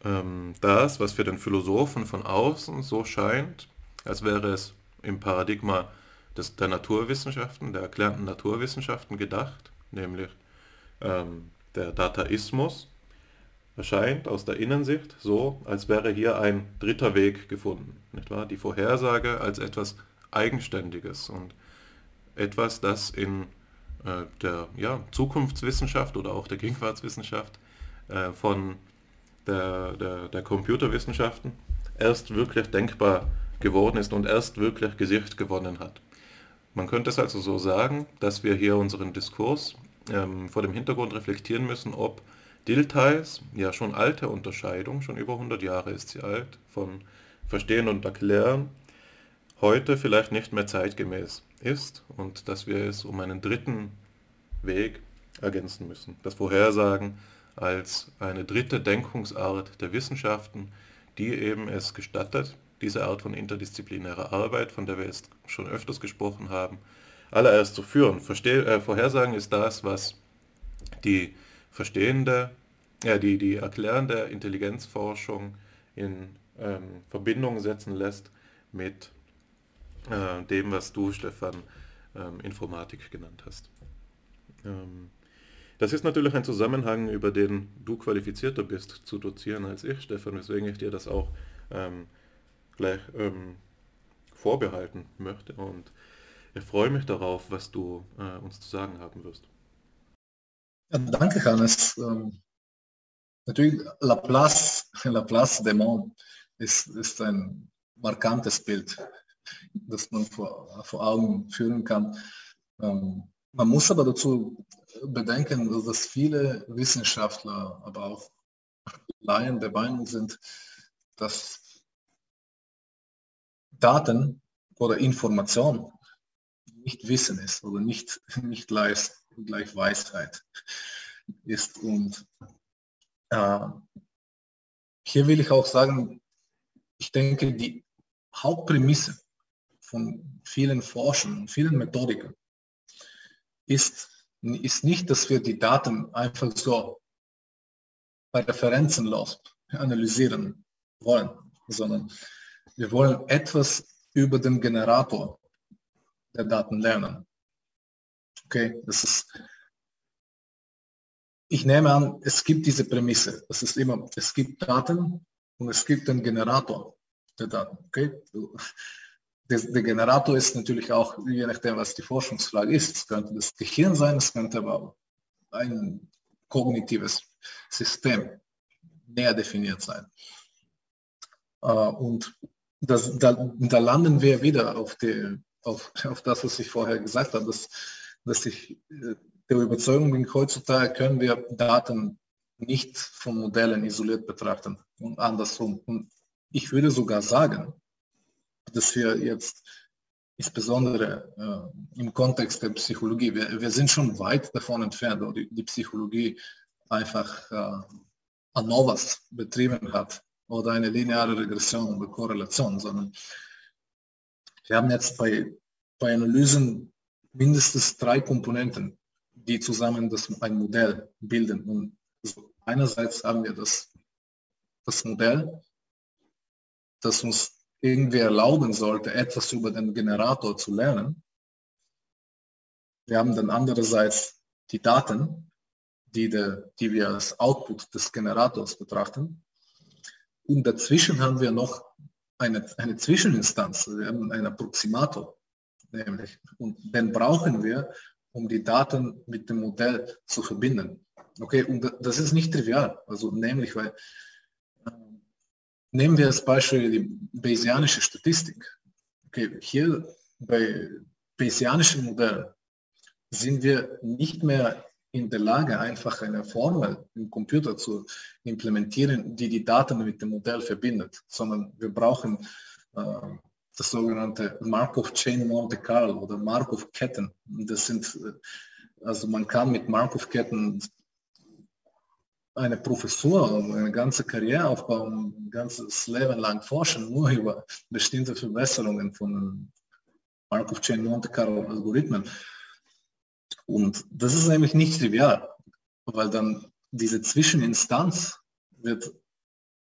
ähm, 0.04 0.54
das, 0.62 1.00
was 1.00 1.14
für 1.14 1.24
den 1.24 1.38
Philosophen 1.38 2.06
von 2.06 2.24
außen 2.24 2.84
so 2.84 3.04
scheint, 3.04 3.68
als 4.06 4.24
wäre 4.24 4.54
es 4.54 4.74
im 5.02 5.20
Paradigma 5.20 5.90
des, 6.38 6.56
der 6.56 6.68
Naturwissenschaften, 6.68 7.74
der 7.74 7.84
erklärten 7.84 8.26
Naturwissenschaften 8.26 9.18
gedacht, 9.18 9.72
nämlich 9.92 10.30
ähm, 11.02 11.50
der 11.76 11.92
Dataismus, 11.92 12.90
erscheint 13.76 14.28
aus 14.28 14.46
der 14.46 14.58
Innensicht 14.58 15.16
so, 15.20 15.62
als 15.66 15.90
wäre 15.90 16.12
hier 16.12 16.40
ein 16.40 16.68
dritter 16.80 17.16
Weg 17.16 17.50
gefunden. 17.50 17.98
Nicht 18.12 18.30
wahr? 18.30 18.46
Die 18.46 18.58
Vorhersage 18.58 19.42
als 19.42 19.58
etwas 19.60 19.96
Eigenständiges 20.32 21.30
und 21.30 21.56
etwas, 22.36 22.82
das 22.82 23.10
in 23.10 23.44
äh, 24.06 24.26
der 24.42 24.68
ja, 24.78 25.00
Zukunftswissenschaft 25.12 26.18
oder 26.18 26.34
auch 26.34 26.48
der 26.48 26.58
Gegenwartswissenschaft 26.58 27.58
äh, 28.10 28.32
von 28.32 28.76
der, 29.48 29.94
der, 29.94 30.28
der 30.30 30.42
Computerwissenschaften 30.44 31.54
erst 31.98 32.34
wirklich 32.34 32.68
denkbar 32.68 33.28
geworden 33.60 33.98
ist 33.98 34.14
und 34.14 34.26
erst 34.26 34.58
wirklich 34.58 34.98
Gesicht 34.98 35.38
gewonnen 35.38 35.80
hat. 35.80 36.02
Man 36.74 36.88
könnte 36.88 37.10
es 37.10 37.20
also 37.20 37.40
so 37.40 37.58
sagen, 37.58 38.08
dass 38.20 38.44
wir 38.44 38.56
hier 38.56 38.78
unseren 38.78 39.14
Diskurs 39.14 39.76
ähm, 40.12 40.50
vor 40.50 40.62
dem 40.62 40.74
Hintergrund 40.74 41.14
reflektieren 41.14 41.66
müssen, 41.66 41.94
ob 41.94 42.22
Diltheis, 42.68 43.42
ja 43.54 43.74
schon 43.74 43.94
alte 43.94 44.30
Unterscheidung, 44.30 45.02
schon 45.02 45.18
über 45.18 45.34
100 45.34 45.62
Jahre 45.62 45.92
ist 45.92 46.10
sie 46.10 46.22
alt, 46.22 46.58
von 46.70 47.02
Verstehen 47.48 47.88
und 47.88 48.06
Erklären, 48.06 48.70
heute 49.60 49.98
vielleicht 49.98 50.32
nicht 50.32 50.54
mehr 50.54 50.66
zeitgemäß 50.68 51.44
ist 51.60 52.04
und 52.16 52.48
dass 52.48 52.68
wir 52.68 52.86
es 52.86 53.06
um 53.06 53.20
einen 53.20 53.42
dritten 53.42 53.92
Weg 54.62 55.02
ergänzen 55.42 55.88
müssen. 55.88 56.16
Das 56.24 56.36
Vorhersagen 56.36 57.18
als 57.56 58.12
eine 58.20 58.46
dritte 58.46 58.80
Denkungsart 58.80 59.82
der 59.82 59.92
Wissenschaften, 59.94 60.72
die 61.18 61.34
eben 61.34 61.68
es 61.68 61.94
gestattet, 61.94 62.58
diese 62.82 63.06
Art 63.06 63.22
von 63.22 63.34
interdisziplinärer 63.34 64.34
Arbeit, 64.34 64.72
von 64.72 64.86
der 64.86 64.98
wir 64.98 65.06
jetzt 65.06 65.30
schon 65.48 65.68
öfters 65.68 66.00
gesprochen 66.00 66.50
haben, 66.50 66.78
allererst 67.34 67.76
zu 67.76 67.82
führen. 67.84 68.20
Versteh, 68.20 68.60
äh, 68.60 68.80
Vorhersagen 68.80 69.34
ist 69.34 69.52
das, 69.52 69.84
was 69.84 70.22
die 71.04 71.36
verstehende, 71.72 72.52
äh, 73.04 73.20
die, 73.20 73.38
die 73.38 73.56
erklärende 73.56 74.24
Intelligenzforschung 74.24 75.56
in 75.96 76.30
ähm, 76.60 77.02
Verbindung 77.10 77.60
setzen 77.60 77.96
lässt 77.96 78.32
mit 78.72 79.12
äh, 80.10 80.44
dem, 80.44 80.72
was 80.72 80.94
du, 80.94 81.12
Stefan, 81.12 81.56
ähm, 82.16 82.40
Informatik 82.42 83.10
genannt 83.10 83.44
hast. 83.46 83.70
Ähm, 84.64 85.10
das 85.80 85.92
ist 85.92 86.04
natürlich 86.04 86.36
ein 86.36 86.44
Zusammenhang, 86.44 87.10
über 87.10 87.32
den 87.32 87.70
du 87.84 87.98
qualifizierter 87.98 88.64
bist 88.64 89.02
zu 89.06 89.18
dozieren 89.18 89.66
als 89.66 89.84
ich, 89.84 90.02
Stefan, 90.02 90.36
weswegen 90.36 90.70
ich 90.70 90.78
dir 90.78 90.92
das 90.92 91.08
auch 91.08 91.30
ähm, 91.72 92.06
gleich 92.78 93.02
ähm, 93.18 93.56
vorbehalten 94.32 95.06
möchte 95.18 95.54
und 95.54 95.92
freue 96.62 96.92
mich 96.92 97.06
darauf, 97.06 97.50
was 97.50 97.72
du 97.72 98.06
äh, 98.18 98.38
uns 98.38 98.60
zu 98.60 98.70
sagen 98.70 99.00
haben 99.00 99.24
wirst. 99.24 99.48
Ja, 100.92 101.00
danke, 101.00 101.44
Hannes. 101.44 101.98
Ähm, 101.98 102.40
natürlich, 103.46 103.82
Laplace, 104.00 104.92
Laplace 105.04 105.64
Dämon 105.64 106.16
ist, 106.60 106.88
ist 106.88 107.20
ein 107.22 107.72
markantes 107.96 108.64
Bild, 108.64 108.96
das 109.74 110.12
man 110.12 110.26
vor, 110.26 110.84
vor 110.84 111.08
Augen 111.08 111.50
führen 111.50 111.84
kann. 111.84 112.16
Ähm, 112.80 113.24
man 113.54 113.68
muss 113.68 113.90
aber 113.90 114.04
dazu 114.04 114.64
bedenken, 115.04 115.72
dass 115.86 116.06
viele 116.06 116.66
Wissenschaftler, 116.68 117.82
aber 117.84 118.06
auch 118.06 118.30
Laien 119.22 119.60
der 119.60 119.72
Meinung 119.72 120.06
sind, 120.06 120.40
dass 121.16 121.82
Daten 123.72 124.42
oder 124.76 124.98
Information 124.98 125.92
nicht 126.84 127.08
Wissen 127.08 127.40
ist 127.40 127.64
oder 127.64 127.80
nicht, 127.80 128.22
nicht 128.42 128.68
gleich, 128.68 129.10
gleich 129.46 129.76
Weisheit 129.76 130.44
ist. 131.46 131.78
Und 131.78 132.26
äh, 133.30 133.68
hier 135.06 135.28
will 135.28 135.40
ich 135.40 135.52
auch 135.52 135.66
sagen, 135.66 136.22
ich 136.98 137.12
denke, 137.12 137.54
die 137.54 137.86
Hauptprämisse 138.36 139.20
von 139.82 140.42
vielen 140.44 140.82
Forschern 140.82 141.42
und 141.42 141.52
vielen 141.52 141.78
Methodiken 141.78 142.34
ist, 143.66 144.10
ist 144.42 144.84
nicht, 144.84 145.10
dass 145.10 145.30
wir 145.30 145.42
die 145.42 145.60
Daten 145.60 146.14
einfach 146.14 146.56
so 146.56 147.02
bei 148.32 148.42
Referenzen 148.42 149.06
los 149.06 149.42
analysieren 149.70 150.66
wollen, 151.00 151.30
sondern 151.68 152.12
wir 152.76 152.92
wollen 152.92 153.28
etwas 153.30 154.08
über 154.14 154.40
den 154.40 154.62
Generator 154.62 155.40
der 156.36 156.46
Daten 156.46 156.80
lernen. 156.80 157.26
Okay, 158.46 158.82
das 158.86 159.04
ist, 159.04 159.40
ich 161.48 161.66
nehme 161.66 161.92
an, 161.92 162.20
es 162.24 162.44
gibt 162.44 162.66
diese 162.66 162.86
Prämisse. 162.86 163.46
Es 163.50 163.64
ist 163.64 163.78
immer, 163.78 164.10
es 164.16 164.34
gibt 164.34 164.62
Daten 164.62 165.26
und 165.58 165.70
es 165.70 165.86
gibt 165.86 166.08
den 166.08 166.24
Generator 166.24 166.96
der 167.40 167.48
Daten. 167.48 167.78
Okay, 167.88 168.12
der, 169.50 169.60
der 169.60 169.84
Generator 169.84 170.36
ist 170.38 170.56
natürlich 170.56 170.92
auch, 170.92 171.18
je 171.28 171.46
nachdem, 171.46 171.78
was 171.78 171.96
die 171.96 172.02
Forschungsfrage 172.02 172.76
ist, 172.76 172.96
es 172.96 173.08
könnte 173.08 173.34
das 173.34 173.56
Gehirn 173.56 173.96
sein, 173.96 174.18
es 174.18 174.34
könnte 174.34 174.60
aber 174.60 174.96
ein 175.52 176.10
kognitives 176.48 177.22
System 177.70 178.30
näher 179.08 179.34
definiert 179.34 179.82
sein. 179.82 180.06
Äh, 181.62 181.68
und 181.68 182.36
das, 182.82 183.18
da, 183.18 183.34
da, 183.34 183.80
landen 183.80 184.22
wir 184.22 184.42
wieder 184.42 184.76
auf, 184.78 184.96
die, 184.96 185.40
auf, 185.64 185.92
auf 186.06 186.22
das, 186.22 186.44
was 186.44 186.60
ich 186.60 186.70
vorher 186.70 187.00
gesagt 187.00 187.34
habe, 187.34 187.46
dass, 187.46 187.70
dass 188.26 188.46
ich 188.46 188.72
äh, 188.90 189.16
der 189.50 189.58
Überzeugung 189.58 190.12
bin, 190.12 190.34
heutzutage 190.34 190.94
können 190.94 191.20
wir 191.20 191.36
Daten 191.52 192.20
nicht 192.58 192.98
von 192.98 193.38
Modellen 193.38 193.84
isoliert 193.84 194.26
betrachten 194.26 194.78
und 195.00 195.20
andersrum. 195.20 195.80
Und 195.86 196.10
ich 196.52 196.72
würde 196.72 196.92
sogar 196.92 197.22
sagen, 197.22 197.74
dass 198.72 198.96
wir 198.96 199.18
jetzt 199.18 199.64
insbesondere 200.38 201.72
äh, 201.96 202.00
im 202.00 202.14
Kontext 202.14 202.64
der 202.64 202.70
Psychologie, 202.70 203.36
wir, 203.36 203.62
wir, 203.62 203.70
sind 203.70 203.90
schon 203.90 204.18
weit 204.20 204.54
davon 204.56 204.82
entfernt, 204.82 205.22
die, 205.36 205.48
die 205.52 205.64
Psychologie 205.64 206.40
einfach 206.90 207.52
äh, 207.52 207.82
ANOVAs 208.54 209.28
betrieben 209.32 209.92
hat 209.94 210.24
oder 210.48 210.72
eine 210.72 210.90
lineare 210.90 211.38
Regression 211.38 211.96
oder 211.96 212.10
Korrelation, 212.10 212.80
sondern 212.80 213.14
wir 214.68 214.78
haben 214.78 214.90
jetzt 214.92 215.18
bei, 215.18 215.54
bei 216.00 216.14
Analysen 216.14 216.94
mindestens 217.34 217.98
drei 217.98 218.22
Komponenten, 218.22 218.98
die 219.34 219.60
zusammen 219.60 220.10
das, 220.10 220.42
ein 220.42 220.56
Modell 220.56 221.14
bilden. 221.20 221.64
Und 221.64 221.98
einerseits 222.66 223.24
haben 223.24 223.44
wir 223.44 223.54
das, 223.54 223.92
das 224.86 225.04
Modell, 225.04 225.62
das 227.02 227.24
uns 227.24 227.60
irgendwie 227.82 228.20
erlauben 228.20 228.72
sollte, 228.74 229.14
etwas 229.14 229.52
über 229.52 229.72
den 229.72 229.94
Generator 229.94 230.56
zu 230.56 230.74
lernen. 230.74 231.22
Wir 233.06 233.18
haben 233.18 233.36
dann 233.36 233.50
andererseits 233.50 234.40
die 234.72 234.82
Daten, 234.82 235.52
die, 236.06 236.30
de, 236.30 236.64
die 236.80 236.94
wir 236.94 237.10
als 237.10 237.38
Output 237.40 237.94
des 237.94 238.14
Generators 238.14 238.78
betrachten. 238.78 239.44
Und 240.46 240.64
dazwischen 240.64 241.20
haben 241.20 241.42
wir 241.42 241.52
noch 241.52 241.93
eine, 242.38 242.66
eine 242.78 242.96
Zwischeninstanz, 242.96 243.88
haben 243.88 244.32
einen 244.32 244.48
Approximator, 244.48 245.38
nämlich. 245.92 246.40
Und 246.58 246.78
den 246.94 247.12
brauchen 247.12 247.64
wir, 247.64 247.90
um 248.32 248.48
die 248.48 248.64
Daten 248.64 249.22
mit 249.28 249.50
dem 249.50 249.62
Modell 249.62 250.18
zu 250.26 250.42
verbinden. 250.42 251.06
Okay, 251.40 251.64
und 251.64 251.92
das 252.00 252.20
ist 252.20 252.34
nicht 252.34 252.54
trivial, 252.54 253.00
also 253.08 253.32
nämlich, 253.32 253.76
weil 253.76 253.94
Nehmen 255.96 256.18
wir 256.18 256.26
als 256.26 256.44
Beispiel 256.44 256.90
die 256.90 257.20
Bayesianische 257.34 258.02
Statistik. 258.02 258.66
Okay, 259.28 259.60
hier 259.62 260.04
bei 260.40 260.90
Bayesianischen 261.38 262.04
Modellen 262.04 262.48
sind 263.30 263.62
wir 263.62 264.00
nicht 264.02 264.42
mehr 264.42 264.84
in 265.14 265.30
der 265.30 265.40
Lage, 265.40 265.80
einfach 265.80 266.24
eine 266.24 266.44
Formel 266.44 267.06
im 267.14 267.30
Computer 267.30 267.78
zu 267.78 268.06
implementieren, 268.44 269.36
die 269.36 269.48
die 269.48 269.64
Daten 269.64 270.04
mit 270.04 270.22
dem 270.22 270.30
Modell 270.30 270.60
verbindet, 270.60 271.22
sondern 271.28 271.72
wir 271.78 271.94
brauchen 271.94 272.40
äh, 272.96 273.04
das 273.78 273.92
sogenannte 273.92 274.58
Markov 274.62 275.14
Chain 275.14 275.48
Monte 275.48 275.78
Carlo 275.78 276.18
oder 276.18 276.36
Markov 276.38 276.92
Ketten. 276.92 277.32
Das 277.46 277.86
sind, 277.86 278.16
äh, 278.16 279.06
also 279.06 279.28
man 279.28 279.46
kann 279.46 279.72
mit 279.72 279.88
Markov 279.88 280.30
Ketten 280.30 280.82
eine 282.56 282.78
Professur, 282.78 283.56
eine 283.56 283.92
ganze 283.92 284.24
Karriere 284.24 284.68
aufbauen, 284.68 285.36
ein 285.38 285.52
ganzes 285.52 286.08
Leben 286.08 286.40
lang 286.40 286.64
forschen, 286.64 287.12
nur 287.12 287.30
über 287.30 287.66
bestimmte 287.92 288.36
Verbesserungen 288.36 289.14
von 289.14 289.72
Markov 290.50 290.82
Chain 290.82 291.04
Monte 291.04 291.30
Carlo 291.30 291.68
Algorithmen. 291.68 292.24
Und 293.66 294.06
das 294.12 294.34
ist 294.34 294.48
nämlich 294.48 294.74
nicht 294.74 295.00
trivial, 295.00 295.50
weil 296.06 296.30
dann 296.30 296.66
diese 296.92 297.22
Zwischeninstanz 297.22 298.40
wird 298.78 299.14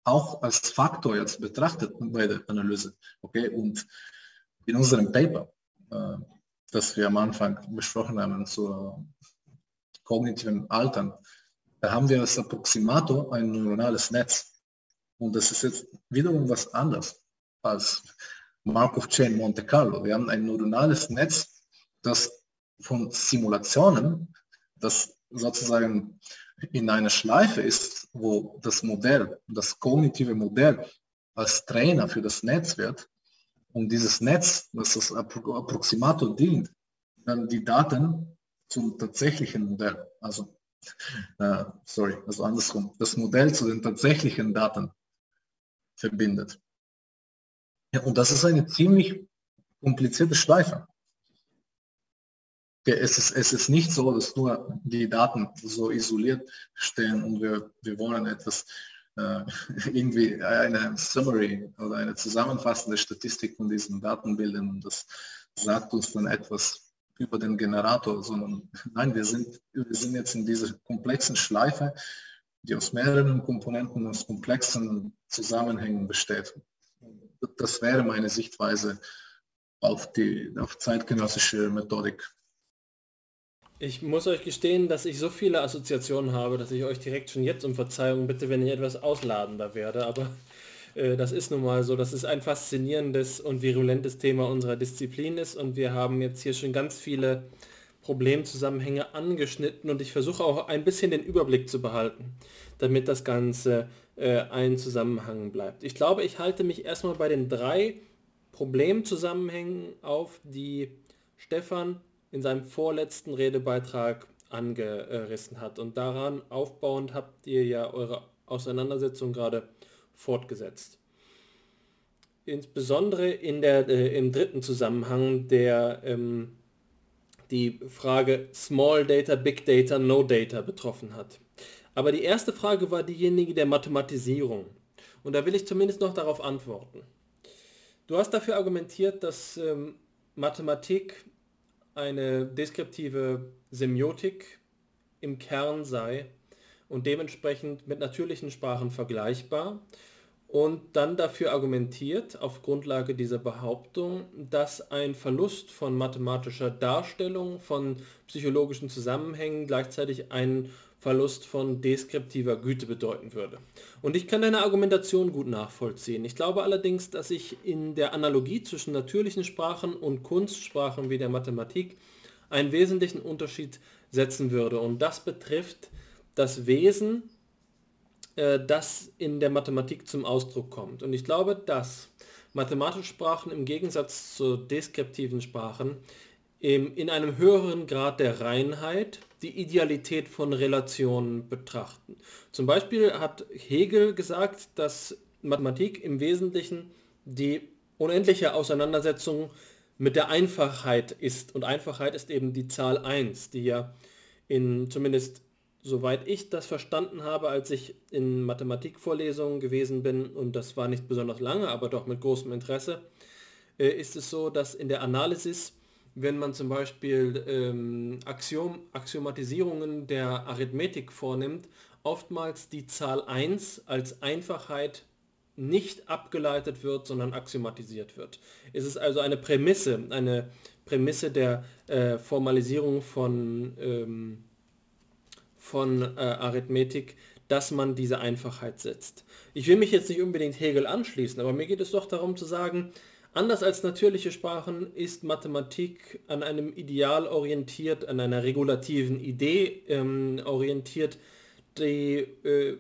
auch 0.05 0.43
als 0.43 0.71
Faktor 0.71 1.17
jetzt 1.17 1.41
betrachtet 1.41 1.95
bei 1.99 2.27
der 2.27 2.43
Analyse. 2.49 2.97
Okay, 3.21 3.49
und 3.49 3.87
in 4.67 4.77
unserem 4.77 5.13
Paper, 5.13 5.53
äh, 5.91 6.17
das 6.71 6.97
wir 6.97 7.07
am 7.07 7.17
Anfang 7.17 7.59
besprochen 7.75 8.21
haben 8.21 8.47
zur 8.47 9.05
kognitiven 10.05 10.71
Altern, 10.71 11.13
da 11.81 11.93
haben 11.93 12.09
wir 12.09 12.21
als 12.21 12.39
Approximator 12.39 13.35
ein 13.35 13.51
neuronales 13.51 14.11
Netz. 14.11 14.63
Und 15.19 15.35
das 15.37 15.51
ist 15.51 15.63
jetzt 15.63 15.87
wiederum 16.09 16.49
was 16.49 16.73
anderes 16.75 17.21
als 17.63 18.03
Markov 18.65 19.09
Chain 19.09 19.37
Monte 19.37 19.65
Carlo. 19.65 20.05
Wir 20.05 20.15
haben 20.15 20.31
ein 20.31 20.47
neuronales 20.47 21.11
Netz, 21.11 21.63
das 22.03 22.42
von 22.83 23.11
Simulationen, 23.11 24.35
das 24.77 25.17
sozusagen 25.31 26.21
in 26.73 26.91
einer 26.91 27.11
Schleife 27.11 27.61
ist, 27.63 28.09
wo 28.13 28.59
das 28.63 28.83
Modell, 28.83 29.41
das 29.49 29.79
kognitive 29.79 30.35
Modell 30.35 30.87
als 31.35 31.65
Trainer 31.65 32.09
für 32.09 32.23
das 32.23 32.43
Netz 32.43 32.77
wird 32.79 33.09
und 33.73 33.91
dieses 33.91 34.21
Netz, 34.21 34.69
das 34.73 34.95
das 34.95 35.13
Approximator 35.13 36.37
dient, 36.37 36.71
dann 37.25 37.49
die 37.49 37.65
Daten 37.65 38.37
zum 38.69 38.99
tatsächlichen 38.99 39.65
Modell, 39.65 40.07
also 40.21 40.57
äh, 41.39 41.65
sorry, 41.85 42.17
also 42.27 42.45
andersrum, 42.45 42.95
das 42.99 43.17
Modell 43.17 43.55
zu 43.55 43.69
den 43.69 43.83
tatsächlichen 43.83 44.53
Daten 44.53 44.91
verbindet. 45.95 46.61
Ja, 47.93 48.01
und 48.03 48.17
das 48.19 48.31
ist 48.31 48.45
eine 48.45 48.67
ziemlich 48.67 49.29
komplizierte 49.81 50.35
Schleife. 50.35 50.87
Es 52.85 53.19
ist, 53.19 53.31
es 53.33 53.53
ist 53.53 53.69
nicht 53.69 53.93
so, 53.93 54.13
dass 54.13 54.37
nur 54.37 54.81
die 54.85 55.09
Daten 55.09 55.49
so 55.63 55.91
isoliert 55.91 56.49
stehen 56.75 57.23
und 57.23 57.41
wir, 57.41 57.71
wir 57.83 57.99
wollen 57.99 58.27
etwas 58.27 58.67
äh, 59.17 59.41
irgendwie 59.93 60.43
eine 60.43 60.97
Summary 60.97 61.73
oder 61.79 61.97
eine 61.97 62.15
zusammenfassende 62.15 62.97
Statistik 62.97 63.57
von 63.57 63.69
diesen 63.69 64.01
Daten 64.01 64.37
bilden 64.37 64.69
und 64.71 64.85
das 64.85 65.07
sagt 65.57 65.93
uns 65.93 66.13
dann 66.13 66.27
etwas 66.27 66.93
über 67.19 67.39
den 67.39 67.57
Generator, 67.57 68.23
sondern 68.23 68.69
nein, 68.95 69.15
wir 69.15 69.25
sind, 69.25 69.61
wir 69.73 69.87
sind 69.91 70.15
jetzt 70.15 70.35
in 70.35 70.47
dieser 70.47 70.73
komplexen 70.85 71.37
Schleife, 71.37 71.95
die 72.63 72.75
aus 72.75 72.93
mehreren 72.93 73.43
Komponenten, 73.45 74.07
aus 74.07 74.27
komplexen 74.27 75.17
Zusammenhängen 75.29 76.07
besteht. 76.07 76.55
Das 77.57 77.83
wäre 77.83 78.05
meine 78.05 78.29
Sichtweise 78.29 79.01
auf 79.81 80.13
die 80.13 80.55
auf 80.59 80.79
zeitgenössische 80.79 81.69
Methodik. 81.71 82.33
Ich 83.85 84.01
muss 84.01 84.29
euch 84.29 84.45
gestehen, 84.45 84.87
dass 84.87 85.07
ich 85.07 85.19
so 85.19 85.29
viele 85.29 85.61
Assoziationen 85.61 86.35
habe, 86.35 86.57
dass 86.57 86.71
ich 86.71 86.85
euch 86.85 87.01
direkt 87.01 87.31
schon 87.31 87.43
jetzt 87.43 87.65
um 87.65 87.75
Verzeihung 87.75 88.29
bitte, 88.29 88.49
wenn 88.49 88.65
ich 88.65 88.73
etwas 88.73 89.03
ausladender 89.03 89.75
werde. 89.75 90.07
Aber 90.07 90.31
äh, 90.95 91.17
das 91.17 91.33
ist 91.33 91.51
nun 91.51 91.65
mal 91.65 91.83
so, 91.83 91.97
dass 91.97 92.13
es 92.13 92.25
ein 92.25 92.43
faszinierendes 92.43 93.41
und 93.41 93.61
virulentes 93.61 94.19
Thema 94.19 94.49
unserer 94.49 94.77
Disziplin 94.77 95.37
ist. 95.37 95.57
Und 95.57 95.75
wir 95.75 95.95
haben 95.95 96.23
jetzt 96.23 96.43
hier 96.43 96.55
schon 96.55 96.73
ganz 96.73 97.01
viele 97.01 97.43
Problemzusammenhänge 98.03 99.17
angeschnitten 99.17 99.91
und 99.91 100.01
ich 100.01 100.13
versuche 100.13 100.45
auch 100.45 100.69
ein 100.69 100.85
bisschen 100.85 101.11
den 101.11 101.25
Überblick 101.25 101.69
zu 101.69 101.83
behalten, 101.83 102.37
damit 102.79 103.09
das 103.09 103.25
Ganze 103.25 103.89
äh, 104.15 104.43
ein 104.43 104.79
Zusammenhang 104.79 105.51
bleibt. 105.51 105.83
Ich 105.83 105.97
glaube, 105.97 106.23
ich 106.23 106.39
halte 106.39 106.63
mich 106.63 106.85
erstmal 106.85 107.17
bei 107.17 107.29
den 107.29 107.49
drei 107.49 107.97
Problemzusammenhängen 108.53 109.87
auf, 110.03 110.39
die 110.45 110.93
Stefan 111.37 112.01
in 112.33 112.43
seinem 112.43 112.65
vorletzten 112.65 113.35
Redebeitrag 113.35 114.27
angerissen 114.51 115.61
hat. 115.61 115.79
Und 115.79 115.97
daran 115.97 116.43
aufbauend 116.49 117.15
habt 117.15 117.47
ihr 117.47 117.65
ja 117.65 117.93
eure 117.93 118.25
Auseinandersetzung 118.47 119.33
gerade 119.33 119.69
fortgesetzt. 120.15 120.99
Insbesondere 122.45 123.31
in 123.31 123.63
der, 123.63 123.89
äh, 123.89 124.19
im 124.19 124.33
dritten 124.33 124.63
Zusammenhang, 124.63 125.47
der 125.47 126.03
ähm, 126.05 126.57
die 127.51 127.79
Frage 127.89 128.49
Small 128.53 129.07
Data, 129.07 129.37
Big 129.37 129.65
Data, 129.65 129.99
No 129.99 130.23
Data 130.23 130.61
betroffen 130.61 131.15
hat. 131.15 131.39
Aber 131.95 132.11
die 132.11 132.23
erste 132.23 132.53
Frage 132.53 132.91
war 132.91 133.03
diejenige 133.03 133.55
der 133.55 133.67
Mathematisierung. 133.67 134.67
Und 135.23 135.35
da 135.35 135.47
will 135.47 135.55
ich 135.55 135.67
zumindest 135.67 136.01
noch 136.01 136.15
darauf 136.15 136.41
antworten. 136.41 137.03
Du 138.07 138.17
hast 138.17 138.31
dafür 138.31 138.57
argumentiert, 138.57 139.23
dass 139.23 139.57
ähm, 139.57 139.95
Mathematik 140.35 141.25
eine 141.95 142.47
deskriptive 142.47 143.53
Semiotik 143.71 144.59
im 145.21 145.39
Kern 145.39 145.85
sei 145.85 146.27
und 146.89 147.07
dementsprechend 147.07 147.87
mit 147.89 147.99
natürlichen 147.99 148.51
Sprachen 148.51 148.91
vergleichbar 148.91 149.81
und 150.53 150.83
dann 150.95 151.17
dafür 151.17 151.53
argumentiert, 151.53 152.39
auf 152.39 152.61
Grundlage 152.61 153.15
dieser 153.15 153.39
Behauptung, 153.39 154.27
dass 154.37 154.91
ein 154.91 155.15
Verlust 155.15 155.71
von 155.71 155.97
mathematischer 155.97 156.71
Darstellung 156.71 157.59
von 157.59 157.97
psychologischen 158.27 158.91
Zusammenhängen 158.91 159.67
gleichzeitig 159.67 160.31
ein 160.31 160.71
Verlust 161.03 161.47
von 161.47 161.81
deskriptiver 161.81 162.55
Güte 162.55 162.87
bedeuten 162.87 163.33
würde. 163.35 163.59
Und 164.03 164.15
ich 164.15 164.29
kann 164.29 164.43
deine 164.43 164.63
Argumentation 164.63 165.33
gut 165.33 165.49
nachvollziehen. 165.49 166.25
Ich 166.25 166.37
glaube 166.37 166.63
allerdings, 166.63 167.11
dass 167.11 167.33
ich 167.33 167.57
in 167.65 167.97
der 167.97 168.15
Analogie 168.15 168.63
zwischen 168.63 168.93
natürlichen 168.93 169.43
Sprachen 169.43 169.95
und 169.95 170.23
Kunstsprachen 170.23 171.11
wie 171.11 171.19
der 171.19 171.29
Mathematik 171.29 171.97
einen 172.51 172.71
wesentlichen 172.71 173.21
Unterschied 173.21 173.81
setzen 174.13 174.53
würde. 174.53 174.79
Und 174.79 175.03
das 175.03 175.19
betrifft 175.19 175.91
das 176.37 176.67
Wesen, 176.67 177.25
äh, 178.37 178.61
das 178.65 179.11
in 179.19 179.41
der 179.41 179.51
Mathematik 179.51 180.07
zum 180.07 180.25
Ausdruck 180.25 180.71
kommt. 180.71 181.03
Und 181.03 181.15
ich 181.15 181.25
glaube, 181.25 181.57
dass 181.57 182.11
mathematische 182.53 183.09
Sprachen 183.09 183.51
im 183.51 183.65
Gegensatz 183.65 184.37
zu 184.37 184.57
deskriptiven 184.57 185.41
Sprachen 185.41 185.97
in 186.61 187.11
einem 187.11 187.39
höheren 187.39 187.89
Grad 187.89 188.21
der 188.21 188.41
Reinheit 188.41 189.19
die 189.43 189.61
Idealität 189.61 190.29
von 190.29 190.53
Relationen 190.53 191.49
betrachten. 191.49 192.17
Zum 192.53 192.67
Beispiel 192.67 193.13
hat 193.15 193.47
Hegel 193.53 194.15
gesagt, 194.15 194.69
dass 194.77 195.19
Mathematik 195.43 196.03
im 196.03 196.21
Wesentlichen 196.21 196.91
die 197.25 197.69
unendliche 197.99 198.55
Auseinandersetzung 198.55 199.51
mit 199.99 200.17
der 200.17 200.29
Einfachheit 200.29 201.13
ist. 201.13 201.55
Und 201.55 201.65
Einfachheit 201.65 202.15
ist 202.15 202.31
eben 202.31 202.53
die 202.53 202.69
Zahl 202.69 202.99
1, 202.99 203.51
die 203.51 203.65
ja 203.65 203.95
in 204.49 204.91
zumindest 204.91 205.43
soweit 205.83 206.29
ich 206.29 206.49
das 206.49 206.67
verstanden 206.67 207.25
habe, 207.25 207.49
als 207.49 207.71
ich 207.71 207.97
in 208.11 208.43
Mathematikvorlesungen 208.43 209.61
gewesen 209.61 210.03
bin, 210.03 210.27
und 210.27 210.55
das 210.55 210.77
war 210.77 210.87
nicht 210.87 211.09
besonders 211.09 211.41
lange, 211.41 211.69
aber 211.69 211.89
doch 211.89 212.07
mit 212.07 212.21
großem 212.21 212.53
Interesse, 212.53 213.03
äh, 213.79 213.89
ist 213.89 214.15
es 214.15 214.31
so, 214.31 214.49
dass 214.49 214.75
in 214.75 214.89
der 214.89 215.03
Analysis 215.03 215.73
wenn 216.15 216.39
man 216.39 216.55
zum 216.55 216.69
Beispiel 216.69 217.45
ähm, 217.47 218.21
Axiom, 218.25 218.81
Axiomatisierungen 218.93 220.07
der 220.07 220.47
Arithmetik 220.47 221.11
vornimmt, 221.13 221.69
oftmals 222.03 222.69
die 222.69 222.87
Zahl 222.87 223.23
1 223.23 223.85
als 223.87 224.23
Einfachheit 224.23 225.05
nicht 225.57 226.09
abgeleitet 226.09 226.83
wird, 226.83 227.07
sondern 227.07 227.35
axiomatisiert 227.35 228.17
wird. 228.17 228.41
Es 228.73 228.85
ist 228.85 228.97
also 228.97 229.21
eine 229.21 229.37
Prämisse, 229.37 230.03
eine 230.11 230.51
Prämisse 230.85 231.31
der 231.31 231.65
äh, 231.87 232.19
Formalisierung 232.19 233.03
von, 233.03 233.77
ähm, 233.79 234.45
von 235.57 236.03
äh, 236.17 236.21
Arithmetik, 236.21 237.17
dass 237.49 237.71
man 237.71 237.95
diese 237.95 238.19
Einfachheit 238.19 238.81
setzt. 238.81 239.25
Ich 239.53 239.67
will 239.67 239.77
mich 239.77 239.91
jetzt 239.91 240.09
nicht 240.09 240.23
unbedingt 240.23 240.59
Hegel 240.59 240.87
anschließen, 240.87 241.39
aber 241.41 241.53
mir 241.53 241.67
geht 241.67 241.81
es 241.81 241.91
doch 241.91 242.07
darum 242.07 242.37
zu 242.37 242.47
sagen, 242.47 242.93
Anders 243.35 243.63
als 243.63 243.83
natürliche 243.83 244.31
Sprachen 244.31 244.95
ist 244.95 245.25
Mathematik 245.25 246.21
an 246.29 246.43
einem 246.43 246.71
Ideal 246.75 247.27
orientiert, 247.27 248.07
an 248.07 248.21
einer 248.21 248.43
regulativen 248.43 249.19
Idee 249.21 249.83
ähm, 249.89 250.43
orientiert, 250.45 251.17
die 251.79 252.27
äh, 252.45 252.77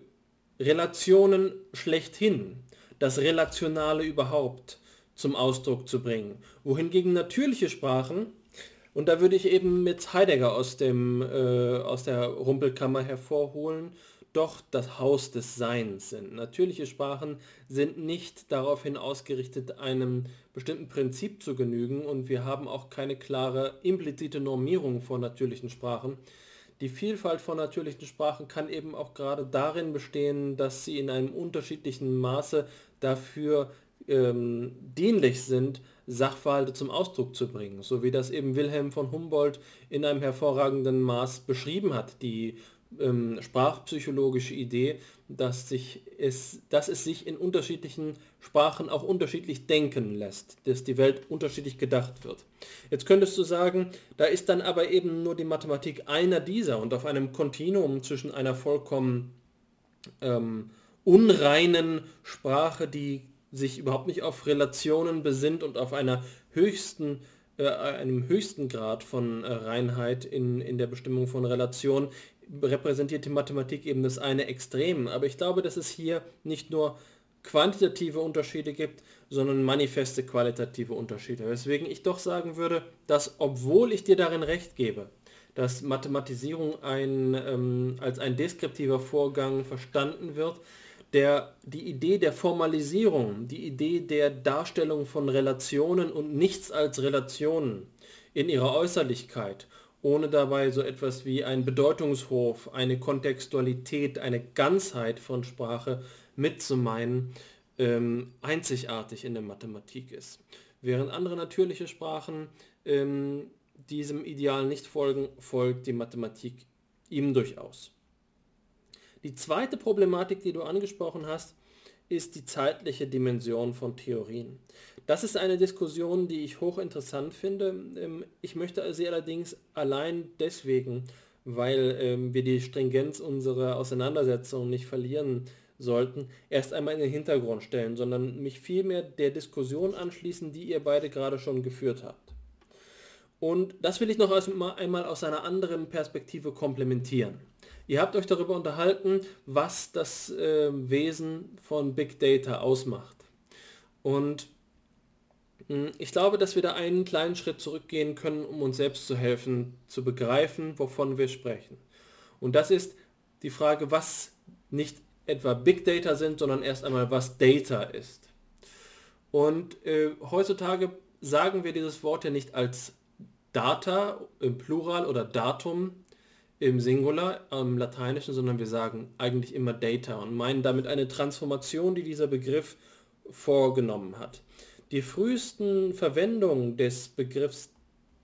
Relationen 0.60 1.54
schlechthin, 1.72 2.56
das 2.98 3.18
Relationale 3.18 4.04
überhaupt 4.04 4.78
zum 5.14 5.36
Ausdruck 5.36 5.88
zu 5.88 6.02
bringen. 6.02 6.36
Wohingegen 6.64 7.14
natürliche 7.14 7.70
Sprachen, 7.70 8.26
und 8.92 9.08
da 9.08 9.22
würde 9.22 9.36
ich 9.36 9.50
eben 9.50 9.82
mit 9.82 10.12
Heidegger 10.12 10.54
aus, 10.54 10.76
dem, 10.76 11.22
äh, 11.22 11.78
aus 11.78 12.04
der 12.04 12.26
Rumpelkammer 12.26 13.02
hervorholen, 13.02 13.92
doch 14.32 14.60
das 14.70 14.98
Haus 14.98 15.30
des 15.30 15.56
Seins 15.56 16.10
sind. 16.10 16.34
Natürliche 16.34 16.86
Sprachen 16.86 17.38
sind 17.68 17.98
nicht 17.98 18.50
daraufhin 18.50 18.96
ausgerichtet, 18.96 19.78
einem 19.78 20.26
bestimmten 20.52 20.88
Prinzip 20.88 21.42
zu 21.42 21.54
genügen 21.54 22.04
und 22.04 22.28
wir 22.28 22.44
haben 22.44 22.68
auch 22.68 22.90
keine 22.90 23.16
klare 23.16 23.78
implizite 23.82 24.40
Normierung 24.40 25.00
von 25.00 25.20
natürlichen 25.20 25.70
Sprachen. 25.70 26.18
Die 26.80 26.88
Vielfalt 26.88 27.40
von 27.40 27.56
natürlichen 27.56 28.06
Sprachen 28.06 28.48
kann 28.48 28.68
eben 28.68 28.94
auch 28.94 29.14
gerade 29.14 29.46
darin 29.46 29.92
bestehen, 29.92 30.56
dass 30.56 30.84
sie 30.84 30.98
in 30.98 31.10
einem 31.10 31.28
unterschiedlichen 31.28 32.16
Maße 32.16 32.66
dafür 33.00 33.70
ähm, 34.08 34.72
dienlich 34.96 35.44
sind, 35.44 35.80
Sachverhalte 36.06 36.72
zum 36.72 36.90
Ausdruck 36.90 37.36
zu 37.36 37.48
bringen, 37.48 37.82
so 37.82 38.02
wie 38.02 38.10
das 38.10 38.30
eben 38.30 38.56
Wilhelm 38.56 38.90
von 38.90 39.12
Humboldt 39.12 39.60
in 39.88 40.04
einem 40.04 40.20
hervorragenden 40.20 41.00
Maß 41.00 41.40
beschrieben 41.40 41.94
hat. 41.94 42.20
Die 42.20 42.56
ähm, 43.00 43.38
sprachpsychologische 43.40 44.54
Idee, 44.54 44.98
dass, 45.28 45.68
sich 45.68 46.02
es, 46.18 46.60
dass 46.68 46.88
es 46.88 47.04
sich 47.04 47.26
in 47.26 47.36
unterschiedlichen 47.36 48.14
Sprachen 48.40 48.88
auch 48.88 49.02
unterschiedlich 49.02 49.66
denken 49.66 50.14
lässt, 50.14 50.56
dass 50.64 50.84
die 50.84 50.96
Welt 50.96 51.22
unterschiedlich 51.28 51.78
gedacht 51.78 52.24
wird. 52.24 52.44
Jetzt 52.90 53.06
könntest 53.06 53.36
du 53.38 53.42
sagen, 53.42 53.90
da 54.16 54.24
ist 54.24 54.48
dann 54.48 54.60
aber 54.60 54.90
eben 54.90 55.22
nur 55.22 55.34
die 55.34 55.44
Mathematik 55.44 56.04
einer 56.06 56.40
dieser 56.40 56.78
und 56.78 56.92
auf 56.94 57.06
einem 57.06 57.32
Kontinuum 57.32 58.02
zwischen 58.02 58.32
einer 58.32 58.54
vollkommen 58.54 59.32
ähm, 60.20 60.70
unreinen 61.04 62.02
Sprache, 62.22 62.88
die 62.88 63.22
sich 63.52 63.78
überhaupt 63.78 64.06
nicht 64.06 64.22
auf 64.22 64.46
Relationen 64.46 65.22
besinnt 65.22 65.62
und 65.62 65.76
auf 65.76 65.92
einer 65.92 66.24
höchsten 66.50 67.20
äh, 67.58 67.68
einem 67.68 68.28
höchsten 68.28 68.68
Grad 68.68 69.04
von 69.04 69.44
äh, 69.44 69.52
Reinheit 69.52 70.24
in, 70.24 70.62
in 70.62 70.78
der 70.78 70.86
Bestimmung 70.86 71.26
von 71.26 71.44
Relationen 71.44 72.08
repräsentiert 72.60 73.24
die 73.24 73.30
Mathematik 73.30 73.86
eben 73.86 74.02
das 74.02 74.18
eine 74.18 74.46
Extrem. 74.46 75.08
Aber 75.08 75.26
ich 75.26 75.38
glaube, 75.38 75.62
dass 75.62 75.76
es 75.76 75.88
hier 75.88 76.22
nicht 76.44 76.70
nur 76.70 76.98
quantitative 77.42 78.20
Unterschiede 78.20 78.72
gibt, 78.72 79.02
sondern 79.30 79.62
manifeste 79.62 80.24
qualitative 80.24 80.94
Unterschiede. 80.94 81.48
Weswegen 81.48 81.90
ich 81.90 82.02
doch 82.02 82.18
sagen 82.18 82.56
würde, 82.56 82.82
dass 83.06 83.36
obwohl 83.38 83.92
ich 83.92 84.04
dir 84.04 84.16
darin 84.16 84.42
recht 84.42 84.76
gebe, 84.76 85.08
dass 85.54 85.82
Mathematisierung 85.82 86.82
ein, 86.82 87.34
ähm, 87.34 87.96
als 88.00 88.18
ein 88.18 88.36
deskriptiver 88.36 89.00
Vorgang 89.00 89.64
verstanden 89.64 90.36
wird, 90.36 90.60
der, 91.12 91.54
die 91.62 91.90
Idee 91.90 92.18
der 92.18 92.32
Formalisierung, 92.32 93.48
die 93.48 93.66
Idee 93.66 94.00
der 94.00 94.30
Darstellung 94.30 95.04
von 95.04 95.28
Relationen 95.28 96.10
und 96.10 96.34
nichts 96.34 96.70
als 96.70 97.02
Relationen 97.02 97.86
in 98.32 98.48
ihrer 98.48 98.74
Äußerlichkeit 98.74 99.66
ohne 100.02 100.28
dabei 100.28 100.70
so 100.70 100.82
etwas 100.82 101.24
wie 101.24 101.44
ein 101.44 101.64
Bedeutungshof, 101.64 102.74
eine 102.74 102.98
Kontextualität, 102.98 104.18
eine 104.18 104.40
Ganzheit 104.40 105.20
von 105.20 105.44
Sprache 105.44 106.04
mitzumeinen, 106.34 107.32
ähm, 107.78 108.32
einzigartig 108.42 109.24
in 109.24 109.34
der 109.34 109.42
Mathematik 109.42 110.12
ist. 110.12 110.40
Während 110.80 111.10
andere 111.12 111.36
natürliche 111.36 111.86
Sprachen 111.86 112.48
ähm, 112.84 113.50
diesem 113.88 114.24
Ideal 114.24 114.66
nicht 114.66 114.86
folgen, 114.86 115.28
folgt 115.38 115.86
die 115.86 115.92
Mathematik 115.92 116.66
ihm 117.08 117.32
durchaus. 117.32 117.92
Die 119.22 119.34
zweite 119.34 119.76
Problematik, 119.76 120.42
die 120.42 120.52
du 120.52 120.62
angesprochen 120.62 121.26
hast, 121.26 121.54
ist 122.08 122.34
die 122.34 122.44
zeitliche 122.44 123.06
Dimension 123.06 123.72
von 123.72 123.96
Theorien. 123.96 124.58
Das 125.06 125.24
ist 125.24 125.36
eine 125.36 125.58
Diskussion, 125.58 126.28
die 126.28 126.44
ich 126.44 126.60
hochinteressant 126.60 127.34
finde. 127.34 127.74
Ähm, 127.96 128.24
ich 128.40 128.54
möchte 128.54 128.92
sie 128.94 129.08
allerdings 129.08 129.56
allein 129.74 130.30
deswegen, 130.38 131.04
weil 131.44 131.96
ähm, 132.00 132.34
wir 132.34 132.44
die 132.44 132.60
Stringenz 132.60 133.20
unserer 133.20 133.76
Auseinandersetzung 133.76 134.70
nicht 134.70 134.86
verlieren 134.86 135.46
sollten, 135.78 136.28
erst 136.48 136.72
einmal 136.72 136.94
in 136.94 137.00
den 137.00 137.10
Hintergrund 137.10 137.62
stellen, 137.62 137.96
sondern 137.96 138.40
mich 138.40 138.60
vielmehr 138.60 139.02
der 139.02 139.30
Diskussion 139.30 139.94
anschließen, 139.94 140.52
die 140.52 140.64
ihr 140.64 140.80
beide 140.80 141.10
gerade 141.10 141.38
schon 141.38 141.62
geführt 141.62 142.04
habt. 142.04 142.32
Und 143.40 143.74
das 143.80 144.00
will 144.00 144.08
ich 144.08 144.18
noch 144.18 144.30
einmal 144.30 145.04
aus 145.04 145.24
einer 145.24 145.42
anderen 145.42 145.88
Perspektive 145.88 146.52
komplementieren. 146.52 147.40
Ihr 147.88 148.00
habt 148.00 148.14
euch 148.14 148.26
darüber 148.26 148.54
unterhalten, 148.54 149.20
was 149.46 149.90
das 149.90 150.30
äh, 150.30 150.70
Wesen 150.72 151.58
von 151.60 151.96
Big 151.96 152.20
Data 152.20 152.60
ausmacht. 152.60 153.16
Und 154.02 154.46
ich 155.98 156.12
glaube, 156.12 156.38
dass 156.38 156.54
wir 156.54 156.62
da 156.62 156.72
einen 156.72 157.04
kleinen 157.04 157.36
Schritt 157.36 157.60
zurückgehen 157.60 158.14
können, 158.14 158.44
um 158.44 158.62
uns 158.62 158.76
selbst 158.76 159.06
zu 159.06 159.16
helfen, 159.16 159.74
zu 159.88 160.04
begreifen, 160.04 160.78
wovon 160.78 161.18
wir 161.18 161.28
sprechen. 161.28 161.76
Und 162.40 162.54
das 162.54 162.70
ist 162.70 162.94
die 163.42 163.50
Frage, 163.50 163.90
was 163.90 164.32
nicht 164.70 164.96
etwa 165.26 165.54
Big 165.54 165.84
Data 165.84 166.14
sind, 166.14 166.38
sondern 166.38 166.62
erst 166.62 166.84
einmal, 166.84 167.10
was 167.10 167.38
Data 167.38 167.82
ist. 167.82 168.28
Und 169.30 169.84
äh, 169.86 170.10
heutzutage 170.20 170.90
sagen 171.20 171.64
wir 171.64 171.72
dieses 171.72 172.02
Wort 172.02 172.24
ja 172.24 172.30
nicht 172.30 172.54
als 172.54 172.92
Data 173.52 174.20
im 174.40 174.58
Plural 174.58 175.06
oder 175.06 175.24
Datum 175.24 175.92
im 176.58 176.80
Singular 176.80 177.40
im 177.50 177.76
Lateinischen, 177.76 178.34
sondern 178.34 178.58
wir 178.58 178.66
sagen 178.66 179.12
eigentlich 179.18 179.54
immer 179.54 179.72
Data 179.72 180.16
und 180.16 180.34
meinen 180.34 180.62
damit 180.62 180.86
eine 180.86 181.08
Transformation, 181.08 181.94
die 181.94 182.02
dieser 182.02 182.26
Begriff 182.26 182.76
vorgenommen 183.30 184.18
hat. 184.18 184.42
Die 184.92 185.00
frühesten 185.00 185.94
Verwendungen 185.94 186.76
des 186.76 187.08
Begriffs 187.08 187.70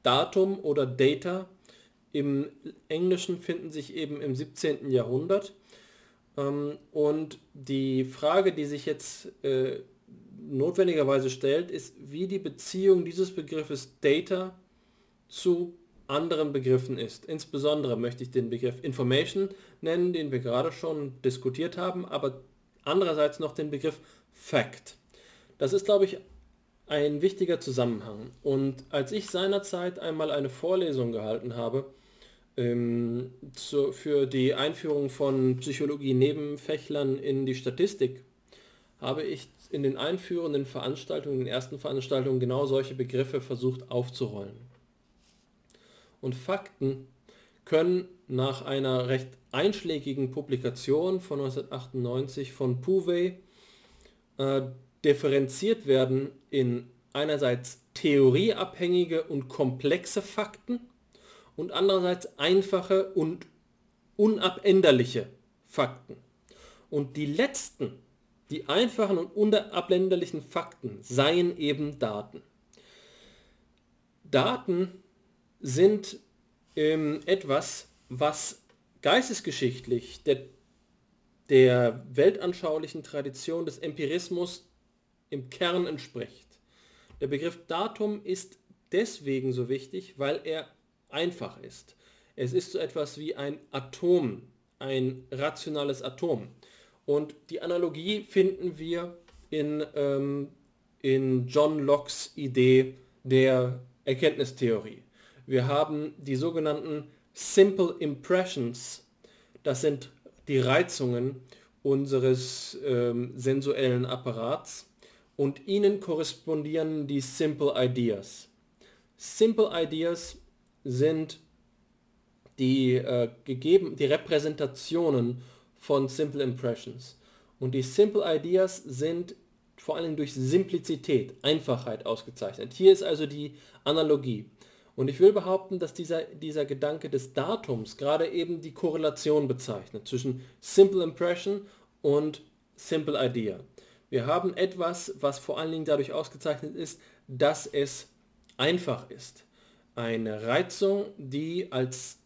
Datum 0.03 0.63
oder 0.63 0.85
Data 0.85 1.49
im 2.13 2.47
Englischen 2.89 3.41
finden 3.41 3.73
sich 3.73 3.95
eben 3.95 4.21
im 4.21 4.35
17. 4.35 4.91
Jahrhundert 4.91 5.55
ähm, 6.37 6.77
und 6.93 7.39
die 7.55 8.05
Frage, 8.05 8.53
die 8.53 8.67
sich 8.67 8.85
jetzt 8.85 9.33
äh, 9.43 9.81
notwendigerweise 10.39 11.31
stellt, 11.31 11.71
ist, 11.71 11.95
wie 11.99 12.27
die 12.27 12.39
Beziehung 12.39 13.07
dieses 13.07 13.35
Begriffes 13.35 13.99
Data 14.03 14.55
zu 15.27 15.75
anderen 16.07 16.53
Begriffen 16.53 16.99
ist. 16.99 17.25
Insbesondere 17.25 17.97
möchte 17.97 18.23
ich 18.23 18.31
den 18.31 18.51
Begriff 18.51 18.83
Information 18.83 19.49
nennen, 19.81 20.13
den 20.13 20.33
wir 20.33 20.41
gerade 20.41 20.73
schon 20.73 21.15
diskutiert 21.23 21.79
haben, 21.79 22.05
aber 22.05 22.43
andererseits 22.85 23.39
noch 23.39 23.53
den 23.53 23.71
Begriff 23.71 24.01
Fact. 24.33 24.97
Das 25.57 25.73
ist, 25.73 25.87
glaube 25.87 26.05
ich, 26.05 26.19
ein 26.89 27.23
wichtiger 27.23 27.61
Zusammenhang. 27.61 28.31
Und 28.43 28.85
als 28.91 29.13
ich 29.13 29.27
seinerzeit 29.27 29.99
einmal 29.99 30.31
eine 30.31 30.49
Vorlesung 30.49 31.13
gehalten 31.13 31.57
habe, 31.57 31.87
ähm, 32.57 33.33
zu, 33.53 33.93
für 33.93 34.27
die 34.27 34.55
Einführung 34.55 35.11
von 35.11 35.59
Psychologie-Nebenfächlern 35.59 37.19
in 37.19 37.47
die 37.47 37.55
Statistik 37.55 38.25
habe 39.01 39.23
ich 39.23 39.49
in 39.71 39.83
den 39.83 39.97
einführenden 39.97 40.67
Veranstaltungen, 40.67 41.41
in 41.41 41.45
den 41.45 41.53
ersten 41.53 41.79
Veranstaltungen 41.79 42.41
genau 42.41 42.67
solche 42.67 42.95
Begriffe 42.95 43.41
versucht 43.41 43.91
aufzurollen. 43.91 44.57
Und 46.21 46.35
Fakten 46.35 47.07
können 47.65 48.09
nach 48.27 48.63
einer 48.63 49.09
recht 49.09 49.29
einschlägigen 49.53 50.31
Publikation 50.31 51.21
von 51.21 51.41
1998 51.41 52.53
von 52.53 52.81
Puwey 52.81 53.39
äh, 54.39 54.63
differenziert 55.05 55.87
werden 55.87 56.31
in 56.51 56.89
einerseits 57.13 57.81
theorieabhängige 57.95 59.25
und 59.25 59.49
komplexe 59.49 60.23
Fakten 60.23 60.81
und 61.57 61.73
andererseits 61.73 62.39
einfache 62.39 63.13
und 63.15 63.47
unabänderliche 64.17 65.29
Fakten. 65.67 66.17
Und 66.91 67.17
die 67.17 67.27
letzten, 67.27 67.99
die 68.51 68.69
einfachen 68.69 69.19
und 69.19 69.27
unabänderlichen 69.37 70.43
Fakten 70.43 70.99
seien 71.03 71.57
eben 71.59 71.99
Daten. 71.99 72.43
Daten 74.25 75.03
sind 75.61 76.19
ähm, 76.77 77.21
etwas, 77.27 77.89
was 78.09 78.63
geistesgeschichtlich 79.03 80.23
der, 80.23 80.45
der 81.49 82.07
weltanschaulichen 82.11 83.03
Tradition 83.03 83.67
des 83.67 83.79
Empirismus 83.79 84.68
im 85.31 85.51
Kern 85.51 85.87
entspricht. 85.87 86.59
Der 87.21 87.27
Begriff 87.27 87.59
Datum 87.67 88.25
ist 88.25 88.59
deswegen 88.93 89.53
so 89.53 89.69
wichtig, 89.69 90.15
weil 90.19 90.41
er 90.45 90.69
einfach 91.09 91.61
ist. 91.61 91.97
Es 92.37 92.53
ist 92.53 92.73
so 92.73 92.79
etwas 92.79 93.19
wie 93.19 93.35
ein 93.35 93.59
Atom, 93.73 94.43
ein 94.79 95.25
rationales 95.33 96.03
Atom. 96.03 96.49
Und 97.05 97.35
die 97.51 97.63
Analogie 97.63 98.23
finden 98.23 98.79
wir 98.79 99.17
in, 99.51 99.85
ähm, 99.95 100.49
in 101.01 101.49
John 101.49 101.81
Locke's 101.81 102.33
Idee 102.37 102.95
der 103.25 103.81
Erkenntnistheorie. 104.05 105.03
Wir 105.47 105.67
haben 105.67 106.15
die 106.19 106.37
sogenannten 106.37 107.09
Simple 107.33 107.97
Impressions. 107.99 109.07
Das 109.63 109.81
sind 109.81 110.11
die 110.47 110.59
Reizungen 110.59 111.37
unseres 111.83 112.79
ähm, 112.85 113.33
sensuellen 113.37 114.05
Apparats 114.07 114.88
und 115.39 115.69
ihnen 115.69 116.01
korrespondieren 116.01 117.07
die 117.07 117.21
Simple 117.21 117.73
Ideas. 117.77 118.49
Simple 119.17 119.71
Ideas 119.73 120.37
sind 120.83 121.39
die 122.59 122.97
äh, 122.97 123.31
gegeben, 123.45 123.95
die 123.95 124.07
Repräsentationen 124.07 125.41
von 125.77 126.09
Simple 126.09 126.43
Impressions. 126.43 127.21
Und 127.61 127.71
die 127.77 127.83
Simple 127.83 128.25
Ideas 128.27 128.83
sind 128.85 129.37
vor 129.77 129.97
allem 129.97 130.17
durch 130.17 130.35
Simplizität, 130.35 131.35
Einfachheit 131.43 132.05
ausgezeichnet. 132.05 132.73
Hier 132.73 132.93
ist 132.93 133.05
also 133.05 133.25
die 133.25 133.55
Analogie. 133.85 134.47
Und 134.97 135.09
ich 135.09 135.21
will 135.21 135.33
behaupten, 135.33 135.79
dass 135.79 135.95
dieser, 135.95 136.23
dieser 136.23 136.65
Gedanke 136.65 137.11
des 137.11 137.33
Datums 137.33 137.97
gerade 137.97 138.27
eben 138.27 138.61
die 138.61 138.73
Korrelation 138.73 139.47
bezeichnet 139.47 140.09
zwischen 140.09 140.41
Simple 140.61 141.05
Impression 141.05 141.61
und 142.03 142.43
Simple 142.75 143.25
Idea. 143.25 143.61
Wir 144.11 144.27
haben 144.27 144.57
etwas, 144.57 145.15
was 145.21 145.39
vor 145.39 145.59
allen 145.59 145.73
Dingen 145.73 145.85
dadurch 145.85 146.13
ausgezeichnet 146.13 146.75
ist, 146.77 147.01
dass 147.27 147.67
es 147.67 148.09
einfach 148.57 149.11
ist 149.11 149.45
eine 149.99 150.47
Reizung, 150.47 151.07
die 151.19 151.73
als 151.73 152.19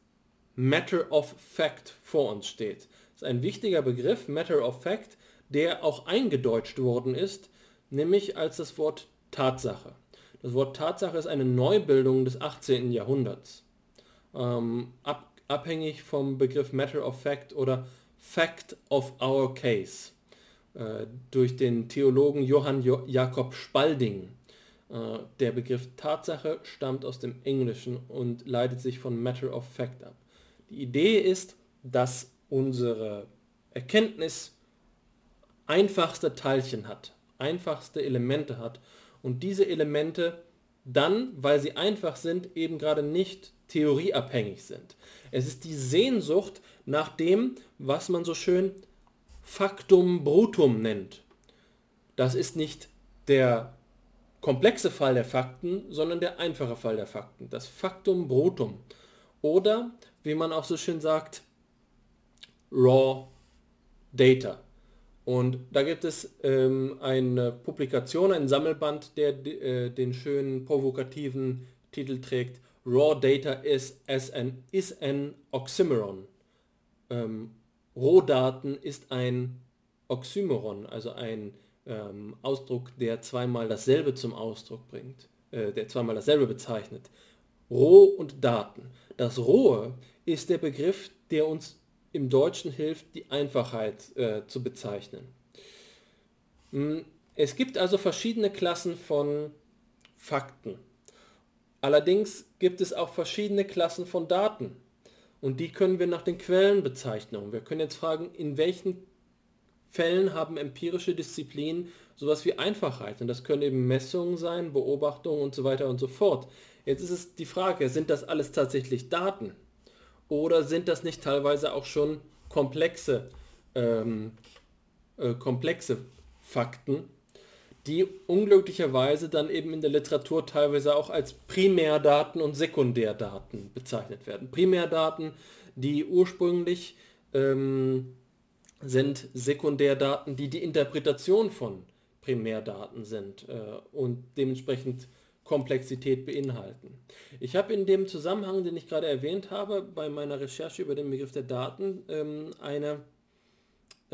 Matter 0.57 1.11
of 1.11 1.35
Fact 1.39 1.95
vor 2.03 2.31
uns 2.31 2.47
steht. 2.47 2.81
Das 3.15 3.23
ist 3.23 3.25
ein 3.25 3.41
wichtiger 3.41 3.81
Begriff, 3.81 4.29
Matter 4.29 4.67
of 4.67 4.83
Fact, 4.83 5.17
der 5.49 5.83
auch 5.83 6.07
eingedeutscht 6.07 6.79
worden 6.79 7.15
ist, 7.15 7.49
nämlich 7.89 8.37
als 8.37 8.59
das 8.59 8.77
Wort 8.77 9.09
Tatsache. 9.31 9.95
Das 10.43 10.53
Wort 10.53 10.77
Tatsache 10.77 11.17
ist 11.17 11.27
eine 11.27 11.47
Neubildung 11.47 12.27
des 12.27 12.43
18. 12.43 12.93
Jahrhunderts. 12.93 13.65
Ähm, 14.35 14.93
ab, 15.03 15.33
abhängig 15.49 16.03
vom 16.03 16.37
Begriff 16.37 16.75
Matter 16.75 17.07
of 17.07 17.23
Fact 17.23 17.55
oder 17.55 17.87
Fact 18.19 18.77
of 18.91 19.15
Our 19.23 19.55
Case 19.55 20.12
durch 21.31 21.57
den 21.57 21.89
Theologen 21.89 22.43
Johann 22.43 22.83
jo 22.83 23.03
Jakob 23.07 23.53
Spalding 23.53 24.31
äh, 24.93 25.19
der 25.41 25.53
Begriff 25.53 25.89
Tatsache 25.97 26.61
stammt 26.63 27.05
aus 27.05 27.19
dem 27.19 27.37
Englischen 27.45 27.97
und 28.09 28.47
leitet 28.47 28.81
sich 28.81 28.99
von 28.99 29.21
Matter 29.21 29.55
of 29.55 29.67
Fact 29.67 30.05
ab. 30.05 30.15
Die 30.69 30.83
Idee 30.83 31.19
ist, 31.19 31.57
dass 31.83 32.31
unsere 32.51 33.27
Erkenntnis 33.71 34.55
einfachste 35.67 36.35
Teilchen 36.35 36.87
hat, 36.87 37.15
einfachste 37.39 38.03
Elemente 38.03 38.59
hat 38.59 38.81
und 39.23 39.43
diese 39.43 39.67
Elemente 39.67 40.43
dann, 40.85 41.33
weil 41.37 41.61
sie 41.61 41.77
einfach 41.77 42.17
sind, 42.17 42.55
eben 42.57 42.79
gerade 42.79 43.03
nicht 43.03 43.53
theorieabhängig 43.69 44.65
sind. 44.65 44.97
Es 45.31 45.47
ist 45.47 45.65
die 45.65 45.75
Sehnsucht 45.75 46.61
nach 46.85 47.17
dem, 47.17 47.55
was 47.79 48.09
man 48.09 48.25
so 48.25 48.35
schön 48.35 48.73
Factum 49.43 50.25
Brutum 50.25 50.81
nennt. 50.81 51.23
Das 52.17 52.35
ist 52.35 52.57
nicht 52.57 52.89
der 53.29 53.75
komplexe 54.41 54.91
Fall 54.91 55.15
der 55.15 55.25
Fakten, 55.25 55.85
sondern 55.91 56.21
der 56.21 56.39
einfache 56.39 56.77
Fall 56.77 56.97
der 56.97 57.07
Fakten, 57.07 57.49
das 57.51 57.67
Faktum 57.67 58.29
Brutum. 58.29 58.81
oder, 59.43 59.91
wie 60.23 60.35
man 60.35 60.53
auch 60.53 60.65
so 60.65 60.77
schön 60.77 61.01
sagt, 61.01 61.43
Raw 62.71 63.27
Data. 64.13 64.61
Und 65.25 65.59
da 65.71 65.83
gibt 65.83 66.05
es 66.05 66.35
ähm, 66.43 66.99
eine 67.01 67.53
Publikation, 67.53 68.33
ein 68.33 68.49
Sammelband, 68.49 69.17
der 69.17 69.47
äh, 69.47 69.91
den 69.91 70.15
schönen 70.15 70.65
provokativen 70.65 71.67
Titel 71.93 72.21
trägt, 72.21 72.61
Raw 72.85 73.19
Data 73.21 73.53
is, 73.53 74.01
as 74.09 74.31
an, 74.33 74.65
is 74.73 75.01
an 75.01 75.35
Oxymoron. 75.53 76.27
Ähm, 77.11 77.51
Rohdaten 77.95 78.77
ist 78.77 79.13
ein 79.13 79.61
Oxymoron, 80.09 80.87
also 80.87 81.13
ein 81.13 81.55
ähm, 81.87 82.37
Ausdruck, 82.43 82.93
der 82.99 83.21
zweimal 83.23 83.69
dasselbe 83.69 84.15
zum 84.15 84.33
Ausdruck 84.33 84.89
bringt, 84.89 85.29
äh, 85.51 85.73
der 85.73 85.89
zweimal 85.89 86.15
dasselbe 86.15 86.47
bezeichnet. 86.47 87.11
Roh 87.71 88.05
und 88.05 88.45
Daten. 88.45 88.91
Das 89.17 89.39
Rohe 89.39 89.95
ist 90.25 90.51
der 90.51 90.59
Begriff, 90.59 91.11
der 91.31 91.47
uns 91.47 91.81
im 92.13 92.29
Deutschen 92.29 92.71
hilft, 92.71 93.15
die 93.15 93.31
Einfachheit 93.31 94.15
äh, 94.17 94.47
zu 94.47 94.63
bezeichnen. 94.63 95.27
Hm, 96.71 97.05
es 97.35 97.57
gibt 97.57 97.79
also 97.79 97.97
verschiedene 97.97 98.51
Klassen 98.51 98.97
von 98.97 99.51
Fakten. 100.17 100.79
Allerdings 101.81 102.45
gibt 102.59 102.81
es 102.81 102.93
auch 102.93 103.09
verschiedene 103.09 103.65
Klassen 103.65 104.07
von 104.07 104.29
Daten. 104.29 104.77
Und 105.43 105.59
die 105.59 105.73
können 105.73 105.99
wir 105.99 106.07
nach 106.07 106.23
den 106.23 106.39
Quellenbezeichnungen. 106.39 107.53
Wir 107.53 107.63
können 107.63 107.81
jetzt 107.81 107.97
fragen, 107.97 108.31
in 108.33 108.57
welchen 108.57 109.03
Fällen 109.91 110.35
haben 110.35 110.57
empirische 110.57 111.17
Disziplinen 111.17 111.89
sowas 112.15 112.45
wie 112.45 112.59
Einfachheit. 112.59 113.21
Und 113.21 113.27
das 113.27 113.43
können 113.43 113.63
eben 113.63 113.89
Messungen 113.89 114.37
sein, 114.37 114.73
Beobachtungen 114.73 115.43
und 115.43 115.53
so 115.53 115.65
weiter 115.65 115.89
und 115.89 115.99
so 115.99 116.07
fort. 116.07 116.47
Jetzt 116.85 117.03
ist 117.03 117.11
es 117.11 117.35
die 117.35 117.45
Frage, 117.45 117.89
sind 117.89 118.09
das 118.09 118.23
alles 118.23 118.53
tatsächlich 118.53 119.09
Daten? 119.09 119.53
Oder 120.29 120.63
sind 120.63 120.87
das 120.87 121.03
nicht 121.03 121.25
teilweise 121.25 121.75
auch 121.75 121.87
schon 121.87 122.21
komplexe, 122.49 123.29
ähm, 123.75 124.31
äh, 125.17 125.35
komplexe 125.35 125.99
Fakten, 126.41 127.11
die 127.87 128.07
unglücklicherweise 128.27 129.29
dann 129.29 129.51
eben 129.51 129.73
in 129.73 129.81
der 129.81 129.91
Literatur 129.91 130.47
teilweise 130.47 130.95
auch 130.95 131.11
als 131.11 131.33
Primärdaten 131.33 132.41
und 132.41 132.55
Sekundärdaten 132.55 133.71
bezeichnet 133.75 134.27
werden. 134.27 134.51
Primärdaten, 134.51 135.33
die 135.75 136.05
ursprünglich 136.05 136.97
ähm, 137.33 138.15
sind 138.81 139.29
Sekundärdaten, 139.35 140.37
die 140.37 140.49
die 140.49 140.63
Interpretation 140.63 141.51
von 141.51 141.85
Primärdaten 142.21 143.05
sind 143.05 143.49
äh, 143.49 143.79
und 143.93 144.25
dementsprechend 144.37 145.09
Komplexität 145.45 146.25
beinhalten. 146.25 146.99
Ich 147.41 147.57
habe 147.57 147.73
in 147.73 147.85
dem 147.85 148.07
Zusammenhang, 148.07 148.63
den 148.63 148.77
ich 148.77 148.89
gerade 148.89 149.09
erwähnt 149.09 149.51
habe, 149.51 149.83
bei 149.83 150.09
meiner 150.09 150.39
Recherche 150.39 150.83
über 150.83 150.95
den 150.95 151.11
Begriff 151.11 151.33
der 151.33 151.43
Daten 151.43 152.05
ähm, 152.09 152.53
eine 152.61 153.01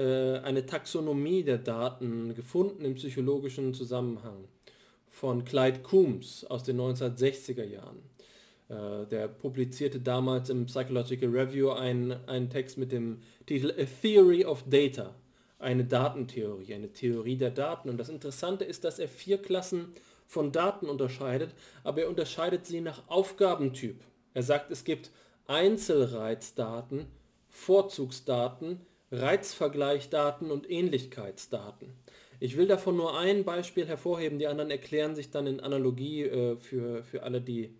eine 0.00 0.64
Taxonomie 0.64 1.42
der 1.42 1.58
Daten 1.58 2.34
gefunden 2.34 2.84
im 2.84 2.94
psychologischen 2.94 3.74
Zusammenhang 3.74 4.44
von 5.10 5.44
Clyde 5.44 5.80
Coombs 5.80 6.44
aus 6.44 6.62
den 6.62 6.80
1960er 6.80 7.64
Jahren. 7.64 7.98
Äh, 8.68 9.06
der 9.06 9.28
publizierte 9.28 9.98
damals 9.98 10.50
im 10.50 10.66
Psychological 10.66 11.30
Review 11.30 11.70
einen, 11.70 12.12
einen 12.28 12.50
Text 12.50 12.78
mit 12.78 12.92
dem 12.92 13.18
Titel 13.46 13.72
A 13.72 13.84
Theory 14.02 14.44
of 14.44 14.62
Data, 14.68 15.14
eine 15.58 15.84
Datentheorie, 15.84 16.74
eine 16.74 16.92
Theorie 16.92 17.36
der 17.36 17.50
Daten. 17.50 17.88
Und 17.88 17.96
das 17.96 18.10
Interessante 18.10 18.64
ist, 18.64 18.84
dass 18.84 18.98
er 18.98 19.08
vier 19.08 19.38
Klassen 19.38 19.92
von 20.26 20.52
Daten 20.52 20.86
unterscheidet, 20.86 21.54
aber 21.82 22.02
er 22.02 22.08
unterscheidet 22.08 22.66
sie 22.66 22.82
nach 22.82 23.02
Aufgabentyp. 23.08 23.96
Er 24.34 24.42
sagt, 24.42 24.70
es 24.70 24.84
gibt 24.84 25.10
Einzelreizdaten, 25.46 27.06
Vorzugsdaten, 27.48 28.80
Reizvergleichdaten 29.10 30.50
und 30.50 30.70
Ähnlichkeitsdaten. 30.70 31.88
Ich 32.40 32.56
will 32.56 32.66
davon 32.66 32.96
nur 32.96 33.18
ein 33.18 33.44
Beispiel 33.44 33.86
hervorheben, 33.86 34.38
die 34.38 34.46
anderen 34.46 34.70
erklären 34.70 35.14
sich 35.14 35.30
dann 35.30 35.46
in 35.46 35.60
Analogie 35.60 36.22
äh, 36.24 36.56
für, 36.56 37.02
für 37.02 37.22
alle, 37.24 37.40
die, 37.40 37.70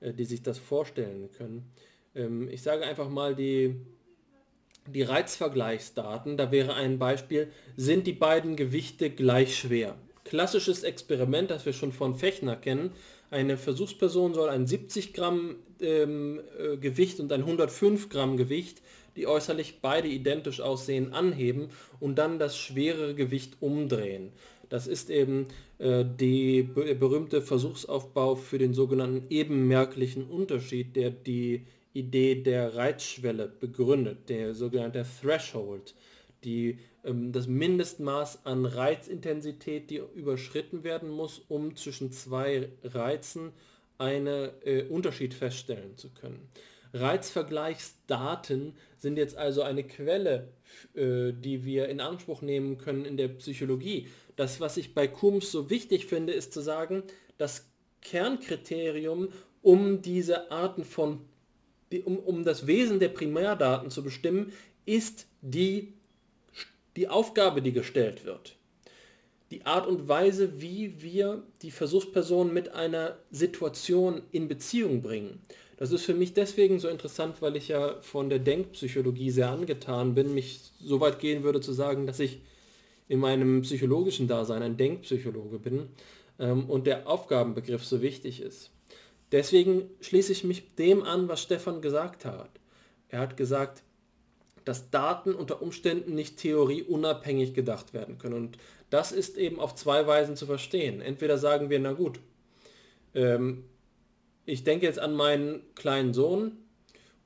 äh, 0.00 0.12
die 0.12 0.24
sich 0.24 0.42
das 0.42 0.58
vorstellen 0.58 1.30
können. 1.32 1.72
Ähm, 2.14 2.48
ich 2.50 2.62
sage 2.62 2.84
einfach 2.84 3.08
mal 3.08 3.34
die, 3.34 3.76
die 4.86 5.02
Reizvergleichsdaten, 5.02 6.36
da 6.36 6.50
wäre 6.50 6.74
ein 6.74 6.98
Beispiel, 6.98 7.50
sind 7.76 8.06
die 8.06 8.12
beiden 8.12 8.56
Gewichte 8.56 9.08
gleich 9.08 9.56
schwer? 9.56 9.96
Klassisches 10.24 10.82
Experiment, 10.82 11.50
das 11.50 11.64
wir 11.64 11.72
schon 11.72 11.92
von 11.92 12.14
Fechner 12.14 12.56
kennen. 12.56 12.92
Eine 13.30 13.56
Versuchsperson 13.56 14.34
soll 14.34 14.48
ein 14.50 14.66
70 14.66 15.14
Gramm 15.14 15.56
ähm, 15.80 16.40
äh, 16.58 16.76
Gewicht 16.76 17.20
und 17.20 17.32
ein 17.32 17.40
105 17.40 18.10
Gramm 18.10 18.36
Gewicht 18.36 18.82
die 19.16 19.26
äußerlich 19.26 19.80
beide 19.80 20.08
identisch 20.08 20.60
aussehen, 20.60 21.12
anheben 21.12 21.68
und 22.00 22.16
dann 22.16 22.38
das 22.38 22.58
schwerere 22.58 23.14
Gewicht 23.14 23.56
umdrehen. 23.60 24.32
Das 24.68 24.86
ist 24.86 25.10
eben 25.10 25.46
äh, 25.78 26.04
die 26.04 26.62
berühmte 26.62 27.42
Versuchsaufbau 27.42 28.34
für 28.34 28.58
den 28.58 28.74
sogenannten 28.74 29.26
ebenmerklichen 29.30 30.24
Unterschied, 30.24 30.96
der 30.96 31.10
die 31.10 31.66
Idee 31.92 32.34
der 32.34 32.74
Reizschwelle 32.74 33.46
begründet, 33.48 34.28
der 34.28 34.54
sogenannte 34.54 35.06
Threshold, 35.20 35.94
die, 36.42 36.78
ähm, 37.04 37.32
das 37.32 37.46
Mindestmaß 37.46 38.44
an 38.46 38.66
Reizintensität, 38.66 39.90
die 39.90 40.02
überschritten 40.14 40.82
werden 40.82 41.08
muss, 41.08 41.40
um 41.48 41.76
zwischen 41.76 42.10
zwei 42.10 42.68
Reizen 42.82 43.52
einen 43.98 44.50
äh, 44.64 44.84
Unterschied 44.88 45.34
feststellen 45.34 45.96
zu 45.96 46.10
können. 46.10 46.48
Reizvergleichsdaten 46.92 48.74
sind 49.04 49.18
jetzt 49.18 49.36
also 49.36 49.62
eine 49.62 49.84
Quelle, 49.84 50.48
äh, 50.94 51.32
die 51.32 51.64
wir 51.64 51.88
in 51.88 52.00
Anspruch 52.00 52.42
nehmen 52.42 52.78
können 52.78 53.04
in 53.04 53.16
der 53.16 53.28
Psychologie. 53.28 54.08
Das, 54.34 54.60
was 54.60 54.76
ich 54.78 54.94
bei 54.94 55.06
Kums 55.06 55.52
so 55.52 55.70
wichtig 55.70 56.06
finde, 56.06 56.32
ist 56.32 56.52
zu 56.52 56.60
sagen, 56.60 57.04
das 57.38 57.68
Kernkriterium, 58.00 59.28
um 59.62 60.02
diese 60.02 60.50
Arten 60.50 60.84
von, 60.84 61.20
um, 62.04 62.18
um 62.18 62.44
das 62.44 62.66
Wesen 62.66 62.98
der 62.98 63.10
Primärdaten 63.10 63.90
zu 63.90 64.02
bestimmen, 64.02 64.52
ist 64.86 65.26
die, 65.42 65.92
die 66.96 67.08
Aufgabe, 67.08 67.60
die 67.60 67.72
gestellt 67.72 68.24
wird. 68.24 68.56
Die 69.50 69.66
Art 69.66 69.86
und 69.86 70.08
Weise, 70.08 70.62
wie 70.62 71.02
wir 71.02 71.42
die 71.60 71.70
Versuchsperson 71.70 72.54
mit 72.54 72.70
einer 72.70 73.18
Situation 73.30 74.22
in 74.32 74.48
Beziehung 74.48 75.02
bringen. 75.02 75.42
Das 75.76 75.90
ist 75.90 76.04
für 76.04 76.14
mich 76.14 76.34
deswegen 76.34 76.78
so 76.78 76.88
interessant, 76.88 77.42
weil 77.42 77.56
ich 77.56 77.68
ja 77.68 78.00
von 78.00 78.28
der 78.30 78.38
Denkpsychologie 78.38 79.30
sehr 79.30 79.50
angetan 79.50 80.14
bin, 80.14 80.34
mich 80.34 80.60
so 80.80 81.00
weit 81.00 81.18
gehen 81.18 81.42
würde 81.42 81.60
zu 81.60 81.72
sagen, 81.72 82.06
dass 82.06 82.20
ich 82.20 82.40
in 83.08 83.18
meinem 83.18 83.62
psychologischen 83.62 84.28
Dasein 84.28 84.62
ein 84.62 84.76
Denkpsychologe 84.76 85.58
bin 85.58 85.88
ähm, 86.38 86.70
und 86.70 86.86
der 86.86 87.08
Aufgabenbegriff 87.08 87.84
so 87.84 88.02
wichtig 88.02 88.40
ist. 88.40 88.70
Deswegen 89.32 89.90
schließe 90.00 90.32
ich 90.32 90.44
mich 90.44 90.74
dem 90.76 91.02
an, 91.02 91.28
was 91.28 91.42
Stefan 91.42 91.82
gesagt 91.82 92.24
hat. 92.24 92.50
Er 93.08 93.18
hat 93.18 93.36
gesagt, 93.36 93.82
dass 94.64 94.90
Daten 94.90 95.34
unter 95.34 95.60
Umständen 95.60 96.14
nicht 96.14 96.38
theorieunabhängig 96.38 97.52
gedacht 97.52 97.92
werden 97.92 98.18
können. 98.18 98.34
Und 98.34 98.58
das 98.90 99.12
ist 99.12 99.36
eben 99.36 99.60
auf 99.60 99.74
zwei 99.74 100.06
Weisen 100.06 100.36
zu 100.36 100.46
verstehen. 100.46 101.00
Entweder 101.00 101.36
sagen 101.36 101.68
wir, 101.68 101.78
na 101.80 101.92
gut, 101.92 102.20
ähm, 103.14 103.64
ich 104.46 104.64
denke 104.64 104.86
jetzt 104.86 104.98
an 104.98 105.14
meinen 105.14 105.62
kleinen 105.74 106.14
Sohn 106.14 106.52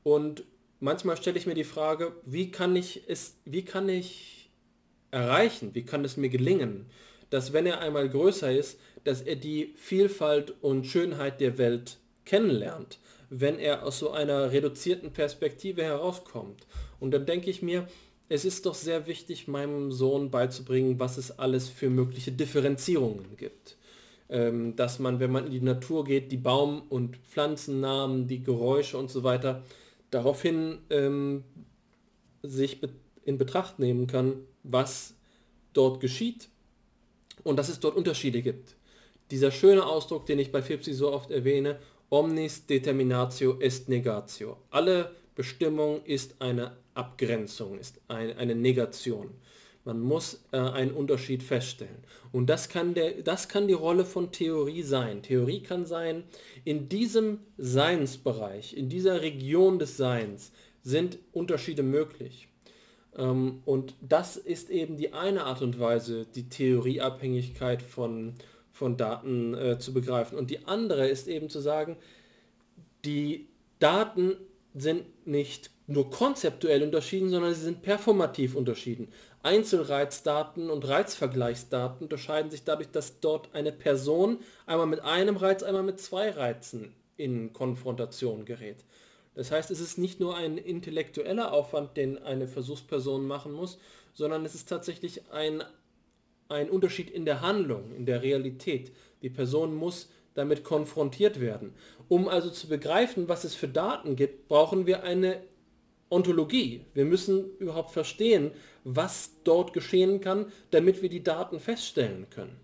und 0.03 0.45
manchmal 0.81 1.17
stelle 1.17 1.39
ich 1.39 1.47
mir 1.47 1.55
die 1.55 1.65
Frage, 1.65 2.13
wie 2.25 2.51
kann 2.51 2.77
ich 2.77 3.03
es, 3.09 3.37
wie 3.45 3.65
kann 3.65 3.89
ich 3.89 4.51
erreichen, 5.11 5.75
wie 5.75 5.85
kann 5.85 6.05
es 6.05 6.17
mir 6.17 6.29
gelingen, 6.29 6.87
dass 7.31 7.53
wenn 7.53 7.67
er 7.67 7.81
einmal 7.81 8.09
größer 8.09 8.53
ist, 8.53 8.79
dass 9.05 9.23
er 9.23 9.37
die 9.37 9.75
Vielfalt 9.77 10.55
und 10.61 10.87
Schönheit 10.87 11.41
der 11.41 11.59
Welt 11.59 11.99
kennenlernt, 12.25 12.99
wenn 13.31 13.59
er 13.59 13.85
aus 13.85 13.99
so 13.99 14.11
einer 14.11 14.53
reduzierten 14.53 15.13
Perspektive 15.13 15.83
herauskommt. 15.83 16.67
Und 17.01 17.13
dann 17.13 17.27
denke 17.27 17.51
ich 17.51 17.63
mir, 17.63 17.87
es 18.29 18.45
ist 18.45 18.67
doch 18.67 18.75
sehr 18.75 19.07
wichtig, 19.07 19.49
meinem 19.49 19.91
Sohn 19.91 20.31
beizubringen, 20.31 20.99
was 20.99 21.17
es 21.17 21.39
alles 21.39 21.69
für 21.69 21.89
mögliche 21.89 22.33
Differenzierungen 22.33 23.37
gibt 23.37 23.78
ähm, 24.29 24.77
dass 24.77 24.99
man, 24.99 25.21
wenn 25.21 25.33
man 25.33 25.47
in 25.47 25.53
die 25.53 25.61
Natur 25.61 26.05
geht, 26.05 26.31
die 26.33 26.37
Baum- 26.37 26.83
und 26.89 27.17
Pflanzennamen, 27.17 28.27
die 28.27 28.43
Geräusche 28.43 28.99
und 28.99 29.11
so 29.11 29.23
weiter, 29.23 29.63
daraufhin 30.11 30.79
ähm, 30.91 31.45
sich 32.43 32.81
be 32.81 32.89
in 33.25 33.37
Betracht 33.37 33.79
nehmen 33.79 34.07
kann, 34.07 34.41
was 34.63 35.15
dort 35.75 36.01
geschieht 36.01 36.49
und 37.45 37.59
dass 37.59 37.69
es 37.69 37.79
dort 37.79 37.95
Unterschiede 37.95 38.41
gibt. 38.41 38.75
Dieser 39.31 39.51
schöne 39.51 39.85
Ausdruck, 39.85 40.25
den 40.25 40.39
ich 40.39 40.51
bei 40.51 40.63
Fipsi 40.63 40.95
so 40.95 41.13
oft 41.13 41.31
erwähne, 41.31 41.79
omnis 42.09 42.65
determinatio 42.65 43.61
est 43.61 43.91
negatio. 43.91 44.57
Alle 44.71 45.11
Bestimmung 45.35 46.03
ist 46.05 46.41
eine 46.41 46.79
Abgrenzung, 46.95 47.79
ist 47.79 48.01
ein, 48.09 48.37
eine 48.39 48.55
Negation. 48.55 49.31
Man 49.89 50.01
muss 50.01 50.45
äh, 50.53 50.59
einen 50.59 50.91
Unterschied 50.91 51.43
feststellen. 51.43 52.05
Und 52.31 52.51
das 52.51 52.69
kann, 52.69 52.93
der, 52.93 53.23
das 53.23 53.49
kann 53.49 53.69
die 53.69 53.73
Rolle 53.73 54.05
von 54.05 54.33
Theorie 54.33 54.83
sein. 54.83 55.23
Theorie 55.23 55.63
kann 55.63 55.87
sein, 55.87 56.25
in 56.67 56.91
diesem 56.91 57.39
Seinsbereich, 57.57 58.77
in 58.77 58.91
dieser 58.91 59.23
Region 59.23 59.79
des 59.79 59.97
Seins 59.97 60.53
sind 60.83 61.17
Unterschiede 61.33 61.83
möglich. 61.83 62.49
Ähm, 63.17 63.63
und 63.65 63.95
das 64.03 64.37
ist 64.37 64.69
eben 64.69 64.99
die 64.99 65.15
eine 65.15 65.45
Art 65.45 65.63
und 65.63 65.81
Weise, 65.81 66.27
die 66.35 66.51
Theorieabhängigkeit 66.51 67.81
von, 67.81 68.35
von 68.71 68.99
Daten 68.99 69.55
äh, 69.55 69.79
zu 69.79 69.95
begreifen. 69.95 70.37
Und 70.37 70.51
die 70.51 70.67
andere 70.67 71.09
ist 71.09 71.29
eben 71.29 71.49
zu 71.49 71.61
sagen, 71.61 71.97
die 73.07 73.49
Daten 73.79 74.37
sind 74.75 75.05
nicht 75.27 75.71
nur 75.89 76.11
konzeptuell 76.11 76.83
unterschieden, 76.83 77.31
sondern 77.31 77.55
sie 77.55 77.63
sind 77.63 77.83
performativ 77.83 78.55
unterschieden. 78.55 79.09
Einzelreizdaten 79.43 80.71
und 80.71 80.87
Reizvergleichsdaten 80.87 82.05
unterscheiden 82.05 82.51
sich 82.51 82.65
dadurch, 82.65 82.91
dass 82.91 83.21
dort 83.21 83.55
eine 83.55 83.73
Person 83.73 84.39
einmal 84.67 84.87
mit 84.87 85.01
einem 85.01 85.37
Reiz, 85.37 85.63
einmal 85.63 85.85
mit 85.85 86.01
zwei 86.01 86.31
Reizen 86.31 86.95
in 87.17 87.53
Konfrontation 87.53 88.45
gerät. 88.45 88.85
Das 89.35 89.53
heißt, 89.53 89.71
es 89.71 89.81
ist 89.81 89.99
nicht 89.99 90.19
nur 90.19 90.37
ein 90.37 90.59
intellektueller 90.59 91.53
Aufwand, 91.53 91.97
den 91.97 92.19
eine 92.19 92.49
Versuchsperson 92.49 93.27
machen 93.27 93.53
muss, 93.53 93.79
sondern 94.13 94.45
es 94.45 94.57
ist 94.57 94.69
tatsächlich 94.69 95.31
ein, 95.31 95.63
ein 96.49 96.69
Unterschied 96.69 97.09
in 97.09 97.25
der 97.25 97.41
Handlung, 97.41 97.95
in 97.95 98.05
der 98.05 98.23
Realität. 98.23 98.93
Die 99.23 99.31
Person 99.31 99.77
muss 99.77 100.09
damit 100.35 100.65
konfrontiert 100.65 101.41
werden. 101.41 101.75
Um 102.09 102.29
also 102.29 102.51
zu 102.51 102.69
begreifen, 102.69 103.29
was 103.29 103.45
es 103.45 103.55
für 103.55 103.69
Daten 103.69 104.17
gibt, 104.17 104.49
brauchen 104.49 104.87
wir 104.87 105.05
eine 105.05 105.41
Ontologie. 106.11 106.83
Wir 106.95 107.05
müssen 107.05 107.57
überhaupt 107.59 107.91
verstehen, 107.91 108.51
was 108.85 109.33
dort 109.45 109.73
geschehen 109.73 110.21
kann, 110.21 110.47
damit 110.71 111.03
wir 111.03 111.09
die 111.09 111.23
Daten 111.23 111.61
feststellen 111.61 112.27
können. 112.31 112.57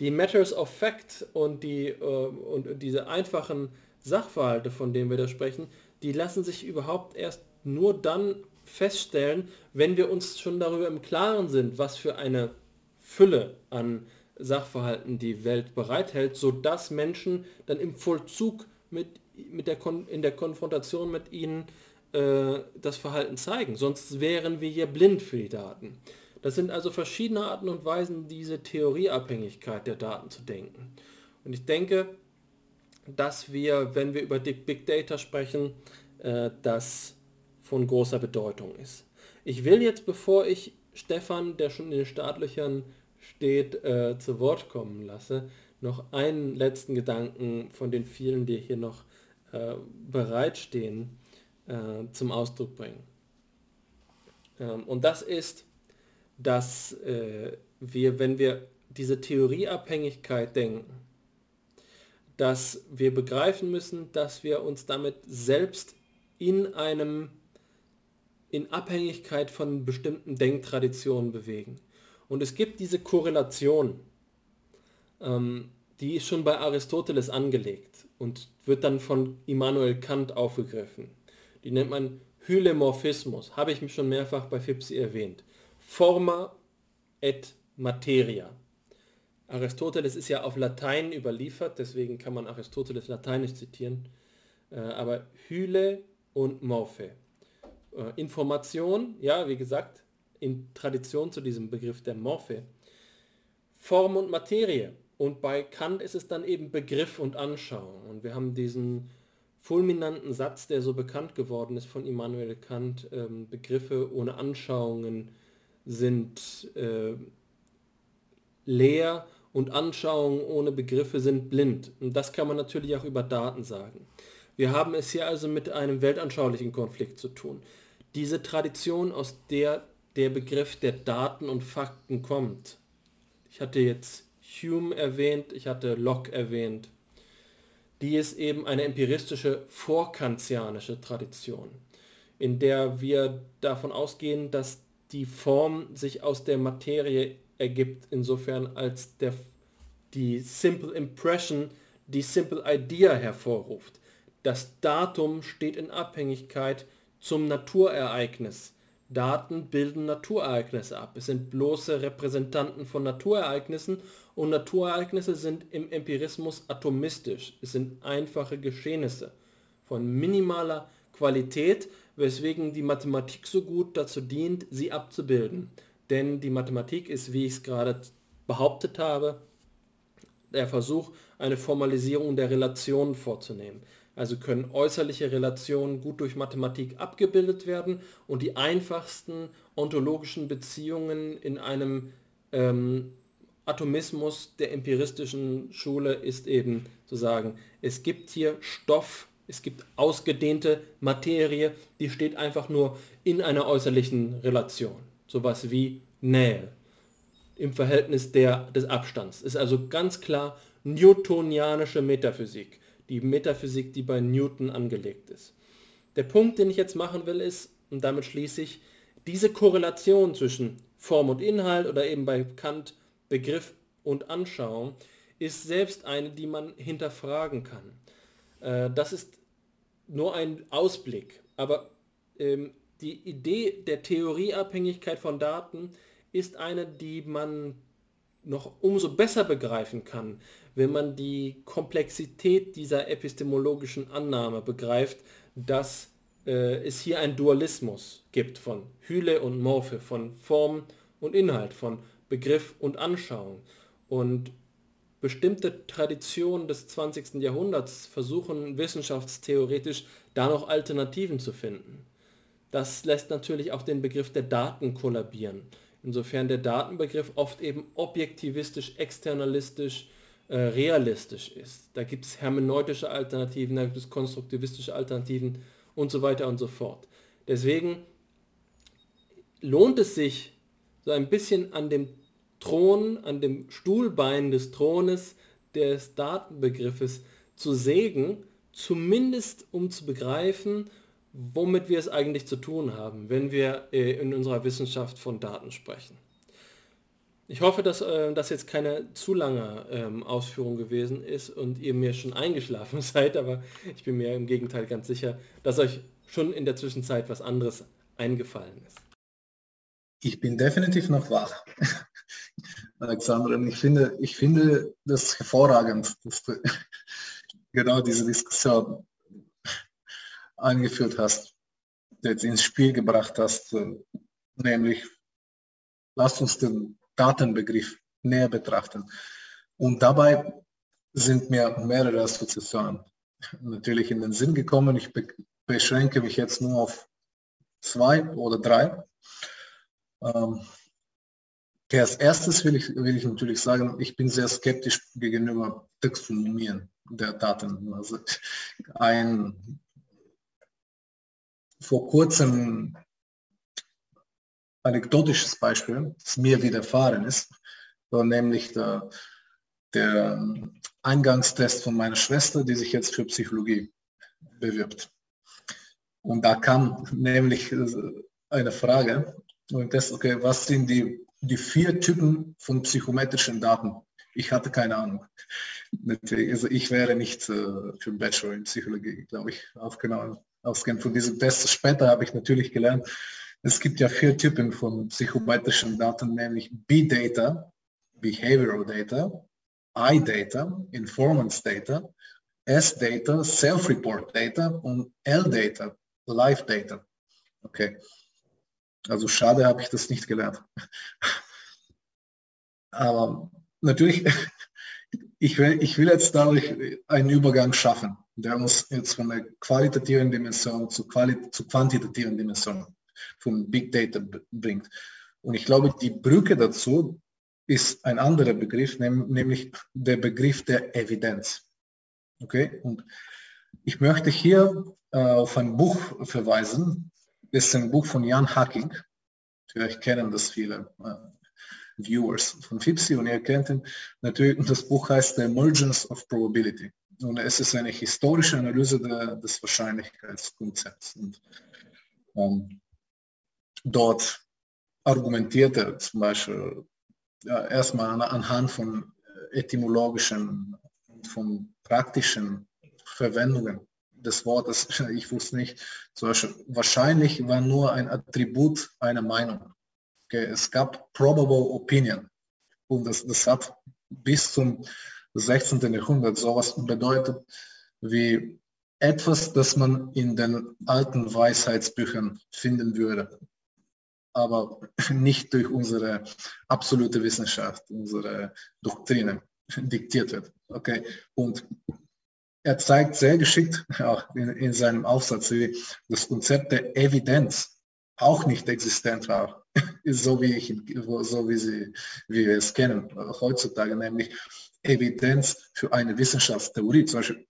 Die 0.00 0.10
Matters 0.10 0.52
of 0.52 0.68
Fact 0.68 1.26
und, 1.32 1.62
die, 1.62 1.88
äh, 1.88 2.02
und 2.02 2.82
diese 2.82 3.06
einfachen 3.06 3.68
Sachverhalte, 4.00 4.70
von 4.70 4.92
denen 4.92 5.10
wir 5.10 5.16
da 5.16 5.28
sprechen, 5.28 5.68
die 6.02 6.12
lassen 6.12 6.42
sich 6.42 6.64
überhaupt 6.64 7.16
erst 7.16 7.42
nur 7.64 7.94
dann 7.94 8.36
feststellen, 8.64 9.48
wenn 9.72 9.96
wir 9.96 10.10
uns 10.10 10.40
schon 10.40 10.58
darüber 10.58 10.88
im 10.88 11.02
Klaren 11.02 11.48
sind, 11.48 11.78
was 11.78 11.96
für 11.96 12.16
eine 12.16 12.50
Fülle 12.98 13.56
an 13.70 14.06
Sachverhalten 14.36 15.18
die 15.18 15.44
Welt 15.44 15.74
bereithält, 15.74 16.36
sodass 16.36 16.90
Menschen 16.90 17.44
dann 17.66 17.78
im 17.78 17.94
Vollzug 17.94 18.66
mit, 18.90 19.08
mit 19.34 19.66
der 19.66 19.76
Kon 19.76 20.08
in 20.08 20.22
der 20.22 20.32
Konfrontation 20.32 21.10
mit 21.10 21.32
ihnen 21.32 21.64
äh, 22.12 22.60
das 22.74 22.98
Verhalten 22.98 23.38
zeigen. 23.38 23.74
Sonst 23.76 24.20
wären 24.20 24.60
wir 24.60 24.68
hier 24.68 24.86
blind 24.86 25.22
für 25.22 25.38
die 25.38 25.48
Daten. 25.48 25.96
Das 26.42 26.54
sind 26.54 26.70
also 26.70 26.90
verschiedene 26.90 27.40
Arten 27.40 27.70
und 27.70 27.86
Weisen, 27.86 28.28
diese 28.28 28.62
Theorieabhängigkeit 28.62 29.86
der 29.86 29.96
Daten 29.96 30.28
zu 30.28 30.42
denken. 30.42 30.92
Und 31.44 31.54
ich 31.54 31.64
denke, 31.64 32.08
dass 33.06 33.52
wir, 33.52 33.94
wenn 33.94 34.12
wir 34.12 34.20
über 34.20 34.38
Big 34.40 34.84
Data 34.84 35.16
sprechen, 35.16 35.72
äh, 36.18 36.50
das 36.60 37.14
von 37.62 37.86
großer 37.86 38.18
Bedeutung 38.18 38.76
ist. 38.76 39.06
Ich 39.44 39.64
will 39.64 39.80
jetzt, 39.80 40.04
bevor 40.04 40.46
ich 40.46 40.74
Stefan, 40.92 41.56
der 41.56 41.70
schon 41.70 41.86
in 41.86 41.98
den 41.98 42.06
Startlöchern 42.06 42.84
steht, 43.18 43.82
äh, 43.84 44.18
zu 44.18 44.38
Wort 44.38 44.68
kommen 44.68 45.06
lasse, 45.06 45.48
noch 45.80 46.12
einen 46.12 46.56
letzten 46.56 46.94
Gedanken 46.94 47.70
von 47.70 47.90
den 47.90 48.04
vielen, 48.04 48.44
die 48.44 48.58
hier 48.58 48.76
noch 48.76 49.04
bereitstehen, 50.10 51.18
äh, 51.66 52.10
zum 52.12 52.32
Ausdruck 52.32 52.76
bringen. 52.76 53.02
Ähm, 54.58 54.84
und 54.84 55.04
das 55.04 55.22
ist, 55.22 55.64
dass 56.38 56.92
äh, 57.04 57.56
wir, 57.80 58.18
wenn 58.18 58.38
wir 58.38 58.68
diese 58.90 59.20
Theorieabhängigkeit 59.20 60.54
denken, 60.54 60.84
dass 62.36 62.84
wir 62.90 63.14
begreifen 63.14 63.70
müssen, 63.70 64.10
dass 64.12 64.42
wir 64.42 64.62
uns 64.62 64.86
damit 64.86 65.16
selbst 65.26 65.94
in 66.38 66.74
einem 66.74 67.30
in 68.50 68.70
Abhängigkeit 68.70 69.50
von 69.50 69.84
bestimmten 69.84 70.36
Denktraditionen 70.36 71.32
bewegen. 71.32 71.80
Und 72.28 72.42
es 72.42 72.54
gibt 72.54 72.80
diese 72.80 72.98
Korrelation, 72.98 74.00
ähm, 75.20 75.70
die 76.00 76.16
ist 76.16 76.26
schon 76.26 76.44
bei 76.44 76.58
Aristoteles 76.58 77.30
angelegt 77.30 78.06
und 78.18 78.48
wird 78.66 78.84
dann 78.84 79.00
von 79.00 79.38
Immanuel 79.46 79.98
Kant 80.00 80.36
aufgegriffen. 80.36 81.10
Die 81.64 81.70
nennt 81.70 81.90
man 81.90 82.20
Hylemorphismus, 82.46 83.56
habe 83.56 83.72
ich 83.72 83.82
mich 83.82 83.94
schon 83.94 84.08
mehrfach 84.08 84.46
bei 84.46 84.58
Fipsi 84.58 84.96
erwähnt. 84.96 85.44
Forma 85.78 86.56
et 87.20 87.54
materia. 87.76 88.50
Aristoteles 89.48 90.16
ist 90.16 90.28
ja 90.28 90.42
auf 90.42 90.56
Latein 90.56 91.12
überliefert, 91.12 91.78
deswegen 91.78 92.18
kann 92.18 92.34
man 92.34 92.46
Aristoteles 92.46 93.08
lateinisch 93.08 93.54
zitieren. 93.54 94.08
Äh, 94.70 94.80
aber 94.80 95.26
Hyle 95.48 96.02
und 96.32 96.62
Morphe. 96.62 97.10
Äh, 97.96 98.12
Information, 98.16 99.16
ja, 99.20 99.48
wie 99.48 99.56
gesagt, 99.56 100.02
in 100.40 100.68
Tradition 100.74 101.30
zu 101.30 101.40
diesem 101.40 101.70
Begriff 101.70 102.02
der 102.02 102.14
Morphe. 102.14 102.62
Form 103.76 104.16
und 104.16 104.30
Materie. 104.30 104.94
Und 105.18 105.40
bei 105.40 105.62
Kant 105.62 106.02
ist 106.02 106.14
es 106.14 106.26
dann 106.26 106.44
eben 106.44 106.70
Begriff 106.70 107.18
und 107.18 107.36
Anschauung. 107.36 108.08
Und 108.08 108.24
wir 108.24 108.34
haben 108.34 108.54
diesen 108.54 109.10
fulminanten 109.62 110.34
Satz, 110.34 110.66
der 110.66 110.82
so 110.82 110.92
bekannt 110.92 111.34
geworden 111.36 111.76
ist 111.76 111.86
von 111.86 112.04
Immanuel 112.04 112.56
Kant, 112.56 113.08
ähm, 113.12 113.48
Begriffe 113.48 114.12
ohne 114.12 114.34
Anschauungen 114.34 115.28
sind 115.86 116.70
äh, 116.74 117.14
leer 118.66 119.26
und 119.52 119.70
Anschauungen 119.70 120.40
ohne 120.42 120.72
Begriffe 120.72 121.20
sind 121.20 121.48
blind. 121.48 121.92
Und 122.00 122.14
das 122.14 122.32
kann 122.32 122.48
man 122.48 122.56
natürlich 122.56 122.96
auch 122.96 123.04
über 123.04 123.22
Daten 123.22 123.62
sagen. 123.62 124.06
Wir 124.56 124.72
haben 124.72 124.94
es 124.94 125.12
hier 125.12 125.28
also 125.28 125.46
mit 125.46 125.70
einem 125.70 126.02
weltanschaulichen 126.02 126.72
Konflikt 126.72 127.18
zu 127.18 127.28
tun. 127.28 127.62
Diese 128.14 128.42
Tradition, 128.42 129.12
aus 129.12 129.38
der 129.48 129.84
der 130.16 130.28
Begriff 130.28 130.76
der 130.76 130.92
Daten 130.92 131.48
und 131.48 131.62
Fakten 131.62 132.22
kommt. 132.22 132.78
Ich 133.50 133.60
hatte 133.60 133.80
jetzt 133.80 134.26
Hume 134.42 134.94
erwähnt, 134.94 135.52
ich 135.52 135.66
hatte 135.66 135.94
Locke 135.94 136.32
erwähnt. 136.32 136.88
Die 138.02 138.16
ist 138.16 138.36
eben 138.36 138.66
eine 138.66 138.82
empiristische 138.82 139.64
vorkantianische 139.68 141.00
Tradition, 141.00 141.70
in 142.38 142.58
der 142.58 143.00
wir 143.00 143.42
davon 143.60 143.92
ausgehen, 143.92 144.50
dass 144.50 144.82
die 145.12 145.24
Form 145.24 145.94
sich 145.94 146.24
aus 146.24 146.42
der 146.42 146.58
Materie 146.58 147.36
ergibt, 147.58 148.08
insofern 148.10 148.76
als 148.76 149.16
der, 149.18 149.34
die 150.14 150.40
Simple 150.40 150.92
Impression 150.92 151.70
die 152.08 152.22
Simple 152.22 152.64
Idea 152.66 153.14
hervorruft. 153.14 154.00
Das 154.42 154.80
Datum 154.80 155.42
steht 155.42 155.76
in 155.76 155.92
Abhängigkeit 155.92 156.86
zum 157.20 157.46
Naturereignis. 157.46 158.74
Daten 159.08 159.66
bilden 159.66 160.06
Naturereignisse 160.06 160.98
ab. 160.98 161.16
Es 161.16 161.26
sind 161.26 161.50
bloße 161.50 162.02
Repräsentanten 162.02 162.84
von 162.84 163.04
Naturereignissen 163.04 163.98
und 164.34 164.50
Naturereignisse 164.50 165.34
sind 165.34 165.66
im 165.70 165.90
Empirismus 165.90 166.64
atomistisch. 166.68 167.56
Es 167.60 167.72
sind 167.72 168.02
einfache 168.04 168.58
Geschehnisse 168.58 169.32
von 169.84 170.06
minimaler 170.06 170.88
Qualität, 171.12 171.88
weswegen 172.16 172.72
die 172.72 172.82
Mathematik 172.82 173.46
so 173.46 173.62
gut 173.62 173.96
dazu 173.96 174.20
dient, 174.20 174.66
sie 174.70 174.92
abzubilden. 174.92 175.70
Denn 176.10 176.40
die 176.40 176.50
Mathematik 176.50 177.08
ist, 177.08 177.32
wie 177.32 177.46
ich 177.46 177.52
es 177.52 177.62
gerade 177.62 178.00
behauptet 178.46 178.98
habe, 178.98 179.42
der 180.52 180.66
Versuch, 180.66 181.12
eine 181.38 181.56
Formalisierung 181.56 182.36
der 182.36 182.50
Relationen 182.50 183.14
vorzunehmen. 183.14 183.82
Also 184.14 184.36
können 184.36 184.70
äußerliche 184.72 185.32
Relationen 185.32 186.02
gut 186.02 186.20
durch 186.20 186.36
Mathematik 186.36 187.00
abgebildet 187.00 187.66
werden 187.66 188.00
und 188.26 188.42
die 188.42 188.56
einfachsten 188.56 189.48
ontologischen 189.74 190.48
Beziehungen 190.48 191.38
in 191.38 191.56
einem 191.56 192.12
ähm, 192.52 193.12
Atomismus 193.72 194.54
der 194.58 194.72
empiristischen 194.72 195.72
Schule 195.72 196.14
ist 196.14 196.46
eben 196.46 196.86
zu 197.06 197.16
sagen, 197.16 197.58
es 197.80 198.02
gibt 198.02 198.30
hier 198.30 198.56
Stoff, 198.60 199.28
es 199.46 199.62
gibt 199.62 199.84
ausgedehnte 199.96 200.82
Materie, 201.00 201.72
die 202.00 202.10
steht 202.10 202.36
einfach 202.36 202.68
nur 202.68 202.98
in 203.24 203.42
einer 203.42 203.66
äußerlichen 203.66 204.40
Relation. 204.40 204.96
Sowas 205.26 205.70
wie 205.70 206.02
Nähe 206.20 206.68
im 207.56 207.72
Verhältnis 207.72 208.32
der, 208.32 208.70
des 208.70 208.84
Abstands. 208.84 209.42
Ist 209.42 209.56
also 209.56 209.88
ganz 209.88 210.20
klar 210.20 210.58
newtonianische 210.84 212.02
Metaphysik 212.02 212.80
die 213.12 213.20
Metaphysik, 213.20 213.92
die 213.92 214.02
bei 214.02 214.20
Newton 214.20 214.70
angelegt 214.70 215.28
ist. 215.28 215.54
Der 216.16 216.22
Punkt, 216.22 216.58
den 216.58 216.70
ich 216.70 216.78
jetzt 216.78 216.96
machen 216.96 217.26
will, 217.26 217.42
ist, 217.42 217.70
und 217.90 218.02
damit 218.02 218.24
schließe 218.24 218.62
ich, 218.62 218.80
diese 219.26 219.50
Korrelation 219.50 220.34
zwischen 220.34 220.78
Form 220.96 221.28
und 221.28 221.42
Inhalt 221.42 221.86
oder 221.86 222.06
eben 222.06 222.24
bei 222.24 222.42
Kant 222.44 222.94
Begriff 223.32 223.72
und 224.04 224.28
Anschauung 224.28 224.94
ist 225.38 225.62
selbst 225.62 226.04
eine, 226.04 226.28
die 226.28 226.46
man 226.46 226.74
hinterfragen 226.76 227.64
kann. 227.64 227.98
Äh, 228.60 228.90
das 228.94 229.14
ist 229.14 229.38
nur 230.06 230.34
ein 230.34 230.66
Ausblick, 230.68 231.40
aber 231.56 231.88
ähm, 232.38 232.74
die 233.00 233.26
Idee 233.26 233.82
der 233.86 234.02
Theorieabhängigkeit 234.02 235.18
von 235.18 235.38
Daten 235.38 235.94
ist 236.32 236.56
eine, 236.56 236.84
die 236.84 237.22
man 237.22 237.74
noch 238.44 238.82
umso 238.82 239.08
besser 239.08 239.44
begreifen 239.44 240.04
kann, 240.04 240.38
wenn 240.74 240.92
man 240.92 241.16
die 241.16 241.62
Komplexität 241.64 242.76
dieser 242.76 243.08
epistemologischen 243.08 244.10
Annahme 244.10 244.60
begreift, 244.60 245.16
dass 245.54 246.10
äh, 246.44 246.86
es 246.86 247.00
hier 247.00 247.18
einen 247.18 247.36
Dualismus 247.36 248.26
gibt 248.30 248.58
von 248.58 248.82
Hyle 249.00 249.40
und 249.40 249.58
Morphe, 249.58 250.00
von 250.00 250.36
Form 250.36 250.84
und 251.18 251.34
Inhalt, 251.34 251.72
von 251.72 252.00
Begriff 252.32 252.74
und 252.78 252.98
Anschauung. 252.98 253.60
Und 254.08 254.52
bestimmte 255.20 255.86
Traditionen 255.86 256.66
des 256.66 256.88
20. 256.88 257.42
Jahrhunderts 257.42 258.06
versuchen 258.06 258.78
wissenschaftstheoretisch 258.78 260.06
da 260.32 260.48
noch 260.48 260.66
Alternativen 260.66 261.38
zu 261.38 261.52
finden. 261.52 262.06
Das 262.70 263.04
lässt 263.04 263.28
natürlich 263.28 263.70
auch 263.72 263.82
den 263.82 264.00
Begriff 264.00 264.32
der 264.32 264.44
Daten 264.44 264.94
kollabieren. 264.94 265.64
Insofern 266.02 266.48
der 266.48 266.56
Datenbegriff 266.56 267.32
oft 267.34 267.60
eben 267.60 267.84
objektivistisch, 267.96 268.94
externalistisch, 268.96 270.08
äh, 270.48 270.56
realistisch 270.56 271.52
ist. 271.52 271.90
Da 271.92 272.02
gibt 272.02 272.24
es 272.24 272.40
hermeneutische 272.40 273.10
Alternativen, 273.10 273.76
da 273.76 273.84
gibt 273.84 273.98
es 273.98 274.08
konstruktivistische 274.08 274.94
Alternativen 274.94 275.58
und 275.94 276.10
so 276.10 276.22
weiter 276.22 276.48
und 276.48 276.56
so 276.56 276.66
fort. 276.66 277.06
Deswegen 277.46 277.98
lohnt 279.60 279.98
es 279.98 280.14
sich, 280.14 280.54
so 281.04 281.10
ein 281.10 281.28
bisschen 281.28 281.72
an 281.72 281.90
dem 281.90 282.08
Thron, 282.62 283.18
an 283.24 283.40
dem 283.40 283.68
Stuhlbein 283.70 284.52
des 284.52 284.70
Thrones 284.70 285.34
des 285.74 286.14
Datenbegriffes 286.14 287.24
zu 287.56 287.74
sägen, 287.74 288.44
zumindest 288.72 289.66
um 289.72 289.90
zu 289.90 290.06
begreifen, 290.06 290.88
womit 291.32 291.88
wir 291.88 291.98
es 291.98 292.08
eigentlich 292.08 292.46
zu 292.46 292.54
tun 292.54 292.94
haben, 292.94 293.28
wenn 293.28 293.50
wir 293.50 293.88
äh, 293.90 294.12
in 294.12 294.32
unserer 294.32 294.62
Wissenschaft 294.62 295.18
von 295.18 295.40
Daten 295.40 295.72
sprechen. 295.72 296.16
Ich 297.48 297.62
hoffe, 297.62 297.82
dass 297.82 298.00
äh, 298.00 298.32
das 298.32 298.50
jetzt 298.50 298.68
keine 298.68 299.12
zu 299.14 299.34
lange 299.34 299.86
ähm, 299.90 300.22
Ausführung 300.22 300.76
gewesen 300.76 301.24
ist 301.24 301.50
und 301.50 301.80
ihr 301.80 301.94
mir 301.94 302.14
schon 302.14 302.32
eingeschlafen 302.32 303.00
seid, 303.02 303.36
aber 303.36 303.64
ich 303.96 304.04
bin 304.04 304.18
mir 304.18 304.36
im 304.36 304.46
Gegenteil 304.46 304.86
ganz 304.86 305.08
sicher, 305.08 305.36
dass 305.64 305.80
euch 305.80 306.00
schon 306.28 306.52
in 306.52 306.64
der 306.64 306.76
Zwischenzeit 306.76 307.28
was 307.28 307.42
anderes 307.42 307.84
eingefallen 308.16 308.80
ist. 308.86 308.98
Ich 310.22 310.38
bin 310.38 310.56
definitiv 310.56 311.08
noch 311.08 311.28
wach. 311.28 311.64
Alexander, 312.98 313.56
und 313.56 313.66
ich 313.68 313.78
finde, 313.78 314.16
ich 314.20 314.36
finde 314.36 314.94
das 315.04 315.38
hervorragend, 315.38 316.16
dass 316.24 316.42
du 316.44 316.60
genau 317.72 318.00
diese 318.00 318.26
Diskussion 318.26 319.06
eingeführt 320.56 321.18
hast, 321.18 321.54
jetzt 322.22 322.44
ins 322.44 322.62
Spiel 322.62 322.92
gebracht 322.92 323.38
hast, 323.38 323.72
äh, 323.72 323.96
nämlich 324.56 325.04
lasst 326.14 326.40
uns 326.40 326.58
den 326.58 326.98
Datenbegriff 327.16 327.98
näher 328.22 328.48
betrachten. 328.48 329.10
Und 329.76 330.00
dabei 330.02 330.52
sind 331.12 331.50
mir 331.50 331.76
mehrere 331.78 332.22
Assoziationen 332.22 333.04
natürlich 333.60 334.10
in 334.10 334.20
den 334.20 334.32
Sinn 334.32 334.54
gekommen. 334.54 334.96
Ich 334.96 335.12
beschränke 335.66 336.20
mich 336.20 336.36
jetzt 336.36 336.60
nur 336.60 336.80
auf 336.80 337.08
zwei 337.80 338.24
oder 338.34 338.58
drei. 338.58 339.02
Ähm, 340.22 340.60
als 342.00 342.16
erstes 342.16 342.64
will 342.64 342.76
ich, 342.76 342.88
will 342.94 343.16
ich 343.16 343.24
natürlich 343.24 343.60
sagen, 343.60 344.00
ich 344.00 344.16
bin 344.16 344.28
sehr 344.28 344.48
skeptisch 344.48 345.00
gegenüber 345.14 345.88
Taxonomien 346.00 346.90
der 347.10 347.34
Daten. 347.34 347.92
Also 347.92 348.18
ein 348.94 349.80
vor 351.80 352.08
kurzem 352.08 352.96
anekdotisches 354.84 355.58
Beispiel, 355.58 356.14
das 356.22 356.36
mir 356.36 356.62
widerfahren 356.62 357.24
ist, 357.24 357.52
war 358.10 358.24
nämlich 358.24 358.72
der, 358.72 359.10
der 359.94 360.70
Eingangstest 361.02 361.82
von 361.82 361.96
meiner 361.96 362.16
Schwester, 362.16 362.64
die 362.64 362.74
sich 362.74 362.92
jetzt 362.92 363.14
für 363.14 363.24
Psychologie 363.24 363.92
bewirbt. 364.60 365.10
Und 366.22 366.42
da 366.44 366.54
kam 366.54 367.06
nämlich 367.12 367.74
eine 368.48 368.72
Frage, 368.72 369.36
und 369.70 369.94
das, 369.94 370.12
okay, 370.12 370.42
was 370.42 370.66
sind 370.66 370.88
die, 370.88 371.26
die 371.42 371.56
vier 371.56 372.00
Typen 372.00 372.54
von 372.58 372.82
psychometrischen 372.82 373.60
Daten? 373.60 373.96
Ich 374.34 374.50
hatte 374.52 374.70
keine 374.70 374.96
Ahnung. 374.96 375.26
Also 376.08 376.68
ich 376.68 376.90
wäre 376.90 377.14
nicht 377.14 377.48
äh, 377.50 377.92
für 377.98 378.12
Bachelor 378.12 378.54
in 378.54 378.64
Psychologie, 378.64 379.26
glaube 379.28 379.50
ich, 379.50 379.66
aufgenommen 379.74 380.38
ausgehend 380.62 381.02
von 381.02 381.12
diesem 381.12 381.38
Test. 381.38 381.68
Später 381.68 382.08
habe 382.08 382.24
ich 382.24 382.34
natürlich 382.34 382.72
gelernt, 382.72 383.08
es 383.62 383.78
gibt 383.78 384.00
ja 384.00 384.08
vier 384.08 384.36
Typen 384.36 384.72
von 384.72 385.08
psychometrischen 385.08 385.98
Daten, 385.98 386.34
nämlich 386.34 386.70
B-Data, 386.72 387.72
Behavioral 388.20 388.84
Data, 388.84 389.44
I-Data, 389.96 390.84
Informant 390.90 391.64
Data, 391.64 392.08
S-Data, 392.64 393.44
Self-Report 393.44 394.34
Data 394.34 394.68
und 394.68 395.12
L-Data, 395.24 395.94
Live 396.26 396.64
Data. 396.66 397.04
Okay. 397.62 397.98
Also 399.08 399.28
schade 399.28 399.66
habe 399.66 399.82
ich 399.82 399.88
das 399.88 400.10
nicht 400.10 400.28
gelernt. 400.28 400.62
Aber 402.90 403.50
natürlich, 403.80 404.24
ich 405.38 405.58
will, 405.58 405.82
ich 405.82 405.98
will 405.98 406.08
jetzt 406.08 406.34
dadurch 406.34 406.74
einen 407.08 407.30
Übergang 407.30 407.72
schaffen 407.72 408.16
der 408.36 408.56
uns 408.56 408.86
jetzt 408.90 409.14
von 409.14 409.28
der 409.28 409.44
qualitativen 409.60 410.30
Dimension 410.30 410.88
zu, 410.88 411.06
quali 411.06 411.50
zu 411.50 411.66
quantitativen 411.66 412.36
Dimension 412.36 412.86
von 413.38 413.70
Big 413.70 413.92
Data 413.92 414.20
bringt. 414.50 414.88
Und 415.42 415.54
ich 415.54 415.64
glaube, 415.64 415.94
die 416.00 416.10
Brücke 416.10 416.56
dazu 416.56 417.20
ist 417.66 418.04
ein 418.04 418.18
anderer 418.18 418.54
Begriff, 418.54 418.98
nämlich 418.98 419.72
der 419.92 420.16
Begriff 420.16 420.64
der 420.64 420.94
Evidenz. 420.96 421.68
Okay? 422.40 422.80
Und 422.82 423.04
ich 423.84 424.00
möchte 424.00 424.30
hier 424.30 424.84
äh, 425.10 425.18
auf 425.18 425.56
ein 425.56 425.76
Buch 425.76 426.26
verweisen. 426.26 427.10
Ist 427.52 427.74
ein 427.74 427.90
Buch 427.90 428.06
von 428.06 428.24
Jan 428.24 428.54
Hacking. 428.54 428.92
Vielleicht 429.70 430.00
kennen 430.00 430.30
das 430.30 430.50
viele 430.50 430.90
äh, 431.04 431.14
Viewers 431.98 432.56
von 432.62 432.80
FIPSI 432.80 433.16
und 433.16 433.26
ihr 433.26 433.42
kennt 433.42 433.68
ihn. 433.68 433.86
Natürlich, 434.22 434.66
das 434.66 434.88
Buch 434.88 435.10
heißt 435.10 435.36
The 435.36 435.42
Emergence 435.42 436.10
of 436.10 436.26
Probability. 436.28 436.90
Und 437.20 437.38
es 437.38 437.60
ist 437.60 437.74
eine 437.74 437.90
historische 437.90 438.58
Analyse 438.58 438.98
der, 438.98 439.36
des 439.36 439.62
Wahrscheinlichkeitskonzepts. 439.62 441.16
Und 441.16 441.40
ähm, 442.34 442.80
dort 443.84 444.44
argumentiert 445.04 445.76
er 445.76 445.98
zum 445.98 446.20
Beispiel 446.20 446.84
ja, 447.44 447.66
erstmal 447.66 448.20
anhand 448.22 448.70
von 448.70 449.12
etymologischen 449.52 450.76
und 451.06 451.26
von 451.26 451.74
praktischen 451.82 452.66
Verwendungen 453.04 453.86
des 454.22 454.46
Wortes, 454.46 454.88
ich 455.14 455.30
wusste 455.30 455.56
nicht, 455.56 455.80
zum 456.14 456.28
Beispiel 456.28 456.54
wahrscheinlich 456.68 457.46
war 457.46 457.60
nur 457.60 457.92
ein 457.92 458.08
Attribut 458.08 458.90
einer 459.00 459.22
Meinung. 459.22 459.72
Okay, 460.26 460.44
es 460.44 460.70
gab 460.70 461.12
probable 461.12 461.70
opinion 461.70 462.28
und 462.88 463.04
das, 463.04 463.26
das 463.26 463.46
hat 463.46 463.74
bis 464.08 464.52
zum 464.52 464.84
16. 465.34 465.92
Jahrhundert 465.92 466.36
sowas 466.38 466.74
bedeutet 466.76 467.36
wie 468.00 468.58
etwas, 468.98 469.52
das 469.52 469.76
man 469.76 470.12
in 470.12 470.36
den 470.36 470.76
alten 470.86 471.32
Weisheitsbüchern 471.32 472.38
finden 472.52 472.96
würde, 472.96 473.38
aber 474.32 474.80
nicht 475.10 475.52
durch 475.52 475.68
unsere 475.68 476.24
absolute 476.68 477.22
Wissenschaft, 477.22 477.90
unsere 477.90 478.54
Doktrine 478.80 479.42
diktiert 479.76 480.32
wird. 480.32 480.52
Okay, 480.68 481.04
und 481.34 481.64
er 482.64 482.78
zeigt 482.78 483.16
sehr 483.16 483.38
geschickt 483.38 483.84
auch 484.00 484.34
in, 484.34 484.50
in 484.50 484.72
seinem 484.72 485.04
Aufsatz, 485.04 485.50
wie 485.50 485.76
das 486.08 486.28
Konzept 486.28 486.72
der 486.72 486.96
Evidenz 486.96 487.78
auch 488.16 488.46
nicht 488.46 488.68
existent 488.68 489.28
war, 489.28 489.64
so 490.04 490.40
wie 490.40 490.54
ich, 490.54 490.74
so 491.22 491.48
wie 491.48 491.56
sie, 491.56 491.92
wie 492.28 492.46
wir 492.46 492.56
es 492.56 492.74
kennen 492.74 493.08
heutzutage, 493.40 493.96
nämlich 493.96 494.34
Evidenz 494.82 495.70
für 495.74 495.92
eine 495.92 496.18
Wissenschaftstheorie. 496.18 497.04
Zum 497.04 497.20
Beispiel 497.20 497.46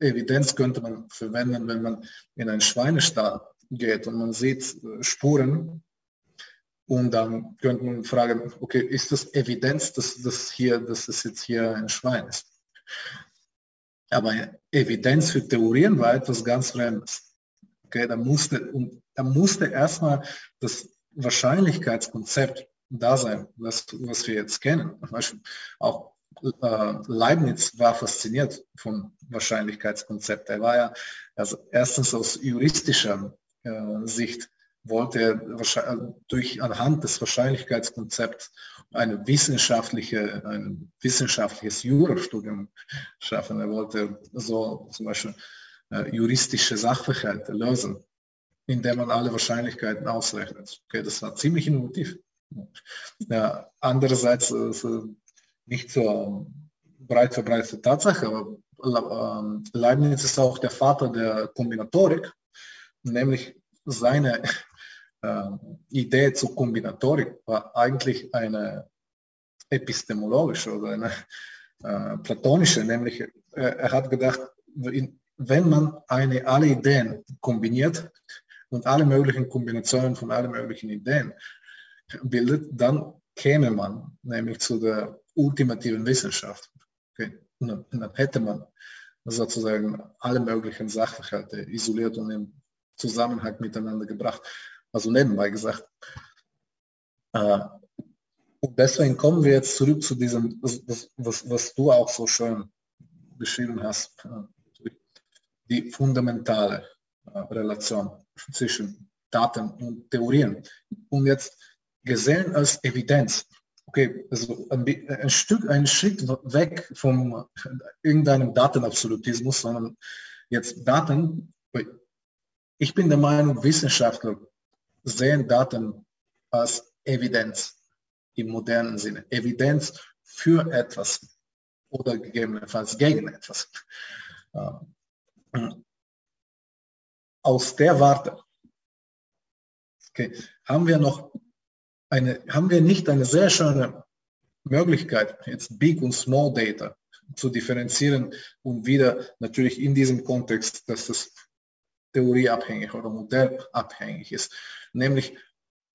Evidenz 0.00 0.54
könnte 0.54 0.80
man 0.80 1.08
verwenden, 1.08 1.66
wenn 1.68 1.82
man 1.82 2.04
in 2.34 2.48
einen 2.48 2.60
Schweinestall 2.60 3.40
geht 3.70 4.06
und 4.06 4.18
man 4.18 4.32
sieht 4.32 4.76
äh, 4.84 5.02
Spuren 5.02 5.82
und 6.86 7.12
dann 7.12 7.56
könnte 7.58 7.84
man 7.84 8.04
fragen, 8.04 8.52
okay, 8.60 8.80
ist 8.80 9.12
das 9.12 9.32
Evidenz, 9.34 9.92
dass 9.92 10.20
das 10.20 10.50
hier, 10.50 10.78
dass 10.78 11.06
das 11.06 11.22
jetzt 11.22 11.42
hier 11.42 11.74
ein 11.74 11.88
Schwein 11.88 12.26
ist? 12.28 12.46
Aber 14.12 14.34
Evidenz 14.70 15.30
für 15.30 15.46
Theorien 15.46 15.98
war 15.98 16.14
etwas 16.14 16.44
ganz 16.44 16.70
Fremdes. 16.70 17.34
Okay, 17.86 18.06
da 18.06 18.16
musste, 18.16 18.72
da 19.14 19.22
musste 19.22 19.66
erstmal 19.66 20.22
das 20.60 20.88
Wahrscheinlichkeitskonzept 21.12 22.66
da 22.88 23.16
sein, 23.16 23.46
was, 23.56 23.86
was 23.92 24.26
wir 24.26 24.34
jetzt 24.34 24.60
kennen. 24.60 24.94
Zum 25.00 25.10
Beispiel 25.10 25.40
auch 25.78 26.12
äh, 26.42 26.94
Leibniz 27.06 27.78
war 27.78 27.94
fasziniert 27.94 28.64
vom 28.76 29.12
Wahrscheinlichkeitskonzept. 29.28 30.48
Er 30.48 30.60
war 30.60 30.76
ja 30.76 30.94
also 31.34 31.58
erstens 31.70 32.14
aus 32.14 32.38
juristischer 32.42 33.36
äh, 33.62 33.70
Sicht 34.04 34.50
wollte 34.84 35.40
durch 36.28 36.62
anhand 36.62 37.04
des 37.04 37.20
Wahrscheinlichkeitskonzepts 37.20 38.52
eine 38.92 39.26
wissenschaftliche, 39.26 40.44
ein 40.44 40.92
wissenschaftliches 41.00 41.82
Jurastudium 41.82 42.68
schaffen. 43.18 43.60
Er 43.60 43.70
wollte 43.70 44.18
so 44.32 44.88
zum 44.90 45.06
Beispiel 45.06 45.34
äh, 45.90 46.14
juristische 46.14 46.76
Sachverhalte 46.76 47.52
lösen, 47.52 48.02
indem 48.66 48.98
man 48.98 49.10
alle 49.10 49.32
Wahrscheinlichkeiten 49.32 50.06
ausrechnet. 50.06 50.82
Okay, 50.88 51.02
das 51.02 51.22
war 51.22 51.34
ziemlich 51.34 51.66
innovativ. 51.66 52.18
Ja, 53.18 53.70
andererseits 53.80 54.50
äh, 54.50 54.72
nicht 55.66 55.90
so 55.90 56.50
breit 56.98 57.34
verbreitete 57.34 57.80
Tatsache, 57.80 58.26
aber 58.26 59.40
ähm, 59.40 59.64
Leibniz 59.72 60.24
ist 60.24 60.38
auch 60.38 60.58
der 60.58 60.70
Vater 60.70 61.08
der 61.08 61.48
Kombinatorik, 61.48 62.32
nämlich 63.02 63.54
seine 63.84 64.42
Idee 65.90 66.32
zur 66.32 66.54
Kombinatorik 66.56 67.38
war 67.46 67.76
eigentlich 67.76 68.34
eine 68.34 68.90
epistemologische 69.70 70.76
oder 70.76 70.90
eine 70.90 71.12
äh, 71.84 72.18
platonische, 72.18 72.84
nämlich 72.84 73.20
äh, 73.20 73.28
er 73.52 73.92
hat 73.92 74.10
gedacht, 74.10 74.40
wenn 74.74 75.68
man 75.68 75.96
eine, 76.08 76.46
alle 76.46 76.66
Ideen 76.66 77.24
kombiniert 77.40 78.10
und 78.70 78.86
alle 78.86 79.04
möglichen 79.04 79.48
Kombinationen 79.48 80.16
von 80.16 80.30
allen 80.30 80.50
möglichen 80.50 80.90
Ideen 80.90 81.32
bildet, 82.22 82.68
dann 82.72 83.14
käme 83.34 83.70
man 83.70 84.18
nämlich 84.22 84.60
zu 84.60 84.78
der 84.78 85.20
ultimativen 85.34 86.04
Wissenschaft. 86.04 86.70
Okay. 87.12 87.38
Dann, 87.60 87.84
dann 87.90 88.14
hätte 88.14 88.40
man 88.40 88.64
sozusagen 89.24 90.02
alle 90.18 90.40
möglichen 90.40 90.88
Sachverhalte 90.88 91.62
isoliert 91.70 92.18
und 92.18 92.30
im 92.30 92.52
Zusammenhang 92.96 93.56
miteinander 93.60 94.06
gebracht. 94.06 94.42
Also 94.92 95.10
nebenbei 95.10 95.50
gesagt. 95.50 95.86
Äh, 97.32 97.58
und 98.60 98.78
deswegen 98.78 99.16
kommen 99.16 99.42
wir 99.42 99.52
jetzt 99.52 99.76
zurück 99.76 100.02
zu 100.02 100.14
diesem, 100.14 100.58
was, 100.62 100.82
was, 101.16 101.48
was 101.48 101.74
du 101.74 101.90
auch 101.90 102.08
so 102.08 102.26
schön 102.26 102.70
beschrieben 103.36 103.82
hast, 103.82 104.24
äh, 104.24 104.90
die 105.68 105.90
fundamentale 105.90 106.86
äh, 107.32 107.38
Relation 107.38 108.10
zwischen 108.52 109.10
Daten 109.30 109.70
und 109.70 110.10
Theorien. 110.10 110.62
Und 111.08 111.26
jetzt 111.26 111.58
gesehen 112.04 112.54
als 112.54 112.82
Evidenz. 112.84 113.46
Okay, 113.86 114.26
also 114.30 114.68
ein, 114.70 114.86
ein 115.08 115.30
Stück, 115.30 115.68
ein 115.68 115.86
Schritt 115.86 116.26
weg 116.28 116.88
von 116.94 117.44
irgendeinem 118.02 118.54
Datenabsolutismus, 118.54 119.62
sondern 119.62 119.96
jetzt 120.50 120.86
Daten. 120.86 121.52
Ich 122.78 122.94
bin 122.94 123.08
der 123.08 123.18
Meinung, 123.18 123.62
Wissenschaftler 123.62 124.38
sehen 125.02 125.48
Daten 125.48 126.06
als 126.50 126.94
Evidenz 127.04 127.80
im 128.34 128.48
modernen 128.48 128.98
Sinne. 128.98 129.24
Evidenz 129.30 130.00
für 130.22 130.70
etwas 130.72 131.36
oder 131.90 132.16
gegebenenfalls 132.16 132.96
gegen 132.96 133.28
etwas. 133.28 133.70
Ähm, 134.54 135.84
aus 137.42 137.76
der 137.76 137.98
Warte 137.98 138.38
okay, 140.12 140.32
haben 140.64 140.86
wir 140.86 140.98
noch 140.98 141.32
eine, 142.10 142.42
haben 142.48 142.70
wir 142.70 142.80
nicht 142.80 143.08
eine 143.08 143.24
sehr 143.24 143.50
schöne 143.50 144.04
Möglichkeit, 144.64 145.38
jetzt 145.46 145.78
Big 145.78 146.02
und 146.02 146.12
Small 146.12 146.52
Data 146.52 146.96
zu 147.34 147.48
differenzieren 147.48 148.34
und 148.62 148.86
wieder 148.86 149.26
natürlich 149.38 149.80
in 149.80 149.94
diesem 149.94 150.22
Kontext, 150.24 150.88
dass 150.88 151.06
das 151.06 151.34
theorieabhängig 152.12 152.92
oder 152.92 153.08
modellabhängig 153.08 154.32
ist. 154.32 154.54
Nämlich, 154.92 155.36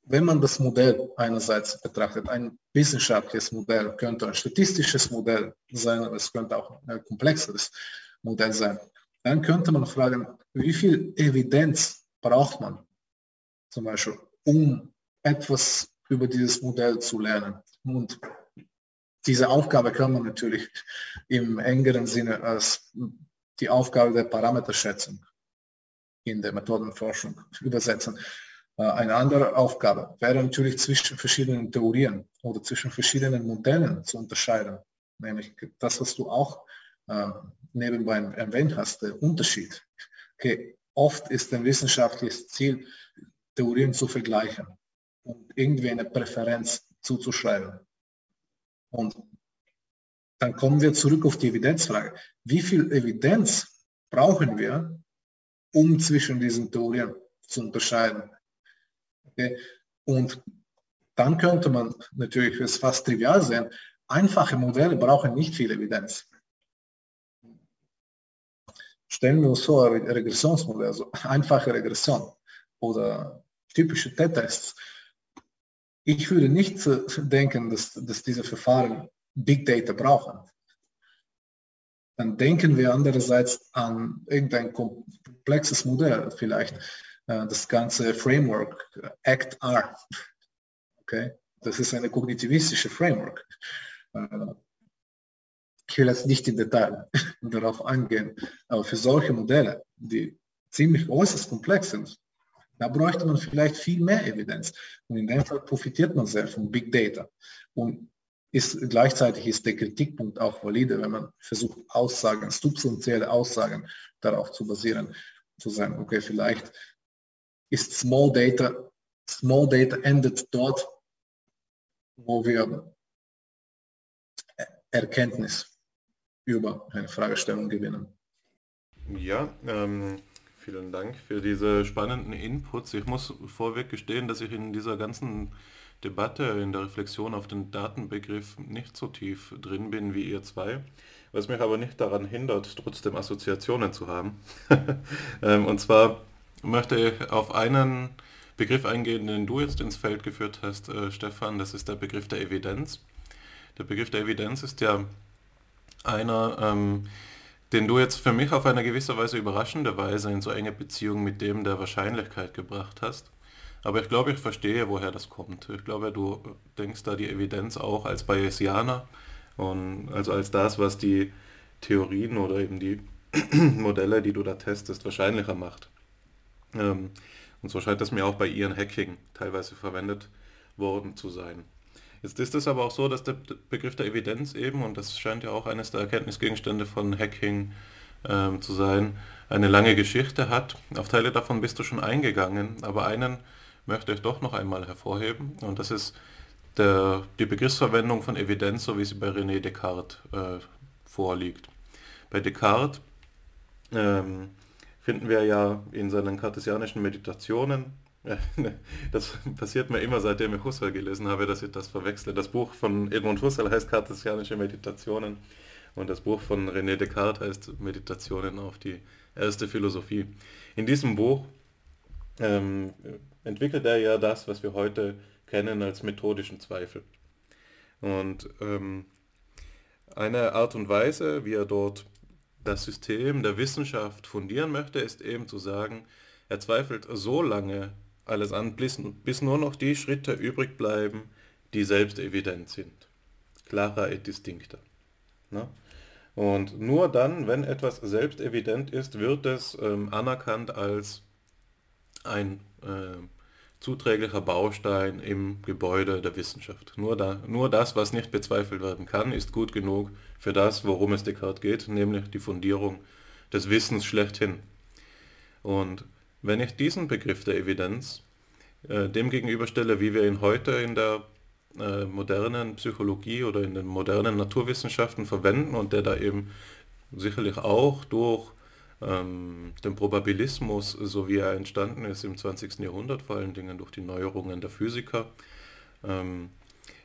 wenn 0.03 0.23
man 0.23 0.41
das 0.41 0.59
Modell 0.59 1.11
einerseits 1.17 1.81
betrachtet, 1.81 2.29
ein 2.29 2.57
wissenschaftliches 2.73 3.51
Modell 3.51 3.95
könnte 3.97 4.27
ein 4.27 4.33
statistisches 4.33 5.11
Modell 5.11 5.53
sein, 5.71 6.03
aber 6.03 6.15
es 6.15 6.31
könnte 6.31 6.57
auch 6.57 6.81
ein 6.87 7.03
komplexeres 7.03 7.71
Modell 8.21 8.53
sein, 8.53 8.79
dann 9.23 9.41
könnte 9.41 9.71
man 9.71 9.85
fragen, 9.85 10.27
wie 10.53 10.73
viel 10.73 11.13
Evidenz 11.17 12.05
braucht 12.21 12.61
man 12.61 12.85
zum 13.69 13.83
Beispiel, 13.83 14.17
um 14.43 14.93
etwas 15.23 15.91
über 16.09 16.27
dieses 16.27 16.61
Modell 16.61 16.99
zu 16.99 17.19
lernen. 17.19 17.61
Und 17.83 18.19
diese 19.25 19.49
Aufgabe 19.49 19.91
kann 19.91 20.13
man 20.13 20.23
natürlich 20.23 20.69
im 21.27 21.59
engeren 21.59 22.07
Sinne 22.07 22.41
als 22.41 22.91
die 23.59 23.69
Aufgabe 23.69 24.13
der 24.13 24.23
Parameterschätzung 24.23 25.23
in 26.23 26.41
der 26.41 26.53
Methodenforschung 26.53 27.39
übersetzen. 27.61 28.17
Äh, 28.77 28.83
eine 28.83 29.15
andere 29.15 29.55
Aufgabe 29.55 30.15
wäre 30.19 30.41
natürlich 30.43 30.79
zwischen 30.79 31.17
verschiedenen 31.17 31.71
Theorien 31.71 32.27
oder 32.43 32.61
zwischen 32.63 32.91
verschiedenen 32.91 33.45
Modellen 33.45 34.03
zu 34.03 34.17
unterscheiden. 34.17 34.77
Nämlich 35.19 35.53
das, 35.79 35.99
was 35.99 36.15
du 36.15 36.29
auch 36.29 36.65
äh, 37.07 37.29
nebenbei 37.73 38.17
erwähnt 38.17 38.75
hast, 38.77 39.01
der 39.01 39.21
Unterschied. 39.21 39.85
Okay, 40.35 40.77
oft 40.93 41.29
ist 41.31 41.53
ein 41.53 41.63
wissenschaftliches 41.63 42.47
Ziel, 42.49 42.85
Theorien 43.55 43.93
zu 43.93 44.07
vergleichen 44.07 44.67
und 45.23 45.51
irgendwie 45.55 45.89
eine 45.89 46.05
Präferenz 46.05 46.85
zuzuschreiben. 47.01 47.79
Und 48.91 49.15
dann 50.39 50.53
kommen 50.53 50.79
wir 50.81 50.93
zurück 50.93 51.25
auf 51.25 51.37
die 51.37 51.49
Evidenzfrage. 51.49 52.13
Wie 52.43 52.61
viel 52.61 52.91
Evidenz 52.91 53.85
brauchen 54.11 54.57
wir, 54.59 55.01
um 55.73 55.99
zwischen 55.99 56.39
diesen 56.39 56.71
Theorien 56.71 57.15
zu 57.41 57.61
unterscheiden? 57.61 58.29
Okay? 59.27 59.57
Und 60.05 60.41
dann 61.15 61.37
könnte 61.37 61.69
man 61.69 61.93
natürlich 62.13 62.59
es 62.59 62.77
fast 62.77 63.05
trivial 63.05 63.41
sehen, 63.41 63.69
einfache 64.07 64.55
Modelle 64.55 64.95
brauchen 64.95 65.33
nicht 65.33 65.55
viel 65.55 65.71
Evidenz. 65.71 66.29
Stellen 69.07 69.41
wir 69.41 69.49
uns 69.49 69.63
vor, 69.63 69.93
ein 69.93 70.05
Regressionsmodell, 70.05 70.87
also 70.87 71.11
einfache 71.11 71.73
Regression 71.73 72.31
oder 72.79 73.43
typische 73.73 74.13
T-Tests 74.15 74.75
ich 76.07 76.31
würde 76.31 76.47
nicht 76.47 76.79
denken, 77.17 77.69
dass, 77.69 77.91
dass 77.93 78.23
diese 78.23 78.45
Verfahren 78.45 79.09
Big 79.35 79.65
Data 79.65 79.91
brauchen. 79.91 80.39
Dann 82.15 82.37
denken 82.37 82.77
wir 82.77 82.93
andererseits 82.93 83.69
an 83.73 84.21
irgendein 84.25 84.71
komplexes 84.71 85.83
Modell, 85.83 86.31
vielleicht 86.31 86.79
das 87.27 87.67
ganze 87.67 88.13
Framework, 88.13 88.89
ACT-R. 89.23 89.95
Okay? 91.01 91.31
Das 91.61 91.79
ist 91.79 91.93
eine 91.93 92.09
kognitivistische 92.09 92.89
Framework. 92.89 93.45
Äh, 94.13 94.27
ich 95.89 95.97
will 95.97 96.07
jetzt 96.07 96.27
nicht 96.27 96.47
im 96.47 96.57
Detail 96.57 97.09
darauf 97.41 97.85
eingehen, 97.85 98.35
aber 98.67 98.83
für 98.83 98.97
solche 98.97 99.33
Modelle, 99.33 99.83
die 99.95 100.37
ziemlich 100.69 101.09
äußerst 101.09 101.49
komplex 101.49 101.91
sind, 101.91 102.17
da 102.77 102.87
bräuchte 102.87 103.25
man 103.25 103.37
vielleicht 103.37 103.77
viel 103.77 104.01
mehr 104.01 104.25
Evidenz. 104.25 104.73
Und 105.07 105.17
in 105.17 105.27
dem 105.27 105.43
Fall 105.43 105.61
profitiert 105.61 106.15
man 106.15 106.27
sehr 106.27 106.47
von 106.47 106.69
Big 106.69 106.91
Data. 106.91 107.27
Und 107.73 108.11
ist, 108.51 108.89
gleichzeitig 108.89 109.47
ist 109.47 109.65
der 109.65 109.75
Kritikpunkt 109.75 110.39
auch 110.39 110.63
valide, 110.63 111.01
wenn 111.01 111.11
man 111.11 111.29
versucht, 111.39 111.79
Aussagen, 111.89 112.49
substanzielle 112.51 113.29
Aussagen 113.29 113.87
darauf 114.21 114.51
zu 114.51 114.65
basieren, 114.65 115.15
zu 115.59 115.69
sagen, 115.69 115.99
okay, 115.99 116.21
vielleicht 116.21 116.71
ist 117.69 117.93
Small 117.93 118.31
Data, 118.31 118.91
Small 119.29 119.67
Data 119.67 119.97
endet 119.97 120.53
dort, 120.53 120.87
wo 122.17 122.43
wir 122.45 122.93
Erkenntnis 124.91 125.77
über 126.45 126.87
eine 126.91 127.07
Fragestellung 127.07 127.69
gewinnen. 127.69 128.07
Ja, 129.09 129.53
ähm, 129.65 130.21
Vielen 130.67 130.91
Dank 130.91 131.15
für 131.15 131.39
diese 131.39 131.85
spannenden 131.85 132.33
Inputs. 132.33 132.93
Ich 132.93 133.05
muss 133.05 133.33
vorweg 133.45 133.89
gestehen, 133.89 134.27
dass 134.27 134.41
ich 134.41 134.51
in 134.51 134.73
dieser 134.73 134.97
ganzen 134.97 135.53
Debatte, 136.03 136.43
in 136.43 136.73
der 136.73 136.81
Reflexion 136.81 137.33
auf 137.33 137.47
den 137.47 137.71
Datenbegriff 137.71 138.59
nicht 138.59 138.97
so 138.97 139.07
tief 139.07 139.55
drin 139.61 139.91
bin 139.91 140.13
wie 140.13 140.23
ihr 140.23 140.43
zwei, 140.43 140.83
was 141.31 141.47
mich 141.47 141.61
aber 141.61 141.77
nicht 141.77 142.01
daran 142.01 142.25
hindert, 142.25 142.75
trotzdem 142.75 143.15
Assoziationen 143.15 143.93
zu 143.93 144.07
haben. 144.07 144.41
Ähm, 145.41 145.67
und 145.67 145.79
zwar 145.79 146.25
möchte 146.63 147.27
auf 147.31 147.53
einen 147.53 148.09
Begriff 148.57 148.85
eingehen, 148.85 149.27
den 149.27 149.45
du 149.45 149.59
jetzt 149.59 149.81
ins 149.81 149.95
Feld 149.95 150.23
geführt 150.23 150.59
hast, 150.63 150.89
äh, 150.89 151.11
Stefan, 151.11 151.59
das 151.59 151.73
ist 151.73 151.87
der 151.87 151.95
Begriff 151.95 152.27
der 152.27 152.41
Evidenz. 152.41 152.99
Der 153.77 153.83
Begriff 153.83 154.09
der 154.09 154.21
Evidenz 154.21 154.63
ist 154.63 154.81
ja 154.81 155.05
einer, 156.03 156.57
ähm, 156.59 157.07
den 157.71 157.87
du 157.87 157.99
jetzt 157.99 158.19
für 158.19 158.33
mich 158.33 158.51
auf 158.51 158.65
eine 158.65 158.83
gewisse 158.83 159.17
Weise 159.17 159.37
überraschende 159.37 159.97
Weise 159.97 160.31
in 160.31 160.41
so 160.41 160.49
enge 160.49 160.71
Beziehung 160.71 161.23
mit 161.23 161.41
dem 161.41 161.63
der 161.63 161.79
Wahrscheinlichkeit 161.79 162.53
gebracht 162.53 163.01
hast. 163.01 163.29
Aber 163.83 164.01
ich 164.01 164.09
glaube, 164.09 164.31
ich 164.31 164.39
verstehe, 164.39 164.89
woher 164.89 165.11
das 165.11 165.29
kommt. 165.29 165.69
Ich 165.69 165.85
glaube, 165.85 166.11
du 166.11 166.41
denkst 166.77 167.03
da 167.03 167.15
die 167.15 167.29
Evidenz 167.29 167.77
auch 167.77 168.05
als 168.05 168.23
Bayesianer 168.23 169.07
und 169.55 170.09
also 170.11 170.33
als 170.33 170.49
das, 170.49 170.79
was 170.79 170.97
die 170.97 171.31
Theorien 171.81 172.37
oder 172.37 172.59
eben 172.59 172.79
die 172.79 173.01
Modelle, 173.53 174.21
die 174.21 174.33
du 174.33 174.43
da 174.43 174.55
testest, 174.55 175.05
wahrscheinlicher 175.05 175.53
macht. 175.53 175.89
Ähm, 176.73 177.11
Und 177.61 177.69
so 177.69 177.81
scheint 177.81 178.01
es 178.01 178.11
mir 178.11 178.25
auch 178.25 178.35
bei 178.35 178.47
Ian 178.47 178.77
Hacking 178.77 179.17
teilweise 179.33 179.75
verwendet 179.75 180.29
worden 180.77 181.15
zu 181.15 181.29
sein. 181.29 181.63
Jetzt 182.21 182.39
ist 182.39 182.55
es 182.55 182.67
aber 182.67 182.83
auch 182.85 182.91
so, 182.91 183.07
dass 183.07 183.23
der 183.23 183.35
Begriff 183.69 183.95
der 183.95 184.05
Evidenz 184.05 184.53
eben, 184.53 184.83
und 184.83 184.95
das 184.97 185.19
scheint 185.19 185.43
ja 185.43 185.51
auch 185.51 185.65
eines 185.65 185.91
der 185.91 186.01
Erkenntnisgegenstände 186.01 186.85
von 186.85 187.17
Hacking 187.17 187.73
ähm, 188.27 188.61
zu 188.61 188.73
sein, 188.73 189.17
eine 189.49 189.67
lange 189.67 189.95
Geschichte 189.95 190.49
hat. 190.49 190.77
Auf 190.95 191.07
Teile 191.09 191.31
davon 191.31 191.61
bist 191.61 191.79
du 191.79 191.83
schon 191.83 191.99
eingegangen, 191.99 192.77
aber 192.83 193.07
einen 193.07 193.37
möchte 193.85 194.13
ich 194.13 194.21
doch 194.21 194.41
noch 194.41 194.53
einmal 194.53 194.85
hervorheben, 194.85 195.57
und 195.61 195.79
das 195.79 195.91
ist 195.91 196.15
der, 196.75 197.23
die 197.39 197.45
Begriffsverwendung 197.45 198.21
von 198.21 198.35
Evidenz, 198.35 198.83
so 198.83 198.97
wie 198.97 199.05
sie 199.05 199.15
bei 199.15 199.29
René 199.29 199.59
Descartes 199.59 200.19
äh, 200.31 200.59
vorliegt. 201.05 201.67
Bei 202.29 202.39
Descartes 202.39 203.01
ähm, 203.91 204.49
finden 205.07 205.29
wir 205.29 205.45
ja 205.45 205.81
in 205.93 206.09
seinen 206.09 206.35
kartesianischen 206.35 207.01
Meditationen, 207.01 207.93
das 209.13 209.37
passiert 209.55 209.89
mir 209.89 210.01
immer, 210.01 210.19
seitdem 210.19 210.53
ich 210.53 210.65
Husserl 210.65 210.91
gelesen 210.91 211.29
habe, 211.29 211.45
dass 211.45 211.63
ich 211.63 211.71
das 211.71 211.87
verwechsle. 211.87 212.33
Das 212.33 212.49
Buch 212.49 212.73
von 212.73 213.09
Edmund 213.13 213.41
Husserl 213.41 213.71
heißt 213.71 213.89
Kartesianische 213.89 214.57
Meditationen 214.57 215.37
und 215.95 216.09
das 216.09 216.19
Buch 216.19 216.41
von 216.41 216.69
René 216.69 216.97
Descartes 216.97 217.47
heißt 217.47 217.79
Meditationen 217.79 218.59
auf 218.59 218.79
die 218.79 218.99
erste 219.33 219.69
Philosophie. 219.69 220.25
In 220.75 220.85
diesem 220.85 221.15
Buch 221.15 221.45
ähm, 222.41 222.93
entwickelt 223.45 223.85
er 223.85 223.99
ja 223.99 224.17
das, 224.17 224.49
was 224.49 224.61
wir 224.61 224.73
heute 224.73 225.15
kennen 225.45 225.83
als 225.83 226.03
methodischen 226.03 226.59
Zweifel. 226.59 227.01
Und 228.01 228.49
ähm, 228.59 229.05
eine 230.17 230.51
Art 230.51 230.75
und 230.75 230.89
Weise, 230.89 231.45
wie 231.45 231.53
er 231.53 231.63
dort 231.63 232.05
das 232.67 232.83
System 232.83 233.43
der 233.43 233.57
Wissenschaft 233.57 234.27
fundieren 234.27 234.71
möchte, 234.71 234.99
ist 234.99 235.21
eben 235.21 235.47
zu 235.47 235.57
sagen, 235.57 236.05
er 236.49 236.59
zweifelt 236.59 237.07
so 237.09 237.41
lange 237.41 237.91
alles 238.25 238.51
an, 238.51 238.75
bis, 238.75 239.41
nur 239.41 239.57
noch 239.57 239.75
die 239.75 239.95
Schritte 239.95 240.33
übrig 240.33 240.77
bleiben, 240.77 241.29
die 241.73 241.83
selbst 241.83 242.19
evident 242.19 242.69
sind. 242.69 243.07
Clara 243.65 244.09
et 244.09 244.27
distincta. 244.27 244.77
Ne? 245.49 245.67
Und 246.35 246.79
nur 246.79 247.09
dann, 247.09 247.47
wenn 247.47 247.63
etwas 247.63 247.97
selbst 247.97 248.39
evident 248.39 248.91
ist, 248.91 249.17
wird 249.17 249.45
es 249.45 249.77
ähm, 249.81 250.13
anerkannt 250.13 250.75
als 250.75 251.23
ein 252.23 252.59
äh, 252.83 253.17
zuträglicher 253.79 254.41
Baustein 254.41 255.19
im 255.19 255.61
Gebäude 255.61 256.21
der 256.21 256.35
Wissenschaft. 256.35 256.93
Nur, 256.97 257.15
da, 257.15 257.41
nur 257.47 257.69
das, 257.69 257.95
was 257.95 258.13
nicht 258.13 258.31
bezweifelt 258.31 258.81
werden 258.81 259.05
kann, 259.05 259.31
ist 259.31 259.51
gut 259.51 259.71
genug 259.71 260.11
für 260.37 260.53
das, 260.53 260.85
worum 260.85 261.13
es 261.13 261.23
Descartes 261.23 261.61
geht, 261.61 261.87
nämlich 261.87 262.29
die 262.29 262.39
Fundierung 262.39 262.99
des 263.51 263.69
Wissens 263.69 264.05
schlechthin. 264.05 264.59
Und 265.63 266.05
wenn 266.41 266.59
ich 266.59 266.75
diesen 266.75 267.07
Begriff 267.07 267.43
der 267.43 267.57
Evidenz 267.57 268.23
äh, 268.87 269.09
dem 269.09 269.29
gegenüberstelle, 269.29 269.99
wie 269.99 270.13
wir 270.13 270.25
ihn 270.27 270.41
heute 270.41 270.71
in 270.71 270.95
der 270.95 271.23
äh, 271.79 272.05
modernen 272.05 272.75
Psychologie 272.75 273.43
oder 273.43 273.63
in 273.63 273.73
den 273.73 273.87
modernen 273.87 274.37
Naturwissenschaften 274.37 275.25
verwenden 275.25 275.75
und 275.75 275.93
der 275.93 276.01
da 276.01 276.15
eben 276.15 276.51
sicherlich 277.11 277.57
auch 277.57 278.05
durch 278.05 278.51
ähm, 279.01 279.73
den 279.83 279.95
Probabilismus, 279.95 280.91
so 280.91 281.27
wie 281.27 281.37
er 281.37 281.53
entstanden 281.53 282.05
ist 282.05 282.23
im 282.23 282.37
20. 282.37 282.79
Jahrhundert, 282.79 283.21
vor 283.21 283.37
allen 283.37 283.53
Dingen 283.53 283.77
durch 283.77 283.91
die 283.91 284.01
Neuerungen 284.01 284.61
der 284.61 284.69
Physiker, 284.69 285.27
ähm, 286.03 286.49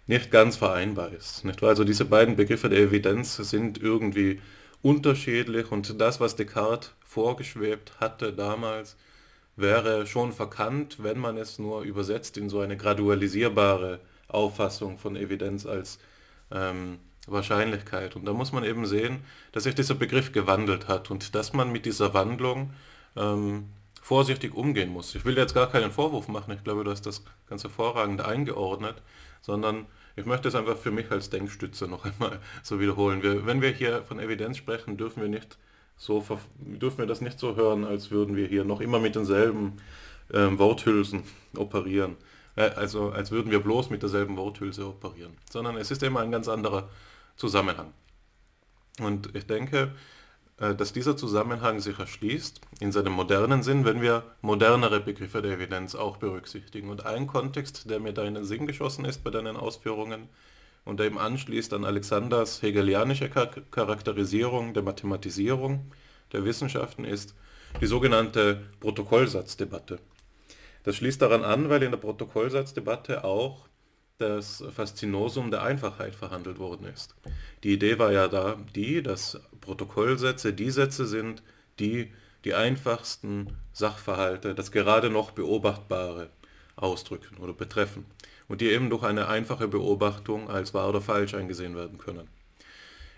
nicht 0.07 0.31
ganz 0.31 0.57
vereinbar 0.57 1.13
ist. 1.13 1.45
Nicht 1.45 1.63
wahr? 1.63 1.71
Also 1.71 1.85
diese 1.85 2.05
beiden 2.05 2.37
Begriffe 2.37 2.69
der 2.69 2.81
Evidenz 2.81 3.37
sind 3.37 3.81
irgendwie 3.81 4.41
unterschiedlich 4.83 5.71
und 5.71 6.01
das, 6.01 6.21
was 6.21 6.37
Descartes 6.37 6.93
vorgeschwebt 7.05 8.01
hatte 8.01 8.33
damals, 8.33 8.97
wäre 9.57 10.07
schon 10.07 10.33
verkannt, 10.33 10.97
wenn 11.03 11.19
man 11.19 11.37
es 11.37 11.59
nur 11.59 11.83
übersetzt 11.83 12.37
in 12.37 12.49
so 12.49 12.61
eine 12.61 12.77
gradualisierbare 12.77 14.01
Auffassung 14.29 14.99
von 14.99 15.15
Evidenz 15.15 15.67
als 15.67 15.99
ähm, 16.51 16.99
Wahrscheinlichkeit. 17.27 18.17
Und 18.17 18.25
da 18.25 18.33
muss 18.33 18.53
man 18.53 18.65
eben 18.65 18.87
sehen, 18.87 19.21
dass 19.53 19.65
sich 19.65 19.75
dieser 19.75 19.95
Begriff 19.95 20.33
gewandelt 20.33 20.89
hat 20.89 21.11
und 21.11 21.35
dass 21.35 21.53
man 21.53 21.71
mit 21.71 21.87
dieser 21.87 22.15
Wandlung 22.15 22.73
ähm, 23.15 23.69
vorsichtig 24.01 24.55
umgehen 24.55 24.91
muss. 24.91 25.15
Ich 25.15 25.25
will 25.25 25.37
jetzt 25.37 25.55
gar 25.55 25.71
keinen 25.71 25.93
Vorwurf 25.93 26.29
machen, 26.29 26.55
ich 26.55 26.65
glaube, 26.65 26.83
du 26.83 26.91
hast 26.91 27.07
das 27.07 27.23
ganz 27.49 27.63
hervorragend 27.63 28.23
eingeordnet, 28.23 28.97
sondern 29.43 29.87
ich 30.17 30.25
möchte 30.25 30.49
es 30.49 30.55
einfach 30.55 30.79
für 30.79 30.91
mich 30.91 31.11
als 31.11 31.31
Denkstütze 31.31 31.87
noch 31.87 32.05
einmal 32.07 32.41
so 32.63 32.81
wiederholen. 32.81 33.23
Wir, 33.23 33.45
wenn 33.47 33.61
wir 33.61 33.71
hier 33.71 34.03
von 34.03 34.19
Evidenz 34.19 34.57
sprechen, 34.57 34.97
dürfen 34.97 35.21
wir 35.21 35.29
nicht 35.29 35.59
so 35.97 36.25
dürfen 36.57 36.99
wir 36.99 37.07
das 37.07 37.21
nicht 37.21 37.39
so 37.39 37.55
hören, 37.55 37.85
als 37.85 38.11
würden 38.11 38.35
wir 38.35 38.49
hier 38.49 38.65
noch 38.65 38.81
immer 38.81 38.99
mit 38.99 39.15
denselben 39.15 39.77
ähm, 40.33 40.59
Worthülsen 40.59 41.23
operieren. 41.57 42.17
Äh, 42.57 42.71
also 42.71 43.11
als 43.11 43.31
würden 43.31 43.53
wir 43.53 43.61
bloß 43.61 43.91
mit 43.91 44.03
derselben 44.03 44.37
Worthülse 44.37 44.87
operieren. 44.87 45.37
Sondern 45.51 45.77
es 45.77 45.91
ist 45.91 46.03
immer 46.03 46.21
ein 46.21 46.33
ganz 46.33 46.49
anderer 46.49 46.89
Zusammenhang. 47.37 47.93
Und 49.01 49.35
ich 49.37 49.47
denke, 49.47 49.93
dass 50.63 50.93
dieser 50.93 51.17
Zusammenhang 51.17 51.81
sich 51.81 51.99
erschließt 51.99 52.61
in 52.79 52.93
seinem 52.93 53.15
modernen 53.15 53.65
Sinn, 53.65 53.85
wenn 53.85 54.01
wir 54.01 54.23
modernere 54.43 55.01
Begriffe 55.01 55.43
der 55.43 55.55
Evidenz 55.55 55.97
auch 55.97 56.19
berücksichtigen. 56.19 56.89
Und 56.89 57.05
ein 57.05 57.27
Kontext, 57.27 57.91
der 57.91 57.99
mir 57.99 58.13
da 58.13 58.23
in 58.23 58.35
den 58.35 58.45
Sinn 58.45 58.69
geschossen 58.69 59.05
ist 59.05 59.25
bei 59.25 59.31
deinen 59.31 59.57
Ausführungen 59.57 60.29
und 60.85 61.01
der 61.01 61.07
eben 61.07 61.19
anschließt 61.19 61.73
an 61.73 61.85
Alexanders 61.85 62.63
hegelianische 62.63 63.29
Charakterisierung 63.29 64.73
der 64.73 64.85
Mathematisierung 64.85 65.91
der 66.33 66.45
Wissenschaften, 66.45 67.05
ist 67.05 67.35
die 67.81 67.87
sogenannte 67.87 68.63
Protokollsatzdebatte. 68.79 69.99
Das 70.85 70.95
schließt 70.95 71.21
daran 71.23 71.43
an, 71.43 71.71
weil 71.71 71.83
in 71.83 71.91
der 71.91 71.99
Protokollsatzdebatte 71.99 73.25
auch 73.25 73.67
das 74.19 74.63
Faszinosum 74.73 75.51
der 75.51 75.63
Einfachheit 75.63 76.15
verhandelt 76.15 76.61
worden 76.61 76.87
ist. 76.87 77.17
Die 77.65 77.73
Idee 77.73 77.99
war 77.99 78.13
ja 78.13 78.29
da 78.29 78.57
die, 78.77 79.03
dass 79.03 79.41
Protokollsätze 79.63 80.53
die 80.53 80.71
Sätze 80.71 81.07
sind, 81.07 81.43
die 81.79 82.13
die 82.45 82.53
einfachsten 82.55 83.57
Sachverhalte, 83.73 84.55
das 84.55 84.71
gerade 84.71 85.09
noch 85.09 85.31
Beobachtbare 85.31 86.29
ausdrücken 86.77 87.39
oder 87.39 87.55
betreffen 87.55 88.05
und 88.49 88.61
die 88.61 88.69
eben 88.69 88.91
durch 88.91 89.03
eine 89.03 89.29
einfache 89.29 89.69
Beobachtung 89.69 90.51
als 90.51 90.75
wahr 90.75 90.91
oder 90.91 91.01
falsch 91.01 91.33
eingesehen 91.35 91.75
werden 91.77 91.97
können. 91.97 92.29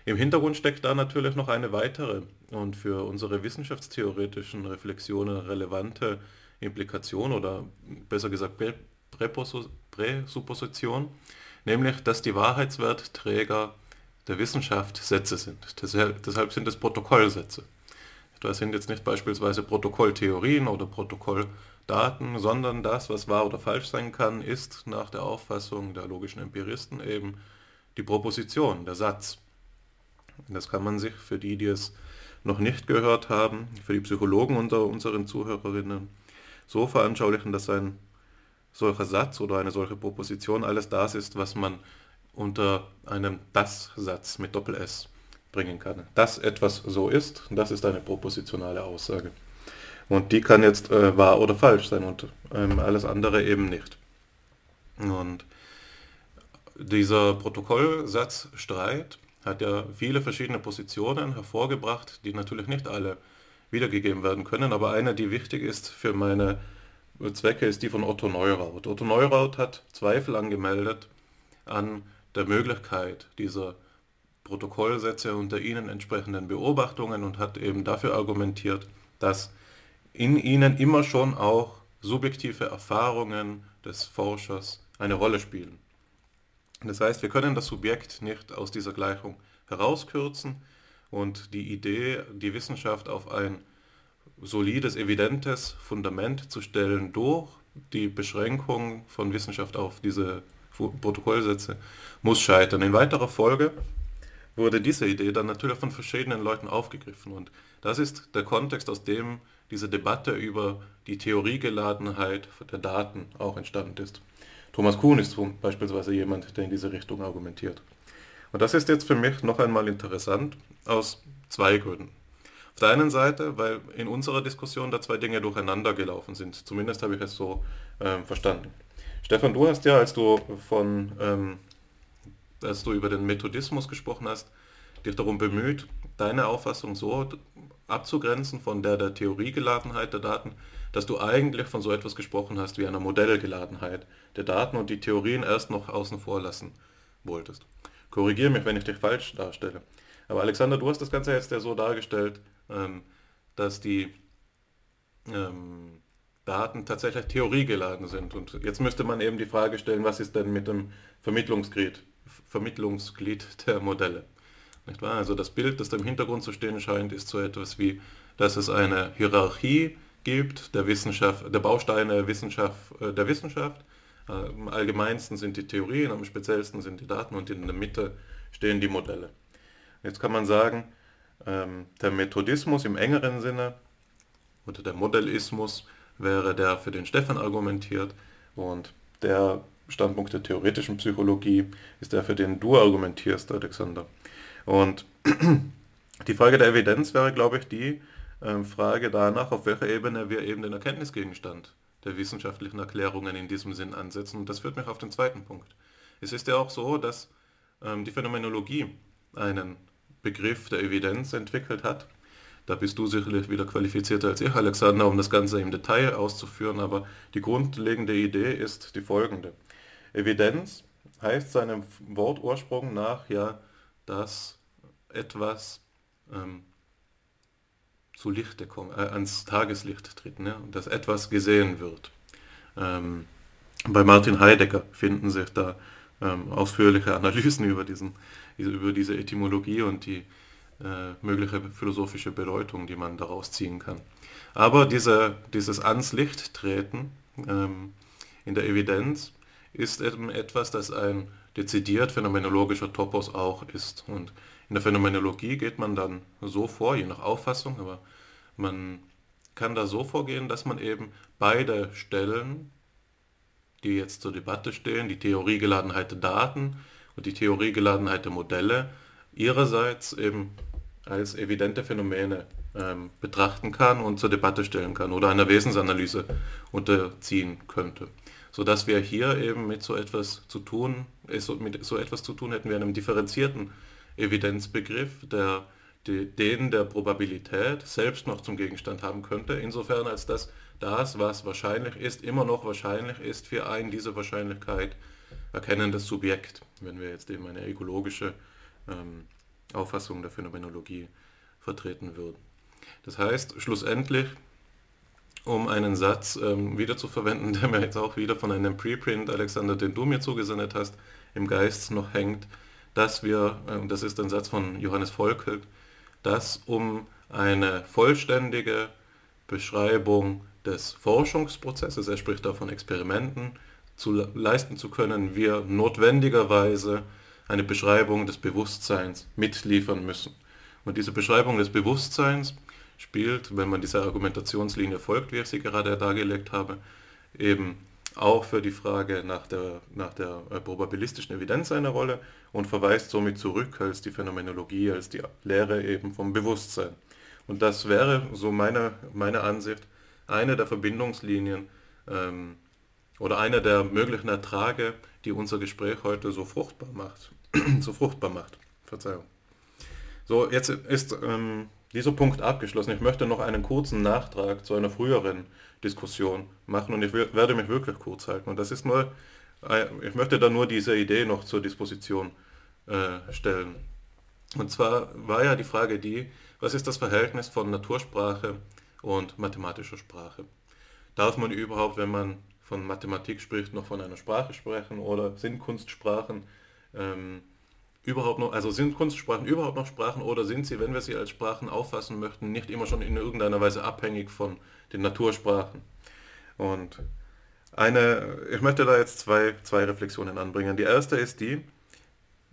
Im 0.05 0.17
Hintergrund 0.17 0.55
steckt 0.55 0.85
da 0.85 0.93
natürlich 0.93 1.35
noch 1.35 1.47
eine 1.47 1.71
weitere 1.71 2.21
und 2.51 2.75
für 2.75 3.03
unsere 3.03 3.41
wissenschaftstheoretischen 3.41 4.67
Reflexionen 4.67 5.37
relevante 5.37 6.19
Implikation 6.59 7.31
oder 7.31 7.65
besser 8.07 8.29
gesagt 8.29 8.61
Präsupposition, 9.11 11.09
nämlich 11.65 12.01
dass 12.01 12.21
die 12.21 12.35
Wahrheitswertträger 12.35 13.73
der 14.27 14.37
Wissenschaft 14.39 14.97
Sätze 14.97 15.37
sind. 15.37 15.63
Deshalb, 15.81 16.53
sind 16.53 16.67
es 16.67 16.77
Protokollsätze. 16.77 17.63
Das 18.39 18.57
sind 18.57 18.73
jetzt 18.73 18.89
nicht 18.89 19.03
beispielsweise 19.03 19.63
Protokolltheorien 19.63 20.67
oder 20.67 20.85
Protokolldaten, 20.85 22.37
sondern 22.37 22.83
das, 22.83 23.09
was 23.09 23.27
wahr 23.27 23.45
oder 23.45 23.59
falsch 23.59 23.87
sein 23.87 24.11
kann, 24.11 24.41
ist 24.41 24.87
nach 24.87 25.09
der 25.09 25.23
Auffassung 25.23 25.93
der 25.93 26.07
logischen 26.07 26.41
Empiristen 26.41 27.01
eben 27.01 27.35
die 27.97 28.03
Proposition, 28.03 28.85
der 28.85 28.95
Satz. 28.95 29.37
Das 30.47 30.69
kann 30.69 30.83
man 30.83 30.99
sich 30.99 31.13
für 31.13 31.39
die, 31.39 31.57
die 31.57 31.67
es 31.67 31.93
noch 32.43 32.59
nicht 32.59 32.87
gehört 32.87 33.29
haben, 33.29 33.67
für 33.85 33.93
die 33.93 34.01
Psychologen 34.01 34.57
unter 34.57 34.85
unseren 34.85 35.27
Zuhörerinnen 35.27 36.09
so 36.67 36.87
veranschaulichen, 36.87 37.51
dass 37.51 37.69
ein 37.69 37.97
solcher 38.73 39.05
Satz 39.05 39.39
oder 39.39 39.57
eine 39.57 39.71
solche 39.71 39.95
Proposition 39.95 40.63
alles 40.63 40.89
das 40.89 41.15
ist, 41.15 41.37
was 41.37 41.55
man 41.55 41.79
unter 42.35 42.87
einem 43.05 43.39
Das-Satz 43.53 44.39
mit 44.39 44.55
Doppel-S 44.55 45.07
bringen 45.51 45.79
kann. 45.79 46.07
Dass 46.15 46.37
etwas 46.37 46.83
so 46.85 47.09
ist, 47.09 47.43
das 47.49 47.71
ist 47.71 47.85
eine 47.85 47.99
propositionale 47.99 48.83
Aussage. 48.83 49.31
Und 50.09 50.31
die 50.31 50.41
kann 50.41 50.61
jetzt 50.61 50.91
äh, 50.91 51.17
wahr 51.17 51.39
oder 51.39 51.55
falsch 51.55 51.87
sein 51.89 52.03
und 52.03 52.27
ähm, 52.53 52.79
alles 52.79 53.05
andere 53.05 53.43
eben 53.43 53.65
nicht. 53.65 53.97
Und 54.99 55.45
dieser 56.75 57.33
Protokollsatzstreit 57.35 59.17
hat 59.43 59.61
ja 59.61 59.85
viele 59.95 60.21
verschiedene 60.21 60.59
Positionen 60.59 61.33
hervorgebracht, 61.33 62.19
die 62.23 62.33
natürlich 62.33 62.67
nicht 62.67 62.87
alle 62.87 63.17
wiedergegeben 63.71 64.23
werden 64.23 64.43
können, 64.43 64.73
aber 64.73 64.91
eine, 64.91 65.15
die 65.15 65.31
wichtig 65.31 65.63
ist 65.63 65.89
für 65.89 66.13
meine 66.13 66.59
Zwecke, 67.33 67.65
ist 67.65 67.81
die 67.81 67.89
von 67.89 68.03
Otto 68.03 68.27
Neuraut. 68.27 68.87
Otto 68.87 69.05
Neuraut 69.05 69.57
hat 69.57 69.83
Zweifel 69.91 70.35
angemeldet 70.35 71.07
an 71.65 72.03
der 72.35 72.45
Möglichkeit 72.45 73.27
dieser 73.37 73.75
Protokollsätze 74.43 75.35
und 75.35 75.51
der 75.51 75.61
ihnen 75.61 75.89
entsprechenden 75.89 76.47
Beobachtungen 76.47 77.23
und 77.23 77.39
hat 77.39 77.57
eben 77.57 77.83
dafür 77.83 78.13
argumentiert, 78.13 78.87
dass 79.19 79.51
in 80.13 80.37
ihnen 80.37 80.77
immer 80.77 81.03
schon 81.03 81.33
auch 81.33 81.81
subjektive 82.01 82.65
Erfahrungen 82.65 83.63
des 83.83 84.03
Forschers 84.03 84.85
eine 84.99 85.15
Rolle 85.15 85.39
spielen. 85.39 85.79
Das 86.83 87.01
heißt, 87.01 87.21
wir 87.21 87.29
können 87.29 87.55
das 87.55 87.67
Subjekt 87.67 88.21
nicht 88.21 88.51
aus 88.51 88.71
dieser 88.71 88.93
Gleichung 88.93 89.37
herauskürzen 89.67 90.61
und 91.09 91.53
die 91.53 91.73
Idee, 91.73 92.23
die 92.31 92.53
Wissenschaft 92.53 93.09
auf 93.09 93.31
ein 93.31 93.63
solides, 94.41 94.95
evidentes 94.95 95.71
Fundament 95.71 96.51
zu 96.51 96.61
stellen 96.61 97.13
durch 97.13 97.49
die 97.93 98.07
Beschränkung 98.07 99.05
von 99.07 99.33
Wissenschaft 99.33 99.75
auf 99.75 100.01
diese 100.01 100.43
Protokollsätze, 100.77 101.77
muss 102.21 102.39
scheitern. 102.41 102.81
In 102.81 102.93
weiterer 102.93 103.27
Folge 103.27 103.71
wurde 104.55 104.81
diese 104.81 105.05
Idee 105.05 105.31
dann 105.31 105.45
natürlich 105.45 105.77
von 105.77 105.91
verschiedenen 105.91 106.43
Leuten 106.43 106.67
aufgegriffen. 106.67 107.33
Und 107.33 107.51
das 107.81 107.99
ist 107.99 108.29
der 108.33 108.43
Kontext, 108.43 108.89
aus 108.89 109.03
dem 109.03 109.39
diese 109.71 109.89
Debatte 109.89 110.31
über 110.31 110.81
die 111.07 111.17
Theoriegeladenheit 111.17 112.47
der 112.71 112.79
Daten 112.79 113.25
auch 113.37 113.57
entstanden 113.57 114.01
ist. 114.01 114.21
Thomas 114.73 114.97
Kuhn 114.97 115.19
ist 115.19 115.37
beispielsweise 115.61 116.13
jemand, 116.13 116.57
der 116.57 116.65
in 116.65 116.69
diese 116.69 116.91
Richtung 116.91 117.21
argumentiert. 117.21 117.81
Und 118.51 118.61
das 118.61 118.73
ist 118.73 118.89
jetzt 118.89 119.07
für 119.07 119.15
mich 119.15 119.43
noch 119.43 119.59
einmal 119.59 119.87
interessant 119.87 120.57
aus 120.85 121.23
zwei 121.49 121.77
Gründen. 121.77 122.09
Auf 122.73 122.79
der 122.81 122.89
einen 122.89 123.09
Seite, 123.09 123.57
weil 123.57 123.79
in 123.95 124.07
unserer 124.07 124.41
Diskussion 124.41 124.91
da 124.91 124.99
zwei 124.99 125.17
Dinge 125.17 125.39
durcheinander 125.39 125.93
gelaufen 125.93 126.35
sind. 126.35 126.55
Zumindest 126.55 127.03
habe 127.03 127.15
ich 127.15 127.21
es 127.21 127.35
so 127.35 127.63
äh, 127.99 128.19
verstanden. 128.23 128.69
Stefan, 129.25 129.55
du 129.55 129.67
hast 129.67 129.83
ja, 129.85 129.97
als 129.97 130.13
du 130.13 130.39
von 130.69 131.11
ähm, 131.19 131.57
als 132.61 132.83
du 132.83 132.93
über 132.93 133.09
den 133.09 133.25
Methodismus 133.25 133.87
gesprochen 133.87 134.27
hast, 134.27 134.51
dich 135.03 135.15
darum 135.15 135.39
bemüht, 135.39 135.87
deine 136.15 136.45
Auffassung 136.45 136.93
so 136.93 137.27
abzugrenzen 137.87 138.61
von 138.61 138.83
der 138.83 138.97
der 138.97 139.15
Theoriegeladenheit 139.15 140.13
der 140.13 140.19
Daten, 140.19 140.53
dass 140.91 141.07
du 141.07 141.19
eigentlich 141.19 141.65
von 141.65 141.81
so 141.81 141.91
etwas 141.91 142.15
gesprochen 142.15 142.59
hast 142.59 142.77
wie 142.77 142.85
einer 142.85 142.99
Modellgeladenheit 142.99 144.05
der 144.35 144.43
Daten 144.43 144.77
und 144.77 144.91
die 144.91 144.99
Theorien 144.99 145.41
erst 145.41 145.71
noch 145.71 145.89
außen 145.89 146.19
vor 146.19 146.39
lassen 146.39 146.73
wolltest. 147.23 147.65
Korrigiere 148.11 148.51
mich, 148.51 148.63
wenn 148.63 148.77
ich 148.77 148.83
dich 148.83 148.97
falsch 148.97 149.33
darstelle. 149.33 149.81
Aber 150.27 150.41
Alexander, 150.41 150.77
du 150.77 150.87
hast 150.87 151.01
das 151.01 151.09
Ganze 151.09 151.33
jetzt 151.33 151.49
ja 151.49 151.59
so 151.59 151.73
dargestellt, 151.73 152.41
ähm, 152.69 153.01
dass 153.55 153.81
die 153.81 154.13
ähm, 155.33 156.03
Daten 156.45 156.85
tatsächlich 156.85 157.25
theoriegeladen 157.25 158.07
sind. 158.07 158.35
Und 158.35 158.59
jetzt 158.63 158.79
müsste 158.79 159.03
man 159.03 159.19
eben 159.19 159.37
die 159.37 159.45
Frage 159.45 159.77
stellen, 159.79 160.03
was 160.03 160.19
ist 160.19 160.35
denn 160.35 160.53
mit 160.53 160.67
dem 160.67 160.91
Vermittlungsglied, 161.21 162.03
Vermittlungsglied 162.47 163.67
der 163.67 163.79
Modelle? 163.79 164.25
Nicht 164.85 165.01
wahr? 165.01 165.15
Also 165.15 165.33
das 165.33 165.49
Bild, 165.49 165.79
das 165.79 165.89
da 165.89 165.97
im 165.97 166.03
Hintergrund 166.03 166.43
zu 166.43 166.51
stehen 166.51 166.79
scheint, 166.79 167.11
ist 167.11 167.27
so 167.27 167.39
etwas 167.39 167.79
wie, 167.79 167.99
dass 168.37 168.55
es 168.55 168.69
eine 168.69 169.11
Hierarchie 169.17 169.97
gibt 170.23 170.75
der 170.75 170.87
Wissenschaft, 170.87 171.53
der 171.53 171.59
Bausteine 171.59 172.27
Wissenschaft, 172.27 173.01
äh, 173.01 173.13
der 173.13 173.27
Wissenschaft. 173.27 173.81
Äh, 174.29 174.33
am 174.33 174.67
allgemeinsten 174.67 175.37
sind 175.37 175.57
die 175.57 175.67
Theorien, 175.67 176.11
am 176.11 176.25
speziellsten 176.25 176.81
sind 176.81 177.01
die 177.01 177.07
Daten 177.07 177.35
und 177.35 177.49
in 177.49 177.63
der 177.63 177.75
Mitte 177.75 178.15
stehen 178.51 178.81
die 178.81 178.87
Modelle. 178.87 179.31
Jetzt 180.03 180.19
kann 180.19 180.31
man 180.31 180.45
sagen, 180.45 180.91
ähm, 181.45 181.87
der 182.01 182.11
Methodismus 182.11 182.85
im 182.85 182.97
engeren 182.97 183.41
Sinne 183.41 183.75
oder 184.67 184.83
der 184.83 184.93
Modellismus 184.93 185.87
wäre 186.17 186.55
der, 186.55 186.77
für 186.77 186.91
den 186.91 187.05
Stefan 187.05 187.37
argumentiert 187.37 188.13
und 188.55 188.93
der 189.21 189.63
Standpunkt 189.87 190.33
der 190.33 190.43
theoretischen 190.43 190.97
Psychologie 190.97 191.65
ist 192.01 192.13
der, 192.13 192.23
für 192.23 192.35
den 192.35 192.59
du 192.59 192.77
argumentierst, 192.77 193.51
Alexander. 193.51 194.05
Und 194.65 195.05
die 196.27 196.33
Frage 196.33 196.57
der 196.57 196.69
Evidenz 196.69 197.13
wäre, 197.13 197.33
glaube 197.33 197.59
ich, 197.59 197.67
die 197.67 198.01
äh, 198.41 198.63
Frage 198.63 199.11
danach, 199.11 199.51
auf 199.51 199.65
welcher 199.65 199.87
Ebene 199.87 200.29
wir 200.29 200.41
eben 200.41 200.61
den 200.61 200.73
Erkenntnisgegenstand 200.73 201.73
der 202.03 202.17
wissenschaftlichen 202.17 202.79
Erklärungen 202.79 203.35
in 203.35 203.47
diesem 203.47 203.73
Sinn 203.73 203.93
ansetzen. 203.93 204.37
Und 204.37 204.49
das 204.49 204.59
führt 204.59 204.75
mich 204.75 204.87
auf 204.87 204.97
den 204.97 205.11
zweiten 205.11 205.43
Punkt. 205.43 205.75
Es 206.21 206.33
ist 206.33 206.47
ja 206.47 206.55
auch 206.55 206.69
so, 206.69 206.97
dass 206.97 207.29
ähm, 207.83 208.05
die 208.05 208.11
Phänomenologie 208.11 208.87
einen 209.35 209.75
Begriff 210.21 210.69
der 210.69 210.81
Evidenz 210.81 211.33
entwickelt 211.33 211.83
hat. 211.83 212.07
Da 212.65 212.75
bist 212.75 212.97
du 212.97 213.05
sicherlich 213.05 213.49
wieder 213.49 213.65
qualifizierter 213.65 214.29
als 214.29 214.41
ich, 214.41 214.53
Alexander, 214.55 215.07
um 215.07 215.17
das 215.17 215.29
Ganze 215.29 215.61
im 215.61 215.71
Detail 215.71 216.15
auszuführen, 216.15 216.79
aber 216.79 217.05
die 217.33 217.41
grundlegende 217.41 218.15
Idee 218.15 218.53
ist 218.53 218.95
die 218.95 219.01
folgende. 219.01 219.53
Evidenz 220.13 220.83
heißt 221.21 221.51
seinem 221.51 221.83
Wortursprung 222.07 222.93
nach 222.93 223.29
ja, 223.29 223.59
dass 224.05 224.57
etwas 225.09 225.81
ähm, 226.33 226.63
zu 228.15 228.31
Lichte 228.31 228.65
kommt, 228.65 228.97
äh, 228.97 229.01
ans 229.01 229.45
Tageslicht 229.45 230.15
tritt, 230.15 230.39
ne? 230.39 230.55
dass 230.71 230.87
etwas 230.87 231.29
gesehen 231.29 231.79
wird. 231.79 232.11
Ähm, 232.77 233.25
bei 233.87 234.03
Martin 234.03 234.39
Heidegger 234.39 234.83
finden 234.91 235.29
sich 235.29 235.49
da 235.49 235.75
ähm, 236.21 236.51
ausführliche 236.51 237.15
Analysen 237.15 237.65
über, 237.65 237.83
diesen, 237.83 238.15
über 238.57 238.93
diese 238.93 239.15
Etymologie 239.17 239.81
und 239.81 240.05
die 240.05 240.23
äh, 240.83 241.13
mögliche 241.21 241.61
philosophische 241.71 242.31
Bedeutung, 242.31 242.87
die 242.87 242.95
man 242.95 243.17
daraus 243.17 243.51
ziehen 243.51 243.79
kann. 243.79 244.01
Aber 244.53 244.85
diese, 244.85 245.35
dieses 245.53 245.79
ans 245.79 246.13
Licht 246.13 246.53
treten 246.53 247.11
ähm, 247.47 247.93
in 248.45 248.55
der 248.55 248.65
Evidenz 248.65 249.33
ist 249.73 250.01
eben 250.01 250.29
etwas, 250.29 250.71
das 250.71 250.91
ein 250.91 251.29
dezidiert 251.57 252.11
phänomenologischer 252.11 252.91
Topos 252.91 253.33
auch 253.33 253.63
ist. 253.69 254.03
Und 254.07 254.33
in 254.69 254.75
der 254.75 254.81
Phänomenologie 254.81 255.57
geht 255.57 255.79
man 255.79 255.95
dann 255.95 256.21
so 256.41 256.67
vor, 256.67 256.95
je 256.95 257.05
nach 257.05 257.19
Auffassung, 257.19 257.79
aber 257.79 257.99
man 258.57 258.99
kann 259.53 259.75
da 259.75 259.87
so 259.87 260.03
vorgehen, 260.03 260.49
dass 260.49 260.65
man 260.65 260.79
eben 260.79 261.11
beide 261.39 261.89
Stellen, 261.93 262.71
die 263.83 263.95
jetzt 263.95 264.21
zur 264.21 264.33
Debatte 264.33 264.73
stehen, 264.73 265.07
die 265.07 265.19
Theoriegeladenheit 265.19 266.11
der 266.11 266.19
Daten 266.19 266.77
und 267.15 267.25
die 267.25 267.33
Theoriegeladenheit 267.33 268.25
der 268.25 268.31
Modelle, 268.31 268.89
ihrerseits 269.35 270.13
eben 270.13 270.51
als 271.05 271.35
evidente 271.35 271.83
Phänomene 271.83 272.45
ähm, 272.75 273.11
betrachten 273.21 273.71
kann 273.71 274.01
und 274.01 274.19
zur 274.19 274.29
Debatte 274.29 274.65
stellen 274.65 274.93
kann 274.93 275.11
oder 275.11 275.29
einer 275.29 275.47
Wesensanalyse 275.47 276.25
unterziehen 276.71 277.59
könnte. 277.67 278.07
Sodass 278.51 278.87
wir 278.87 278.99
hier 278.99 279.37
eben 279.37 279.67
mit 279.67 279.83
so 279.83 279.95
etwas 279.95 280.47
zu 280.47 280.59
tun, 280.59 281.05
mit 281.59 281.85
so 281.85 281.97
etwas 281.97 282.23
zu 282.23 282.33
tun 282.33 282.53
hätten 282.53 282.69
wir 282.69 282.75
einem 282.77 282.93
differenzierten 282.93 283.71
Evidenzbegriff, 284.17 285.27
der 285.27 285.65
den 286.07 286.69
der 286.69 286.83
Probabilität 286.83 287.85
selbst 287.87 288.27
noch 288.27 288.41
zum 288.41 288.57
Gegenstand 288.57 289.01
haben 289.01 289.23
könnte, 289.23 289.53
insofern 289.53 290.05
als 290.05 290.25
dass 290.25 290.51
das, 290.79 291.17
was 291.17 291.45
wahrscheinlich 291.45 291.95
ist, 291.95 292.23
immer 292.23 292.45
noch 292.45 292.63
wahrscheinlich 292.63 293.19
ist 293.19 293.47
für 293.47 293.67
ein 293.67 293.89
diese 293.89 294.15
Wahrscheinlichkeit 294.15 294.95
erkennendes 295.51 296.05
Subjekt, 296.05 296.61
wenn 296.81 296.99
wir 296.99 297.09
jetzt 297.09 297.29
eben 297.29 297.47
eine 297.47 297.67
ökologische 297.67 298.33
ähm, 298.87 299.25
Auffassung 299.73 300.21
der 300.21 300.31
Phänomenologie 300.31 301.07
vertreten 301.59 302.15
würden. 302.15 302.37
Das 303.03 303.17
heißt, 303.17 303.61
schlussendlich 303.61 304.27
um 305.45 305.67
einen 305.67 305.95
Satz 305.95 306.37
ähm, 306.41 306.77
wieder 306.77 306.97
zu 306.97 307.07
verwenden, 307.07 307.53
der 307.61 307.69
mir 307.69 307.81
jetzt 307.81 307.97
auch 307.97 308.17
wieder 308.17 308.35
von 308.35 308.51
einem 308.51 308.77
Preprint, 308.77 309.29
Alexander, 309.29 309.75
den 309.75 309.93
du 309.93 310.05
mir 310.05 310.19
zugesendet 310.19 310.75
hast, 310.75 310.95
im 311.35 311.47
Geist 311.47 311.91
noch 311.91 312.13
hängt, 312.13 312.47
dass 312.93 313.23
wir, 313.23 313.59
äh, 313.67 313.87
das 313.87 314.03
ist 314.03 314.19
ein 314.19 314.29
Satz 314.29 314.49
von 314.49 314.79
Johannes 314.79 315.11
Volkelt, 315.11 315.63
dass 316.23 316.63
um 316.65 317.05
eine 317.29 317.83
vollständige 317.85 318.89
Beschreibung 319.47 320.41
des 320.65 320.93
Forschungsprozesses, 320.93 322.07
er 322.07 322.17
spricht 322.17 322.45
da 322.45 322.53
von 322.53 322.69
Experimenten, 322.69 323.51
zu 323.95 324.11
leisten 324.33 324.77
zu 324.77 324.89
können, 324.89 325.35
wir 325.35 325.61
notwendigerweise 325.61 327.03
eine 327.47 327.63
Beschreibung 327.63 328.25
des 328.25 328.37
Bewusstseins 328.37 329.27
mitliefern 329.35 330.05
müssen. 330.05 330.33
Und 330.83 330.97
diese 330.97 331.11
Beschreibung 331.11 331.57
des 331.57 331.69
Bewusstseins 331.69 332.55
spielt, 332.97 333.55
wenn 333.55 333.69
man 333.69 333.81
dieser 333.81 334.03
Argumentationslinie 334.03 334.99
folgt, 334.99 335.31
wie 335.31 335.39
ich 335.39 335.47
sie 335.47 335.59
gerade 335.59 335.97
dargelegt 335.97 336.51
habe, 336.51 336.77
eben 337.37 337.77
auch 338.15 338.45
für 338.45 338.61
die 338.61 338.71
Frage 338.71 339.23
nach 339.25 339.45
der, 339.47 339.81
nach 339.93 340.13
der 340.13 340.41
äh, 340.49 340.59
probabilistischen 340.61 341.35
Evidenz 341.35 341.71
eine 341.71 341.89
Rolle 341.89 342.19
und 342.53 342.65
verweist 342.65 343.09
somit 343.09 343.37
zurück 343.37 343.81
als 343.81 344.01
die 344.01 344.11
Phänomenologie, 344.11 344.91
als 344.91 345.09
die 345.09 345.21
Lehre 345.43 345.83
eben 345.83 346.13
vom 346.13 346.31
Bewusstsein. 346.31 346.95
Und 347.47 347.61
das 347.61 347.89
wäre, 347.89 348.27
so 348.33 348.51
meine, 348.51 348.93
meine 349.13 349.41
Ansicht, 349.41 349.83
eine 350.27 350.55
der 350.55 350.65
Verbindungslinien 350.65 351.67
ähm, 352.07 352.55
oder 353.19 353.37
eine 353.37 353.61
der 353.61 353.83
möglichen 353.83 354.29
Ertrage, 354.29 354.93
die 355.25 355.31
unser 355.31 355.59
Gespräch 355.59 355.97
heute 356.03 356.31
so 356.31 356.45
fruchtbar 356.45 356.89
macht. 356.93 357.31
so 357.79 357.93
fruchtbar 357.93 358.29
macht. 358.29 358.57
Verzeihung. 358.85 359.23
So, 360.25 360.49
jetzt 360.49 360.69
ist 360.69 361.15
ähm, 361.23 361.69
dieser 361.93 362.11
Punkt 362.11 362.41
abgeschlossen. 362.41 362.91
Ich 362.91 363.01
möchte 363.01 363.25
noch 363.25 363.39
einen 363.39 363.63
kurzen 363.63 364.01
Nachtrag 364.01 364.65
zu 364.65 364.75
einer 364.75 364.89
früheren 364.89 365.45
Diskussion 365.83 366.47
machen 366.65 366.93
und 366.93 367.03
ich 367.03 367.13
werde 367.13 367.55
mich 367.55 367.67
wirklich 367.67 367.99
kurz 367.99 368.27
halten. 368.27 368.49
Und 368.49 368.57
das 368.57 368.71
ist 368.71 368.85
nur, 368.85 369.11
äh, 369.67 369.85
ich 370.01 370.15
möchte 370.15 370.39
da 370.39 370.49
nur 370.49 370.67
diese 370.67 370.95
Idee 370.95 371.25
noch 371.25 371.43
zur 371.43 371.61
Disposition 371.61 372.31
äh, 372.87 373.31
stellen. 373.31 373.75
Und 374.57 374.71
zwar 374.71 375.09
war 375.15 375.43
ja 375.43 375.55
die 375.55 375.63
Frage 375.63 375.99
die, 375.99 376.31
was 376.59 376.73
ist 376.73 376.87
das 376.87 376.97
Verhältnis 376.97 377.49
von 377.49 377.69
Natursprache 377.69 378.55
und 379.01 379.37
mathematischer 379.37 379.97
Sprache? 379.97 380.45
Darf 381.15 381.37
man 381.37 381.51
überhaupt, 381.51 381.97
wenn 381.97 382.09
man 382.09 382.37
von 382.61 382.85
Mathematik 382.85 383.41
spricht, 383.41 383.73
noch 383.73 383.85
von 383.85 384.01
einer 384.01 384.17
Sprache 384.17 384.53
sprechen 384.53 384.99
oder 384.99 385.37
sind 385.37 385.59
Kunstsprachen 385.59 386.43
ähm, 386.97 387.41
überhaupt 388.03 388.39
noch, 388.39 388.53
also 388.53 388.71
sind 388.71 388.95
Kunstsprachen 388.95 389.45
überhaupt 389.45 389.75
noch 389.75 389.87
Sprachen 389.87 390.21
oder 390.21 390.45
sind 390.45 390.65
sie, 390.67 390.79
wenn 390.79 390.93
wir 390.93 391.01
sie 391.01 391.15
als 391.15 391.29
Sprachen 391.29 391.69
auffassen 391.69 392.19
möchten, 392.19 392.51
nicht 392.51 392.69
immer 392.69 392.85
schon 392.85 393.01
in 393.01 393.17
irgendeiner 393.17 393.59
Weise 393.61 393.83
abhängig 393.83 394.29
von 394.29 394.57
den 394.93 395.01
Natursprachen? 395.01 395.81
Und 396.57 396.99
eine, 397.71 398.37
ich 398.51 398.61
möchte 398.61 398.85
da 398.85 398.97
jetzt 398.97 399.19
zwei, 399.19 399.55
zwei 399.63 399.83
Reflexionen 399.83 400.37
anbringen. 400.37 400.77
Die 400.77 400.83
erste 400.83 401.17
ist 401.17 401.41
die, 401.41 401.63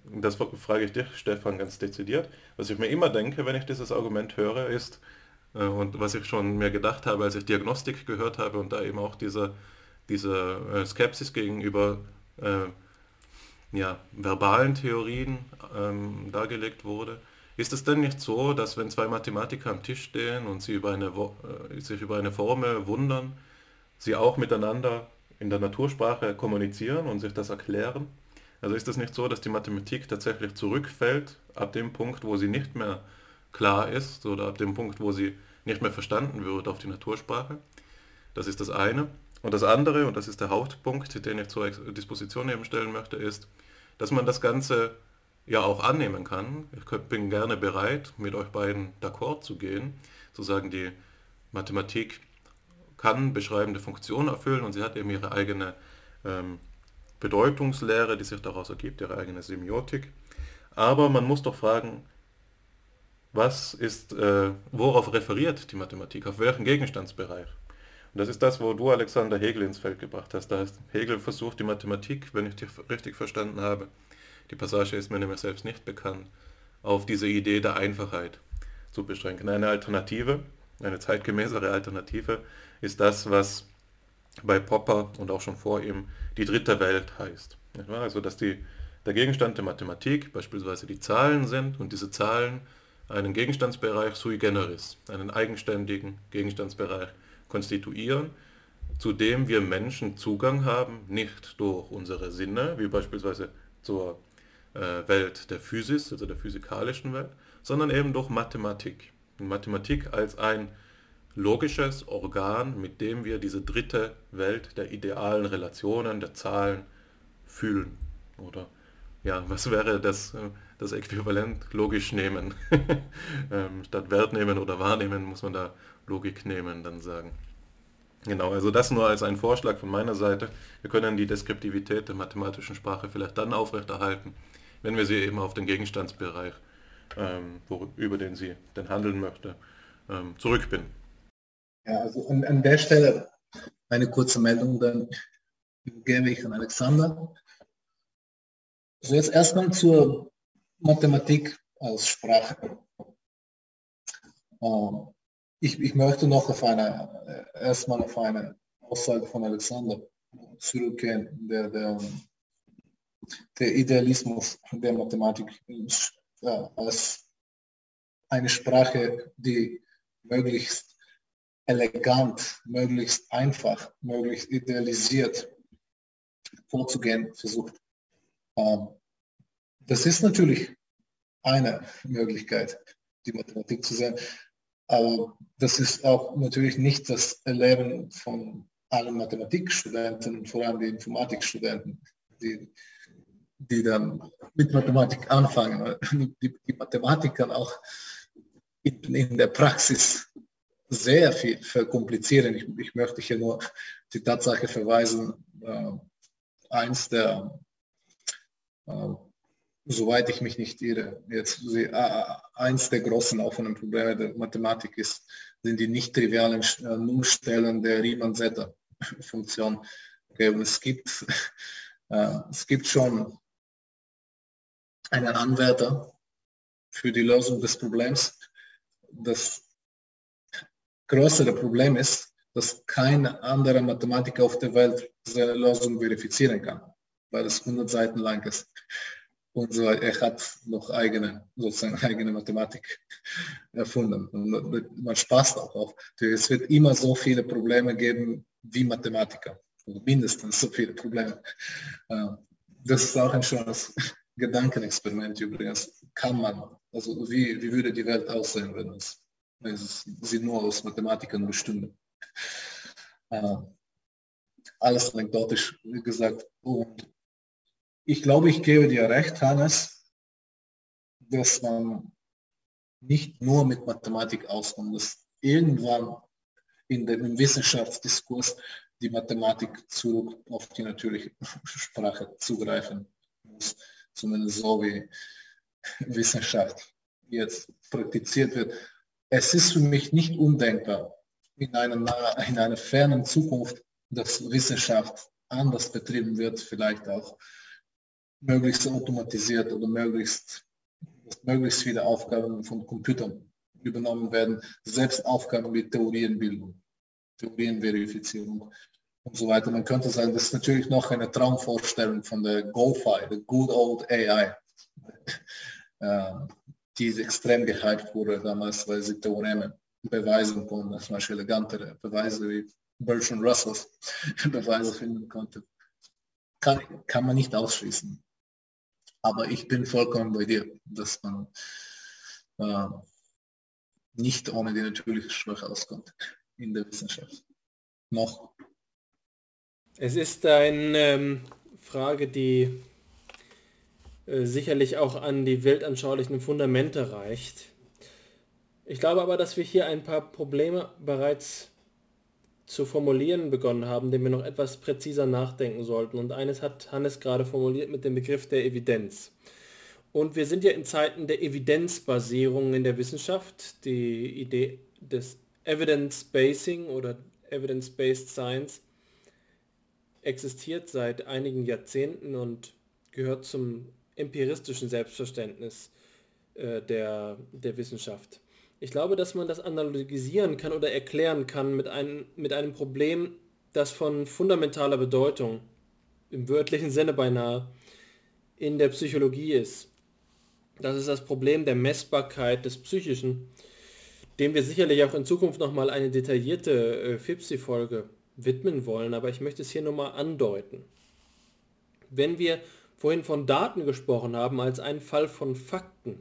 das 0.04 0.36
frage 0.36 0.84
ich 0.84 0.92
dich, 0.92 1.06
Stefan, 1.16 1.58
ganz 1.58 1.78
dezidiert, 1.78 2.28
was 2.56 2.70
ich 2.70 2.78
mir 2.78 2.86
immer 2.86 3.08
denke, 3.08 3.46
wenn 3.46 3.54
ich 3.54 3.64
dieses 3.64 3.92
Argument 3.92 4.36
höre, 4.36 4.66
ist, 4.68 5.00
äh, 5.54 5.64
und 5.64 6.00
was 6.00 6.14
ich 6.14 6.24
schon 6.26 6.56
mir 6.58 6.70
gedacht 6.70 7.06
habe, 7.06 7.24
als 7.24 7.34
ich 7.34 7.44
Diagnostik 7.44 8.06
gehört 8.06 8.38
habe 8.38 8.58
und 8.58 8.72
da 8.72 8.82
eben 8.82 8.98
auch 8.98 9.14
diese, 9.14 9.54
diese 10.08 10.60
äh, 10.74 10.86
Skepsis 10.86 11.32
gegenüber 11.32 11.98
äh, 12.38 12.66
ja, 13.72 13.98
verbalen 14.12 14.74
Theorien 14.74 15.38
ähm, 15.74 16.30
dargelegt 16.30 16.84
wurde. 16.84 17.20
Ist 17.56 17.72
es 17.72 17.84
denn 17.84 18.00
nicht 18.00 18.20
so, 18.20 18.52
dass 18.52 18.76
wenn 18.76 18.90
zwei 18.90 19.08
Mathematiker 19.08 19.70
am 19.70 19.82
Tisch 19.82 20.02
stehen 20.04 20.46
und 20.46 20.62
sie 20.62 20.72
über 20.72 20.92
eine, 20.92 21.06
äh, 21.06 21.80
sich 21.80 22.00
über 22.00 22.18
eine 22.18 22.32
Formel 22.32 22.86
wundern, 22.86 23.32
sie 23.98 24.14
auch 24.14 24.36
miteinander 24.36 25.06
in 25.38 25.50
der 25.50 25.58
Natursprache 25.58 26.34
kommunizieren 26.34 27.06
und 27.06 27.20
sich 27.20 27.34
das 27.34 27.50
erklären? 27.50 28.06
Also 28.60 28.76
ist 28.76 28.88
es 28.88 28.96
nicht 28.96 29.14
so, 29.14 29.26
dass 29.26 29.40
die 29.40 29.48
Mathematik 29.48 30.06
tatsächlich 30.08 30.54
zurückfällt 30.54 31.36
ab 31.54 31.72
dem 31.72 31.92
Punkt, 31.92 32.24
wo 32.24 32.36
sie 32.36 32.48
nicht 32.48 32.76
mehr 32.76 33.02
klar 33.52 33.90
ist 33.90 34.24
oder 34.24 34.46
ab 34.46 34.58
dem 34.58 34.74
Punkt, 34.74 35.00
wo 35.00 35.12
sie 35.12 35.36
nicht 35.64 35.82
mehr 35.82 35.92
verstanden 35.92 36.44
wird 36.44 36.68
auf 36.68 36.78
die 36.78 36.86
Natursprache? 36.86 37.58
Das 38.34 38.46
ist 38.46 38.60
das 38.60 38.70
eine. 38.70 39.08
Und 39.42 39.52
das 39.52 39.64
andere, 39.64 40.06
und 40.06 40.16
das 40.16 40.28
ist 40.28 40.40
der 40.40 40.50
Hauptpunkt, 40.50 41.24
den 41.26 41.38
ich 41.38 41.48
zur 41.48 41.70
Disposition 41.70 42.48
eben 42.48 42.64
stellen 42.64 42.92
möchte, 42.92 43.16
ist, 43.16 43.48
dass 43.98 44.10
man 44.10 44.24
das 44.24 44.40
Ganze 44.40 44.96
ja 45.46 45.60
auch 45.60 45.82
annehmen 45.82 46.24
kann. 46.24 46.68
Ich 46.76 46.84
bin 46.84 47.30
gerne 47.30 47.56
bereit, 47.56 48.12
mit 48.16 48.34
euch 48.34 48.48
beiden 48.48 48.92
d'accord 49.00 49.42
zu 49.42 49.58
gehen, 49.58 49.94
zu 50.32 50.42
sagen, 50.42 50.70
die 50.70 50.92
Mathematik 51.50 52.20
kann 52.96 53.32
beschreibende 53.32 53.80
Funktionen 53.80 54.28
erfüllen 54.28 54.62
und 54.62 54.72
sie 54.72 54.82
hat 54.82 54.96
eben 54.96 55.10
ihre 55.10 55.32
eigene 55.32 55.74
ähm, 56.24 56.60
Bedeutungslehre, 57.18 58.16
die 58.16 58.24
sich 58.24 58.40
daraus 58.40 58.70
ergibt, 58.70 59.00
ihre 59.00 59.16
eigene 59.16 59.42
Semiotik. 59.42 60.12
Aber 60.76 61.08
man 61.08 61.24
muss 61.24 61.42
doch 61.42 61.56
fragen, 61.56 62.04
was 63.32 63.74
ist, 63.74 64.12
äh, 64.12 64.50
worauf 64.70 65.12
referiert 65.12 65.72
die 65.72 65.76
Mathematik, 65.76 66.26
auf 66.26 66.38
welchen 66.38 66.64
Gegenstandsbereich? 66.64 67.48
Und 68.14 68.18
das 68.18 68.28
ist 68.28 68.42
das, 68.42 68.60
wo 68.60 68.74
du 68.74 68.90
Alexander 68.90 69.38
Hegel 69.38 69.62
ins 69.62 69.78
Feld 69.78 69.98
gebracht 69.98 70.34
hast. 70.34 70.48
Da 70.48 70.58
heißt, 70.58 70.78
Hegel 70.92 71.18
versucht 71.18 71.60
die 71.60 71.64
Mathematik, 71.64 72.34
wenn 72.34 72.46
ich 72.46 72.56
dich 72.56 72.68
richtig 72.90 73.16
verstanden 73.16 73.60
habe, 73.60 73.88
die 74.50 74.56
Passage 74.56 74.96
ist 74.96 75.10
mir 75.10 75.18
nämlich 75.18 75.40
selbst 75.40 75.64
nicht 75.64 75.84
bekannt, 75.84 76.26
auf 76.82 77.06
diese 77.06 77.26
Idee 77.26 77.60
der 77.60 77.76
Einfachheit 77.76 78.38
zu 78.90 79.04
beschränken. 79.04 79.48
Eine 79.48 79.68
Alternative, 79.68 80.40
eine 80.82 80.98
zeitgemäßere 80.98 81.70
Alternative 81.70 82.42
ist 82.82 83.00
das, 83.00 83.30
was 83.30 83.66
bei 84.42 84.58
Popper 84.58 85.10
und 85.18 85.30
auch 85.30 85.40
schon 85.40 85.56
vor 85.56 85.80
ihm 85.80 86.08
die 86.36 86.44
dritte 86.44 86.80
Welt 86.80 87.18
heißt. 87.18 87.56
Also 87.88 88.20
dass 88.20 88.36
die, 88.36 88.58
der 89.06 89.14
Gegenstand 89.14 89.56
der 89.56 89.64
Mathematik 89.64 90.32
beispielsweise 90.32 90.86
die 90.86 91.00
Zahlen 91.00 91.46
sind 91.46 91.80
und 91.80 91.92
diese 91.92 92.10
Zahlen 92.10 92.60
einen 93.08 93.32
Gegenstandsbereich 93.32 94.14
sui 94.14 94.38
generis, 94.38 94.98
einen 95.08 95.30
eigenständigen 95.30 96.18
Gegenstandsbereich 96.30 97.08
konstituieren, 97.52 98.30
zu 98.98 99.12
dem 99.12 99.46
wir 99.46 99.60
Menschen 99.60 100.16
Zugang 100.16 100.64
haben, 100.64 101.00
nicht 101.08 101.60
durch 101.60 101.90
unsere 101.90 102.32
Sinne, 102.32 102.76
wie 102.78 102.88
beispielsweise 102.88 103.50
zur 103.82 104.18
äh, 104.74 105.06
Welt 105.06 105.50
der 105.50 105.60
Physis, 105.60 106.12
also 106.12 106.24
der 106.24 106.36
physikalischen 106.36 107.12
Welt, 107.12 107.28
sondern 107.62 107.90
eben 107.90 108.14
durch 108.14 108.30
Mathematik. 108.30 109.12
Mathematik 109.38 110.14
als 110.14 110.38
ein 110.38 110.68
logisches 111.34 112.08
Organ, 112.08 112.80
mit 112.80 113.00
dem 113.02 113.24
wir 113.24 113.38
diese 113.38 113.60
dritte 113.60 114.16
Welt 114.30 114.78
der 114.78 114.90
idealen 114.90 115.44
Relationen, 115.44 116.20
der 116.20 116.32
Zahlen 116.32 116.84
fühlen. 117.44 117.98
Oder 118.38 118.66
ja, 119.24 119.44
was 119.48 119.70
wäre 119.70 120.00
das, 120.00 120.32
äh, 120.34 120.50
das 120.78 120.92
Äquivalent 120.92 121.66
logisch 121.72 122.12
nehmen? 122.12 122.54
ähm, 123.50 123.84
statt 123.84 124.10
Wert 124.10 124.32
nehmen 124.32 124.56
oder 124.56 124.78
wahrnehmen 124.78 125.24
muss 125.24 125.42
man 125.42 125.52
da 125.52 125.74
Logik 126.06 126.46
nehmen, 126.46 126.82
dann 126.82 127.00
sagen. 127.00 127.32
Genau, 128.24 128.52
also 128.52 128.70
das 128.70 128.90
nur 128.90 129.08
als 129.08 129.22
ein 129.22 129.36
Vorschlag 129.36 129.78
von 129.78 129.88
meiner 129.88 130.14
Seite. 130.14 130.48
Wir 130.80 130.90
können 130.90 131.16
die 131.16 131.26
Deskriptivität 131.26 132.08
der 132.08 132.14
mathematischen 132.14 132.76
Sprache 132.76 133.08
vielleicht 133.08 133.36
dann 133.36 133.52
aufrechterhalten, 133.52 134.34
wenn 134.82 134.96
wir 134.96 135.06
sie 135.06 135.16
eben 135.16 135.40
auf 135.40 135.54
den 135.54 135.66
Gegenstandsbereich, 135.66 136.54
ähm, 137.16 137.60
über 137.96 138.18
den 138.18 138.36
sie 138.36 138.54
denn 138.76 138.88
handeln 138.88 139.18
möchte, 139.18 139.56
ähm, 140.08 140.36
zurückbinden. 140.38 140.90
Ja, 141.84 142.00
also 142.00 142.28
an, 142.28 142.44
an 142.44 142.62
der 142.62 142.78
Stelle 142.78 143.28
eine 143.88 144.08
kurze 144.08 144.38
Meldung, 144.38 144.78
dann 144.78 145.08
gebe 145.84 146.30
ich 146.30 146.44
an 146.46 146.52
Alexander. 146.52 147.34
Also 149.02 149.16
jetzt 149.16 149.32
erstmal 149.32 149.72
zur 149.72 150.30
Mathematik 150.78 151.58
als 151.80 152.06
Sprache. 152.06 152.78
Ähm, 154.62 155.08
ich, 155.62 155.78
ich 155.80 155.94
möchte 155.94 156.26
noch 156.26 156.50
auf 156.50 156.64
eine, 156.64 157.46
äh, 157.54 157.64
erstmal 157.66 158.02
auf 158.02 158.18
eine 158.18 158.56
Aussage 158.80 159.26
von 159.26 159.44
Alexander 159.44 160.00
zurückgehen, 160.58 161.28
der, 161.48 161.68
der, 161.68 162.00
der 163.60 163.74
Idealismus 163.76 164.58
der 164.72 164.92
Mathematik 164.92 165.62
ja, 166.40 166.68
als 166.74 167.28
eine 168.28 168.48
Sprache, 168.48 169.32
die 169.36 169.80
möglichst 170.24 170.96
elegant, 171.66 172.60
möglichst 172.64 173.32
einfach, 173.32 173.94
möglichst 174.00 174.50
idealisiert 174.50 175.48
vorzugehen 176.66 177.32
versucht. 177.36 177.80
Ähm, 178.56 178.88
das 179.78 180.06
ist 180.06 180.22
natürlich 180.22 180.74
eine 181.44 181.86
Möglichkeit, 182.02 182.80
die 183.26 183.32
Mathematik 183.32 183.84
zu 183.84 183.94
sehen. 183.94 184.16
Aber 184.92 185.38
das 185.58 185.80
ist 185.80 186.04
auch 186.04 186.36
natürlich 186.36 186.76
nicht 186.76 187.08
das 187.08 187.40
Erleben 187.44 188.10
von 188.10 188.68
allen 188.90 189.16
Mathematikstudenten, 189.16 190.44
vor 190.44 190.66
allem 190.66 190.80
die 190.80 190.88
Informatikstudenten, 190.88 191.98
die, 192.42 192.70
die 193.56 193.82
dann 193.82 194.30
mit 194.54 194.70
Mathematik 194.70 195.30
anfangen. 195.30 195.96
Die, 196.42 196.54
die 196.68 196.74
Mathematik 196.74 197.36
kann 197.36 197.50
auch 197.50 197.72
in, 198.82 199.02
in, 199.14 199.38
der 199.38 199.46
Praxis 199.46 200.30
sehr 200.90 201.32
viel 201.32 201.56
verkomplizieren. 201.62 202.54
Ich, 202.54 202.68
ich 202.78 202.94
möchte 202.94 203.22
hier 203.22 203.38
nur 203.38 203.60
die 204.12 204.22
Tatsache 204.22 204.68
verweisen, 204.68 205.32
äh, 205.62 205.92
eins 206.68 207.08
der 207.08 207.58
äh, 208.86 209.14
soweit 209.84 210.28
ich 210.28 210.40
mich 210.40 210.58
nicht 210.58 210.80
irre, 210.82 211.22
jetzt 211.28 211.62
eins 212.54 212.90
der 212.90 213.00
großen 213.00 213.40
offenen 213.40 213.74
Probleme 213.74 214.16
der 214.16 214.34
Mathematik 214.34 214.96
ist, 214.96 215.26
sind 215.62 215.80
die 215.80 215.88
nicht 215.88 216.14
trivialen 216.14 216.62
äh, 216.62 216.96
Nullstellen 216.96 217.82
der 217.82 218.02
Riemann-Zeta-Funktion. 218.02 219.84
Okay, 220.28 220.54
es 220.60 220.80
gibt, 220.80 221.26
äh, 222.08 222.38
es 222.50 222.66
gibt 222.66 222.86
schon 222.86 223.38
einen 225.10 225.28
Anwärter 225.28 226.12
für 226.90 227.12
die 227.12 227.22
Lösung 227.22 227.60
des 227.60 227.76
Problems. 227.76 228.38
Das 229.10 229.62
größere 231.08 231.54
Problem 231.54 231.96
ist, 231.96 232.32
dass 232.54 232.84
kein 232.86 233.26
anderer 233.26 233.82
Mathematiker 233.82 234.44
auf 234.44 234.58
der 234.58 234.74
Welt 234.74 235.10
seine 235.24 235.54
Lösung 235.54 235.98
verifizieren 235.98 236.62
kann, 236.62 236.82
weil 237.30 237.46
es 237.46 237.60
100 237.60 237.88
Seiten 237.88 238.18
lang 238.18 238.42
ist 238.44 238.68
und 239.54 239.74
so, 239.74 239.84
er 239.84 240.20
hat 240.20 240.58
noch 240.64 240.90
eigene, 240.90 241.46
sozusagen 241.56 241.96
eigene 242.02 242.32
Mathematik 242.32 242.98
erfunden. 243.72 244.26
Und 244.28 245.02
man 245.02 245.16
spaßt 245.16 245.58
auch 245.58 245.74
auf. 245.74 245.94
Es 246.18 246.48
wird 246.48 246.70
immer 246.70 246.94
so 246.94 247.14
viele 247.14 247.42
Probleme 247.42 247.94
geben 247.94 248.46
wie 248.62 248.84
Mathematiker. 248.84 249.60
Also 249.86 250.00
mindestens 250.04 250.60
so 250.60 250.68
viele 250.68 250.94
Probleme. 250.94 251.42
Äh, 252.08 252.28
das 252.84 253.04
ist 253.04 253.16
auch 253.16 253.34
ein 253.34 253.42
schönes 253.42 253.94
Gedankenexperiment 254.36 255.38
übrigens. 255.40 256.02
Kann 256.14 256.40
man, 256.40 256.62
also 256.92 257.28
wie, 257.30 257.60
wie 257.60 257.72
würde 257.72 257.92
die 257.92 258.06
Welt 258.06 258.28
aussehen, 258.28 258.74
wenn 258.74 258.90
es, 258.94 259.20
wenn 259.60 259.74
es 259.74 260.04
sie 260.22 260.38
nur 260.38 260.62
aus 260.64 260.82
Mathematikern 260.82 261.46
bestünde? 261.46 261.94
Äh, 263.28 263.56
alles 264.80 265.12
anekdotisch 265.14 265.78
gesagt. 266.04 266.46
Und 266.62 267.06
ich 268.04 268.22
glaube, 268.22 268.50
ich 268.50 268.62
gebe 268.62 268.88
dir 268.88 269.08
recht, 269.08 269.40
Hannes, 269.40 270.12
dass 271.20 271.62
man 271.62 272.12
nicht 273.00 273.40
nur 273.40 273.64
mit 273.66 273.86
Mathematik 273.86 274.46
auskommt, 274.46 274.94
dass 274.94 275.26
irgendwann 275.40 276.16
in 276.88 277.06
dem 277.06 277.38
Wissenschaftsdiskurs 277.38 278.56
die 279.00 279.10
Mathematik 279.10 279.90
zurück 279.90 280.38
auf 280.48 280.68
die 280.68 280.82
natürliche 280.82 281.32
Sprache 281.64 282.34
zugreifen 282.38 283.06
muss. 283.42 283.76
Zumindest 284.14 284.58
so 284.58 284.82
wie 284.82 285.08
Wissenschaft 286.00 286.94
jetzt 287.28 287.72
praktiziert 287.90 288.54
wird. 288.54 288.74
Es 289.30 289.54
ist 289.54 289.72
für 289.72 289.80
mich 289.80 290.12
nicht 290.12 290.38
undenkbar, 290.38 291.14
in 291.56 291.74
einer, 291.74 292.38
in 292.46 292.58
einer 292.58 292.76
fernen 292.76 293.24
Zukunft, 293.24 293.82
dass 294.10 294.50
Wissenschaft 294.50 295.30
anders 295.48 295.90
betrieben 295.90 296.36
wird, 296.36 296.60
vielleicht 296.60 297.08
auch 297.08 297.38
möglichst 298.42 298.86
automatisiert 298.88 299.72
oder 299.72 299.86
möglichst, 299.86 300.66
möglichst 301.42 301.82
viele 301.82 302.04
Aufgaben 302.04 302.62
von 302.62 302.86
Computern 302.86 303.50
übernommen 303.82 304.30
werden, 304.32 304.60
selbst 304.84 305.24
Aufgaben 305.24 305.72
wie 305.72 305.88
Theorienbildung, 305.88 306.80
Theorienverifizierung 307.38 308.72
und 309.24 309.36
so 309.36 309.48
weiter. 309.48 309.70
Man 309.70 309.84
könnte 309.84 310.10
sagen, 310.10 310.32
das 310.34 310.44
ist 310.44 310.54
natürlich 310.54 310.88
noch 310.88 311.10
eine 311.10 311.30
Traumvorstellung 311.30 312.22
von 312.22 312.42
der 312.42 312.64
GoFi, 312.64 313.28
der 313.30 313.38
Good 313.38 313.70
Old 313.70 314.10
AI, 314.10 314.54
äh, 316.00 316.32
die 316.98 317.20
extrem 317.20 317.64
gehypt 317.64 318.14
wurde 318.14 318.40
damals, 318.40 318.86
weil 318.86 319.02
sie 319.02 319.18
Theoreme 319.18 319.78
beweisen 320.02 320.66
konnten, 320.66 320.98
zum 320.98 321.14
Beispiel 321.14 321.36
elegantere 321.36 321.96
Beweise 322.02 322.48
wie 322.48 322.68
Bertrand 322.98 323.42
Russells 323.42 323.88
Beweise 324.50 324.92
finden 324.92 325.28
konnte. 325.28 325.62
Kann, 326.60 326.80
kann 327.06 327.26
man 327.26 327.36
nicht 327.36 327.54
ausschließen. 327.54 328.22
Aber 329.22 329.50
ich 329.50 329.68
bin 329.68 329.86
vollkommen 329.86 330.32
bei 330.32 330.44
dir, 330.44 330.66
dass 330.84 331.22
man 331.22 331.46
äh, 332.58 332.88
nicht 334.14 334.52
ohne 334.52 334.74
die 334.74 334.82
natürliche 334.82 335.30
Sprache 335.30 335.68
auskommt 335.68 336.12
in 336.58 336.74
der 336.74 336.86
Wissenschaft. 336.86 337.44
Noch. 338.10 338.52
Es 339.96 340.16
ist 340.16 340.44
eine 340.44 340.98
ähm, 340.98 341.44
Frage, 341.80 342.28
die 342.28 342.82
äh, 344.26 344.44
sicherlich 344.44 344.96
auch 344.98 345.16
an 345.16 345.44
die 345.44 345.64
weltanschaulichen 345.64 346.40
Fundamente 346.40 347.12
reicht. 347.12 347.66
Ich 348.84 349.00
glaube 349.00 349.22
aber, 349.22 349.36
dass 349.36 349.56
wir 349.56 349.64
hier 349.64 349.86
ein 349.86 350.02
paar 350.04 350.32
Probleme 350.32 350.92
bereits 350.98 351.71
zu 352.72 352.86
formulieren 352.86 353.50
begonnen 353.50 353.84
haben, 353.84 354.10
dem 354.10 354.22
wir 354.22 354.30
noch 354.30 354.44
etwas 354.44 354.78
präziser 354.78 355.26
nachdenken 355.26 355.84
sollten. 355.84 356.18
Und 356.18 356.32
eines 356.32 356.62
hat 356.62 356.90
Hannes 356.90 357.20
gerade 357.20 357.44
formuliert 357.44 357.90
mit 357.90 358.02
dem 358.02 358.14
Begriff 358.14 358.48
der 358.48 358.64
Evidenz. 358.64 359.30
Und 360.12 360.36
wir 360.36 360.46
sind 360.46 360.64
ja 360.64 360.70
in 360.70 360.86
Zeiten 360.86 361.26
der 361.26 361.42
Evidenzbasierung 361.42 362.72
in 362.72 362.82
der 362.82 362.96
Wissenschaft. 362.96 363.84
Die 363.84 364.40
Idee 364.40 364.78
des 365.00 365.36
Evidence-Basing 365.64 366.86
oder 366.86 367.18
Evidence-Based 367.50 368.30
Science 368.30 368.80
existiert 370.22 370.88
seit 370.88 371.26
einigen 371.26 371.66
Jahrzehnten 371.66 372.34
und 372.34 372.72
gehört 373.10 373.44
zum 373.44 373.86
empiristischen 374.16 374.88
Selbstverständnis 374.88 375.90
äh, 376.54 376.80
der, 376.80 377.36
der 377.52 377.76
Wissenschaft. 377.76 378.40
Ich 378.82 378.90
glaube, 378.90 379.14
dass 379.14 379.36
man 379.36 379.46
das 379.46 379.60
analogisieren 379.60 380.56
kann 380.56 380.72
oder 380.72 380.90
erklären 380.90 381.46
kann 381.46 381.76
mit 381.76 381.86
einem, 381.86 382.26
mit 382.34 382.52
einem 382.52 382.72
Problem, 382.72 383.36
das 383.72 383.92
von 383.92 384.26
fundamentaler 384.26 384.96
Bedeutung, 384.96 385.60
im 386.30 386.48
wörtlichen 386.48 386.90
Sinne 386.90 387.12
beinahe, 387.12 387.68
in 388.56 388.78
der 388.78 388.88
Psychologie 388.88 389.52
ist. 389.52 389.88
Das 390.80 390.96
ist 390.96 391.06
das 391.06 391.24
Problem 391.24 391.64
der 391.64 391.76
Messbarkeit 391.76 392.64
des 392.64 392.76
Psychischen, 392.76 393.50
dem 394.40 394.52
wir 394.52 394.64
sicherlich 394.64 395.04
auch 395.04 395.14
in 395.14 395.24
Zukunft 395.24 395.60
nochmal 395.60 395.88
eine 395.88 396.10
detaillierte 396.10 397.02
äh, 397.02 397.18
FIPSI-Folge 397.18 398.10
widmen 398.34 398.84
wollen, 398.84 399.14
aber 399.14 399.28
ich 399.28 399.40
möchte 399.40 399.62
es 399.62 399.70
hier 399.70 399.82
nur 399.82 399.92
mal 399.92 400.10
andeuten. 400.10 400.84
Wenn 402.10 402.36
wir 402.40 402.58
vorhin 402.96 403.22
von 403.22 403.46
Daten 403.46 403.86
gesprochen 403.86 404.34
haben 404.34 404.60
als 404.60 404.80
einen 404.80 405.00
Fall 405.00 405.28
von 405.28 405.54
Fakten, 405.54 406.18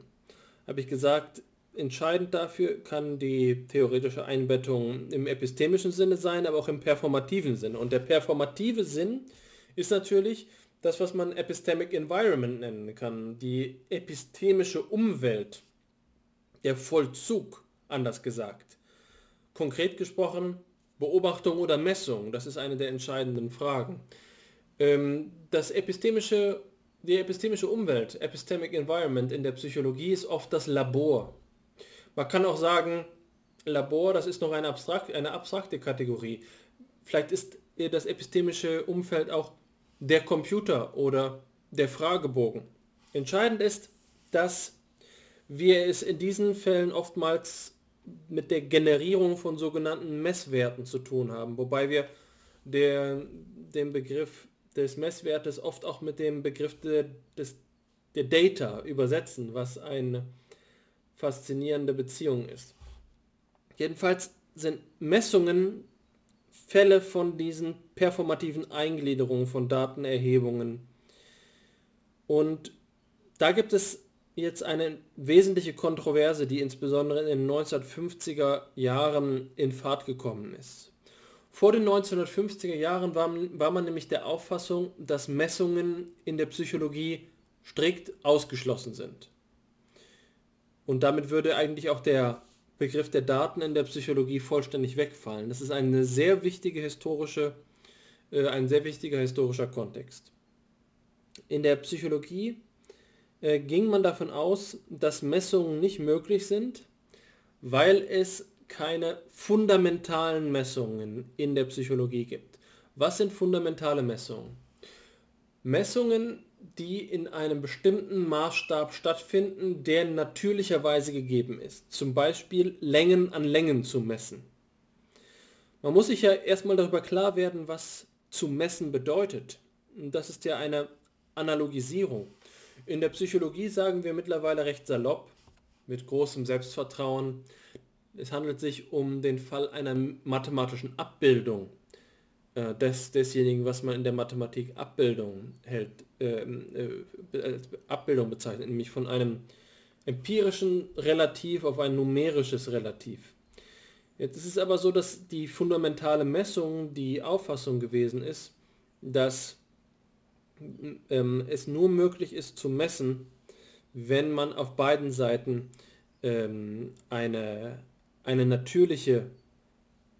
habe 0.68 0.80
ich 0.80 0.86
gesagt, 0.86 1.42
entscheidend 1.74 2.34
dafür 2.34 2.82
kann 2.82 3.18
die 3.18 3.66
theoretische 3.66 4.24
Einbettung 4.24 5.08
im 5.10 5.26
epistemischen 5.26 5.92
Sinne 5.92 6.16
sein, 6.16 6.46
aber 6.46 6.58
auch 6.58 6.68
im 6.68 6.80
performativen 6.80 7.56
Sinne. 7.56 7.78
Und 7.78 7.92
der 7.92 8.00
performative 8.00 8.84
Sinn 8.84 9.22
ist 9.74 9.90
natürlich 9.90 10.48
das, 10.82 11.00
was 11.00 11.14
man 11.14 11.32
Epistemic 11.32 11.94
Environment 11.94 12.60
nennen 12.60 12.94
kann, 12.94 13.38
die 13.38 13.80
epistemische 13.88 14.82
Umwelt, 14.82 15.62
der 16.64 16.76
Vollzug, 16.76 17.64
anders 17.88 18.22
gesagt. 18.22 18.78
Konkret 19.54 19.96
gesprochen, 19.96 20.58
Beobachtung 20.98 21.58
oder 21.58 21.78
Messung, 21.78 22.32
das 22.32 22.46
ist 22.46 22.56
eine 22.56 22.76
der 22.76 22.88
entscheidenden 22.88 23.50
Fragen. 23.50 24.00
Ähm, 24.78 25.32
das 25.50 25.70
epistemische, 25.70 26.62
die 27.02 27.18
epistemische 27.18 27.68
Umwelt, 27.68 28.20
Epistemic 28.20 28.72
Environment 28.74 29.32
in 29.32 29.42
der 29.42 29.52
Psychologie 29.52 30.12
ist 30.12 30.26
oft 30.26 30.52
das 30.52 30.66
Labor. 30.66 31.34
Man 32.14 32.28
kann 32.28 32.44
auch 32.44 32.56
sagen, 32.56 33.04
Labor, 33.64 34.12
das 34.12 34.26
ist 34.26 34.40
noch 34.40 34.52
eine, 34.52 34.68
abstrakt, 34.68 35.14
eine 35.14 35.32
abstrakte 35.32 35.78
Kategorie. 35.78 36.40
Vielleicht 37.04 37.32
ist 37.32 37.58
das 37.76 38.06
epistemische 38.06 38.84
Umfeld 38.84 39.30
auch 39.30 39.52
der 40.00 40.20
Computer 40.20 40.96
oder 40.96 41.42
der 41.70 41.88
Fragebogen. 41.88 42.62
Entscheidend 43.12 43.62
ist, 43.62 43.90
dass 44.30 44.78
wir 45.48 45.86
es 45.86 46.02
in 46.02 46.18
diesen 46.18 46.54
Fällen 46.54 46.92
oftmals 46.92 47.74
mit 48.28 48.50
der 48.50 48.62
Generierung 48.62 49.36
von 49.36 49.58
sogenannten 49.58 50.22
Messwerten 50.22 50.84
zu 50.84 50.98
tun 50.98 51.30
haben, 51.30 51.56
wobei 51.56 51.88
wir 51.88 52.08
der, 52.64 53.22
den 53.74 53.92
Begriff 53.92 54.48
des 54.76 54.96
Messwertes 54.96 55.62
oft 55.62 55.84
auch 55.84 56.00
mit 56.00 56.18
dem 56.18 56.42
Begriff 56.42 56.80
de, 56.80 57.06
des, 57.36 57.56
der 58.14 58.24
Data 58.24 58.80
übersetzen, 58.82 59.54
was 59.54 59.78
eine 59.78 60.26
faszinierende 61.22 61.94
Beziehung 61.94 62.48
ist. 62.48 62.74
Jedenfalls 63.76 64.34
sind 64.56 64.80
Messungen 64.98 65.84
Fälle 66.50 67.00
von 67.00 67.38
diesen 67.38 67.76
performativen 67.94 68.72
Eingliederungen 68.72 69.46
von 69.46 69.68
Datenerhebungen. 69.68 70.80
Und 72.26 72.72
da 73.38 73.52
gibt 73.52 73.72
es 73.72 74.02
jetzt 74.34 74.64
eine 74.64 74.98
wesentliche 75.14 75.74
Kontroverse, 75.74 76.48
die 76.48 76.60
insbesondere 76.60 77.20
in 77.20 77.38
den 77.38 77.48
1950er 77.48 78.62
Jahren 78.74 79.52
in 79.54 79.70
Fahrt 79.70 80.06
gekommen 80.06 80.56
ist. 80.58 80.90
Vor 81.52 81.70
den 81.70 81.86
1950er 81.86 82.74
Jahren 82.74 83.14
war, 83.14 83.30
war 83.60 83.70
man 83.70 83.84
nämlich 83.84 84.08
der 84.08 84.26
Auffassung, 84.26 84.90
dass 84.98 85.28
Messungen 85.28 86.10
in 86.24 86.36
der 86.36 86.46
Psychologie 86.46 87.28
strikt 87.62 88.12
ausgeschlossen 88.24 88.94
sind. 88.94 89.31
Und 90.86 91.02
damit 91.02 91.30
würde 91.30 91.56
eigentlich 91.56 91.90
auch 91.90 92.00
der 92.00 92.42
Begriff 92.78 93.10
der 93.10 93.22
Daten 93.22 93.60
in 93.60 93.74
der 93.74 93.84
Psychologie 93.84 94.40
vollständig 94.40 94.96
wegfallen. 94.96 95.48
Das 95.48 95.60
ist 95.60 95.70
eine 95.70 96.04
sehr 96.04 96.42
wichtige 96.42 96.80
historische, 96.80 97.54
äh, 98.30 98.46
ein 98.48 98.68
sehr 98.68 98.84
wichtiger 98.84 99.18
historischer 99.18 99.68
Kontext. 99.68 100.32
In 101.48 101.62
der 101.62 101.76
Psychologie 101.76 102.60
äh, 103.40 103.60
ging 103.60 103.86
man 103.86 104.02
davon 104.02 104.30
aus, 104.30 104.78
dass 104.88 105.22
Messungen 105.22 105.80
nicht 105.80 105.98
möglich 105.98 106.46
sind, 106.46 106.86
weil 107.60 108.02
es 108.02 108.48
keine 108.68 109.22
fundamentalen 109.28 110.50
Messungen 110.50 111.30
in 111.36 111.54
der 111.54 111.66
Psychologie 111.66 112.24
gibt. 112.24 112.58
Was 112.96 113.18
sind 113.18 113.32
fundamentale 113.32 114.02
Messungen? 114.02 114.56
Messungen 115.62 116.44
die 116.78 117.00
in 117.00 117.28
einem 117.28 117.60
bestimmten 117.60 118.28
Maßstab 118.28 118.94
stattfinden, 118.94 119.84
der 119.84 120.04
natürlicherweise 120.04 121.12
gegeben 121.12 121.60
ist. 121.60 121.92
Zum 121.92 122.14
Beispiel 122.14 122.76
Längen 122.80 123.32
an 123.32 123.44
Längen 123.44 123.84
zu 123.84 124.00
messen. 124.00 124.42
Man 125.82 125.92
muss 125.92 126.06
sich 126.06 126.22
ja 126.22 126.32
erstmal 126.32 126.76
darüber 126.76 127.00
klar 127.00 127.36
werden, 127.36 127.66
was 127.68 128.06
zu 128.30 128.48
messen 128.48 128.92
bedeutet. 128.92 129.58
Das 129.96 130.30
ist 130.30 130.44
ja 130.44 130.56
eine 130.56 130.88
Analogisierung. 131.34 132.32
In 132.86 133.00
der 133.00 133.10
Psychologie 133.10 133.68
sagen 133.68 134.04
wir 134.04 134.14
mittlerweile 134.14 134.64
recht 134.64 134.86
salopp, 134.86 135.30
mit 135.86 136.06
großem 136.06 136.46
Selbstvertrauen, 136.46 137.44
es 138.16 138.30
handelt 138.30 138.60
sich 138.60 138.92
um 138.92 139.22
den 139.22 139.38
Fall 139.38 139.68
einer 139.70 139.94
mathematischen 140.24 140.98
Abbildung 140.98 141.70
äh, 142.54 142.74
des, 142.74 143.10
desjenigen, 143.10 143.64
was 143.64 143.82
man 143.82 143.94
in 143.94 144.04
der 144.04 144.12
Mathematik 144.12 144.72
Abbildung 144.76 145.54
hält, 145.64 146.04
äh, 146.20 146.42
äh, 146.42 147.60
Abbildung 147.88 148.28
bezeichnet, 148.28 148.68
nämlich 148.68 148.90
von 148.90 149.06
einem 149.06 149.40
empirischen 150.04 150.88
Relativ 150.98 151.64
auf 151.64 151.78
ein 151.78 151.96
numerisches 151.96 152.70
Relativ. 152.70 153.32
Jetzt 154.18 154.36
ist 154.36 154.44
es 154.44 154.58
aber 154.58 154.76
so, 154.76 154.92
dass 154.92 155.28
die 155.28 155.48
fundamentale 155.48 156.26
Messung 156.26 156.92
die 156.92 157.22
Auffassung 157.22 157.80
gewesen 157.80 158.22
ist, 158.22 158.52
dass 159.00 159.56
ähm, 161.08 161.46
es 161.48 161.66
nur 161.66 161.88
möglich 161.88 162.34
ist 162.34 162.58
zu 162.58 162.68
messen, 162.68 163.28
wenn 163.94 164.30
man 164.30 164.52
auf 164.52 164.76
beiden 164.76 165.10
Seiten 165.10 165.70
ähm, 166.22 166.92
eine, 167.08 167.78
eine 168.24 168.44
natürliche, 168.44 169.30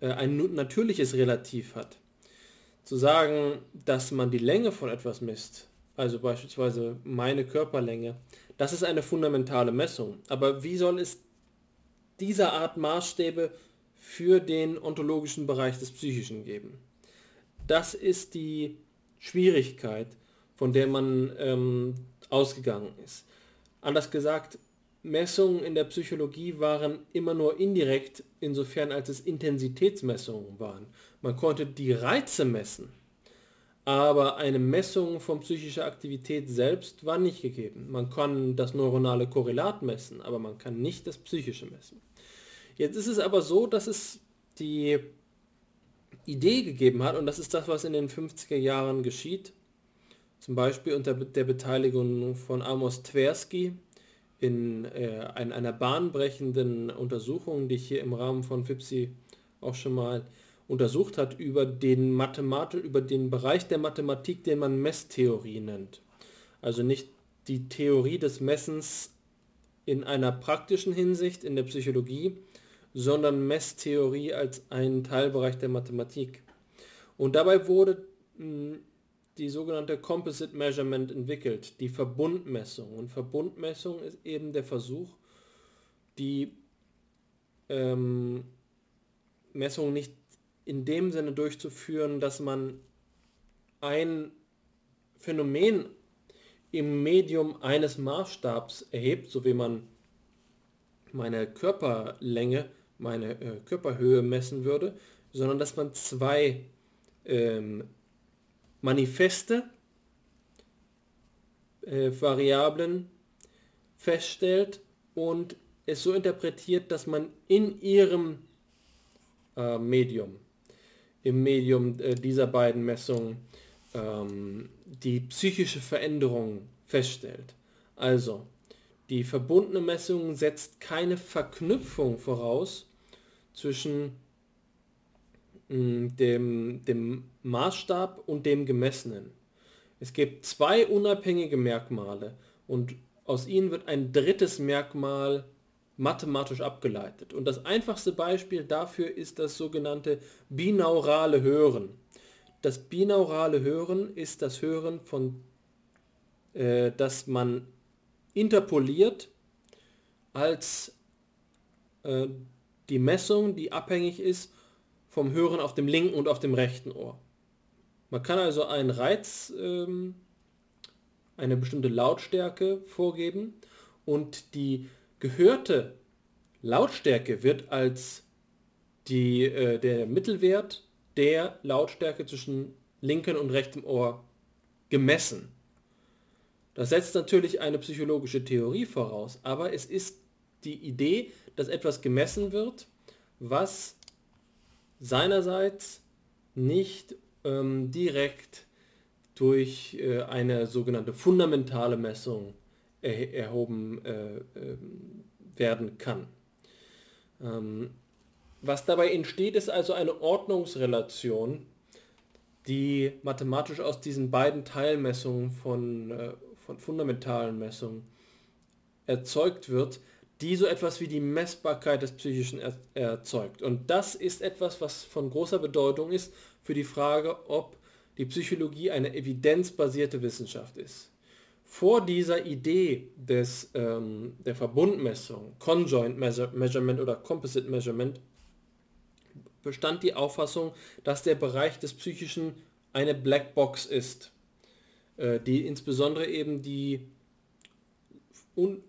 äh, 0.00 0.08
ein 0.08 0.36
natürliches 0.54 1.14
Relativ 1.14 1.74
hat 1.74 1.98
zu 2.84 2.96
sagen, 2.96 3.58
dass 3.72 4.10
man 4.10 4.30
die 4.30 4.38
Länge 4.38 4.72
von 4.72 4.88
etwas 4.88 5.20
misst, 5.20 5.68
also 5.96 6.18
beispielsweise 6.18 6.96
meine 7.04 7.44
Körperlänge, 7.44 8.16
Das 8.62 8.72
ist 8.72 8.84
eine 8.84 9.02
fundamentale 9.02 9.72
Messung. 9.72 10.20
Aber 10.28 10.62
wie 10.62 10.76
soll 10.76 11.00
es 11.00 11.18
dieser 12.20 12.52
Art 12.52 12.76
Maßstäbe 12.76 13.50
für 13.96 14.38
den 14.38 14.78
ontologischen 14.78 15.48
Bereich 15.48 15.80
des 15.80 15.90
Psychischen 15.90 16.44
geben? 16.44 16.78
Das 17.66 17.94
ist 17.94 18.34
die 18.34 18.78
Schwierigkeit, 19.18 20.06
von 20.54 20.72
der 20.72 20.86
man 20.86 21.32
ähm, 21.38 21.94
ausgegangen 22.28 22.94
ist. 23.04 23.24
Anders 23.80 24.12
gesagt, 24.12 24.60
Messungen 25.02 25.64
in 25.64 25.74
der 25.74 25.84
Psychologie 25.84 26.58
waren 26.60 27.00
immer 27.12 27.34
nur 27.34 27.58
indirekt, 27.58 28.22
insofern 28.40 28.92
als 28.92 29.08
es 29.08 29.20
Intensitätsmessungen 29.20 30.60
waren. 30.60 30.86
Man 31.22 31.36
konnte 31.36 31.66
die 31.66 31.92
Reize 31.92 32.44
messen, 32.44 32.88
aber 33.84 34.36
eine 34.36 34.60
Messung 34.60 35.18
von 35.18 35.40
psychischer 35.40 35.86
Aktivität 35.86 36.48
selbst 36.48 37.04
war 37.04 37.18
nicht 37.18 37.42
gegeben. 37.42 37.90
Man 37.90 38.10
kann 38.10 38.54
das 38.54 38.74
neuronale 38.74 39.28
Korrelat 39.28 39.82
messen, 39.82 40.20
aber 40.20 40.38
man 40.38 40.58
kann 40.58 40.80
nicht 40.80 41.06
das 41.08 41.18
psychische 41.18 41.66
messen. 41.66 42.00
Jetzt 42.76 42.96
ist 42.96 43.08
es 43.08 43.18
aber 43.18 43.42
so, 43.42 43.66
dass 43.66 43.88
es 43.88 44.20
die 44.58 44.98
Idee 46.26 46.62
gegeben 46.62 47.02
hat, 47.02 47.16
und 47.16 47.26
das 47.26 47.40
ist 47.40 47.54
das, 47.54 47.66
was 47.66 47.82
in 47.82 47.92
den 47.92 48.08
50er 48.08 48.56
Jahren 48.56 49.02
geschieht, 49.02 49.52
zum 50.38 50.54
Beispiel 50.54 50.94
unter 50.94 51.14
der 51.14 51.44
Beteiligung 51.44 52.36
von 52.36 52.62
Amos 52.62 53.02
Tversky 53.02 53.74
in, 54.42 54.84
äh, 54.86 55.40
in 55.40 55.52
einer 55.52 55.72
bahnbrechenden 55.72 56.90
Untersuchung, 56.90 57.68
die 57.68 57.76
ich 57.76 57.86
hier 57.86 58.00
im 58.00 58.12
Rahmen 58.12 58.42
von 58.42 58.64
FIPSI 58.64 59.12
auch 59.60 59.76
schon 59.76 59.94
mal 59.94 60.26
untersucht 60.66 61.16
hat, 61.16 61.38
über 61.38 61.64
den 61.64 62.12
Mathematik, 62.12 62.82
über 62.82 63.00
den 63.00 63.30
Bereich 63.30 63.68
der 63.68 63.78
Mathematik, 63.78 64.42
den 64.42 64.58
man 64.58 64.82
Messtheorie 64.82 65.60
nennt. 65.60 66.02
Also 66.60 66.82
nicht 66.82 67.08
die 67.46 67.68
Theorie 67.68 68.18
des 68.18 68.40
Messens 68.40 69.14
in 69.86 70.02
einer 70.02 70.32
praktischen 70.32 70.92
Hinsicht 70.92 71.44
in 71.44 71.54
der 71.54 71.62
Psychologie, 71.62 72.36
sondern 72.94 73.46
Messtheorie 73.46 74.34
als 74.34 74.62
ein 74.70 75.04
Teilbereich 75.04 75.56
der 75.56 75.68
Mathematik. 75.68 76.42
Und 77.16 77.36
dabei 77.36 77.68
wurde 77.68 78.04
hm, 78.38 78.80
die 79.38 79.48
sogenannte 79.48 79.98
Composite 79.98 80.56
Measurement 80.56 81.10
entwickelt, 81.10 81.80
die 81.80 81.88
Verbundmessung. 81.88 82.92
Und 82.96 83.08
Verbundmessung 83.10 84.00
ist 84.02 84.18
eben 84.24 84.52
der 84.52 84.64
Versuch, 84.64 85.16
die 86.18 86.52
ähm, 87.68 88.44
Messung 89.52 89.92
nicht 89.92 90.12
in 90.64 90.84
dem 90.84 91.10
Sinne 91.12 91.32
durchzuführen, 91.32 92.20
dass 92.20 92.40
man 92.40 92.78
ein 93.80 94.30
Phänomen 95.16 95.86
im 96.70 97.02
Medium 97.02 97.62
eines 97.62 97.98
Maßstabs 97.98 98.82
erhebt, 98.90 99.30
so 99.30 99.44
wie 99.44 99.54
man 99.54 99.88
meine 101.12 101.46
Körperlänge, 101.46 102.70
meine 102.98 103.40
äh, 103.40 103.60
Körperhöhe 103.64 104.22
messen 104.22 104.64
würde, 104.64 104.96
sondern 105.32 105.58
dass 105.58 105.76
man 105.76 105.92
zwei 105.94 106.64
ähm, 107.24 107.84
Manifeste, 108.82 109.64
äh, 111.82 112.10
Variablen 112.20 113.10
feststellt 113.96 114.80
und 115.14 115.56
es 115.86 116.02
so 116.02 116.12
interpretiert, 116.12 116.90
dass 116.90 117.06
man 117.06 117.28
in 117.48 117.80
ihrem 117.80 118.38
äh, 119.56 119.78
Medium, 119.78 120.36
im 121.22 121.42
Medium 121.42 121.98
äh, 122.00 122.14
dieser 122.14 122.46
beiden 122.46 122.84
Messungen, 122.84 123.38
ähm, 123.94 124.68
die 124.84 125.20
psychische 125.20 125.80
Veränderung 125.80 126.68
feststellt. 126.86 127.54
Also, 127.96 128.46
die 129.08 129.24
verbundene 129.24 129.80
Messung 129.80 130.34
setzt 130.34 130.80
keine 130.80 131.16
Verknüpfung 131.16 132.18
voraus 132.18 132.88
zwischen 133.52 134.16
dem, 135.72 136.84
dem 136.84 137.24
Maßstab 137.42 138.22
und 138.26 138.44
dem 138.44 138.66
Gemessenen. 138.66 139.30
Es 140.00 140.12
gibt 140.12 140.44
zwei 140.44 140.86
unabhängige 140.86 141.56
Merkmale 141.56 142.36
und 142.66 142.94
aus 143.24 143.46
ihnen 143.46 143.70
wird 143.70 143.88
ein 143.88 144.12
drittes 144.12 144.58
Merkmal 144.58 145.44
mathematisch 145.96 146.60
abgeleitet. 146.60 147.32
Und 147.32 147.44
das 147.44 147.64
einfachste 147.64 148.12
Beispiel 148.12 148.64
dafür 148.64 149.16
ist 149.16 149.38
das 149.38 149.56
sogenannte 149.56 150.18
binaurale 150.48 151.40
Hören. 151.40 151.90
Das 152.60 152.78
binaurale 152.78 153.60
Hören 153.60 154.14
ist 154.14 154.42
das 154.42 154.60
Hören 154.60 155.00
von, 155.00 155.42
äh, 156.52 156.92
das 156.96 157.26
man 157.26 157.66
interpoliert 158.34 159.28
als 160.32 160.96
äh, 162.02 162.26
die 162.88 162.98
Messung, 162.98 163.54
die 163.56 163.72
abhängig 163.72 164.20
ist 164.20 164.52
vom 165.12 165.32
Hören 165.32 165.60
auf 165.60 165.74
dem 165.74 165.86
linken 165.86 166.14
und 166.14 166.26
auf 166.26 166.40
dem 166.40 166.54
rechten 166.54 166.90
Ohr. 166.90 167.18
Man 168.08 168.22
kann 168.22 168.38
also 168.38 168.64
einen 168.64 168.88
Reiz, 168.88 169.52
ähm, 169.60 170.14
eine 171.36 171.58
bestimmte 171.58 171.88
Lautstärke 171.88 172.80
vorgeben 172.86 173.52
und 174.06 174.54
die 174.54 174.88
gehörte 175.20 175.98
Lautstärke 176.62 177.42
wird 177.42 177.70
als 177.70 178.22
die, 179.06 179.44
äh, 179.44 179.78
der 179.78 180.06
Mittelwert 180.06 180.88
der 181.18 181.58
Lautstärke 181.62 182.24
zwischen 182.24 182.74
linken 183.02 183.36
und 183.36 183.50
rechtem 183.50 183.84
Ohr 183.84 184.24
gemessen. 184.88 185.48
Das 186.72 186.88
setzt 186.88 187.14
natürlich 187.14 187.60
eine 187.60 187.78
psychologische 187.78 188.44
Theorie 188.44 188.86
voraus, 188.86 189.40
aber 189.42 189.74
es 189.74 189.84
ist 189.84 190.22
die 190.64 190.76
Idee, 190.76 191.32
dass 191.54 191.68
etwas 191.68 192.00
gemessen 192.00 192.50
wird, 192.52 192.86
was 193.40 193.98
seinerseits 195.02 196.00
nicht 196.54 197.16
ähm, 197.44 197.90
direkt 197.90 198.66
durch 199.34 199.94
äh, 200.00 200.22
eine 200.22 200.66
sogenannte 200.66 201.12
fundamentale 201.12 201.96
Messung 201.96 202.54
er 203.02 203.34
erhoben 203.34 204.00
äh, 204.04 204.36
äh, 204.36 204.78
werden 205.56 205.98
kann. 205.98 206.28
Ähm, 207.42 207.90
was 208.60 208.84
dabei 208.86 209.10
entsteht, 209.10 209.56
ist 209.56 209.68
also 209.68 209.92
eine 209.92 210.20
Ordnungsrelation, 210.22 211.66
die 212.68 213.14
mathematisch 213.24 213.80
aus 213.80 214.00
diesen 214.00 214.30
beiden 214.30 214.64
Teilmessungen 214.64 215.50
von, 215.50 216.12
äh, 216.12 216.32
von 216.64 216.78
fundamentalen 216.78 217.58
Messungen 217.58 218.06
erzeugt 219.06 219.68
wird, 219.68 219.98
die 220.42 220.56
so 220.56 220.66
etwas 220.66 221.00
wie 221.00 221.06
die 221.06 221.20
Messbarkeit 221.20 222.02
des 222.02 222.12
Psychischen 222.12 222.58
er 222.58 222.76
erzeugt. 222.94 223.62
Und 223.62 223.88
das 223.88 224.16
ist 224.16 224.42
etwas, 224.42 224.80
was 224.80 225.04
von 225.04 225.30
großer 225.30 225.60
Bedeutung 225.60 226.10
ist 226.10 226.34
für 226.64 226.74
die 226.74 226.84
Frage, 226.84 227.48
ob 227.48 227.76
die 228.18 228.26
Psychologie 228.26 228.90
eine 228.90 229.14
evidenzbasierte 229.14 230.20
Wissenschaft 230.20 230.76
ist. 230.76 231.10
Vor 231.64 232.04
dieser 232.04 232.44
Idee 232.44 233.08
des, 233.16 233.70
ähm, 233.74 234.34
der 234.44 234.54
Verbundmessung, 234.54 235.54
Conjoint 235.58 236.18
Measurement 236.18 237.00
oder 237.00 237.14
Composite 237.14 237.70
Measurement, 237.70 238.20
bestand 239.62 240.02
die 240.02 240.14
Auffassung, 240.14 240.74
dass 241.04 241.22
der 241.22 241.36
Bereich 241.36 241.78
des 241.78 241.94
Psychischen 241.94 242.54
eine 242.92 243.14
Blackbox 243.14 243.86
ist, 243.86 244.32
äh, 245.16 245.38
die 245.40 245.66
insbesondere 245.66 246.26
eben 246.26 246.62
die 246.62 247.11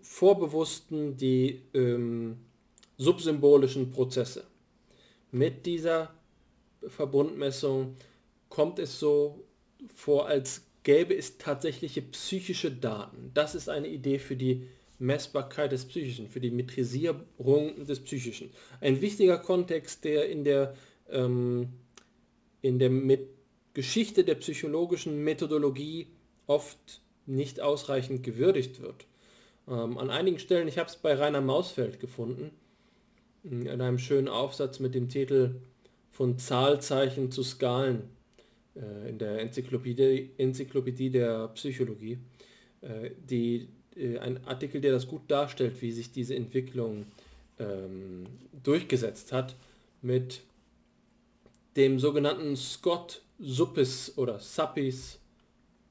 vorbewussten, 0.02 1.16
die 1.16 1.62
ähm, 1.74 2.36
subsymbolischen 2.96 3.90
Prozesse. 3.90 4.44
Mit 5.30 5.66
dieser 5.66 6.14
Verbundmessung 6.86 7.96
kommt 8.48 8.78
es 8.78 8.98
so 8.98 9.44
vor, 9.94 10.26
als 10.26 10.62
gäbe 10.82 11.16
es 11.16 11.38
tatsächliche 11.38 12.02
psychische 12.02 12.70
Daten. 12.70 13.30
Das 13.34 13.54
ist 13.54 13.68
eine 13.68 13.88
Idee 13.88 14.18
für 14.18 14.36
die 14.36 14.68
Messbarkeit 14.98 15.72
des 15.72 15.86
Psychischen, 15.86 16.28
für 16.28 16.40
die 16.40 16.50
Metrisierung 16.50 17.84
des 17.86 18.00
Psychischen. 18.00 18.50
Ein 18.80 19.00
wichtiger 19.00 19.38
Kontext, 19.38 20.04
der 20.04 20.28
in 20.28 20.44
der, 20.44 20.76
ähm, 21.10 21.70
in 22.62 22.78
der 22.78 22.90
Met 22.90 23.28
Geschichte 23.72 24.22
der 24.22 24.36
psychologischen 24.36 25.24
Methodologie 25.24 26.06
oft 26.46 27.00
nicht 27.26 27.60
ausreichend 27.60 28.22
gewürdigt 28.22 28.80
wird. 28.80 29.06
Ähm, 29.68 29.98
an 29.98 30.10
einigen 30.10 30.38
Stellen, 30.38 30.68
ich 30.68 30.78
habe 30.78 30.88
es 30.88 30.96
bei 30.96 31.14
Rainer 31.14 31.40
Mausfeld 31.40 32.00
gefunden, 32.00 32.50
in 33.42 33.68
einem 33.68 33.98
schönen 33.98 34.28
Aufsatz 34.28 34.80
mit 34.80 34.94
dem 34.94 35.08
Titel 35.08 35.56
von 36.10 36.38
Zahlzeichen 36.38 37.30
zu 37.30 37.42
Skalen 37.42 38.04
äh, 38.74 39.08
in 39.08 39.18
der 39.18 39.40
Enzyklopädie, 39.40 40.30
Enzyklopädie 40.38 41.10
der 41.10 41.48
Psychologie, 41.48 42.18
äh, 42.80 43.10
die, 43.28 43.68
äh, 43.96 44.18
ein 44.18 44.44
Artikel, 44.46 44.80
der 44.80 44.92
das 44.92 45.08
gut 45.08 45.22
darstellt, 45.28 45.80
wie 45.82 45.92
sich 45.92 46.12
diese 46.12 46.34
Entwicklung 46.34 47.06
ähm, 47.58 48.26
durchgesetzt 48.62 49.32
hat 49.32 49.56
mit 50.02 50.42
dem 51.76 51.98
sogenannten 51.98 52.56
Scott-Suppis 52.56 54.16
oder 54.16 54.38
Suppis 54.38 55.18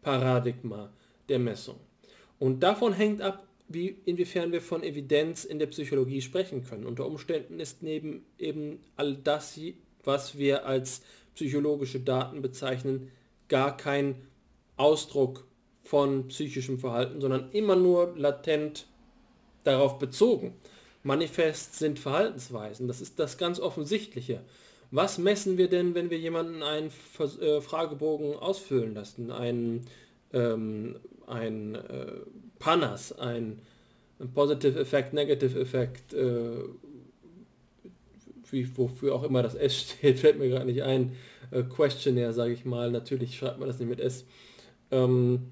Paradigma 0.01 0.91
der 1.29 1.39
Messung. 1.39 1.79
Und 2.39 2.61
davon 2.61 2.93
hängt 2.93 3.21
ab, 3.21 3.47
wie, 3.73 3.97
inwiefern 4.05 4.51
wir 4.51 4.61
von 4.61 4.83
Evidenz 4.83 5.45
in 5.45 5.59
der 5.59 5.67
Psychologie 5.67 6.21
sprechen 6.21 6.63
können. 6.63 6.85
Unter 6.85 7.05
Umständen 7.05 7.59
ist 7.59 7.83
neben 7.83 8.25
eben 8.37 8.79
all 8.95 9.15
das, 9.15 9.59
was 10.03 10.37
wir 10.37 10.65
als 10.65 11.01
psychologische 11.35 11.99
Daten 11.99 12.41
bezeichnen, 12.41 13.11
gar 13.47 13.75
kein 13.77 14.15
Ausdruck 14.77 15.45
von 15.83 16.27
psychischem 16.27 16.79
Verhalten, 16.79 17.21
sondern 17.21 17.51
immer 17.51 17.75
nur 17.75 18.13
latent 18.15 18.87
darauf 19.63 19.99
bezogen. 19.99 20.53
Manifest 21.03 21.77
sind 21.77 21.99
Verhaltensweisen, 21.99 22.87
das 22.87 23.01
ist 23.01 23.19
das 23.19 23.37
ganz 23.37 23.59
Offensichtliche. 23.59 24.41
Was 24.91 25.17
messen 25.17 25.57
wir 25.57 25.69
denn, 25.69 25.95
wenn 25.95 26.09
wir 26.09 26.19
jemanden 26.19 26.61
einen 26.61 26.91
äh, 27.41 27.61
Fragebogen 27.61 28.35
ausfüllen 28.35 28.93
lassen, 28.93 29.31
einen, 29.31 29.87
ähm, 30.31 30.97
ein 31.27 31.75
äh, 31.75 32.11
PANAS, 32.59 33.17
ein, 33.17 33.59
ein 34.19 34.31
Positive 34.33 34.79
Effect, 34.79 35.13
Negative 35.13 35.59
Effect, 35.59 36.13
äh, 36.13 36.51
wie, 38.49 38.77
wofür 38.77 39.15
auch 39.15 39.23
immer 39.23 39.43
das 39.43 39.55
S 39.55 39.75
steht, 39.99 40.19
fällt 40.19 40.39
mir 40.39 40.49
gerade 40.49 40.65
nicht 40.65 40.83
ein, 40.83 41.13
äh, 41.51 41.63
Questionnaire, 41.63 42.33
sage 42.33 42.53
ich 42.53 42.65
mal, 42.65 42.91
natürlich 42.91 43.37
schreibt 43.37 43.59
man 43.59 43.67
das 43.67 43.79
nicht 43.79 43.89
mit 43.89 43.99
S. 43.99 44.25
Ähm, 44.91 45.51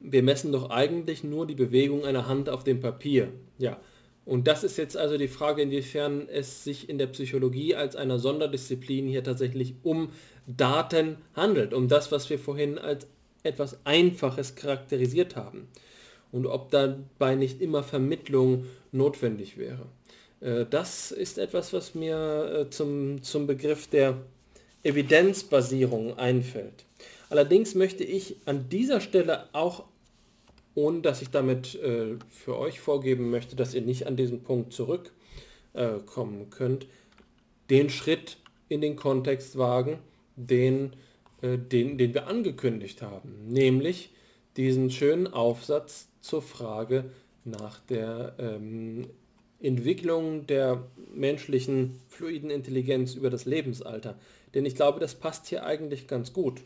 wir 0.00 0.22
messen 0.22 0.52
doch 0.52 0.70
eigentlich 0.70 1.24
nur 1.24 1.46
die 1.46 1.54
Bewegung 1.54 2.04
einer 2.04 2.28
Hand 2.28 2.48
auf 2.48 2.64
dem 2.64 2.80
Papier. 2.80 3.28
Ja, 3.58 3.80
und 4.24 4.46
das 4.46 4.64
ist 4.64 4.76
jetzt 4.76 4.96
also 4.96 5.18
die 5.18 5.28
Frage, 5.28 5.62
inwiefern 5.62 6.28
es 6.28 6.64
sich 6.64 6.88
in 6.88 6.98
der 6.98 7.06
Psychologie 7.08 7.74
als 7.74 7.96
einer 7.96 8.18
Sonderdisziplin 8.18 9.06
hier 9.06 9.22
tatsächlich 9.22 9.74
um 9.82 10.10
Daten 10.46 11.16
handelt, 11.34 11.74
um 11.74 11.88
das, 11.88 12.10
was 12.12 12.28
wir 12.30 12.38
vorhin 12.38 12.78
als 12.78 13.06
etwas 13.44 13.78
Einfaches 13.84 14.56
charakterisiert 14.56 15.36
haben. 15.36 15.68
Und 16.32 16.46
ob 16.46 16.70
dabei 16.70 17.36
nicht 17.36 17.60
immer 17.60 17.84
Vermittlung 17.84 18.66
notwendig 18.90 19.56
wäre. 19.56 19.86
Äh, 20.40 20.66
das 20.68 21.12
ist 21.12 21.38
etwas, 21.38 21.72
was 21.72 21.94
mir 21.94 22.66
äh, 22.66 22.70
zum, 22.70 23.22
zum 23.22 23.46
Begriff 23.46 23.86
der 23.86 24.16
Evidenzbasierung 24.82 26.18
einfällt. 26.18 26.84
Allerdings 27.30 27.76
möchte 27.76 28.02
ich 28.02 28.36
an 28.44 28.68
dieser 28.68 29.00
Stelle 29.00 29.44
auch 29.52 29.84
ohne 30.74 31.00
dass 31.00 31.22
ich 31.22 31.30
damit 31.30 31.74
äh, 31.76 32.16
für 32.28 32.58
euch 32.58 32.80
vorgeben 32.80 33.30
möchte, 33.30 33.56
dass 33.56 33.74
ihr 33.74 33.82
nicht 33.82 34.06
an 34.06 34.16
diesen 34.16 34.42
Punkt 34.42 34.72
zurückkommen 34.72 36.50
könnt, 36.50 36.86
den 37.70 37.90
Schritt 37.90 38.36
in 38.68 38.80
den 38.80 38.96
Kontext 38.96 39.56
wagen, 39.56 39.98
den, 40.36 40.94
äh, 41.44 41.58
den, 41.58 41.98
den 41.98 42.14
wir 42.14 42.26
angekündigt 42.26 43.02
haben, 43.02 43.46
nämlich 43.48 44.10
diesen 44.56 44.90
schönen 44.90 45.26
Aufsatz 45.26 46.08
zur 46.20 46.40
Frage 46.40 47.10
nach 47.44 47.80
der 47.80 48.34
ähm, 48.38 49.08
Entwicklung 49.60 50.46
der 50.46 50.86
menschlichen 51.14 52.00
fluiden 52.08 52.48
Intelligenz 52.48 53.14
über 53.14 53.28
das 53.28 53.44
Lebensalter. 53.44 54.18
Denn 54.54 54.64
ich 54.64 54.74
glaube, 54.74 55.00
das 55.00 55.16
passt 55.16 55.46
hier 55.46 55.66
eigentlich 55.66 56.06
ganz 56.06 56.32
gut. 56.32 56.62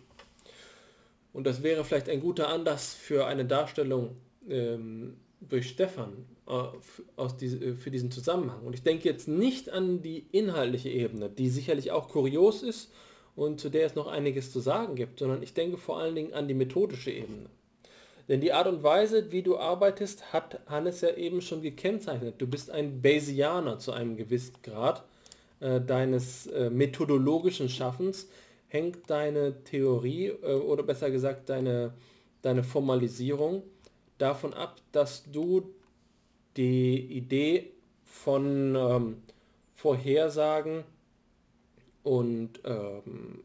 Und 1.33 1.47
das 1.47 1.63
wäre 1.65 1.85
vielleicht 1.85 2.09
ein 2.09 2.21
guter 2.21 2.49
Anlass 2.49 2.95
für 2.95 3.27
eine 3.27 3.45
Darstellung 3.45 4.17
ähm, 4.49 5.17
durch 5.41 5.71
Stefan 5.71 6.13
äh, 6.47 7.25
diese, 7.41 7.65
äh, 7.65 7.75
für 7.75 7.91
diesen 7.91 8.13
Zusammenhang. 8.13 8.63
Und 8.65 8.75
ich 8.75 8.83
denke 8.83 9.09
jetzt 9.09 9.27
nicht 9.27 9.71
an 9.71 10.03
die 10.03 10.27
inhaltliche 10.31 10.91
Ebene, 10.91 11.29
die 11.29 11.49
sicherlich 11.49 11.91
auch 11.91 12.09
kurios 12.09 12.63
ist 12.63 12.93
und 13.39 13.60
zu 13.60 13.69
der 13.69 13.86
es 13.86 13.94
noch 13.94 14.09
einiges 14.09 14.52
zu 14.52 14.59
sagen 14.59 14.97
gibt, 14.97 15.20
sondern 15.20 15.43
ich 15.43 15.55
denke 15.55 15.77
vor 15.77 15.98
allen 15.98 16.16
Dingen 16.16 16.35
an 16.35 16.48
die 16.48 16.55
methodische 16.55 17.12
Ebene. 17.12 17.47
Denn 18.28 18.40
die 18.40 18.52
Art 18.52 18.66
und 18.66 18.82
Weise, 18.82 19.31
wie 19.31 19.43
du 19.43 19.56
arbeitest, 19.56 20.32
hat 20.32 20.60
Hannes 20.66 21.01
ja 21.01 21.10
eben 21.15 21.40
schon 21.40 21.62
gekennzeichnet. 21.62 22.35
Du 22.39 22.47
bist 22.47 22.70
ein 22.70 23.01
Bayesianer 23.01 23.78
zu 23.78 23.93
einem 23.93 24.16
gewissen 24.16 24.56
Grad 24.62 25.05
äh, 25.60 25.81
deines 25.81 26.48
äh, 26.48 26.69
methodologischen 26.69 27.69
Schaffens, 27.69 28.28
hängt 28.66 29.09
deine 29.09 29.62
Theorie 29.65 30.27
äh, 30.27 30.55
oder 30.55 30.82
besser 30.82 31.10
gesagt 31.10 31.48
deine, 31.48 31.94
deine 32.43 32.65
Formalisierung 32.65 33.62
davon 34.19 34.52
ab, 34.52 34.77
dass 34.90 35.31
du 35.31 35.62
die 36.56 36.98
Idee 36.98 37.70
von 38.05 38.74
ähm, 38.74 39.23
Vorhersagen 39.77 40.82
und, 42.09 42.60
ähm, 42.64 43.40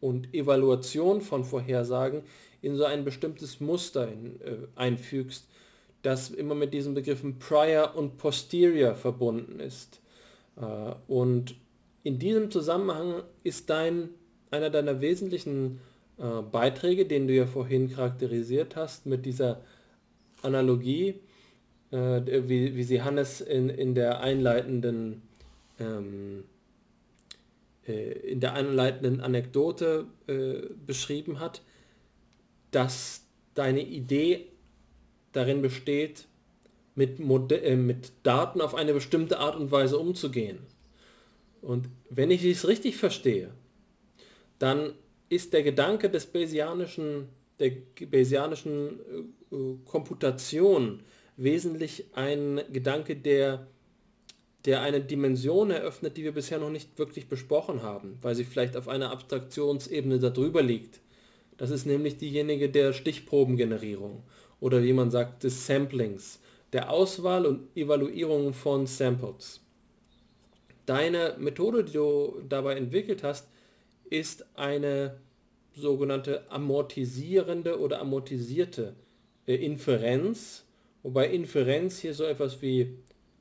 und 0.00 0.34
Evaluation 0.34 1.22
von 1.22 1.44
Vorhersagen 1.44 2.22
in 2.60 2.76
so 2.76 2.84
ein 2.84 3.04
bestimmtes 3.06 3.58
Muster 3.58 4.06
in, 4.06 4.38
äh, 4.42 4.56
einfügst, 4.76 5.48
das 6.02 6.28
immer 6.28 6.54
mit 6.54 6.74
diesen 6.74 6.92
Begriffen 6.92 7.38
prior 7.38 7.96
und 7.96 8.18
posterior 8.18 8.94
verbunden 8.94 9.60
ist. 9.60 10.02
Äh, 10.60 10.92
und 11.08 11.54
in 12.02 12.18
diesem 12.18 12.50
Zusammenhang 12.50 13.22
ist 13.44 13.70
dein 13.70 14.10
einer 14.50 14.68
deiner 14.68 15.00
wesentlichen 15.00 15.80
äh, 16.18 16.42
Beiträge, 16.42 17.06
den 17.06 17.28
du 17.28 17.34
ja 17.34 17.46
vorhin 17.46 17.90
charakterisiert 17.90 18.76
hast, 18.76 19.06
mit 19.06 19.24
dieser 19.24 19.62
Analogie, 20.42 21.14
äh, 21.92 22.20
wie, 22.48 22.76
wie 22.76 22.82
sie 22.82 23.00
Hannes 23.00 23.40
in, 23.40 23.70
in 23.70 23.94
der 23.94 24.20
einleitenden 24.20 25.22
ähm, 25.78 26.40
äh, 26.40 26.49
in 27.90 28.40
der 28.40 28.54
einleitenden 28.54 29.20
Anekdote 29.20 30.06
äh, 30.26 30.62
beschrieben 30.86 31.40
hat, 31.40 31.62
dass 32.70 33.26
deine 33.54 33.82
Idee 33.82 34.46
darin 35.32 35.62
besteht, 35.62 36.26
mit, 36.94 37.18
äh, 37.52 37.76
mit 37.76 38.12
Daten 38.22 38.60
auf 38.60 38.74
eine 38.74 38.92
bestimmte 38.92 39.38
Art 39.38 39.56
und 39.56 39.70
Weise 39.70 39.98
umzugehen. 39.98 40.58
Und 41.62 41.88
wenn 42.08 42.30
ich 42.30 42.44
es 42.44 42.66
richtig 42.66 42.96
verstehe, 42.96 43.50
dann 44.58 44.92
ist 45.28 45.52
der 45.52 45.62
Gedanke 45.62 46.10
des 46.10 46.26
Bayesianischen, 46.26 47.28
der 47.58 47.72
Bayesianischen 48.10 49.00
äh, 49.50 49.54
äh, 49.54 49.76
Komputation 49.84 51.00
wesentlich 51.36 52.06
ein 52.14 52.60
Gedanke, 52.72 53.16
der, 53.16 53.66
der 54.64 54.82
eine 54.82 55.00
Dimension 55.00 55.70
eröffnet, 55.70 56.16
die 56.16 56.24
wir 56.24 56.32
bisher 56.32 56.58
noch 56.58 56.70
nicht 56.70 56.98
wirklich 56.98 57.28
besprochen 57.28 57.82
haben, 57.82 58.18
weil 58.22 58.34
sie 58.34 58.44
vielleicht 58.44 58.76
auf 58.76 58.88
einer 58.88 59.10
Abstraktionsebene 59.10 60.18
darüber 60.18 60.62
liegt. 60.62 61.00
Das 61.56 61.70
ist 61.70 61.86
nämlich 61.86 62.18
diejenige 62.18 62.68
der 62.68 62.92
Stichprobengenerierung 62.92 64.22
oder 64.60 64.82
wie 64.82 64.92
man 64.92 65.10
sagt, 65.10 65.44
des 65.44 65.66
Samplings, 65.66 66.40
der 66.72 66.90
Auswahl 66.90 67.46
und 67.46 67.74
Evaluierung 67.76 68.52
von 68.52 68.86
Samples. 68.86 69.60
Deine 70.86 71.36
Methode, 71.38 71.84
die 71.84 71.92
du 71.92 72.42
dabei 72.48 72.76
entwickelt 72.76 73.22
hast, 73.22 73.48
ist 74.08 74.44
eine 74.56 75.16
sogenannte 75.74 76.50
amortisierende 76.50 77.78
oder 77.78 78.00
amortisierte 78.00 78.94
äh, 79.46 79.54
Inferenz, 79.54 80.64
wobei 81.02 81.28
Inferenz 81.28 81.98
hier 81.98 82.12
so 82.12 82.24
etwas 82.24 82.60
wie 82.60 82.98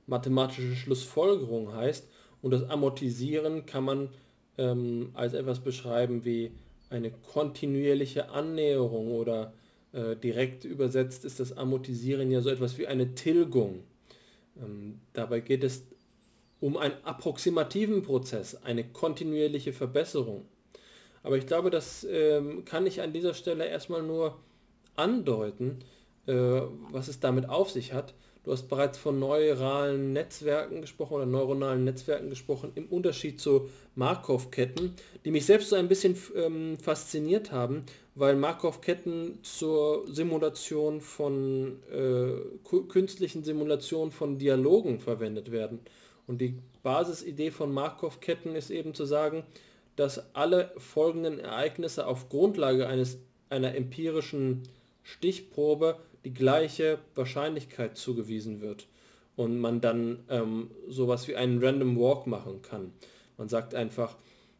mathematische 0.10 0.76
Schlussfolgerung 0.76 1.73
heißt 1.73 2.07
und 2.41 2.52
das 2.52 2.69
Amortisieren 2.69 3.65
kann 3.65 3.84
man 3.84 4.10
ähm, 4.57 5.11
als 5.14 5.34
etwas 5.34 5.60
beschreiben 5.60 6.26
wie 6.26 6.52
eine 6.90 7.11
kontinuierliche 7.11 8.30
Annäherung 8.30 9.11
oder 9.11 9.53
äh, 9.94 10.15
direkt 10.15 10.65
übersetzt 10.65 11.26
ist 11.26 11.40
das 11.40 11.57
Amortisieren 11.57 12.31
ja 12.31 12.41
so 12.41 12.49
etwas 12.49 12.77
wie 12.77 12.88
eine 12.88 13.15
Tilgung. 13.15 13.84
Ähm, 14.61 14.99
dabei 15.14 15.40
geht 15.40 15.64
es 15.64 15.84
um 16.60 16.77
einen 16.77 16.95
approximativen 17.03 18.03
Prozess, 18.03 18.56
eine 18.64 18.84
kontinuierliche 18.84 19.73
Verbesserung. 19.73 20.45
Aber 21.23 21.38
ich 21.38 21.48
glaube, 21.48 21.69
das 21.69 22.06
ähm, 22.10 22.65
kann 22.65 22.86
ich 22.86 23.02
an 23.02 23.14
dieser 23.14 23.34
Stelle 23.34 23.65
erstmal 23.65 24.03
nur 24.03 24.38
andeuten, 24.95 25.80
äh, 26.27 26.34
was 26.91 27.07
es 27.07 27.19
damit 27.19 27.48
auf 27.49 27.72
sich 27.72 27.94
hat. 27.94 28.14
Du 28.43 28.53
hast 28.53 28.69
bereits 28.69 28.97
von 28.97 29.19
neuralen 29.19 30.13
Netzwerken 30.13 30.81
gesprochen 30.81 31.15
oder 31.15 31.25
neuronalen 31.25 31.83
Netzwerken 31.83 32.29
gesprochen 32.29 32.71
im 32.75 32.85
Unterschied 32.85 33.39
zu 33.41 33.69
Markov-Ketten, 33.95 34.95
die 35.25 35.31
mich 35.31 35.45
selbst 35.45 35.69
so 35.69 35.75
ein 35.75 35.89
bisschen 35.89 36.17
ähm, 36.35 36.77
fasziniert 36.77 37.51
haben, 37.51 37.83
weil 38.15 38.37
Markov-Ketten 38.37 39.39
zur 39.43 40.05
Simulation 40.07 41.01
von 41.01 41.79
äh, 41.91 42.31
künstlichen 42.87 43.43
Simulationen 43.43 44.11
von 44.11 44.37
Dialogen 44.37 44.99
verwendet 44.99 45.51
werden. 45.51 45.79
Und 46.25 46.39
die 46.39 46.55
Basisidee 46.81 47.51
von 47.51 47.73
Markov-Ketten 47.73 48.55
ist 48.55 48.69
eben 48.69 48.93
zu 48.93 49.03
sagen, 49.03 49.43
dass 49.97 50.33
alle 50.33 50.71
folgenden 50.77 51.39
Ereignisse 51.39 52.07
auf 52.07 52.29
Grundlage 52.29 52.87
eines, 52.87 53.19
einer 53.49 53.75
empirischen 53.75 54.63
Stichprobe 55.03 55.99
die 56.25 56.33
gleiche 56.33 56.99
Wahrscheinlichkeit 57.15 57.97
zugewiesen 57.97 58.61
wird 58.61 58.87
und 59.35 59.59
man 59.59 59.81
dann 59.81 60.19
ähm, 60.29 60.71
sowas 60.87 61.27
wie 61.27 61.35
einen 61.35 61.63
Random 61.63 61.97
Walk 61.97 62.27
machen 62.27 62.61
kann. 62.61 62.91
Man 63.37 63.47
sagt 63.47 63.73
einfach, 63.73 64.17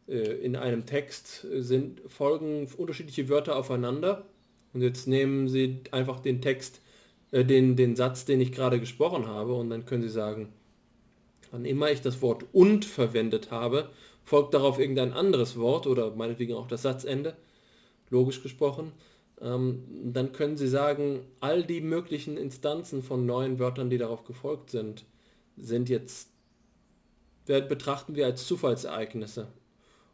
äh, 0.08 0.14
in 0.14 0.56
einem 0.56 0.86
Text 0.86 1.46
sind 1.52 2.00
folgen 2.06 2.66
unterschiedliche 2.76 3.28
Wörter 3.28 3.56
aufeinander 3.56 4.26
und 4.72 4.82
jetzt 4.82 5.06
nehmen 5.06 5.48
Sie 5.48 5.80
einfach 5.90 6.20
den 6.20 6.40
Text 6.40 6.80
äh, 7.30 7.44
den, 7.44 7.76
den 7.76 7.96
Satz, 7.96 8.24
den 8.24 8.40
ich 8.40 8.52
gerade 8.52 8.80
gesprochen 8.80 9.26
habe 9.26 9.54
und 9.54 9.70
dann 9.70 9.86
können 9.86 10.02
Sie 10.02 10.08
sagen, 10.08 10.48
wann 11.50 11.64
immer 11.64 11.90
ich 11.90 12.00
das 12.00 12.22
Wort 12.22 12.44
und 12.52 12.84
verwendet 12.84 13.50
habe, 13.50 13.90
folgt 14.24 14.54
darauf 14.54 14.78
irgendein 14.78 15.12
anderes 15.12 15.58
Wort 15.58 15.86
oder 15.86 16.14
meinetwegen 16.14 16.54
auch 16.54 16.68
das 16.68 16.82
Satzende, 16.82 17.36
logisch 18.10 18.42
gesprochen, 18.42 18.92
ähm, 19.40 19.84
dann 20.12 20.32
können 20.32 20.56
Sie 20.56 20.68
sagen, 20.68 21.20
all 21.40 21.64
die 21.64 21.80
möglichen 21.80 22.36
Instanzen 22.36 23.02
von 23.02 23.26
neuen 23.26 23.58
Wörtern, 23.58 23.90
die 23.90 23.98
darauf 23.98 24.24
gefolgt 24.24 24.70
sind, 24.70 25.04
sind 25.56 25.88
jetzt, 25.88 26.28
betrachten 27.46 28.14
wir 28.14 28.26
als 28.26 28.46
Zufallsereignisse. 28.46 29.48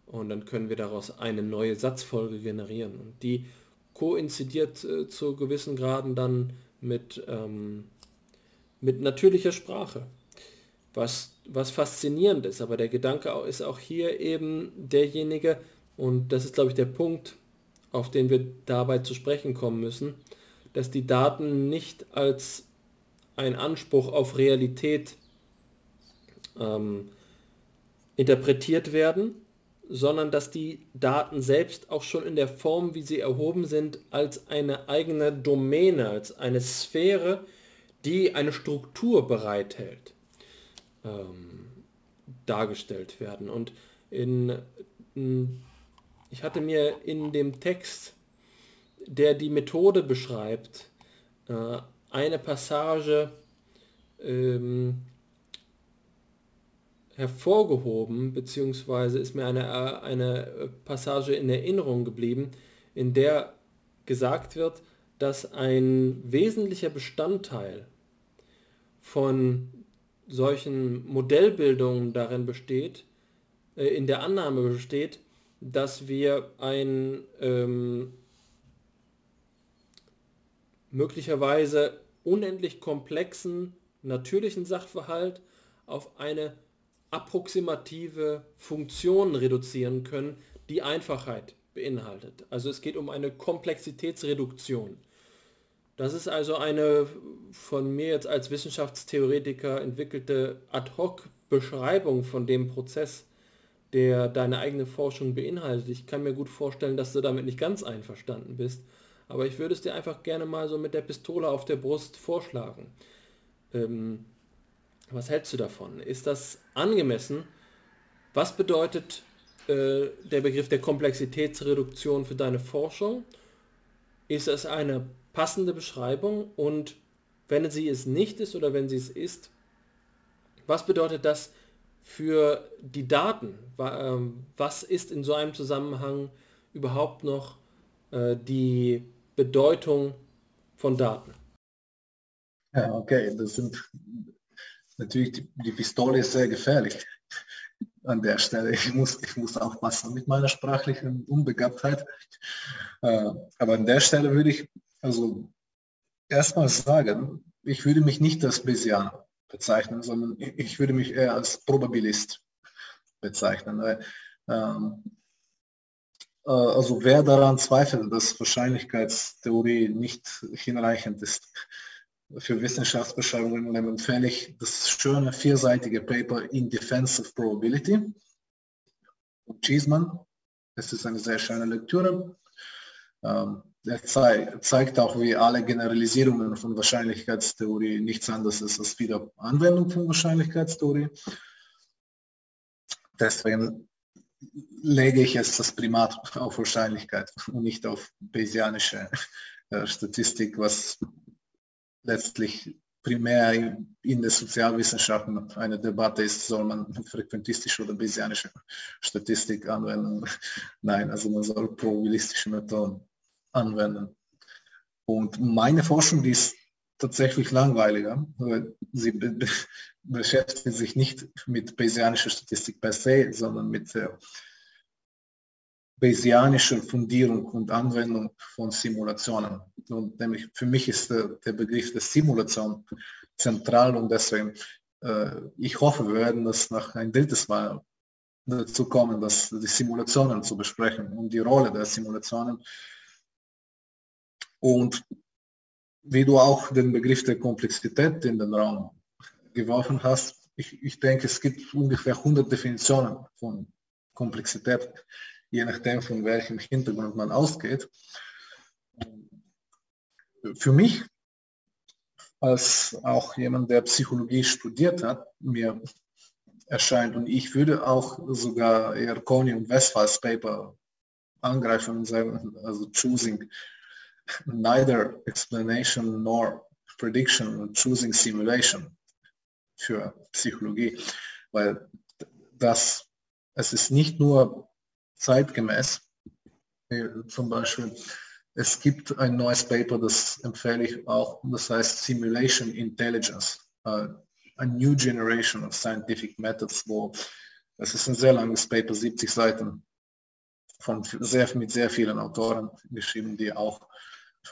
Und 0.06 0.28
dann 0.28 0.44
können 0.44 0.68
wir 0.68 0.76
daraus 0.76 1.18
eine 1.18 1.42
neue 1.42 1.74
Satzfolge 1.74 2.38
generieren. 2.38 2.92
Und 3.00 3.22
die 3.22 3.46
koinzidiert 3.94 4.84
äh, 4.84 5.08
zu 5.08 5.34
gewissen 5.34 5.74
Graden 5.74 6.14
dann 6.14 6.52
mit, 6.80 7.24
ähm, 7.26 7.84
mit 8.80 9.00
natürlicher 9.00 9.52
Sprache. 9.52 10.06
Was, 10.94 11.32
was 11.46 11.70
faszinierend 11.70 12.46
ist, 12.46 12.62
aber 12.62 12.76
der 12.76 12.88
Gedanke 12.88 13.30
ist 13.46 13.60
auch 13.60 13.78
hier 13.78 14.20
eben 14.20 14.72
derjenige, 14.76 15.58
und 15.96 16.28
das 16.32 16.44
ist 16.44 16.54
glaube 16.54 16.70
ich 16.70 16.74
der 16.74 16.86
Punkt, 16.86 17.36
auf 17.96 18.10
den 18.10 18.30
wir 18.30 18.46
dabei 18.66 18.98
zu 18.98 19.14
sprechen 19.14 19.54
kommen 19.54 19.80
müssen, 19.80 20.14
dass 20.72 20.90
die 20.90 21.06
Daten 21.06 21.68
nicht 21.68 22.06
als 22.12 22.66
ein 23.36 23.56
Anspruch 23.56 24.12
auf 24.12 24.36
Realität 24.36 25.16
ähm, 26.60 27.08
interpretiert 28.16 28.92
werden, 28.92 29.34
sondern 29.88 30.30
dass 30.30 30.50
die 30.50 30.80
Daten 30.94 31.40
selbst 31.40 31.90
auch 31.90 32.02
schon 32.02 32.26
in 32.26 32.36
der 32.36 32.48
Form, 32.48 32.94
wie 32.94 33.02
sie 33.02 33.20
erhoben 33.20 33.64
sind, 33.64 33.98
als 34.10 34.48
eine 34.48 34.88
eigene 34.88 35.32
Domäne, 35.32 36.08
als 36.08 36.36
eine 36.38 36.60
Sphäre, 36.60 37.44
die 38.04 38.34
eine 38.34 38.52
Struktur 38.52 39.28
bereithält, 39.28 40.12
ähm, 41.04 41.66
dargestellt 42.46 43.20
werden. 43.20 43.48
Und 43.48 43.72
in, 44.10 44.58
in, 45.14 45.62
ich 46.30 46.42
hatte 46.42 46.60
mir 46.60 47.02
in 47.04 47.32
dem 47.32 47.60
Text, 47.60 48.14
der 49.06 49.34
die 49.34 49.50
Methode 49.50 50.02
beschreibt, 50.02 50.90
äh, 51.48 51.78
eine 52.10 52.38
Passage 52.38 53.32
ähm, 54.22 55.02
hervorgehoben, 57.14 58.34
beziehungsweise 58.34 59.18
ist 59.18 59.34
mir 59.34 59.46
eine, 59.46 60.02
eine 60.02 60.70
Passage 60.84 61.34
in 61.34 61.48
Erinnerung 61.48 62.04
geblieben, 62.04 62.50
in 62.94 63.14
der 63.14 63.54
gesagt 64.04 64.56
wird, 64.56 64.82
dass 65.18 65.52
ein 65.52 66.22
wesentlicher 66.24 66.90
Bestandteil 66.90 67.86
von 69.00 69.70
solchen 70.26 71.06
Modellbildungen 71.06 72.12
darin 72.12 72.46
besteht, 72.46 73.04
äh, 73.76 73.86
in 73.86 74.06
der 74.06 74.22
Annahme 74.22 74.68
besteht, 74.68 75.20
dass 75.72 76.08
wir 76.08 76.50
ein 76.58 77.24
ähm, 77.40 78.12
möglicherweise 80.90 82.00
unendlich 82.24 82.80
komplexen 82.80 83.74
natürlichen 84.02 84.64
Sachverhalt 84.64 85.40
auf 85.86 86.18
eine 86.18 86.54
approximative 87.10 88.44
Funktionen 88.56 89.34
reduzieren 89.34 90.04
können, 90.04 90.36
die 90.68 90.82
Einfachheit 90.82 91.54
beinhaltet. 91.74 92.44
Also 92.50 92.70
es 92.70 92.80
geht 92.80 92.96
um 92.96 93.10
eine 93.10 93.30
Komplexitätsreduktion. 93.30 94.96
Das 95.96 96.12
ist 96.12 96.28
also 96.28 96.56
eine 96.56 97.06
von 97.52 97.94
mir 97.94 98.08
jetzt 98.08 98.26
als 98.26 98.50
Wissenschaftstheoretiker 98.50 99.80
entwickelte 99.80 100.60
Ad-hoc-Beschreibung 100.70 102.24
von 102.24 102.46
dem 102.46 102.68
Prozess, 102.68 103.24
der 103.92 104.28
deine 104.28 104.58
eigene 104.58 104.86
Forschung 104.86 105.34
beinhaltet. 105.34 105.88
Ich 105.88 106.06
kann 106.06 106.22
mir 106.22 106.32
gut 106.32 106.48
vorstellen, 106.48 106.96
dass 106.96 107.12
du 107.12 107.20
damit 107.20 107.44
nicht 107.44 107.58
ganz 107.58 107.82
einverstanden 107.82 108.56
bist, 108.56 108.82
aber 109.28 109.46
ich 109.46 109.58
würde 109.58 109.74
es 109.74 109.80
dir 109.80 109.94
einfach 109.94 110.22
gerne 110.22 110.46
mal 110.46 110.68
so 110.68 110.78
mit 110.78 110.94
der 110.94 111.00
Pistole 111.00 111.48
auf 111.48 111.64
der 111.64 111.76
Brust 111.76 112.16
vorschlagen. 112.16 112.86
Ähm, 113.72 114.24
was 115.10 115.30
hältst 115.30 115.52
du 115.52 115.56
davon? 115.56 116.00
Ist 116.00 116.26
das 116.26 116.58
angemessen? 116.74 117.44
Was 118.34 118.56
bedeutet 118.56 119.22
äh, 119.68 120.08
der 120.24 120.40
Begriff 120.40 120.68
der 120.68 120.80
Komplexitätsreduktion 120.80 122.24
für 122.24 122.34
deine 122.34 122.58
Forschung? 122.58 123.24
Ist 124.28 124.48
es 124.48 124.66
eine 124.66 125.06
passende 125.32 125.72
Beschreibung? 125.72 126.50
Und 126.56 126.96
wenn 127.48 127.70
sie 127.70 127.88
es 127.88 128.06
nicht 128.06 128.40
ist 128.40 128.56
oder 128.56 128.72
wenn 128.72 128.88
sie 128.88 128.96
es 128.96 129.08
ist, 129.08 129.50
was 130.66 130.84
bedeutet 130.84 131.24
das 131.24 131.52
für 132.06 132.70
die 132.80 133.06
Daten? 133.06 133.58
Ähm, 133.78 134.46
was 134.56 134.84
ist 134.84 135.10
in 135.10 135.24
so 135.24 135.34
einem 135.34 135.52
Zusammenhang 135.52 136.30
überhaupt 136.72 137.24
noch 137.24 137.58
äh, 138.12 138.36
die 138.36 139.04
Bedeutung 139.34 140.14
von 140.76 140.96
Daten? 140.96 141.34
Ja, 142.74 142.92
okay, 142.94 143.34
das 143.36 143.56
sind 143.56 143.90
natürlich, 144.96 145.32
die, 145.32 145.48
die 145.64 145.72
Pistole 145.72 146.20
ist 146.20 146.32
sehr 146.32 146.48
gefährlich 146.48 147.04
an 148.04 148.22
der 148.22 148.38
Stelle. 148.38 148.70
Ich 148.72 148.94
muss, 148.94 149.20
ich 149.22 149.36
muss 149.36 149.56
aufpassen 149.56 150.14
mit 150.14 150.28
meiner 150.28 150.48
sprachlichen 150.48 151.24
Unbegabtheit. 151.24 152.06
Äh, 153.02 153.30
aber 153.58 153.74
an 153.74 153.84
der 153.84 154.00
Stelle 154.00 154.30
würde 154.30 154.50
ich 154.50 154.70
also 155.00 155.48
erstmal 156.28 156.68
sagen, 156.68 157.44
ich 157.64 157.84
würde 157.84 158.00
mich 158.00 158.20
nicht 158.20 158.44
als 158.44 158.62
Bayesian 158.62 159.10
bezeichnen, 159.48 160.02
sondern 160.02 160.36
ich 160.38 160.78
würde 160.78 160.92
mich 160.92 161.12
eher 161.12 161.34
als 161.34 161.64
Probabilist 161.64 162.42
bezeichnen. 163.20 163.80
Weil, 163.80 164.04
ähm, 164.48 165.02
äh, 166.46 166.50
also 166.50 167.02
wer 167.02 167.22
daran 167.22 167.58
zweifelt, 167.58 168.12
dass 168.12 168.38
Wahrscheinlichkeitstheorie 168.38 169.88
nicht 169.88 170.26
hinreichend 170.52 171.22
ist, 171.22 171.52
für 172.38 172.60
Wissenschaftsbeschreibungen 172.60 173.74
empfehle 173.76 174.26
ich 174.26 174.56
das 174.58 174.90
schöne 174.90 175.32
vierseitige 175.32 176.00
Paper 176.00 176.50
In 176.52 176.68
Defense 176.68 177.22
of 177.22 177.34
Probability 177.34 178.12
von 179.44 179.60
Cheeseman. 179.60 180.18
Es 180.74 180.92
ist 180.92 181.06
eine 181.06 181.20
sehr 181.20 181.38
schöne 181.38 181.66
Lektüre. 181.66 182.36
Ähm, 183.22 183.62
er 183.86 184.02
zei 184.02 184.58
zeigt 184.60 184.98
auch, 184.98 185.18
wie 185.20 185.36
alle 185.36 185.64
Generalisierungen 185.64 186.56
von 186.56 186.76
Wahrscheinlichkeitstheorie 186.76 188.00
nichts 188.00 188.28
anderes 188.28 188.60
ist 188.60 188.78
als 188.78 188.98
wieder 188.98 189.30
Anwendung 189.36 189.90
von 189.90 190.06
Wahrscheinlichkeitstheorie. 190.06 191.08
Deswegen 193.18 193.88
lege 194.82 195.22
ich 195.22 195.34
jetzt 195.34 195.58
das 195.58 195.72
Primat 195.72 196.36
auf 196.36 196.58
Wahrscheinlichkeit 196.58 197.30
und 197.52 197.62
nicht 197.62 197.86
auf 197.86 198.10
Bayesianische 198.20 199.08
äh, 199.70 199.86
Statistik, 199.86 200.58
was 200.58 200.98
letztlich 202.02 202.76
primär 203.02 203.52
in 203.52 204.22
den 204.22 204.30
Sozialwissenschaften 204.30 205.50
eine 205.52 205.78
Debatte 205.78 206.24
ist, 206.24 206.46
soll 206.46 206.64
man 206.64 206.92
frequentistische 207.04 207.84
oder 207.84 207.94
bayesianische 207.94 208.50
Statistik 209.00 209.68
anwenden. 209.68 210.24
Nein, 210.82 211.10
also 211.10 211.30
man 211.30 211.44
soll 211.44 211.74
probabilistische 211.76 212.50
Methoden 212.50 213.00
anwenden. 213.56 214.14
Und 215.06 215.40
meine 215.40 215.82
Forschung, 215.82 216.22
die 216.22 216.30
ist 216.30 216.54
tatsächlich 216.98 217.50
langweiliger. 217.50 218.26
Sie 218.92 219.12
be 219.12 219.46
beschäftigt 220.08 220.76
sich 220.76 220.94
nicht 220.94 221.26
mit 221.46 221.76
bayesianischer 221.76 222.30
Statistik 222.30 222.80
per 222.80 222.92
se, 222.92 223.32
sondern 223.32 223.68
mit 223.68 223.92
der 223.92 224.16
Bayesianische 225.98 226.82
Fundierung 226.82 227.46
und 227.46 227.70
Anwendung 227.70 228.30
von 228.36 228.70
Simulationen. 228.70 229.60
Und 229.88 230.20
nämlich 230.20 230.48
für 230.52 230.66
mich 230.66 230.88
ist 230.88 231.10
der, 231.10 231.28
der 231.44 231.54
Begriff 231.54 231.90
der 231.92 232.02
Simulation 232.02 232.84
zentral 233.38 233.96
und 233.96 234.10
deswegen, 234.10 234.52
äh, 235.00 235.30
ich 235.56 235.80
hoffe, 235.80 236.06
wir 236.06 236.14
werden 236.14 236.44
das 236.44 236.70
nach 236.70 236.94
ein 236.94 237.12
drittes 237.12 237.48
Mal 237.48 237.80
dazu 238.44 238.88
kommen, 238.88 239.20
dass 239.20 239.48
die 239.48 239.66
Simulationen 239.66 240.42
zu 240.42 240.56
besprechen 240.56 241.12
und 241.14 241.32
die 241.32 241.38
Rolle 241.38 241.72
der 241.72 241.86
Simulationen. 241.86 242.62
Und 244.60 245.02
wie 246.02 246.24
du 246.24 246.38
auch 246.38 246.72
den 246.72 246.92
Begriff 246.92 247.24
der 247.24 247.38
Komplexität 247.38 248.24
in 248.24 248.38
den 248.38 248.54
Raum 248.54 248.90
geworfen 249.52 250.02
hast, 250.02 250.36
ich, 250.56 250.82
ich 250.82 251.00
denke, 251.00 251.26
es 251.26 251.40
gibt 251.40 251.74
ungefähr 251.74 252.16
100 252.16 252.50
Definitionen 252.50 253.18
von 253.34 253.66
Komplexität 254.14 254.90
je 255.50 255.64
nachdem, 255.64 256.02
von 256.02 256.24
welchem 256.24 256.58
Hintergrund 256.58 257.16
man 257.16 257.30
ausgeht. 257.30 257.88
Für 260.54 260.72
mich, 260.72 261.02
als 262.40 262.96
auch 263.02 263.36
jemand, 263.36 263.70
der 263.70 263.82
Psychologie 263.82 264.44
studiert 264.44 265.02
hat, 265.02 265.26
mir 265.40 265.80
erscheint, 266.66 267.16
und 267.16 267.26
ich 267.26 267.54
würde 267.54 267.86
auch 267.86 268.18
sogar 268.28 268.96
eher 268.96 269.20
Coney 269.20 269.54
und 269.54 269.68
Westphals 269.68 270.20
Paper 270.20 270.76
angreifen 271.40 271.98
und 271.98 272.04
sagen, 272.04 272.56
also 272.64 272.90
choosing 272.90 273.48
neither 274.46 275.20
explanation 275.26 276.22
nor 276.22 276.66
Prediction 276.98 277.72
Choosing 277.74 278.12
Simulation 278.12 278.96
für 279.76 280.14
Psychologie, 280.32 280.98
weil 281.52 281.88
das, 282.52 283.06
es 283.54 283.72
ist 283.72 283.90
nicht 283.90 284.18
nur 284.18 284.68
zeitgemäß, 285.16 286.00
zum 287.28 287.48
Beispiel, 287.48 287.94
es 288.54 288.80
gibt 288.80 289.18
ein 289.18 289.36
neues 289.36 289.64
Paper, 289.64 289.98
das 289.98 290.38
empfehle 290.44 290.84
ich 290.84 291.06
auch, 291.06 291.40
das 291.44 291.68
heißt 291.68 292.04
Simulation 292.04 292.70
Intelligence, 292.70 293.58
uh, 293.86 294.08
a 294.56 294.64
New 294.64 294.94
Generation 294.96 295.64
of 295.64 295.74
Scientific 295.74 296.38
Methods, 296.38 296.88
wo 296.88 297.12
es 297.78 297.92
ist 297.92 298.08
ein 298.08 298.14
sehr 298.14 298.32
langes 298.32 298.66
Paper, 298.66 298.94
70 298.94 299.30
Seiten, 299.30 299.82
von 300.80 301.02
sehr, 301.02 301.48
mit 301.56 301.70
sehr 301.70 301.90
vielen 301.90 302.18
Autoren 302.18 302.70
geschrieben, 302.90 303.36
die 303.36 303.52
auch 303.52 303.80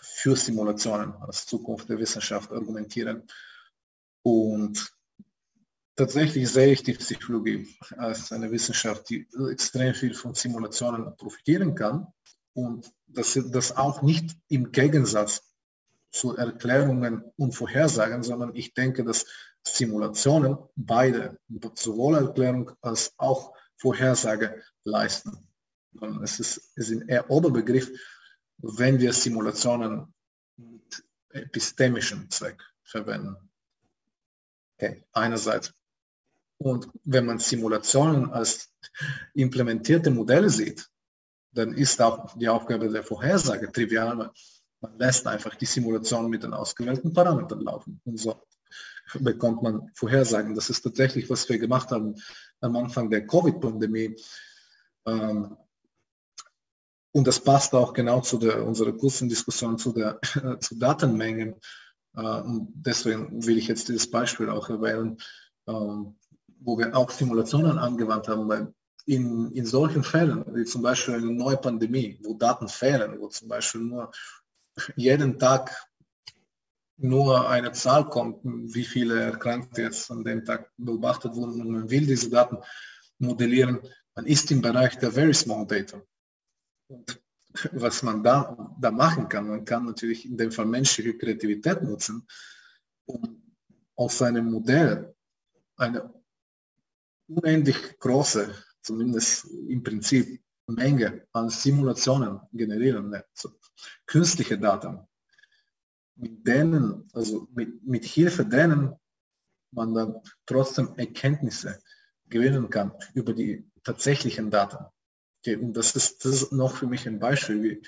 für 0.03 0.37
Simulationen 0.37 1.15
als 1.15 1.47
Zukunft 1.47 1.89
der 1.89 1.99
Wissenschaft 1.99 2.51
argumentieren. 2.53 3.23
Und 4.23 4.93
tatsächlich 5.97 6.49
sehe 6.51 6.73
ich 6.73 6.83
die 6.83 6.95
Psychologie 6.95 7.69
als 7.97 8.33
eine 8.33 8.51
Wissenschaft, 8.51 9.09
die 9.11 9.27
extrem 9.51 9.95
viel 9.95 10.15
von 10.15 10.35
Simulationen 10.35 11.17
profitieren 11.17 11.75
kann 11.75 12.07
und 12.55 12.91
dass 13.07 13.39
das 13.51 13.77
auch 13.77 14.03
nicht 14.03 14.37
im 14.49 14.73
Gegensatz 14.73 15.43
zu 16.11 16.37
Erklärungen 16.37 17.25
und 17.37 17.55
Vorhersagen, 17.55 18.23
sondern 18.23 18.55
ich 18.55 18.73
denke, 18.75 19.05
dass 19.05 19.27
Simulationen 19.67 20.59
beide, 20.77 21.39
sowohl 21.75 22.17
Erklärung 22.17 22.71
als 22.81 23.13
auch 23.17 23.53
Vorhersage 23.77 24.63
leisten. 24.85 25.49
Es 26.23 26.39
ist, 26.39 26.73
es 26.77 26.91
ist 26.91 27.03
eher 27.09 27.29
Oberbegriff, 27.31 27.91
wenn 28.59 28.99
wir 28.99 29.13
Simulationen 29.13 30.13
mit 30.57 31.05
epistemischem 31.31 32.31
Zweck 32.31 32.63
verwenden. 32.83 33.37
Okay, 34.77 35.05
einerseits. 35.13 35.73
Und 36.59 36.89
wenn 37.05 37.27
man 37.27 37.39
Simulationen 37.39 38.31
als 38.31 38.73
implementierte 39.35 40.11
Modelle 40.11 40.51
sieht, 40.51 40.89
dann 41.53 41.75
ist 41.75 42.01
auch 42.01 42.37
die 42.37 42.49
Aufgabe 42.49 42.89
der 42.89 43.05
Vorhersage 43.05 43.71
trivial. 43.71 44.31
Man 44.81 44.99
lässt 44.99 45.27
einfach 45.27 45.55
die 45.55 45.67
Simulation 45.67 46.29
mit 46.29 46.43
den 46.43 46.53
ausgewählten 46.53 47.13
Parametern 47.13 47.61
laufen. 47.61 48.01
Und 48.05 48.19
so 48.19 48.43
bekommt 49.21 49.63
man 49.63 49.91
Vorhersagen. 49.95 50.55
Das 50.55 50.71
ist 50.71 50.83
tatsächlich, 50.83 51.29
was 51.31 51.49
wir 51.49 51.59
gemacht 51.59 51.91
haben 51.91 52.17
am 52.61 52.77
Anfang 52.77 53.11
der 53.11 53.27
Covid-Pandemie. 53.27 54.17
Ähm, 55.07 55.57
und 57.15 57.29
das 57.29 57.39
passt 57.39 57.75
auch 57.75 57.93
genau 57.93 58.21
zu 58.23 58.39
der, 58.39 58.67
unserer 58.67 58.93
kurzen 58.93 59.29
Diskussion 59.29 59.79
zu, 59.79 59.93
der, 59.93 60.19
zu 60.61 60.77
Datenmengen. 60.77 61.55
Äh, 62.17 62.43
deswegen 62.75 63.47
will 63.47 63.57
ich 63.57 63.69
jetzt 63.69 63.89
dieses 63.89 64.11
Beispiel 64.11 64.49
auch 64.51 64.69
erwähnen, 64.69 65.19
ähm, 65.69 66.17
wo 66.59 66.77
wir 66.77 66.97
auch 66.97 67.11
Simulationen 67.11 67.79
angewandt 67.79 68.27
haben, 68.27 68.75
in, 69.07 69.53
in 69.53 69.65
solchen 69.65 70.03
Fällen, 70.03 70.45
wie 70.57 70.65
zum 70.65 70.83
Beispiel 70.83 71.15
eine 71.15 71.31
neue 71.31 71.57
Pandemie, 71.57 72.19
wo 72.25 72.35
Daten 72.35 72.69
fehlen, 72.69 73.21
wo 73.21 73.29
zum 73.29 73.47
Beispiel 73.47 73.83
nur 73.83 74.11
jeden 74.97 75.39
Tag 75.39 75.71
nur 76.97 77.49
eine 77.49 77.71
Zahl 77.73 78.09
kommt, 78.09 78.41
wie 78.43 78.85
viele 78.85 79.21
Erkrankte 79.21 79.83
jetzt 79.83 80.11
an 80.11 80.25
dem 80.25 80.45
Tag 80.45 80.73
beobachtet 80.79 81.35
wurden 81.37 81.61
und 81.61 81.71
man 81.71 81.91
will 81.91 82.07
diese 82.07 82.31
Daten 82.31 82.59
modellieren, 83.19 83.81
man 84.17 84.27
ist 84.27 84.51
im 84.51 84.63
Bereich 84.63 84.99
der 84.99 85.13
Very 85.13 85.35
Small 85.35 85.67
Data. 85.67 86.03
Und 86.89 87.23
was 87.73 88.03
man 88.03 88.23
da, 88.23 88.77
da 88.81 88.91
machen 88.91 89.29
kann, 89.29 89.49
man 89.49 89.65
kann 89.65 89.87
natürlich 89.87 90.27
in 90.27 90.37
dem 90.37 90.51
Fall 90.51 90.67
menschliche 90.67 91.17
Kreativität 91.17 91.83
nutzen, 91.83 92.27
um 93.07 93.43
aus 93.97 94.21
einem 94.23 94.51
Modell 94.51 95.15
eine 95.77 96.13
unendlich 97.29 97.99
große, 97.99 98.53
zumindest 98.83 99.47
im 99.69 99.83
Prinzip, 99.83 100.41
Menge 100.67 101.27
an 101.33 101.51
Simulationen 101.51 102.41
generieren, 102.53 103.15
also 103.15 103.51
künstliche 104.07 104.59
Daten, 104.59 104.99
mit 106.17 106.47
denen, 106.47 107.07
also 107.13 107.47
mit, 107.53 107.85
mit 107.85 108.05
Hilfe 108.05 108.47
denen 108.47 108.95
man 109.73 109.93
dann 109.93 110.23
trotzdem 110.47 110.95
Erkenntnisse 110.97 111.81
gewinnen 112.29 112.71
kann 112.71 112.93
über 113.13 113.35
die 113.35 113.71
tatsächlichen 113.83 114.51
Daten. 114.51 114.87
Und 115.47 115.75
das 115.75 115.95
ist, 115.95 116.25
das 116.25 116.43
ist 116.43 116.53
noch 116.53 116.77
für 116.77 116.87
mich 116.87 117.07
ein 117.07 117.19
Beispiel, 117.19 117.63
wie 117.63 117.83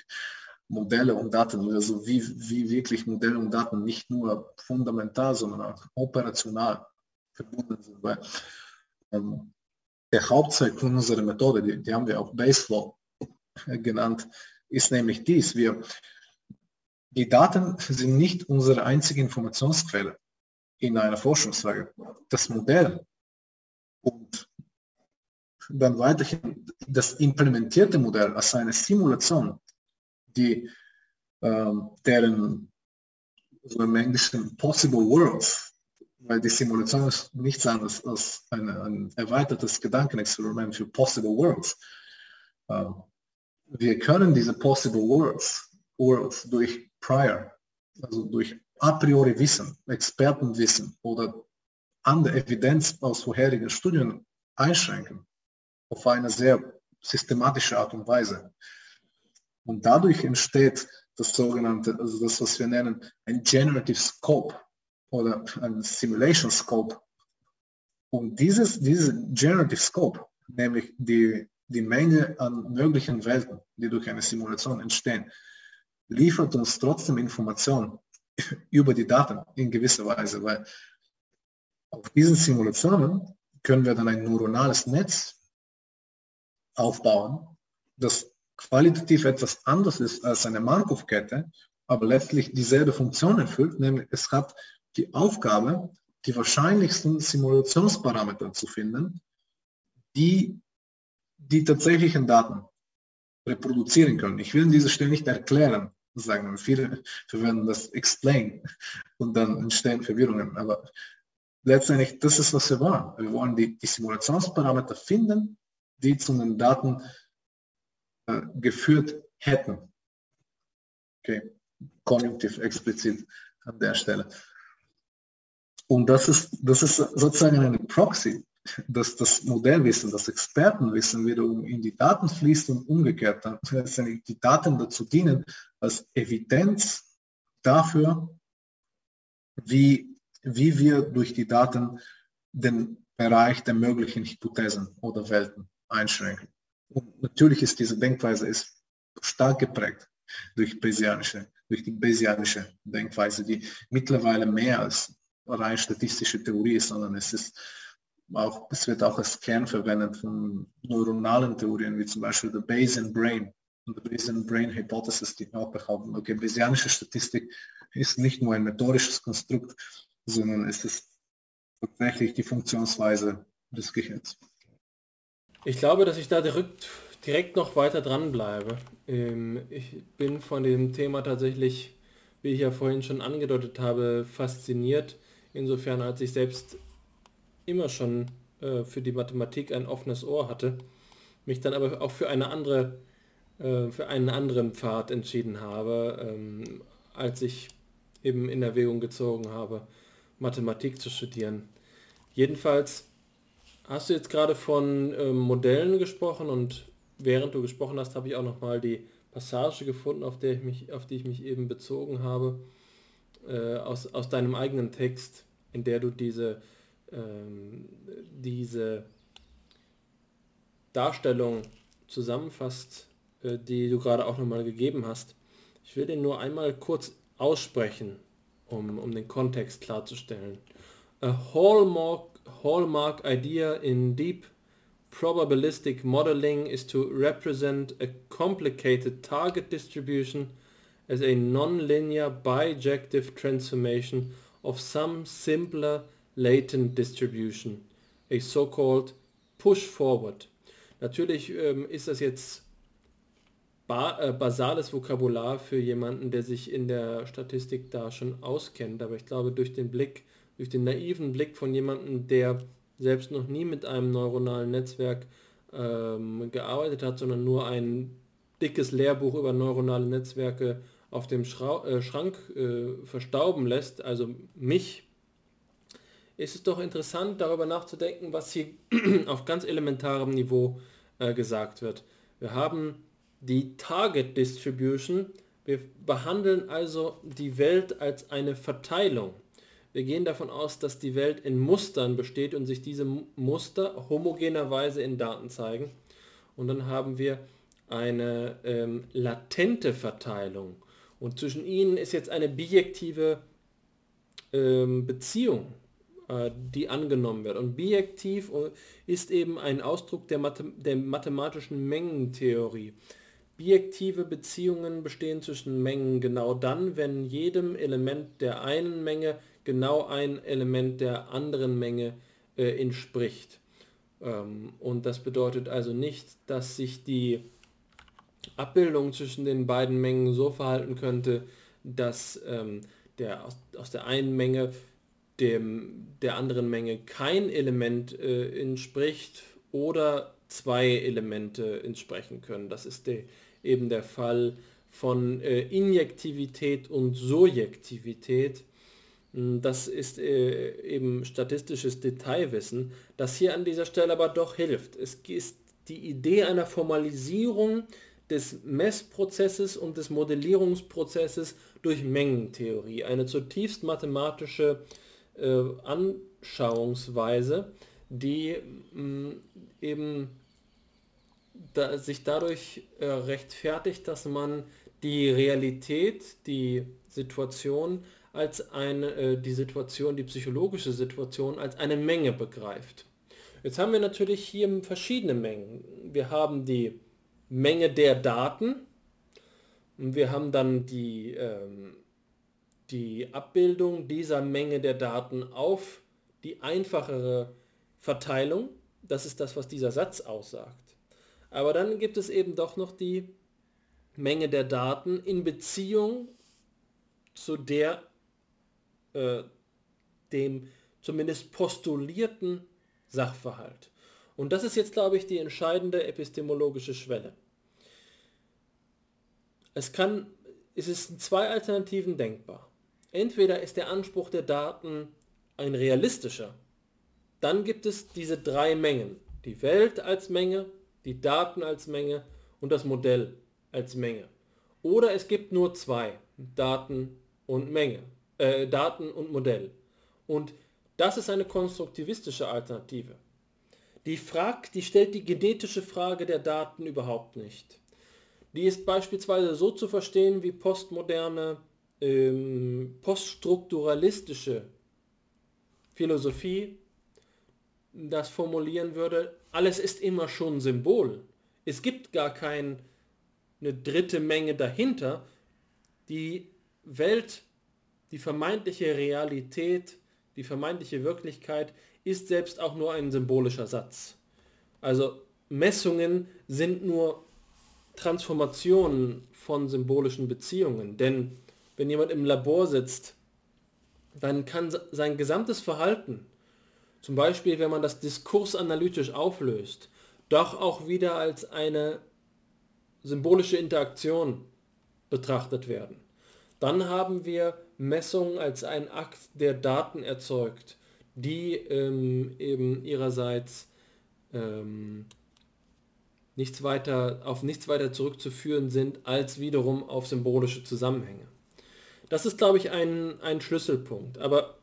Modelle 0.69 1.15
und 1.15 1.33
Daten, 1.33 1.71
also 1.73 2.05
wie, 2.05 2.21
wie 2.49 2.69
wirklich 2.69 3.07
Modelle 3.07 3.39
und 3.39 3.51
Daten 3.51 3.83
nicht 3.83 4.09
nur 4.09 4.53
fundamental, 4.57 5.33
sondern 5.33 5.61
auch 5.61 5.85
operational 5.95 6.85
verbunden 7.33 7.81
sind. 7.81 8.03
Weil 8.03 8.19
ähm, 9.11 9.53
der 10.11 10.29
Hauptzweck 10.29 10.79
von 10.79 10.95
unserer 10.95 11.21
Methode, 11.21 11.61
die, 11.61 11.81
die 11.81 11.93
haben 11.93 12.07
wir 12.07 12.19
auch 12.19 12.33
Baseflow 12.33 12.95
genannt, 13.65 14.27
ist 14.69 14.91
nämlich 14.91 15.23
dies. 15.23 15.55
Wir, 15.55 15.81
die 17.11 17.29
Daten 17.29 17.77
sind 17.79 18.17
nicht 18.17 18.49
unsere 18.49 18.83
einzige 18.83 19.21
Informationsquelle 19.21 20.17
in 20.79 20.97
einer 20.97 21.17
Forschungsfrage. 21.17 21.93
Das 22.29 22.49
Modell 22.49 23.05
und 24.01 24.46
dann 25.69 25.97
weiterhin 25.97 26.65
das 26.87 27.13
implementierte 27.13 27.97
Modell 27.97 28.33
als 28.33 28.55
eine 28.55 28.73
Simulation, 28.73 29.59
die 30.27 30.69
ähm, 31.41 31.89
deren 32.05 32.71
so 33.63 33.83
im 33.83 33.95
Englischen 33.95 34.55
Possible 34.57 34.99
Worlds, 34.99 35.73
weil 36.19 36.39
die 36.39 36.49
Simulation 36.49 37.07
ist 37.07 37.35
nichts 37.35 37.67
anderes 37.67 38.05
als 38.05 38.45
eine, 38.49 38.81
ein 38.83 39.11
erweitertes 39.17 39.79
Gedankenexperiment 39.79 40.75
für 40.75 40.87
Possible 40.87 41.35
Worlds. 41.35 41.77
Ähm, 42.69 42.95
wir 43.65 43.99
können 43.99 44.33
diese 44.33 44.53
Possible 44.53 45.01
Worlds, 45.01 45.69
Worlds 45.97 46.43
durch 46.49 46.89
Prior, 47.01 47.51
also 48.01 48.23
durch 48.23 48.55
a 48.79 48.93
priori 48.93 49.37
Wissen, 49.37 49.77
Expertenwissen 49.87 50.97
oder 51.01 51.33
andere 52.03 52.37
Evidenz 52.37 52.97
aus 53.01 53.23
vorherigen 53.23 53.69
Studien 53.69 54.25
einschränken 54.55 55.27
auf 55.89 56.05
eine 56.07 56.29
sehr 56.29 56.61
systematische 57.01 57.77
Art 57.77 57.93
und 57.93 58.07
Weise. 58.07 58.53
Und 59.65 59.85
dadurch 59.85 60.23
entsteht 60.23 60.87
das 61.15 61.35
sogenannte, 61.35 61.97
also 61.99 62.19
das, 62.23 62.39
was 62.41 62.59
wir 62.59 62.67
nennen, 62.67 63.03
ein 63.25 63.43
Generative 63.43 63.97
Scope 63.97 64.55
oder 65.09 65.43
ein 65.61 65.81
Simulation 65.81 66.51
Scope. 66.51 66.99
Und 68.09 68.39
dieses, 68.39 68.79
dieses 68.79 69.13
Generative 69.29 69.79
Scope, 69.79 70.25
nämlich 70.47 70.93
die, 70.97 71.49
die 71.67 71.81
Menge 71.81 72.35
an 72.39 72.71
möglichen 72.71 73.25
Welten, 73.25 73.59
die 73.75 73.89
durch 73.89 74.09
eine 74.09 74.21
Simulation 74.21 74.79
entstehen, 74.79 75.29
liefert 76.07 76.55
uns 76.55 76.79
trotzdem 76.79 77.17
Informationen 77.17 77.99
über 78.69 78.93
die 78.93 79.07
Daten 79.07 79.39
in 79.55 79.71
gewisser 79.71 80.05
Weise, 80.05 80.41
weil 80.43 80.65
auf 81.89 82.09
diesen 82.11 82.35
Simulationen 82.35 83.21
können 83.63 83.85
wir 83.85 83.95
dann 83.95 84.07
ein 84.07 84.23
neuronales 84.23 84.87
Netz 84.87 85.36
aufbauen, 86.77 87.47
das 87.97 88.31
qualitativ 88.55 89.25
etwas 89.25 89.65
anders 89.65 89.99
ist 89.99 90.25
als 90.25 90.45
eine 90.45 90.59
Markov-Kette, 90.59 91.51
aber 91.87 92.05
letztlich 92.05 92.51
dieselbe 92.51 92.91
Funktion 92.91 93.39
erfüllt, 93.39 93.79
nämlich 93.79 94.07
es 94.11 94.31
hat 94.31 94.55
die 94.97 95.13
Aufgabe, 95.13 95.89
die 96.25 96.35
wahrscheinlichsten 96.35 97.19
Simulationsparameter 97.19 98.51
zu 98.51 98.67
finden, 98.67 99.21
die 100.15 100.59
die 101.37 101.63
tatsächlichen 101.63 102.27
Daten 102.27 102.65
reproduzieren 103.45 104.17
können. 104.17 104.39
Ich 104.39 104.53
will 104.53 104.63
an 104.63 104.71
dieser 104.71 104.89
Stelle 104.89 105.11
nicht 105.11 105.27
erklären, 105.27 105.91
sagen 106.15 106.51
wir, 106.51 106.57
viele 106.57 107.03
verwenden 107.27 107.67
das 107.67 107.89
explain 107.89 108.63
und 109.17 109.35
dann 109.37 109.57
entstehen 109.57 110.01
Verwirrungen, 110.01 110.57
aber 110.57 110.83
letztendlich, 111.63 112.19
das 112.19 112.39
ist, 112.39 112.53
was 112.53 112.69
wir 112.69 112.79
wollen. 112.79 113.11
Wir 113.17 113.31
wollen 113.31 113.55
die, 113.55 113.77
die 113.77 113.85
Simulationsparameter 113.85 114.95
finden, 114.95 115.57
die 115.97 116.17
zu 116.17 116.37
den 116.37 116.57
Daten 116.57 117.01
äh, 118.27 118.41
geführt 118.55 119.15
hätten. 119.39 119.77
Okay, 121.23 121.55
konjunktiv 122.03 122.57
explizit 122.59 123.27
an 123.65 123.79
der 123.79 123.93
Stelle. 123.93 124.27
Und 125.87 126.09
das 126.09 126.27
ist, 126.27 126.57
das 126.61 126.83
ist 126.83 126.97
sozusagen 126.97 127.59
eine 127.59 127.79
Proxy, 127.79 128.45
dass 128.87 129.15
das 129.15 129.43
Modellwissen, 129.43 130.11
das 130.11 130.27
Expertenwissen 130.27 131.25
wiederum 131.25 131.63
in 131.63 131.81
die 131.81 131.95
Daten 131.95 132.27
fließt 132.27 132.69
und 132.69 132.89
umgekehrt 132.89 133.45
dann 133.45 133.59
die 133.63 134.39
Daten 134.39 134.77
dazu 134.77 135.05
dienen 135.05 135.45
als 135.79 136.05
Evidenz 136.13 137.17
dafür, 137.61 138.37
wie, 139.55 140.17
wie 140.41 140.77
wir 140.77 141.01
durch 141.01 141.33
die 141.33 141.47
Daten 141.47 141.99
den 142.51 143.05
Bereich 143.15 143.63
der 143.63 143.73
möglichen 143.73 144.25
Hypothesen 144.25 144.95
oder 145.01 145.29
Welten 145.29 145.69
einschränken. 145.89 146.47
Und 146.89 147.21
natürlich 147.21 147.63
ist 147.63 147.79
diese 147.79 147.97
Denkweise 147.97 148.47
ist 148.47 148.81
stark 149.21 149.59
geprägt 149.59 150.09
durch 150.55 150.79
bayesianische 150.79 151.47
durch 151.67 151.83
die 151.83 151.91
Bayesianische 151.91 152.65
Denkweise, 152.83 153.43
die 153.43 153.65
mittlerweile 153.89 154.45
mehr 154.45 154.79
als 154.79 155.15
rein 155.45 155.77
statistische 155.77 156.43
Theorie 156.43 156.75
ist, 156.75 156.89
sondern 156.89 157.15
es 157.15 157.33
ist 157.33 157.59
auch, 158.33 158.67
es 158.71 158.87
wird 158.87 159.03
auch 159.03 159.17
als 159.17 159.39
Kern 159.39 159.67
verwendet 159.67 160.17
von 160.17 160.69
neuronalen 160.83 161.57
Theorien, 161.57 161.97
wie 161.97 162.05
zum 162.05 162.21
Beispiel 162.21 162.51
der 162.51 162.59
Bayesian 162.59 163.13
Brain 163.13 163.53
und 163.85 163.95
der 163.95 164.01
Bayesian 164.01 164.45
Brain 164.45 164.73
Hypothesis, 164.73 165.35
die 165.35 165.53
auch 165.53 165.71
behaupten, 165.71 166.15
okay, 166.15 166.33
Bayesianische 166.33 166.89
Statistik 166.89 167.53
ist 167.93 168.17
nicht 168.17 168.41
nur 168.41 168.53
ein 168.53 168.63
methodisches 168.63 169.21
Konstrukt, 169.21 169.75
sondern 170.25 170.67
es 170.67 170.83
ist 170.83 171.09
tatsächlich 171.79 172.33
die 172.33 172.43
Funktionsweise 172.43 173.45
des 173.71 173.93
Gehirns. 173.93 174.37
Ich 175.67 175.79
glaube, 175.79 176.05
dass 176.05 176.17
ich 176.17 176.29
da 176.29 176.39
direkt, 176.39 176.87
direkt 177.25 177.57
noch 177.57 177.75
weiter 177.75 177.99
dran 177.99 178.31
bleibe. 178.31 178.77
Ähm, 179.05 179.63
ich 179.69 179.97
bin 180.15 180.39
von 180.39 180.63
dem 180.63 180.93
Thema 180.93 181.23
tatsächlich, 181.23 181.93
wie 182.41 182.53
ich 182.53 182.61
ja 182.61 182.71
vorhin 182.71 183.03
schon 183.03 183.19
angedeutet 183.19 183.77
habe, 183.77 184.23
fasziniert. 184.23 185.17
Insofern, 185.51 186.01
als 186.01 186.21
ich 186.21 186.31
selbst 186.31 186.77
immer 187.65 187.89
schon 187.89 188.27
äh, 188.61 188.85
für 188.85 189.01
die 189.01 189.11
Mathematik 189.11 189.73
ein 189.73 189.87
offenes 189.87 190.23
Ohr 190.23 190.47
hatte, 190.47 190.77
mich 191.45 191.59
dann 191.59 191.73
aber 191.73 192.01
auch 192.01 192.11
für 192.11 192.29
eine 192.29 192.47
andere, 192.47 192.99
äh, 193.59 193.89
für 193.89 194.07
einen 194.07 194.29
anderen 194.29 194.71
Pfad 194.71 195.11
entschieden 195.11 195.59
habe, 195.59 196.29
ähm, 196.33 196.81
als 197.13 197.41
ich 197.41 197.67
eben 198.23 198.47
in 198.47 198.63
Erwägung 198.63 199.01
gezogen 199.01 199.49
habe, 199.49 199.85
Mathematik 200.39 201.01
zu 201.01 201.09
studieren. 201.09 201.67
Jedenfalls 202.33 203.06
hast 203.87 204.09
du 204.09 204.13
jetzt 204.13 204.29
gerade 204.29 204.55
von 204.55 205.13
ähm, 205.17 205.37
Modellen 205.37 205.97
gesprochen 205.97 206.47
und 206.49 206.87
während 207.17 207.55
du 207.55 207.61
gesprochen 207.61 207.99
hast, 207.99 208.15
habe 208.15 208.27
ich 208.27 208.35
auch 208.35 208.43
noch 208.43 208.61
mal 208.61 208.79
die 208.79 209.07
Passage 209.31 209.85
gefunden, 209.85 210.23
auf, 210.23 210.39
der 210.39 210.53
ich 210.53 210.63
mich, 210.63 210.91
auf 210.91 211.05
die 211.05 211.15
ich 211.15 211.25
mich 211.25 211.43
eben 211.43 211.67
bezogen 211.67 212.21
habe, 212.21 212.59
äh, 213.47 213.75
aus, 213.77 214.13
aus 214.13 214.29
deinem 214.29 214.55
eigenen 214.55 214.91
Text, 214.91 215.45
in 215.73 215.83
der 215.83 215.99
du 215.99 216.09
diese, 216.09 216.61
ähm, 217.11 217.89
diese 218.31 219.05
Darstellung 220.93 221.61
zusammenfasst, 222.07 223.07
äh, 223.43 223.57
die 223.57 223.89
du 223.89 223.99
gerade 223.99 224.25
auch 224.25 224.37
noch 224.37 224.45
mal 224.45 224.63
gegeben 224.63 225.05
hast. 225.05 225.35
Ich 225.83 225.95
will 225.95 226.05
den 226.05 226.21
nur 226.21 226.39
einmal 226.39 226.73
kurz 226.73 227.15
aussprechen, 227.37 228.17
um, 228.67 228.99
um 228.99 229.11
den 229.13 229.27
Kontext 229.27 229.81
klarzustellen. 229.81 230.57
A 231.21 231.53
hallmark, 231.53 232.36
hallmark 232.63 233.23
idea 233.25 233.79
in 233.81 234.15
deep 234.15 234.45
probabilistic 235.11 236.03
modeling 236.03 236.67
is 236.67 236.83
to 236.83 237.09
represent 237.11 237.93
a 237.99 238.07
complicated 238.29 239.23
target 239.23 239.69
distribution 239.69 240.49
as 241.09 241.21
a 241.21 241.35
nonlinear 241.35 242.29
bijective 242.41 243.35
transformation 243.35 244.33
of 244.63 244.79
some 244.79 245.25
simpler 245.25 246.03
latent 246.35 246.93
distribution, 246.93 247.83
a 248.29 248.39
so-called 248.39 249.13
push 249.57 249.85
forward. 249.85 250.45
Natürlich 250.99 251.51
ähm, 251.51 251.87
ist 251.89 252.07
das 252.07 252.19
jetzt 252.19 252.63
ba 253.87 254.19
äh, 254.19 254.33
basales 254.33 254.91
Vokabular 254.91 255.59
für 255.59 255.77
jemanden, 255.77 256.31
der 256.31 256.43
sich 256.43 256.71
in 256.71 256.87
der 256.87 257.25
Statistik 257.25 257.89
da 257.91 258.11
schon 258.11 258.43
auskennt. 258.43 259.01
Aber 259.01 259.15
ich 259.15 259.25
glaube, 259.25 259.51
durch 259.51 259.73
den 259.73 259.89
Blick, 259.89 260.23
durch 260.57 260.69
den 260.69 260.83
naiven 260.83 261.33
Blick 261.33 261.55
von 261.55 261.73
jemandem, 261.73 262.27
der 262.27 262.59
selbst 262.99 263.31
noch 263.31 263.47
nie 263.47 263.65
mit 263.65 263.85
einem 263.85 264.11
neuronalen 264.11 264.71
Netzwerk 264.71 265.27
ähm, 265.73 266.49
gearbeitet 266.51 267.03
hat, 267.03 267.19
sondern 267.19 267.43
nur 267.43 267.67
ein 267.67 268.15
dickes 268.61 268.91
Lehrbuch 268.91 269.35
über 269.35 269.53
neuronale 269.53 270.05
Netzwerke 270.05 270.81
auf 271.11 271.27
dem 271.27 271.45
Schrau 271.45 271.85
äh, 271.85 272.01
Schrank 272.01 272.37
äh, 272.55 273.05
verstauben 273.05 273.65
lässt, 273.65 274.03
also 274.03 274.29
mich, 274.55 275.03
ist 276.37 276.55
es 276.55 276.63
doch 276.63 276.79
interessant, 276.79 277.41
darüber 277.41 277.65
nachzudenken, 277.65 278.33
was 278.33 278.51
hier 278.51 278.67
auf 279.27 279.45
ganz 279.45 279.63
elementarem 279.63 280.29
Niveau 280.29 280.79
äh, 281.19 281.33
gesagt 281.33 281.81
wird. 281.81 282.03
Wir 282.39 282.53
haben 282.53 282.95
die 283.41 283.75
Target 283.77 284.37
Distribution. 284.37 285.27
Wir 285.65 285.79
behandeln 286.05 286.69
also 286.69 287.19
die 287.23 287.57
Welt 287.57 287.99
als 288.01 288.29
eine 288.29 288.55
Verteilung. 288.55 289.33
Wir 289.97 290.03
gehen 290.03 290.25
davon 290.25 290.51
aus, 290.51 290.77
dass 290.77 290.99
die 290.99 291.15
Welt 291.15 291.39
in 291.39 291.57
Mustern 291.57 292.17
besteht 292.17 292.53
und 292.53 292.67
sich 292.67 292.83
diese 292.83 293.03
Muster 293.35 294.05
homogenerweise 294.09 295.01
in 295.01 295.17
Daten 295.17 295.49
zeigen. 295.49 295.89
Und 296.55 296.67
dann 296.67 296.85
haben 296.85 297.17
wir 297.17 297.39
eine 297.89 298.59
ähm, 298.63 299.05
latente 299.11 299.95
Verteilung. 299.95 300.75
Und 301.19 301.39
zwischen 301.39 301.65
ihnen 301.65 301.97
ist 301.97 302.11
jetzt 302.11 302.29
eine 302.29 302.47
bijektive 302.47 303.41
ähm, 304.53 305.07
Beziehung, 305.07 305.65
äh, 306.29 306.51
die 306.75 306.89
angenommen 306.89 307.43
wird. 307.43 307.57
Und 307.57 307.75
bijektiv 307.75 308.51
äh, 308.53 308.69
ist 309.07 309.31
eben 309.31 309.57
ein 309.57 309.81
Ausdruck 309.81 310.27
der, 310.27 310.37
Mathe 310.37 310.63
der 310.77 310.95
mathematischen 310.95 311.89
Mengentheorie. 311.89 312.93
Bijektive 313.57 314.25
Beziehungen 314.25 315.01
bestehen 315.01 315.41
zwischen 315.41 315.81
Mengen 315.81 316.21
genau 316.21 316.53
dann, 316.53 316.97
wenn 316.97 317.25
jedem 317.25 317.75
Element 317.75 318.41
der 318.41 318.61
einen 318.61 319.03
Menge 319.03 319.39
genau 319.67 320.05
ein 320.05 320.41
Element 320.45 321.01
der 321.01 321.29
anderen 321.31 321.77
Menge 321.77 322.13
äh, 322.55 322.81
entspricht. 322.81 323.59
Ähm, 324.21 324.69
und 324.79 325.05
das 325.05 325.19
bedeutet 325.19 325.67
also 325.67 325.91
nicht, 325.91 326.25
dass 326.45 326.77
sich 326.77 327.03
die 327.03 327.41
Abbildung 328.55 329.11
zwischen 329.11 329.43
den 329.43 329.67
beiden 329.67 329.99
Mengen 329.99 330.31
so 330.31 330.51
verhalten 330.51 330.95
könnte, 330.95 331.43
dass 331.83 332.41
ähm, 332.47 332.79
der 333.19 333.43
aus, 333.43 333.57
aus 333.77 333.91
der 333.91 334.07
einen 334.07 334.37
Menge 334.37 334.71
dem 335.41 336.07
der 336.21 336.37
anderen 336.37 336.69
Menge 336.69 336.99
kein 336.99 337.49
Element 337.49 338.17
äh, 338.17 338.59
entspricht 338.59 339.43
oder 339.73 340.33
zwei 340.47 340.87
Elemente 340.87 341.83
entsprechen 341.83 342.41
können. 342.41 342.69
Das 342.69 342.85
ist 342.85 343.05
der 343.05 343.23
eben 343.63 343.89
der 343.89 344.01
Fall 344.01 344.55
von 344.89 345.41
äh, 345.41 345.59
Injektivität 345.59 346.89
und 346.89 347.15
Surjektivität. 347.15 348.63
Hm, 349.33 349.61
das 349.61 349.87
ist 349.87 350.19
äh, 350.19 350.81
eben 350.81 351.25
statistisches 351.25 351.99
Detailwissen, 351.99 352.91
das 353.17 353.37
hier 353.37 353.53
an 353.53 353.65
dieser 353.65 353.85
Stelle 353.85 354.13
aber 354.13 354.29
doch 354.29 354.55
hilft. 354.55 354.95
Es 354.95 355.15
ist 355.27 355.57
die 355.87 356.09
Idee 356.09 356.43
einer 356.43 356.65
Formalisierung 356.65 357.83
des 358.29 358.63
Messprozesses 358.63 359.77
und 359.77 359.97
des 359.97 360.09
Modellierungsprozesses 360.09 361.55
durch 361.81 362.03
Mengentheorie. 362.03 363.05
Eine 363.05 363.25
zutiefst 363.25 363.83
mathematische 363.83 364.83
äh, 365.35 365.63
Anschauungsweise, 365.83 367.71
die 368.09 368.57
mh, 368.93 369.31
hm, 369.31 369.41
eben 369.81 370.29
da, 371.73 371.97
sich 371.97 372.23
dadurch 372.23 372.83
äh, 372.99 373.05
rechtfertigt, 373.05 374.07
dass 374.07 374.25
man 374.25 374.63
die 375.03 375.29
Realität, 375.29 376.23
die 376.47 376.85
Situation 377.07 378.03
als 378.37 378.71
eine, 378.71 379.07
äh, 379.15 379.41
die 379.41 379.53
Situation, 379.53 380.15
die 380.15 380.23
psychologische 380.23 380.93
Situation 380.93 381.59
als 381.59 381.77
eine 381.77 381.97
Menge 381.97 382.31
begreift. 382.31 383.05
Jetzt 383.63 383.79
haben 383.79 383.91
wir 383.91 383.99
natürlich 383.99 384.47
hier 384.47 384.83
verschiedene 384.83 385.33
Mengen. 385.33 385.83
Wir 386.13 386.29
haben 386.29 386.63
die 386.63 386.99
Menge 387.49 387.91
der 387.91 388.15
Daten 388.15 388.75
und 389.97 390.15
wir 390.15 390.31
haben 390.31 390.51
dann 390.51 390.85
die, 390.85 391.33
ähm, 391.33 391.95
die 392.91 393.33
Abbildung 393.33 394.07
dieser 394.07 394.41
Menge 394.41 394.79
der 394.79 394.93
Daten 394.93 395.43
auf 395.51 396.01
die 396.43 396.61
einfachere 396.61 397.53
Verteilung. 397.99 398.69
Das 399.01 399.25
ist 399.25 399.39
das, 399.39 399.55
was 399.55 399.67
dieser 399.67 399.91
Satz 399.91 400.21
aussagt. 400.21 400.95
Aber 401.49 401.73
dann 401.73 401.99
gibt 401.99 402.17
es 402.17 402.29
eben 402.29 402.55
doch 402.55 402.77
noch 402.77 402.91
die 402.91 403.29
Menge 404.15 404.49
der 404.49 404.63
Daten 404.63 405.19
in 405.19 405.43
Beziehung 405.43 406.29
zu 407.33 407.57
der 407.57 408.03
äh, 409.17 409.43
dem 410.31 410.67
zumindest 411.01 411.51
postulierten 411.51 412.65
Sachverhalt. 413.07 413.89
Und 414.35 414.53
das 414.53 414.63
ist 414.63 414.75
jetzt, 414.75 414.93
glaube 414.93 415.17
ich, 415.17 415.25
die 415.25 415.39
entscheidende 415.39 416.05
epistemologische 416.05 416.93
Schwelle. 416.93 417.33
Es 419.73 419.91
kann, 419.91 420.27
es 420.75 420.87
ist 420.87 421.09
in 421.09 421.19
zwei 421.19 421.49
Alternativen 421.49 422.17
denkbar. 422.17 422.69
Entweder 423.11 423.61
ist 423.61 423.77
der 423.77 423.89
Anspruch 423.89 424.29
der 424.29 424.43
Daten 424.43 425.07
ein 425.55 425.73
realistischer. 425.73 426.53
Dann 427.39 427.63
gibt 427.63 427.85
es 427.85 428.09
diese 428.09 428.37
drei 428.37 428.75
Mengen. 428.75 429.19
Die 429.45 429.61
Welt 429.61 429.99
als 429.99 430.29
Menge, 430.29 430.65
die 431.05 431.21
Daten 431.21 431.63
als 431.63 431.87
Menge 431.87 432.23
und 432.59 432.71
das 432.71 432.83
Modell 432.83 433.37
als 433.71 433.95
Menge. 433.95 434.27
Oder 434.83 435.13
es 435.13 435.27
gibt 435.27 435.51
nur 435.51 435.73
zwei, 435.73 436.19
Daten 436.55 437.17
und 437.45 437.71
Menge, 437.71 438.03
äh, 438.37 438.67
Daten 438.67 439.09
und 439.11 439.31
Modell. 439.31 439.71
Und 440.27 440.53
das 440.97 441.17
ist 441.17 441.29
eine 441.29 441.45
konstruktivistische 441.45 442.47
Alternative. 442.47 443.15
Die, 444.05 444.17
fragt, 444.17 444.75
die 444.75 444.81
stellt 444.81 445.13
die 445.13 445.25
genetische 445.25 445.81
Frage 445.81 446.25
der 446.25 446.39
Daten 446.39 446.85
überhaupt 446.85 447.35
nicht. 447.35 447.79
Die 448.53 448.63
ist 448.63 448.85
beispielsweise 448.85 449.53
so 449.55 449.71
zu 449.71 449.87
verstehen 449.87 450.41
wie 450.43 450.51
postmoderne, 450.51 451.57
ähm, 452.01 452.97
poststrukturalistische 453.01 454.67
Philosophie 455.93 456.77
das 457.97 458.29
formulieren 458.29 458.95
würde, 458.95 459.35
alles 459.51 459.79
ist 459.79 460.01
immer 460.01 460.27
schon 460.27 460.61
Symbol. 460.61 461.23
Es 461.65 461.81
gibt 461.81 462.13
gar 462.13 462.33
keine 462.33 462.77
dritte 463.59 464.19
Menge 464.19 464.55
dahinter. 464.55 465.27
Die 466.07 466.47
Welt, 466.83 467.41
die 468.11 468.17
vermeintliche 468.17 468.95
Realität, 468.95 469.97
die 470.35 470.43
vermeintliche 470.43 471.03
Wirklichkeit 471.03 471.73
ist 472.03 472.27
selbst 472.27 472.59
auch 472.59 472.75
nur 472.75 472.93
ein 472.93 473.11
symbolischer 473.11 473.67
Satz. 473.67 474.15
Also 474.81 475.21
Messungen 475.49 476.27
sind 476.47 476.85
nur 476.85 477.25
Transformationen 477.97 479.27
von 479.31 479.67
symbolischen 479.67 480.27
Beziehungen. 480.27 480.97
Denn 480.97 481.33
wenn 481.75 481.89
jemand 481.89 482.11
im 482.11 482.23
Labor 482.23 482.67
sitzt, 482.67 483.15
dann 484.15 484.45
kann 484.45 484.73
sein 484.91 485.17
gesamtes 485.17 485.59
Verhalten, 485.59 486.25
zum 487.01 487.15
Beispiel 487.15 487.59
wenn 487.59 487.69
man 487.69 487.81
das 487.81 487.99
Diskurs 487.99 488.55
analytisch 488.55 489.11
auflöst, 489.11 489.89
doch 490.29 490.59
auch 490.59 490.87
wieder 490.87 491.15
als 491.15 491.51
eine 491.51 491.99
symbolische 493.03 493.57
Interaktion 493.57 494.45
betrachtet 495.09 495.67
werden. 495.67 495.97
Dann 496.59 496.89
haben 496.89 497.25
wir 497.25 497.57
Messungen 497.77 498.37
als 498.37 498.63
ein 498.63 498.89
Akt, 498.89 499.19
der 499.33 499.53
Daten 499.53 500.03
erzeugt, 500.03 500.77
die 501.15 501.55
ähm, 501.55 502.35
eben 502.39 502.83
ihrerseits 502.83 503.67
ähm, 504.33 505.05
nichts 506.35 506.63
weiter, 506.63 507.21
auf 507.23 507.43
nichts 507.43 507.67
weiter 507.67 507.91
zurückzuführen 507.91 508.69
sind, 508.69 508.99
als 509.03 509.39
wiederum 509.39 509.87
auf 509.89 510.07
symbolische 510.07 510.63
Zusammenhänge. 510.63 511.27
Das 512.09 512.25
ist, 512.25 512.37
glaube 512.37 512.57
ich, 512.57 512.71
ein, 512.71 513.19
ein 513.21 513.41
Schlüsselpunkt. 513.41 514.19
Aber 514.19 514.57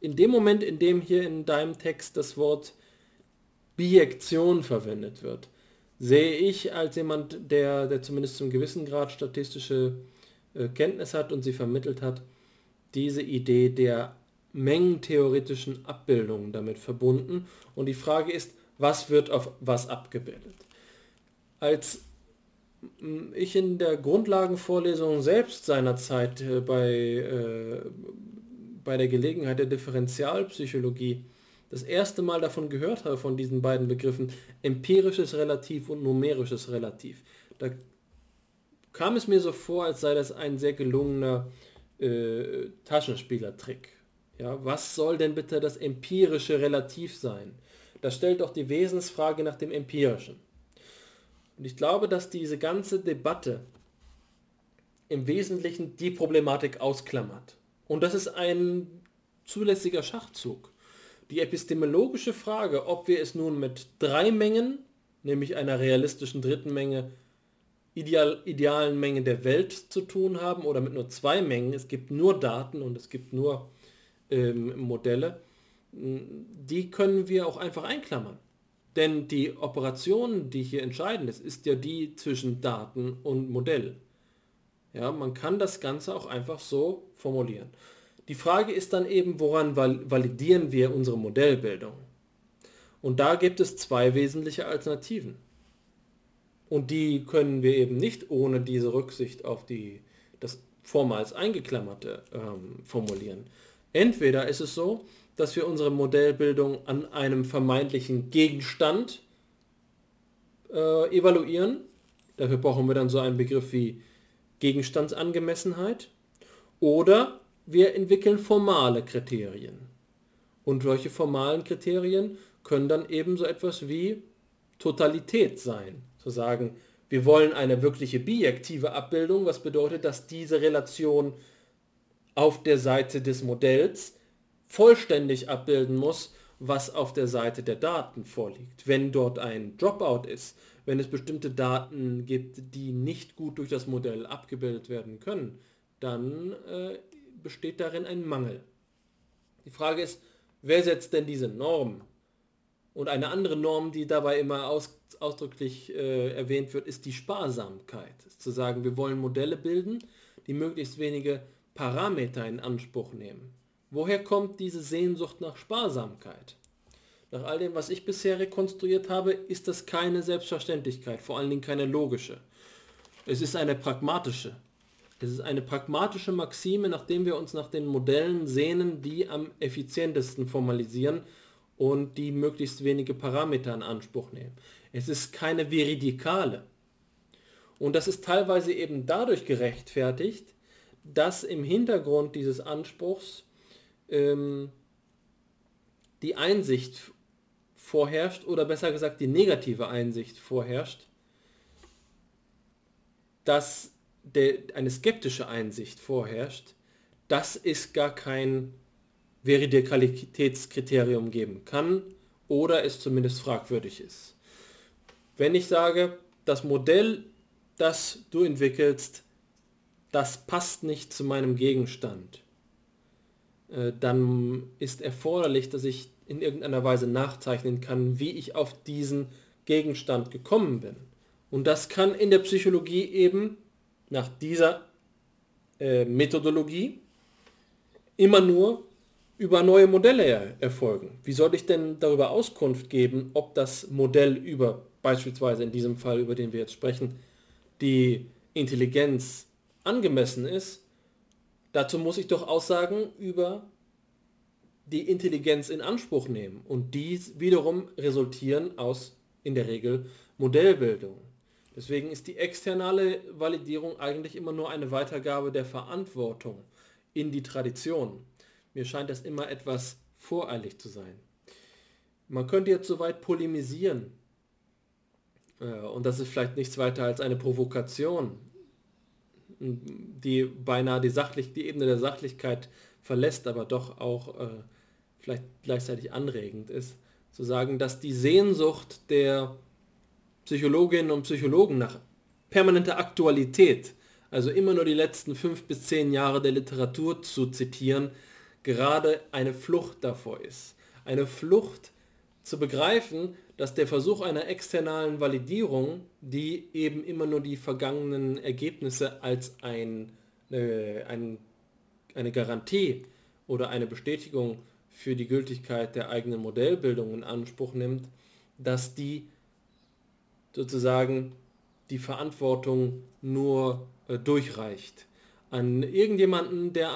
in 0.00 0.16
dem 0.16 0.30
Moment, 0.30 0.62
in 0.62 0.78
dem 0.78 1.00
hier 1.00 1.26
in 1.26 1.46
deinem 1.46 1.78
Text 1.78 2.16
das 2.16 2.36
Wort 2.36 2.74
Bijektion 3.76 4.62
verwendet 4.62 5.22
wird, 5.22 5.48
sehe 5.98 6.36
ich 6.36 6.74
als 6.74 6.96
jemand, 6.96 7.50
der, 7.50 7.86
der 7.86 8.02
zumindest 8.02 8.36
zum 8.36 8.50
gewissen 8.50 8.84
Grad 8.84 9.10
statistische 9.10 9.96
äh, 10.54 10.68
Kenntnis 10.68 11.14
hat 11.14 11.32
und 11.32 11.42
sie 11.42 11.52
vermittelt 11.52 12.02
hat, 12.02 12.22
diese 12.94 13.22
Idee 13.22 13.68
der 13.70 14.14
mengentheoretischen 14.52 15.84
Abbildungen 15.84 16.52
damit 16.52 16.78
verbunden. 16.78 17.46
Und 17.74 17.86
die 17.86 17.94
Frage 17.94 18.32
ist, 18.32 18.52
was 18.78 19.10
wird 19.10 19.30
auf 19.30 19.50
was 19.60 19.88
abgebildet? 19.88 20.54
Als 21.60 22.04
ich 23.34 23.56
in 23.56 23.78
der 23.78 23.96
Grundlagenvorlesung 23.96 25.22
selbst 25.22 25.66
seinerzeit 25.66 26.40
äh, 26.40 26.60
bei, 26.60 26.90
äh, 26.90 27.80
bei 28.84 28.96
der 28.96 29.08
Gelegenheit 29.08 29.58
der 29.58 29.66
Differentialpsychologie 29.66 31.24
das 31.70 31.82
erste 31.82 32.22
Mal 32.22 32.40
davon 32.40 32.68
gehört 32.68 33.04
habe, 33.04 33.16
von 33.16 33.36
diesen 33.36 33.62
beiden 33.62 33.88
Begriffen, 33.88 34.30
empirisches 34.62 35.34
Relativ 35.34 35.88
und 35.88 36.02
numerisches 36.02 36.70
Relativ. 36.70 37.22
Da 37.58 37.70
kam 38.94 39.16
es 39.16 39.28
mir 39.28 39.40
so 39.40 39.52
vor, 39.52 39.84
als 39.84 40.00
sei 40.00 40.14
das 40.14 40.32
ein 40.32 40.56
sehr 40.56 40.72
gelungener 40.72 41.50
äh, 41.98 42.68
Taschenspielertrick. 42.84 43.90
Ja, 44.38 44.64
was 44.64 44.94
soll 44.94 45.18
denn 45.18 45.34
bitte 45.34 45.60
das 45.60 45.76
empirische 45.76 46.60
Relativ 46.60 47.16
sein? 47.16 47.54
Das 48.00 48.14
stellt 48.14 48.40
doch 48.40 48.50
die 48.50 48.68
Wesensfrage 48.68 49.42
nach 49.42 49.56
dem 49.56 49.70
empirischen. 49.70 50.36
Und 51.58 51.64
ich 51.64 51.76
glaube, 51.76 52.08
dass 52.08 52.30
diese 52.30 52.56
ganze 52.56 53.00
Debatte 53.00 53.64
im 55.08 55.26
Wesentlichen 55.26 55.96
die 55.96 56.10
Problematik 56.10 56.80
ausklammert. 56.80 57.56
Und 57.86 58.02
das 58.02 58.14
ist 58.14 58.28
ein 58.28 59.02
zulässiger 59.44 60.02
Schachzug. 60.02 60.72
Die 61.30 61.40
epistemologische 61.40 62.32
Frage, 62.32 62.86
ob 62.86 63.08
wir 63.08 63.20
es 63.20 63.34
nun 63.34 63.58
mit 63.58 63.86
drei 63.98 64.30
Mengen, 64.30 64.78
nämlich 65.22 65.56
einer 65.56 65.78
realistischen 65.78 66.42
dritten 66.42 66.72
Menge, 66.72 67.10
ideal, 67.94 68.42
idealen 68.44 68.98
Menge 68.98 69.22
der 69.22 69.44
Welt 69.44 69.72
zu 69.72 70.02
tun 70.02 70.40
haben 70.40 70.64
oder 70.64 70.80
mit 70.80 70.92
nur 70.92 71.08
zwei 71.08 71.42
Mengen, 71.42 71.72
es 71.72 71.88
gibt 71.88 72.10
nur 72.10 72.38
Daten 72.38 72.82
und 72.82 72.96
es 72.96 73.08
gibt 73.08 73.32
nur 73.32 73.70
ähm, 74.30 74.78
Modelle, 74.78 75.40
die 75.92 76.90
können 76.90 77.28
wir 77.28 77.46
auch 77.46 77.56
einfach 77.56 77.84
einklammern. 77.84 78.38
Denn 78.96 79.26
die 79.26 79.56
Operation, 79.56 80.50
die 80.50 80.62
hier 80.62 80.82
entscheidend 80.82 81.28
ist, 81.28 81.44
ist 81.44 81.66
ja 81.66 81.74
die 81.74 82.14
zwischen 82.14 82.60
Daten 82.60 83.18
und 83.22 83.50
Modell. 83.50 83.96
Ja, 84.92 85.10
man 85.10 85.34
kann 85.34 85.58
das 85.58 85.80
Ganze 85.80 86.14
auch 86.14 86.26
einfach 86.26 86.60
so 86.60 87.10
formulieren. 87.16 87.68
Die 88.28 88.34
Frage 88.34 88.72
ist 88.72 88.92
dann 88.92 89.06
eben, 89.06 89.40
woran 89.40 89.76
validieren 89.76 90.72
wir 90.72 90.94
unsere 90.94 91.18
Modellbildung? 91.18 91.92
Und 93.02 93.20
da 93.20 93.34
gibt 93.34 93.60
es 93.60 93.76
zwei 93.76 94.14
wesentliche 94.14 94.66
Alternativen. 94.66 95.36
Und 96.74 96.90
die 96.90 97.22
können 97.24 97.62
wir 97.62 97.76
eben 97.76 97.98
nicht 97.98 98.32
ohne 98.32 98.60
diese 98.60 98.92
Rücksicht 98.92 99.44
auf 99.44 99.64
die, 99.64 100.00
das 100.40 100.58
vormals 100.82 101.32
eingeklammerte 101.32 102.24
ähm, 102.32 102.80
formulieren. 102.82 103.46
Entweder 103.92 104.48
ist 104.48 104.58
es 104.58 104.74
so, 104.74 105.04
dass 105.36 105.54
wir 105.54 105.68
unsere 105.68 105.92
Modellbildung 105.92 106.84
an 106.88 107.04
einem 107.12 107.44
vermeintlichen 107.44 108.30
Gegenstand 108.30 109.22
äh, 110.72 111.16
evaluieren. 111.16 111.82
Dafür 112.38 112.56
brauchen 112.56 112.88
wir 112.88 112.96
dann 112.96 113.08
so 113.08 113.20
einen 113.20 113.36
Begriff 113.36 113.72
wie 113.72 114.02
Gegenstandsangemessenheit. 114.58 116.08
Oder 116.80 117.38
wir 117.66 117.94
entwickeln 117.94 118.40
formale 118.40 119.04
Kriterien. 119.04 119.78
Und 120.64 120.82
solche 120.82 121.08
formalen 121.08 121.62
Kriterien 121.62 122.36
können 122.64 122.88
dann 122.88 123.08
eben 123.08 123.36
so 123.36 123.44
etwas 123.44 123.86
wie 123.86 124.24
Totalität 124.80 125.60
sein. 125.60 126.02
Zu 126.24 126.30
sagen, 126.30 126.76
wir 127.10 127.26
wollen 127.26 127.52
eine 127.52 127.82
wirkliche 127.82 128.18
bijektive 128.18 128.92
Abbildung, 128.92 129.44
was 129.44 129.62
bedeutet, 129.62 130.06
dass 130.06 130.26
diese 130.26 130.62
Relation 130.62 131.34
auf 132.34 132.62
der 132.62 132.78
Seite 132.78 133.20
des 133.20 133.44
Modells 133.44 134.16
vollständig 134.66 135.50
abbilden 135.50 135.96
muss, 135.96 136.34
was 136.58 136.94
auf 136.94 137.12
der 137.12 137.28
Seite 137.28 137.62
der 137.62 137.76
Daten 137.76 138.24
vorliegt. 138.24 138.86
Wenn 138.86 139.12
dort 139.12 139.38
ein 139.38 139.76
Dropout 139.76 140.26
ist, 140.26 140.56
wenn 140.86 140.98
es 140.98 141.08
bestimmte 141.08 141.50
Daten 141.50 142.24
gibt, 142.24 142.74
die 142.74 142.92
nicht 142.92 143.36
gut 143.36 143.58
durch 143.58 143.68
das 143.68 143.86
Modell 143.86 144.24
abgebildet 144.24 144.88
werden 144.88 145.20
können, 145.20 145.58
dann 146.00 146.52
äh, 146.66 146.98
besteht 147.42 147.80
darin 147.80 148.06
ein 148.06 148.26
Mangel. 148.26 148.64
Die 149.66 149.70
Frage 149.70 150.00
ist, 150.00 150.22
wer 150.62 150.82
setzt 150.82 151.12
denn 151.12 151.26
diese 151.26 151.48
Norm? 151.48 152.00
Und 152.94 153.08
eine 153.08 153.28
andere 153.28 153.56
Norm, 153.56 153.92
die 153.92 154.06
dabei 154.06 154.38
immer 154.40 154.68
aus, 154.68 154.98
ausdrücklich 155.20 155.94
äh, 155.94 156.30
erwähnt 156.32 156.74
wird, 156.74 156.86
ist 156.86 157.04
die 157.04 157.12
Sparsamkeit. 157.12 158.14
Zu 158.38 158.50
sagen, 158.50 158.84
wir 158.84 158.96
wollen 158.96 159.18
Modelle 159.18 159.56
bilden, 159.56 159.98
die 160.46 160.54
möglichst 160.54 160.98
wenige 160.98 161.42
Parameter 161.74 162.46
in 162.46 162.60
Anspruch 162.60 163.12
nehmen. 163.12 163.52
Woher 163.90 164.22
kommt 164.22 164.60
diese 164.60 164.82
Sehnsucht 164.82 165.40
nach 165.40 165.56
Sparsamkeit? 165.56 166.56
Nach 167.30 167.44
all 167.44 167.58
dem, 167.58 167.74
was 167.74 167.90
ich 167.90 168.04
bisher 168.04 168.38
rekonstruiert 168.38 169.10
habe, 169.10 169.32
ist 169.32 169.66
das 169.66 169.86
keine 169.86 170.22
Selbstverständlichkeit, 170.22 171.20
vor 171.20 171.38
allen 171.38 171.50
Dingen 171.50 171.62
keine 171.62 171.84
logische. 171.84 172.38
Es 173.26 173.40
ist 173.40 173.56
eine 173.56 173.74
pragmatische. 173.74 174.56
Es 175.20 175.30
ist 175.30 175.40
eine 175.40 175.62
pragmatische 175.62 176.32
Maxime, 176.32 176.88
nachdem 176.88 177.24
wir 177.24 177.36
uns 177.36 177.54
nach 177.54 177.70
den 177.70 177.86
Modellen 177.86 178.46
sehnen, 178.46 179.00
die 179.00 179.28
am 179.28 179.50
effizientesten 179.58 180.46
formalisieren 180.46 181.22
und 181.76 182.18
die 182.18 182.30
möglichst 182.30 182.84
wenige 182.84 183.14
Parameter 183.14 183.74
in 183.74 183.82
Anspruch 183.82 184.32
nehmen. 184.32 184.52
Es 184.94 185.08
ist 185.08 185.32
keine 185.32 185.72
veridikale. 185.72 186.68
Und 187.80 187.96
das 187.96 188.06
ist 188.06 188.22
teilweise 188.22 188.72
eben 188.72 189.06
dadurch 189.06 189.44
gerechtfertigt, 189.44 190.54
dass 191.02 191.42
im 191.42 191.64
Hintergrund 191.64 192.36
dieses 192.36 192.60
Anspruchs 192.60 193.42
ähm, 194.08 194.70
die 196.22 196.36
Einsicht 196.36 197.10
vorherrscht 197.74 198.46
oder 198.46 198.64
besser 198.64 198.92
gesagt 198.92 199.20
die 199.20 199.26
negative 199.26 199.88
Einsicht 199.88 200.38
vorherrscht, 200.38 201.08
dass 203.42 203.90
der, 204.22 204.58
eine 204.74 204.90
skeptische 204.90 205.48
Einsicht 205.48 205.98
vorherrscht, 205.98 206.76
dass 207.26 207.56
es 207.56 207.92
gar 207.92 208.14
kein 208.14 208.72
Veridikalitätskriterium 209.42 211.32
geben 211.32 211.64
kann 211.64 212.04
oder 212.46 212.84
es 212.84 213.00
zumindest 213.00 213.40
fragwürdig 213.40 214.00
ist. 214.00 214.33
Wenn 215.36 215.54
ich 215.54 215.66
sage, 215.66 216.18
das 216.44 216.64
Modell, 216.64 217.24
das 217.76 218.24
du 218.30 218.44
entwickelst, 218.44 219.24
das 220.12 220.46
passt 220.46 220.84
nicht 220.84 221.12
zu 221.12 221.24
meinem 221.24 221.56
Gegenstand, 221.56 222.42
äh, 223.70 223.92
dann 223.98 224.64
ist 224.78 225.02
erforderlich, 225.02 225.68
dass 225.70 225.84
ich 225.84 226.08
in 226.26 226.40
irgendeiner 226.40 226.84
Weise 226.84 227.06
nachzeichnen 227.06 227.80
kann, 227.80 228.18
wie 228.18 228.30
ich 228.30 228.54
auf 228.54 228.82
diesen 228.84 229.26
Gegenstand 229.64 230.30
gekommen 230.30 230.80
bin. 230.80 230.96
Und 231.50 231.66
das 231.66 231.88
kann 231.88 232.14
in 232.14 232.30
der 232.30 232.38
Psychologie 232.40 233.04
eben 233.04 233.56
nach 234.10 234.28
dieser 234.40 234.86
äh, 235.80 236.04
Methodologie 236.04 237.00
immer 238.16 238.40
nur 238.40 238.84
über 239.36 239.62
neue 239.62 239.86
Modelle 239.86 240.54
erfolgen. 240.60 241.18
Wie 241.24 241.32
soll 241.32 241.54
ich 241.54 241.66
denn 241.66 241.98
darüber 241.98 242.30
Auskunft 242.30 242.88
geben, 242.88 243.30
ob 243.34 243.54
das 243.54 243.90
Modell 243.90 244.36
über, 244.36 244.82
beispielsweise 245.04 245.62
in 245.62 245.70
diesem 245.70 245.98
Fall, 245.98 246.18
über 246.18 246.34
den 246.34 246.52
wir 246.52 246.60
jetzt 246.60 246.72
sprechen, 246.72 247.20
die 247.82 248.26
Intelligenz 248.54 249.46
angemessen 249.84 250.46
ist? 250.46 250.82
Dazu 251.72 251.98
muss 251.98 252.16
ich 252.16 252.26
doch 252.26 252.48
Aussagen 252.48 253.12
über 253.18 253.68
die 254.86 255.08
Intelligenz 255.10 255.68
in 255.68 255.82
Anspruch 255.82 256.28
nehmen. 256.28 256.62
Und 256.66 256.94
dies 256.94 257.38
wiederum 257.38 257.88
resultieren 257.98 258.78
aus 258.78 259.16
in 259.42 259.54
der 259.54 259.68
Regel 259.68 260.06
Modellbildung. 260.38 261.20
Deswegen 261.76 262.10
ist 262.10 262.26
die 262.26 262.38
externe 262.38 263.20
Validierung 263.30 264.00
eigentlich 264.00 264.36
immer 264.36 264.52
nur 264.52 264.70
eine 264.70 264.90
Weitergabe 264.90 265.52
der 265.52 265.66
Verantwortung 265.66 266.64
in 267.12 267.30
die 267.30 267.42
Tradition. 267.42 268.24
Mir 268.72 268.86
scheint 268.86 269.10
das 269.10 269.20
immer 269.20 269.50
etwas 269.50 269.98
voreilig 270.16 270.78
zu 270.78 270.88
sein. 270.88 271.18
Man 272.28 272.46
könnte 272.46 272.70
jetzt 272.70 272.88
soweit 272.88 273.20
polemisieren. 273.20 274.12
Äh, 275.60 275.64
und 275.64 276.06
das 276.06 276.20
ist 276.20 276.28
vielleicht 276.28 276.56
nichts 276.56 276.78
weiter 276.78 277.04
als 277.04 277.20
eine 277.20 277.36
Provokation, 277.36 278.38
die 279.58 280.44
beinahe 280.44 281.00
die, 281.00 281.10
sachlich, 281.10 281.52
die 281.52 281.66
Ebene 281.66 281.86
der 281.86 281.98
Sachlichkeit 281.98 282.68
verlässt, 283.02 283.46
aber 283.46 283.64
doch 283.64 283.98
auch 284.00 284.40
äh, 284.40 284.48
vielleicht 285.20 285.44
gleichzeitig 285.62 286.12
anregend 286.12 286.70
ist, 286.70 286.96
zu 287.30 287.44
sagen, 287.44 287.78
dass 287.78 288.00
die 288.00 288.12
Sehnsucht 288.12 289.10
der 289.10 289.56
Psychologinnen 290.44 291.10
und 291.10 291.22
Psychologen 291.22 291.78
nach 291.78 291.98
permanenter 292.50 292.98
Aktualität, 292.98 293.94
also 294.30 294.50
immer 294.50 294.74
nur 294.74 294.84
die 294.84 294.94
letzten 294.94 295.34
fünf 295.34 295.64
bis 295.64 295.86
zehn 295.86 296.12
Jahre 296.12 296.42
der 296.42 296.52
Literatur 296.52 297.22
zu 297.22 297.46
zitieren, 297.46 298.10
gerade 298.62 299.20
eine 299.32 299.54
Flucht 299.54 300.02
davor 300.02 300.40
ist. 300.42 300.74
Eine 301.04 301.26
Flucht 301.26 301.92
zu 302.42 302.58
begreifen, 302.58 303.36
dass 303.56 303.74
der 303.74 303.86
Versuch 303.86 304.20
einer 304.20 304.48
externen 304.48 305.20
Validierung, 305.20 306.02
die 306.20 306.68
eben 306.72 307.04
immer 307.04 307.26
nur 307.26 307.40
die 307.40 307.56
vergangenen 307.56 308.38
Ergebnisse 308.38 309.22
als 309.22 309.56
ein, 309.62 310.12
äh, 310.50 311.02
ein, 311.04 311.38
eine 312.14 312.32
Garantie 312.32 313.06
oder 313.46 313.68
eine 313.68 313.86
Bestätigung 313.86 314.58
für 314.90 315.16
die 315.16 315.26
Gültigkeit 315.26 315.94
der 315.94 316.10
eigenen 316.10 316.40
Modellbildung 316.40 317.14
in 317.14 317.24
Anspruch 317.24 317.74
nimmt, 317.74 318.08
dass 318.58 318.94
die 318.94 319.28
sozusagen 320.52 321.32
die 321.90 321.98
Verantwortung 321.98 323.02
nur 323.20 323.86
äh, 324.08 324.18
durchreicht. 324.18 325.06
An 325.50 325.82
irgendjemanden, 325.82 326.72
der, 326.72 326.90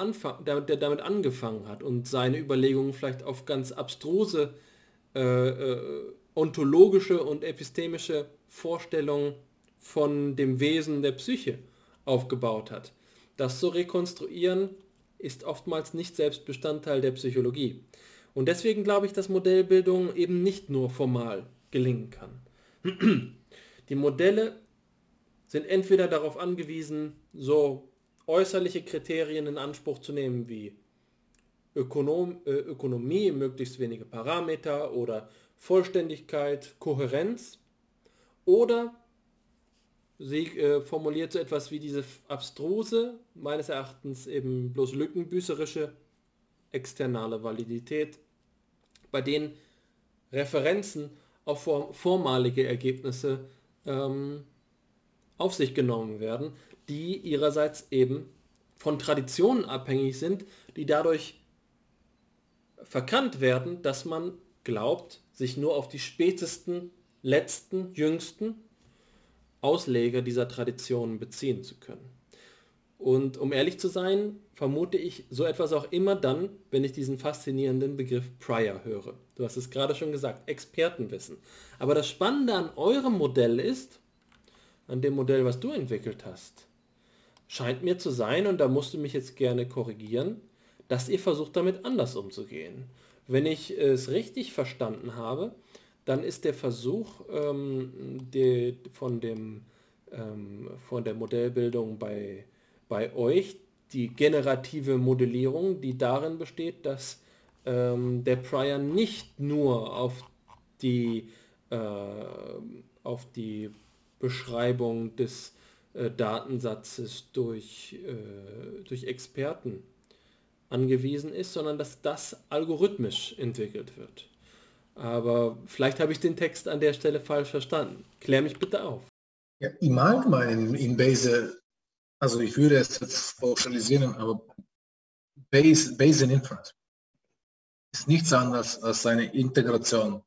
der, 0.45 0.61
der, 0.61 0.77
damit 0.77 1.01
angefangen 1.01 1.67
hat 1.67 1.83
und 1.83 2.07
seine 2.07 2.39
Überlegungen 2.39 2.93
vielleicht 2.93 3.23
auf 3.23 3.45
ganz 3.45 3.71
abstruse 3.71 4.53
äh, 5.15 5.21
äh, 5.21 6.13
ontologische 6.39 7.21
und 7.21 7.43
epistemische 7.43 8.25
Vorstellungen 8.47 9.33
von 9.77 10.35
dem 10.35 10.59
Wesen 10.59 11.01
der 11.01 11.11
Psyche 11.11 11.59
aufgebaut 12.05 12.71
hat. 12.71 12.93
Das 13.35 13.59
zu 13.59 13.67
rekonstruieren 13.67 14.69
ist 15.17 15.43
oftmals 15.43 15.93
nicht 15.93 16.15
selbst 16.15 16.45
Bestandteil 16.45 17.01
der 17.01 17.11
Psychologie. 17.11 17.83
Und 18.33 18.47
deswegen 18.47 18.85
glaube 18.85 19.05
ich, 19.05 19.13
dass 19.13 19.27
Modellbildung 19.27 20.15
eben 20.15 20.41
nicht 20.41 20.69
nur 20.69 20.89
formal 20.89 21.45
gelingen 21.71 22.09
kann. 22.09 22.41
Die 23.89 23.95
Modelle 23.95 24.59
sind 25.47 25.65
entweder 25.65 26.07
darauf 26.07 26.37
angewiesen, 26.37 27.13
so 27.33 27.89
äußerliche 28.27 28.83
Kriterien 28.83 29.47
in 29.47 29.57
Anspruch 29.57 29.99
zu 29.99 30.13
nehmen 30.13 30.47
wie 30.47 30.73
Ökonom, 31.75 32.37
äh, 32.45 32.51
Ökonomie, 32.51 33.31
möglichst 33.31 33.79
wenige 33.79 34.05
Parameter 34.05 34.93
oder 34.93 35.29
Vollständigkeit, 35.59 36.75
Kohärenz, 36.79 37.59
oder 38.45 38.95
sie 40.17 40.47
äh, 40.57 40.81
formuliert 40.81 41.33
so 41.33 41.39
etwas 41.39 41.69
wie 41.69 41.79
diese 41.79 42.03
abstruse, 42.27 43.19
meines 43.35 43.69
Erachtens 43.69 44.25
eben 44.25 44.73
bloß 44.73 44.95
lückenbüßerische 44.95 45.93
externe 46.71 47.43
Validität, 47.43 48.17
bei 49.11 49.21
denen 49.21 49.53
Referenzen 50.31 51.11
auf 51.45 51.63
vormalige 51.91 52.65
Ergebnisse 52.65 53.45
ähm, 53.85 54.43
auf 55.37 55.53
sich 55.53 55.73
genommen 55.75 56.19
werden, 56.19 56.53
die 56.87 57.17
ihrerseits 57.17 57.87
eben 57.91 58.29
von 58.75 58.97
Traditionen 58.97 59.65
abhängig 59.65 60.17
sind, 60.17 60.45
die 60.75 60.85
dadurch 60.85 61.39
verkannt 62.83 63.41
werden, 63.41 63.81
dass 63.81 64.05
man 64.05 64.37
glaubt, 64.63 65.21
sich 65.39 65.55
nur 65.55 65.73
auf 65.73 65.87
die 65.87 65.99
spätesten, 65.99 66.91
letzten, 67.21 67.93
jüngsten 67.93 68.55
Ausleger 69.61 70.21
dieser 70.21 70.49
Traditionen 70.49 71.17
beziehen 71.17 71.63
zu 71.63 71.75
können. 71.79 72.09
Und 72.97 73.37
um 73.37 73.53
ehrlich 73.53 73.79
zu 73.79 73.87
sein, 73.87 74.35
vermute 74.53 74.97
ich 74.97 75.23
so 75.29 75.45
etwas 75.45 75.71
auch 75.71 75.93
immer 75.93 76.17
dann, 76.17 76.49
wenn 76.71 76.83
ich 76.83 76.91
diesen 76.91 77.17
faszinierenden 77.17 77.95
Begriff 77.95 78.25
Prior 78.39 78.83
höre. 78.83 79.13
Du 79.35 79.45
hast 79.45 79.55
es 79.55 79.69
gerade 79.69 79.95
schon 79.95 80.11
gesagt, 80.11 80.49
Expertenwissen. 80.49 81.37
Aber 81.79 81.95
das 81.95 82.09
Spannende 82.09 82.55
an 82.55 82.71
eurem 82.75 83.13
Modell 83.13 83.61
ist, 83.61 84.01
an 84.87 85.01
dem 85.01 85.13
Modell, 85.13 85.45
was 85.45 85.61
du 85.61 85.71
entwickelt 85.71 86.25
hast, 86.25 86.67
scheint 87.47 87.81
mir 87.81 87.97
zu 87.97 88.09
sein, 88.09 88.45
und 88.45 88.57
da 88.57 88.67
musst 88.67 88.93
du 88.93 88.97
mich 88.97 89.13
jetzt 89.13 89.37
gerne 89.37 89.65
korrigieren, 89.69 90.41
dass 90.89 91.07
ihr 91.07 91.19
versucht 91.19 91.55
damit 91.55 91.85
anders 91.85 92.17
umzugehen. 92.17 92.89
Wenn 93.29 93.45
ich 93.45 93.71
es 93.77 94.09
richtig 94.09 94.51
verstanden 94.51 95.15
habe, 95.15 95.55
dann 96.03 96.23
ist 96.23 96.43
der 96.43 96.53
Versuch 96.53 97.21
ähm, 97.31 98.27
die, 98.33 98.77
von, 98.91 99.21
dem, 99.21 99.61
ähm, 100.11 100.69
von 100.89 101.03
der 101.03 101.13
Modellbildung 101.13 101.97
bei 101.97 102.45
bei 102.89 103.15
euch 103.15 103.55
die 103.93 104.09
generative 104.09 104.97
Modellierung, 104.97 105.79
die 105.79 105.97
darin 105.97 106.37
besteht, 106.37 106.85
dass 106.85 107.21
ähm, 107.65 108.23
der 108.23 108.35
Prior 108.35 108.77
nicht 108.77 109.39
nur 109.39 109.95
auf 109.95 110.23
die, 110.81 111.29
äh, 111.69 111.77
auf 113.03 113.31
die 113.31 113.69
Beschreibung 114.19 115.15
des 115.15 115.55
äh, 115.93 116.11
Datensatzes 116.11 117.31
durch, 117.31 117.97
äh, 118.05 118.83
durch 118.83 119.05
Experten 119.05 119.83
angewiesen 120.69 121.33
ist, 121.33 121.53
sondern 121.53 121.77
dass 121.77 122.01
das 122.01 122.37
algorithmisch 122.49 123.35
entwickelt 123.37 123.97
wird. 123.97 124.27
Aber 124.95 125.57
vielleicht 125.65 125.99
habe 125.99 126.11
ich 126.11 126.19
den 126.19 126.35
Text 126.35 126.67
an 126.67 126.79
der 126.79 126.93
Stelle 126.93 127.21
falsch 127.21 127.49
verstanden. 127.49 128.05
Klär 128.19 128.41
mich 128.41 128.59
bitte 128.59 128.83
auf. 128.83 129.01
Ja, 129.61 129.69
Im 129.79 129.97
Allgemeinen 129.97 130.75
in 130.75 130.97
Base 130.97 131.59
also 132.21 132.41
ich 132.41 132.57
würde 132.57 132.75
es 132.75 132.99
jetzt 132.99 133.39
pauschalisieren, 133.39 134.13
aber 134.15 134.45
Base, 135.51 135.95
Bayesian 135.95 136.31
Inference 136.31 136.75
ist 137.93 138.07
nichts 138.09 138.33
anderes 138.33 138.83
als 138.83 139.05
eine 139.05 139.33
Integration 139.33 140.21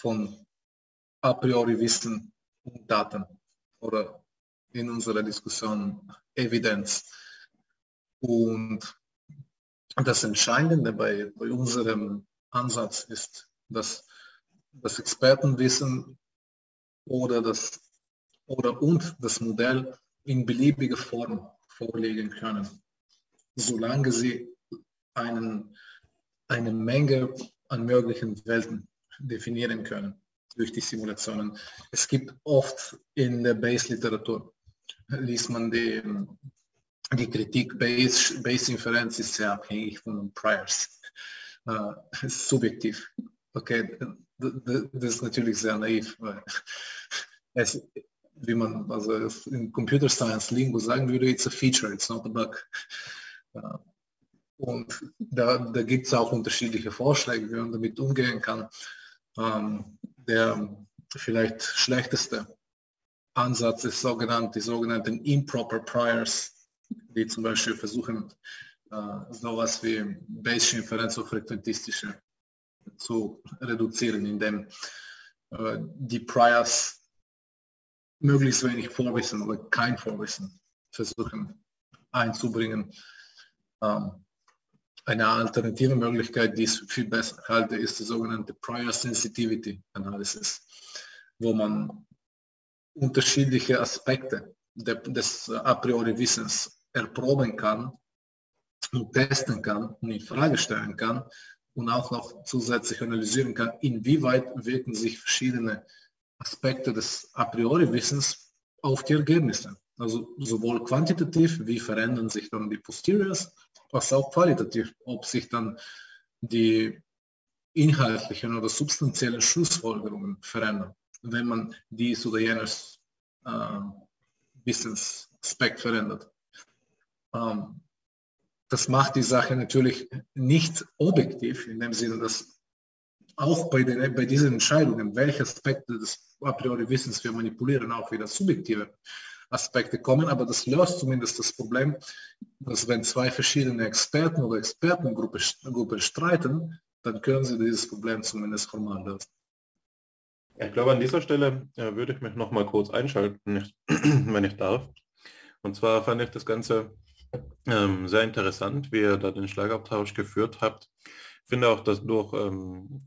von 0.00 0.46
a 1.20 1.34
priori 1.34 1.78
Wissen 1.78 2.32
und 2.64 2.90
Daten 2.90 3.24
oder 3.80 4.24
in 4.72 4.90
unserer 4.90 5.22
Diskussion 5.22 6.10
Evidenz. 6.34 7.12
Und 8.20 8.98
das 9.96 10.24
Entscheidende 10.24 10.92
bei, 10.92 11.32
bei 11.36 11.50
unserem 11.50 12.26
Ansatz 12.50 13.04
ist, 13.04 13.48
dass 13.68 14.06
das 14.72 14.98
Expertenwissen 14.98 16.18
oder 17.04 17.42
das 17.42 17.80
oder 18.46 18.82
und 18.82 19.16
das 19.20 19.40
Modell 19.40 19.96
in 20.24 20.46
beliebiger 20.46 20.96
Form 20.96 21.48
vorlegen 21.68 22.30
können, 22.30 22.68
solange 23.56 24.12
sie 24.12 24.54
einen, 25.14 25.76
eine 26.48 26.72
Menge 26.72 27.34
an 27.68 27.84
möglichen 27.86 28.44
Welten 28.46 28.88
definieren 29.18 29.84
können 29.84 30.20
durch 30.56 30.72
die 30.72 30.80
Simulationen. 30.80 31.56
Es 31.90 32.06
gibt 32.08 32.34
oft 32.44 32.98
in 33.14 33.42
der 33.42 33.54
Base-Literatur, 33.54 34.54
liest 35.08 35.50
man 35.50 35.70
die, 35.70 36.02
die 37.12 37.30
Kritik, 37.30 37.78
Base-Inferenz 37.78 39.18
ist 39.18 39.34
sehr 39.34 39.52
abhängig 39.52 40.00
von 40.00 40.32
Priors. 40.32 41.00
Uh, 41.66 41.94
subjektiv. 42.28 43.10
Okay, 43.54 43.98
das 44.38 45.14
ist 45.14 45.22
natürlich 45.22 45.58
sehr 45.58 45.78
naiv. 45.78 46.16
Es, 47.56 47.80
wie 48.34 48.54
man 48.56 48.90
also 48.90 49.28
in 49.46 49.70
Computer 49.70 50.08
Science 50.08 50.50
Lingo 50.50 50.80
sagen 50.80 51.08
würde, 51.08 51.28
it's 51.28 51.46
a 51.46 51.50
feature, 51.50 51.92
it's 51.92 52.08
not 52.08 52.26
a 52.26 52.28
bug. 52.28 52.66
Und 54.56 55.12
da, 55.18 55.58
da 55.58 55.82
gibt 55.82 56.06
es 56.06 56.14
auch 56.14 56.32
unterschiedliche 56.32 56.90
Vorschläge, 56.90 57.48
wie 57.48 57.54
man 57.54 57.70
damit 57.70 58.00
umgehen 58.00 58.40
kann. 58.40 58.68
Ähm, 59.38 59.98
der 60.16 60.84
vielleicht 61.16 61.62
schlechteste 61.62 62.46
Ansatz 63.34 63.84
ist 63.84 64.00
sogenannt, 64.00 64.54
die 64.54 64.60
sogenannten 64.60 65.24
improper 65.24 65.80
priors, 65.80 66.53
die 66.88 67.26
zum 67.26 67.42
Beispiel 67.42 67.74
versuchen, 67.76 68.32
äh, 68.90 69.18
sowas 69.30 69.82
wie 69.82 70.16
Bayesche 70.28 70.78
Inferenz 70.78 71.18
auf 71.18 71.28
frequentistische 71.28 72.20
zu 72.96 73.42
reduzieren, 73.60 74.26
indem 74.26 74.66
äh, 75.50 75.78
die 75.96 76.20
Priors 76.20 77.02
möglichst 78.20 78.64
wenig 78.64 78.88
Vorwissen 78.88 79.42
oder 79.42 79.62
kein 79.70 79.98
Vorwissen 79.98 80.60
versuchen 80.90 81.64
einzubringen. 82.12 82.92
Ähm, 83.82 84.24
eine 85.06 85.26
alternative 85.26 85.96
Möglichkeit, 85.96 86.56
die 86.56 86.64
ich 86.64 86.80
viel 86.88 87.06
besser 87.06 87.42
halte, 87.48 87.76
ist 87.76 87.98
die 87.98 88.04
sogenannte 88.04 88.54
Prior 88.54 88.92
Sensitivity 88.92 89.82
Analysis, 89.92 90.66
wo 91.38 91.52
man 91.52 92.06
unterschiedliche 92.94 93.80
Aspekte 93.80 94.54
des 94.74 95.50
a 95.50 95.74
priori 95.74 96.16
Wissens 96.16 96.73
erproben 96.94 97.56
kann 97.56 97.92
und 98.92 99.12
testen 99.12 99.60
kann 99.60 99.96
und 100.00 100.10
in 100.10 100.20
Frage 100.20 100.56
stellen 100.56 100.96
kann 100.96 101.24
und 101.74 101.90
auch 101.90 102.10
noch 102.10 102.44
zusätzlich 102.44 103.02
analysieren 103.02 103.54
kann, 103.54 103.72
inwieweit 103.80 104.46
wirken 104.64 104.94
sich 104.94 105.18
verschiedene 105.18 105.84
Aspekte 106.38 106.92
des 106.92 107.30
a 107.34 107.44
priori 107.44 107.92
Wissens 107.92 108.54
auf 108.82 109.02
die 109.04 109.14
Ergebnisse. 109.14 109.76
Also 109.98 110.28
sowohl 110.38 110.82
quantitativ, 110.84 111.66
wie 111.66 111.78
verändern 111.78 112.28
sich 112.28 112.50
dann 112.50 112.70
die 112.70 112.78
Posteriors, 112.78 113.52
als 113.92 114.12
auch 114.12 114.32
qualitativ, 114.32 114.94
ob 115.04 115.24
sich 115.24 115.48
dann 115.48 115.78
die 116.40 117.00
inhaltlichen 117.74 118.56
oder 118.56 118.68
substanziellen 118.68 119.40
Schlussfolgerungen 119.40 120.38
verändern, 120.40 120.94
wenn 121.22 121.46
man 121.46 121.74
dies 121.90 122.24
oder 122.26 122.38
jenes 122.38 123.00
äh, 123.44 123.80
Wissensaspekt 124.64 125.80
verändert. 125.80 126.30
Ähm, 127.34 127.80
das 128.68 128.88
macht 128.88 129.16
die 129.16 129.22
Sache 129.22 129.54
natürlich 129.56 130.08
nicht 130.34 130.84
objektiv, 130.96 131.68
in 131.68 131.80
dem 131.80 131.92
Sinne, 131.92 132.18
dass 132.18 132.60
auch 133.36 133.68
bei, 133.70 133.82
den, 133.82 134.14
bei 134.14 134.24
diesen 134.24 134.54
Entscheidungen, 134.54 135.14
welche 135.14 135.42
Aspekte 135.42 135.98
des 135.98 136.36
a 136.40 136.52
priori 136.52 136.88
Wissens 136.88 137.22
wir 137.24 137.32
manipulieren, 137.32 137.92
auch 137.92 138.10
wieder 138.12 138.26
subjektive 138.26 138.92
Aspekte 139.50 140.00
kommen, 140.00 140.28
aber 140.28 140.46
das 140.46 140.66
löst 140.66 141.00
zumindest 141.00 141.38
das 141.38 141.52
Problem, 141.52 141.96
dass 142.60 142.88
wenn 142.88 143.04
zwei 143.04 143.30
verschiedene 143.30 143.86
Experten 143.86 144.42
oder 144.42 144.58
Expertengruppen 144.58 146.00
streiten, 146.00 146.78
dann 147.02 147.20
können 147.20 147.44
sie 147.44 147.58
dieses 147.58 147.88
Problem 147.88 148.22
zumindest 148.22 148.70
formal 148.70 149.04
lösen. 149.04 149.28
Ich 150.56 150.72
glaube, 150.72 150.92
an 150.92 151.00
dieser 151.00 151.20
Stelle 151.20 151.68
äh, 151.76 151.94
würde 151.94 152.12
ich 152.12 152.20
mich 152.20 152.36
noch 152.36 152.52
mal 152.52 152.64
kurz 152.64 152.90
einschalten, 152.90 153.68
wenn 153.86 154.44
ich 154.44 154.56
darf. 154.56 154.88
Und 155.62 155.74
zwar 155.74 156.04
fand 156.04 156.22
ich 156.22 156.30
das 156.30 156.46
Ganze 156.46 156.94
ähm, 157.66 158.08
sehr 158.08 158.22
interessant, 158.22 158.92
wie 158.92 159.00
ihr 159.00 159.16
da 159.16 159.30
den 159.30 159.48
Schlagabtausch 159.48 160.14
geführt 160.14 160.58
habt. 160.60 160.88
Ich 161.04 161.48
finde 161.48 161.68
auch, 161.68 161.80
dass 161.80 162.04
durch 162.04 162.32
ähm, 162.32 163.04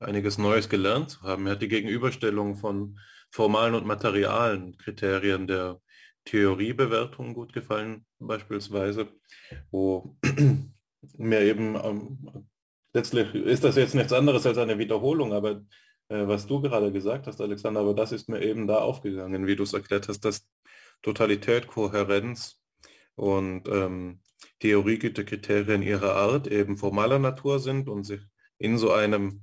einiges 0.00 0.38
Neues 0.38 0.68
gelernt 0.68 1.10
zu 1.10 1.22
haben. 1.22 1.46
Er 1.46 1.52
hat 1.52 1.62
die 1.62 1.68
Gegenüberstellung 1.68 2.56
von 2.56 2.98
formalen 3.30 3.74
und 3.74 3.86
materialen 3.86 4.76
Kriterien 4.76 5.46
der 5.46 5.80
Theoriebewertung 6.24 7.34
gut 7.34 7.52
gefallen, 7.52 8.04
beispielsweise, 8.18 9.08
wo 9.70 10.16
mir 11.18 11.40
eben 11.40 11.76
ähm, 11.76 12.48
letztlich 12.92 13.34
ist 13.34 13.64
das 13.64 13.76
jetzt 13.76 13.94
nichts 13.94 14.12
anderes 14.12 14.44
als 14.46 14.58
eine 14.58 14.78
Wiederholung, 14.78 15.32
aber 15.32 15.62
äh, 16.08 16.26
was 16.26 16.46
du 16.46 16.60
gerade 16.60 16.92
gesagt 16.92 17.26
hast, 17.26 17.40
Alexander, 17.40 17.80
aber 17.80 17.94
das 17.94 18.12
ist 18.12 18.28
mir 18.28 18.42
eben 18.42 18.66
da 18.66 18.78
aufgegangen, 18.78 19.46
wie 19.46 19.56
du 19.56 19.62
es 19.62 19.72
erklärt 19.72 20.08
hast, 20.08 20.24
dass 20.24 20.48
Totalität, 21.02 21.66
Kohärenz 21.68 22.60
und 23.16 23.68
ähm, 23.68 24.20
Theoriegütekriterien 24.60 25.82
ihrer 25.82 26.14
Art 26.14 26.46
eben 26.46 26.76
formaler 26.76 27.18
Natur 27.18 27.58
sind 27.58 27.88
und 27.88 28.04
sich 28.04 28.20
in 28.58 28.78
so 28.78 28.92
einem 28.92 29.42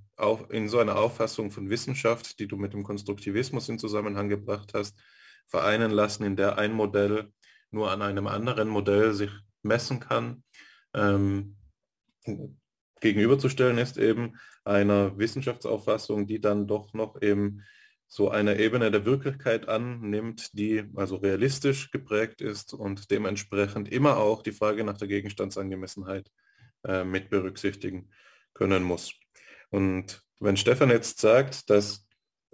in 0.50 0.70
so 0.70 0.78
einer 0.78 0.98
Auffassung 0.98 1.50
von 1.50 1.72
Wissenschaft, 1.72 2.40
die 2.40 2.48
du 2.48 2.56
mit 2.56 2.74
dem 2.74 2.84
Konstruktivismus 2.84 3.68
in 3.68 3.80
Zusammenhang 3.80 4.30
gebracht 4.30 4.74
hast, 4.76 4.96
vereinen 5.48 5.92
lassen, 5.92 6.24
in 6.24 6.36
der 6.36 6.60
ein 6.60 6.72
Modell 6.72 7.32
nur 7.72 7.92
an 7.92 8.04
einem 8.04 8.28
anderen 8.28 8.70
Modell 8.70 9.14
sich 9.14 9.32
messen 9.64 10.00
kann. 10.00 10.44
Ähm, 10.94 11.56
gegenüberzustellen 13.02 13.80
ist 13.80 13.98
eben 13.98 14.38
einer 14.64 15.18
Wissenschaftsauffassung, 15.18 16.28
die 16.28 16.40
dann 16.40 16.68
doch 16.68 16.94
noch 16.94 17.22
eben 17.22 17.64
so 18.16 18.30
eine 18.30 18.60
Ebene 18.60 18.92
der 18.92 19.06
Wirklichkeit 19.06 19.68
annimmt, 19.68 20.52
die 20.54 20.84
also 20.94 21.16
realistisch 21.16 21.90
geprägt 21.90 22.42
ist 22.42 22.72
und 22.72 23.10
dementsprechend 23.10 23.92
immer 23.92 24.18
auch 24.18 24.44
die 24.44 24.52
Frage 24.52 24.84
nach 24.84 24.98
der 24.98 25.08
Gegenstandsangemessenheit 25.08 26.30
äh, 26.84 27.04
mit 27.06 27.32
berücksichtigen 27.32 28.12
können 28.54 28.84
muss. 28.84 29.16
Und 29.72 30.22
wenn 30.40 30.58
Stefan 30.58 30.92
jetzt 30.92 31.22
sagt, 31.22 31.72
dass 31.72 32.08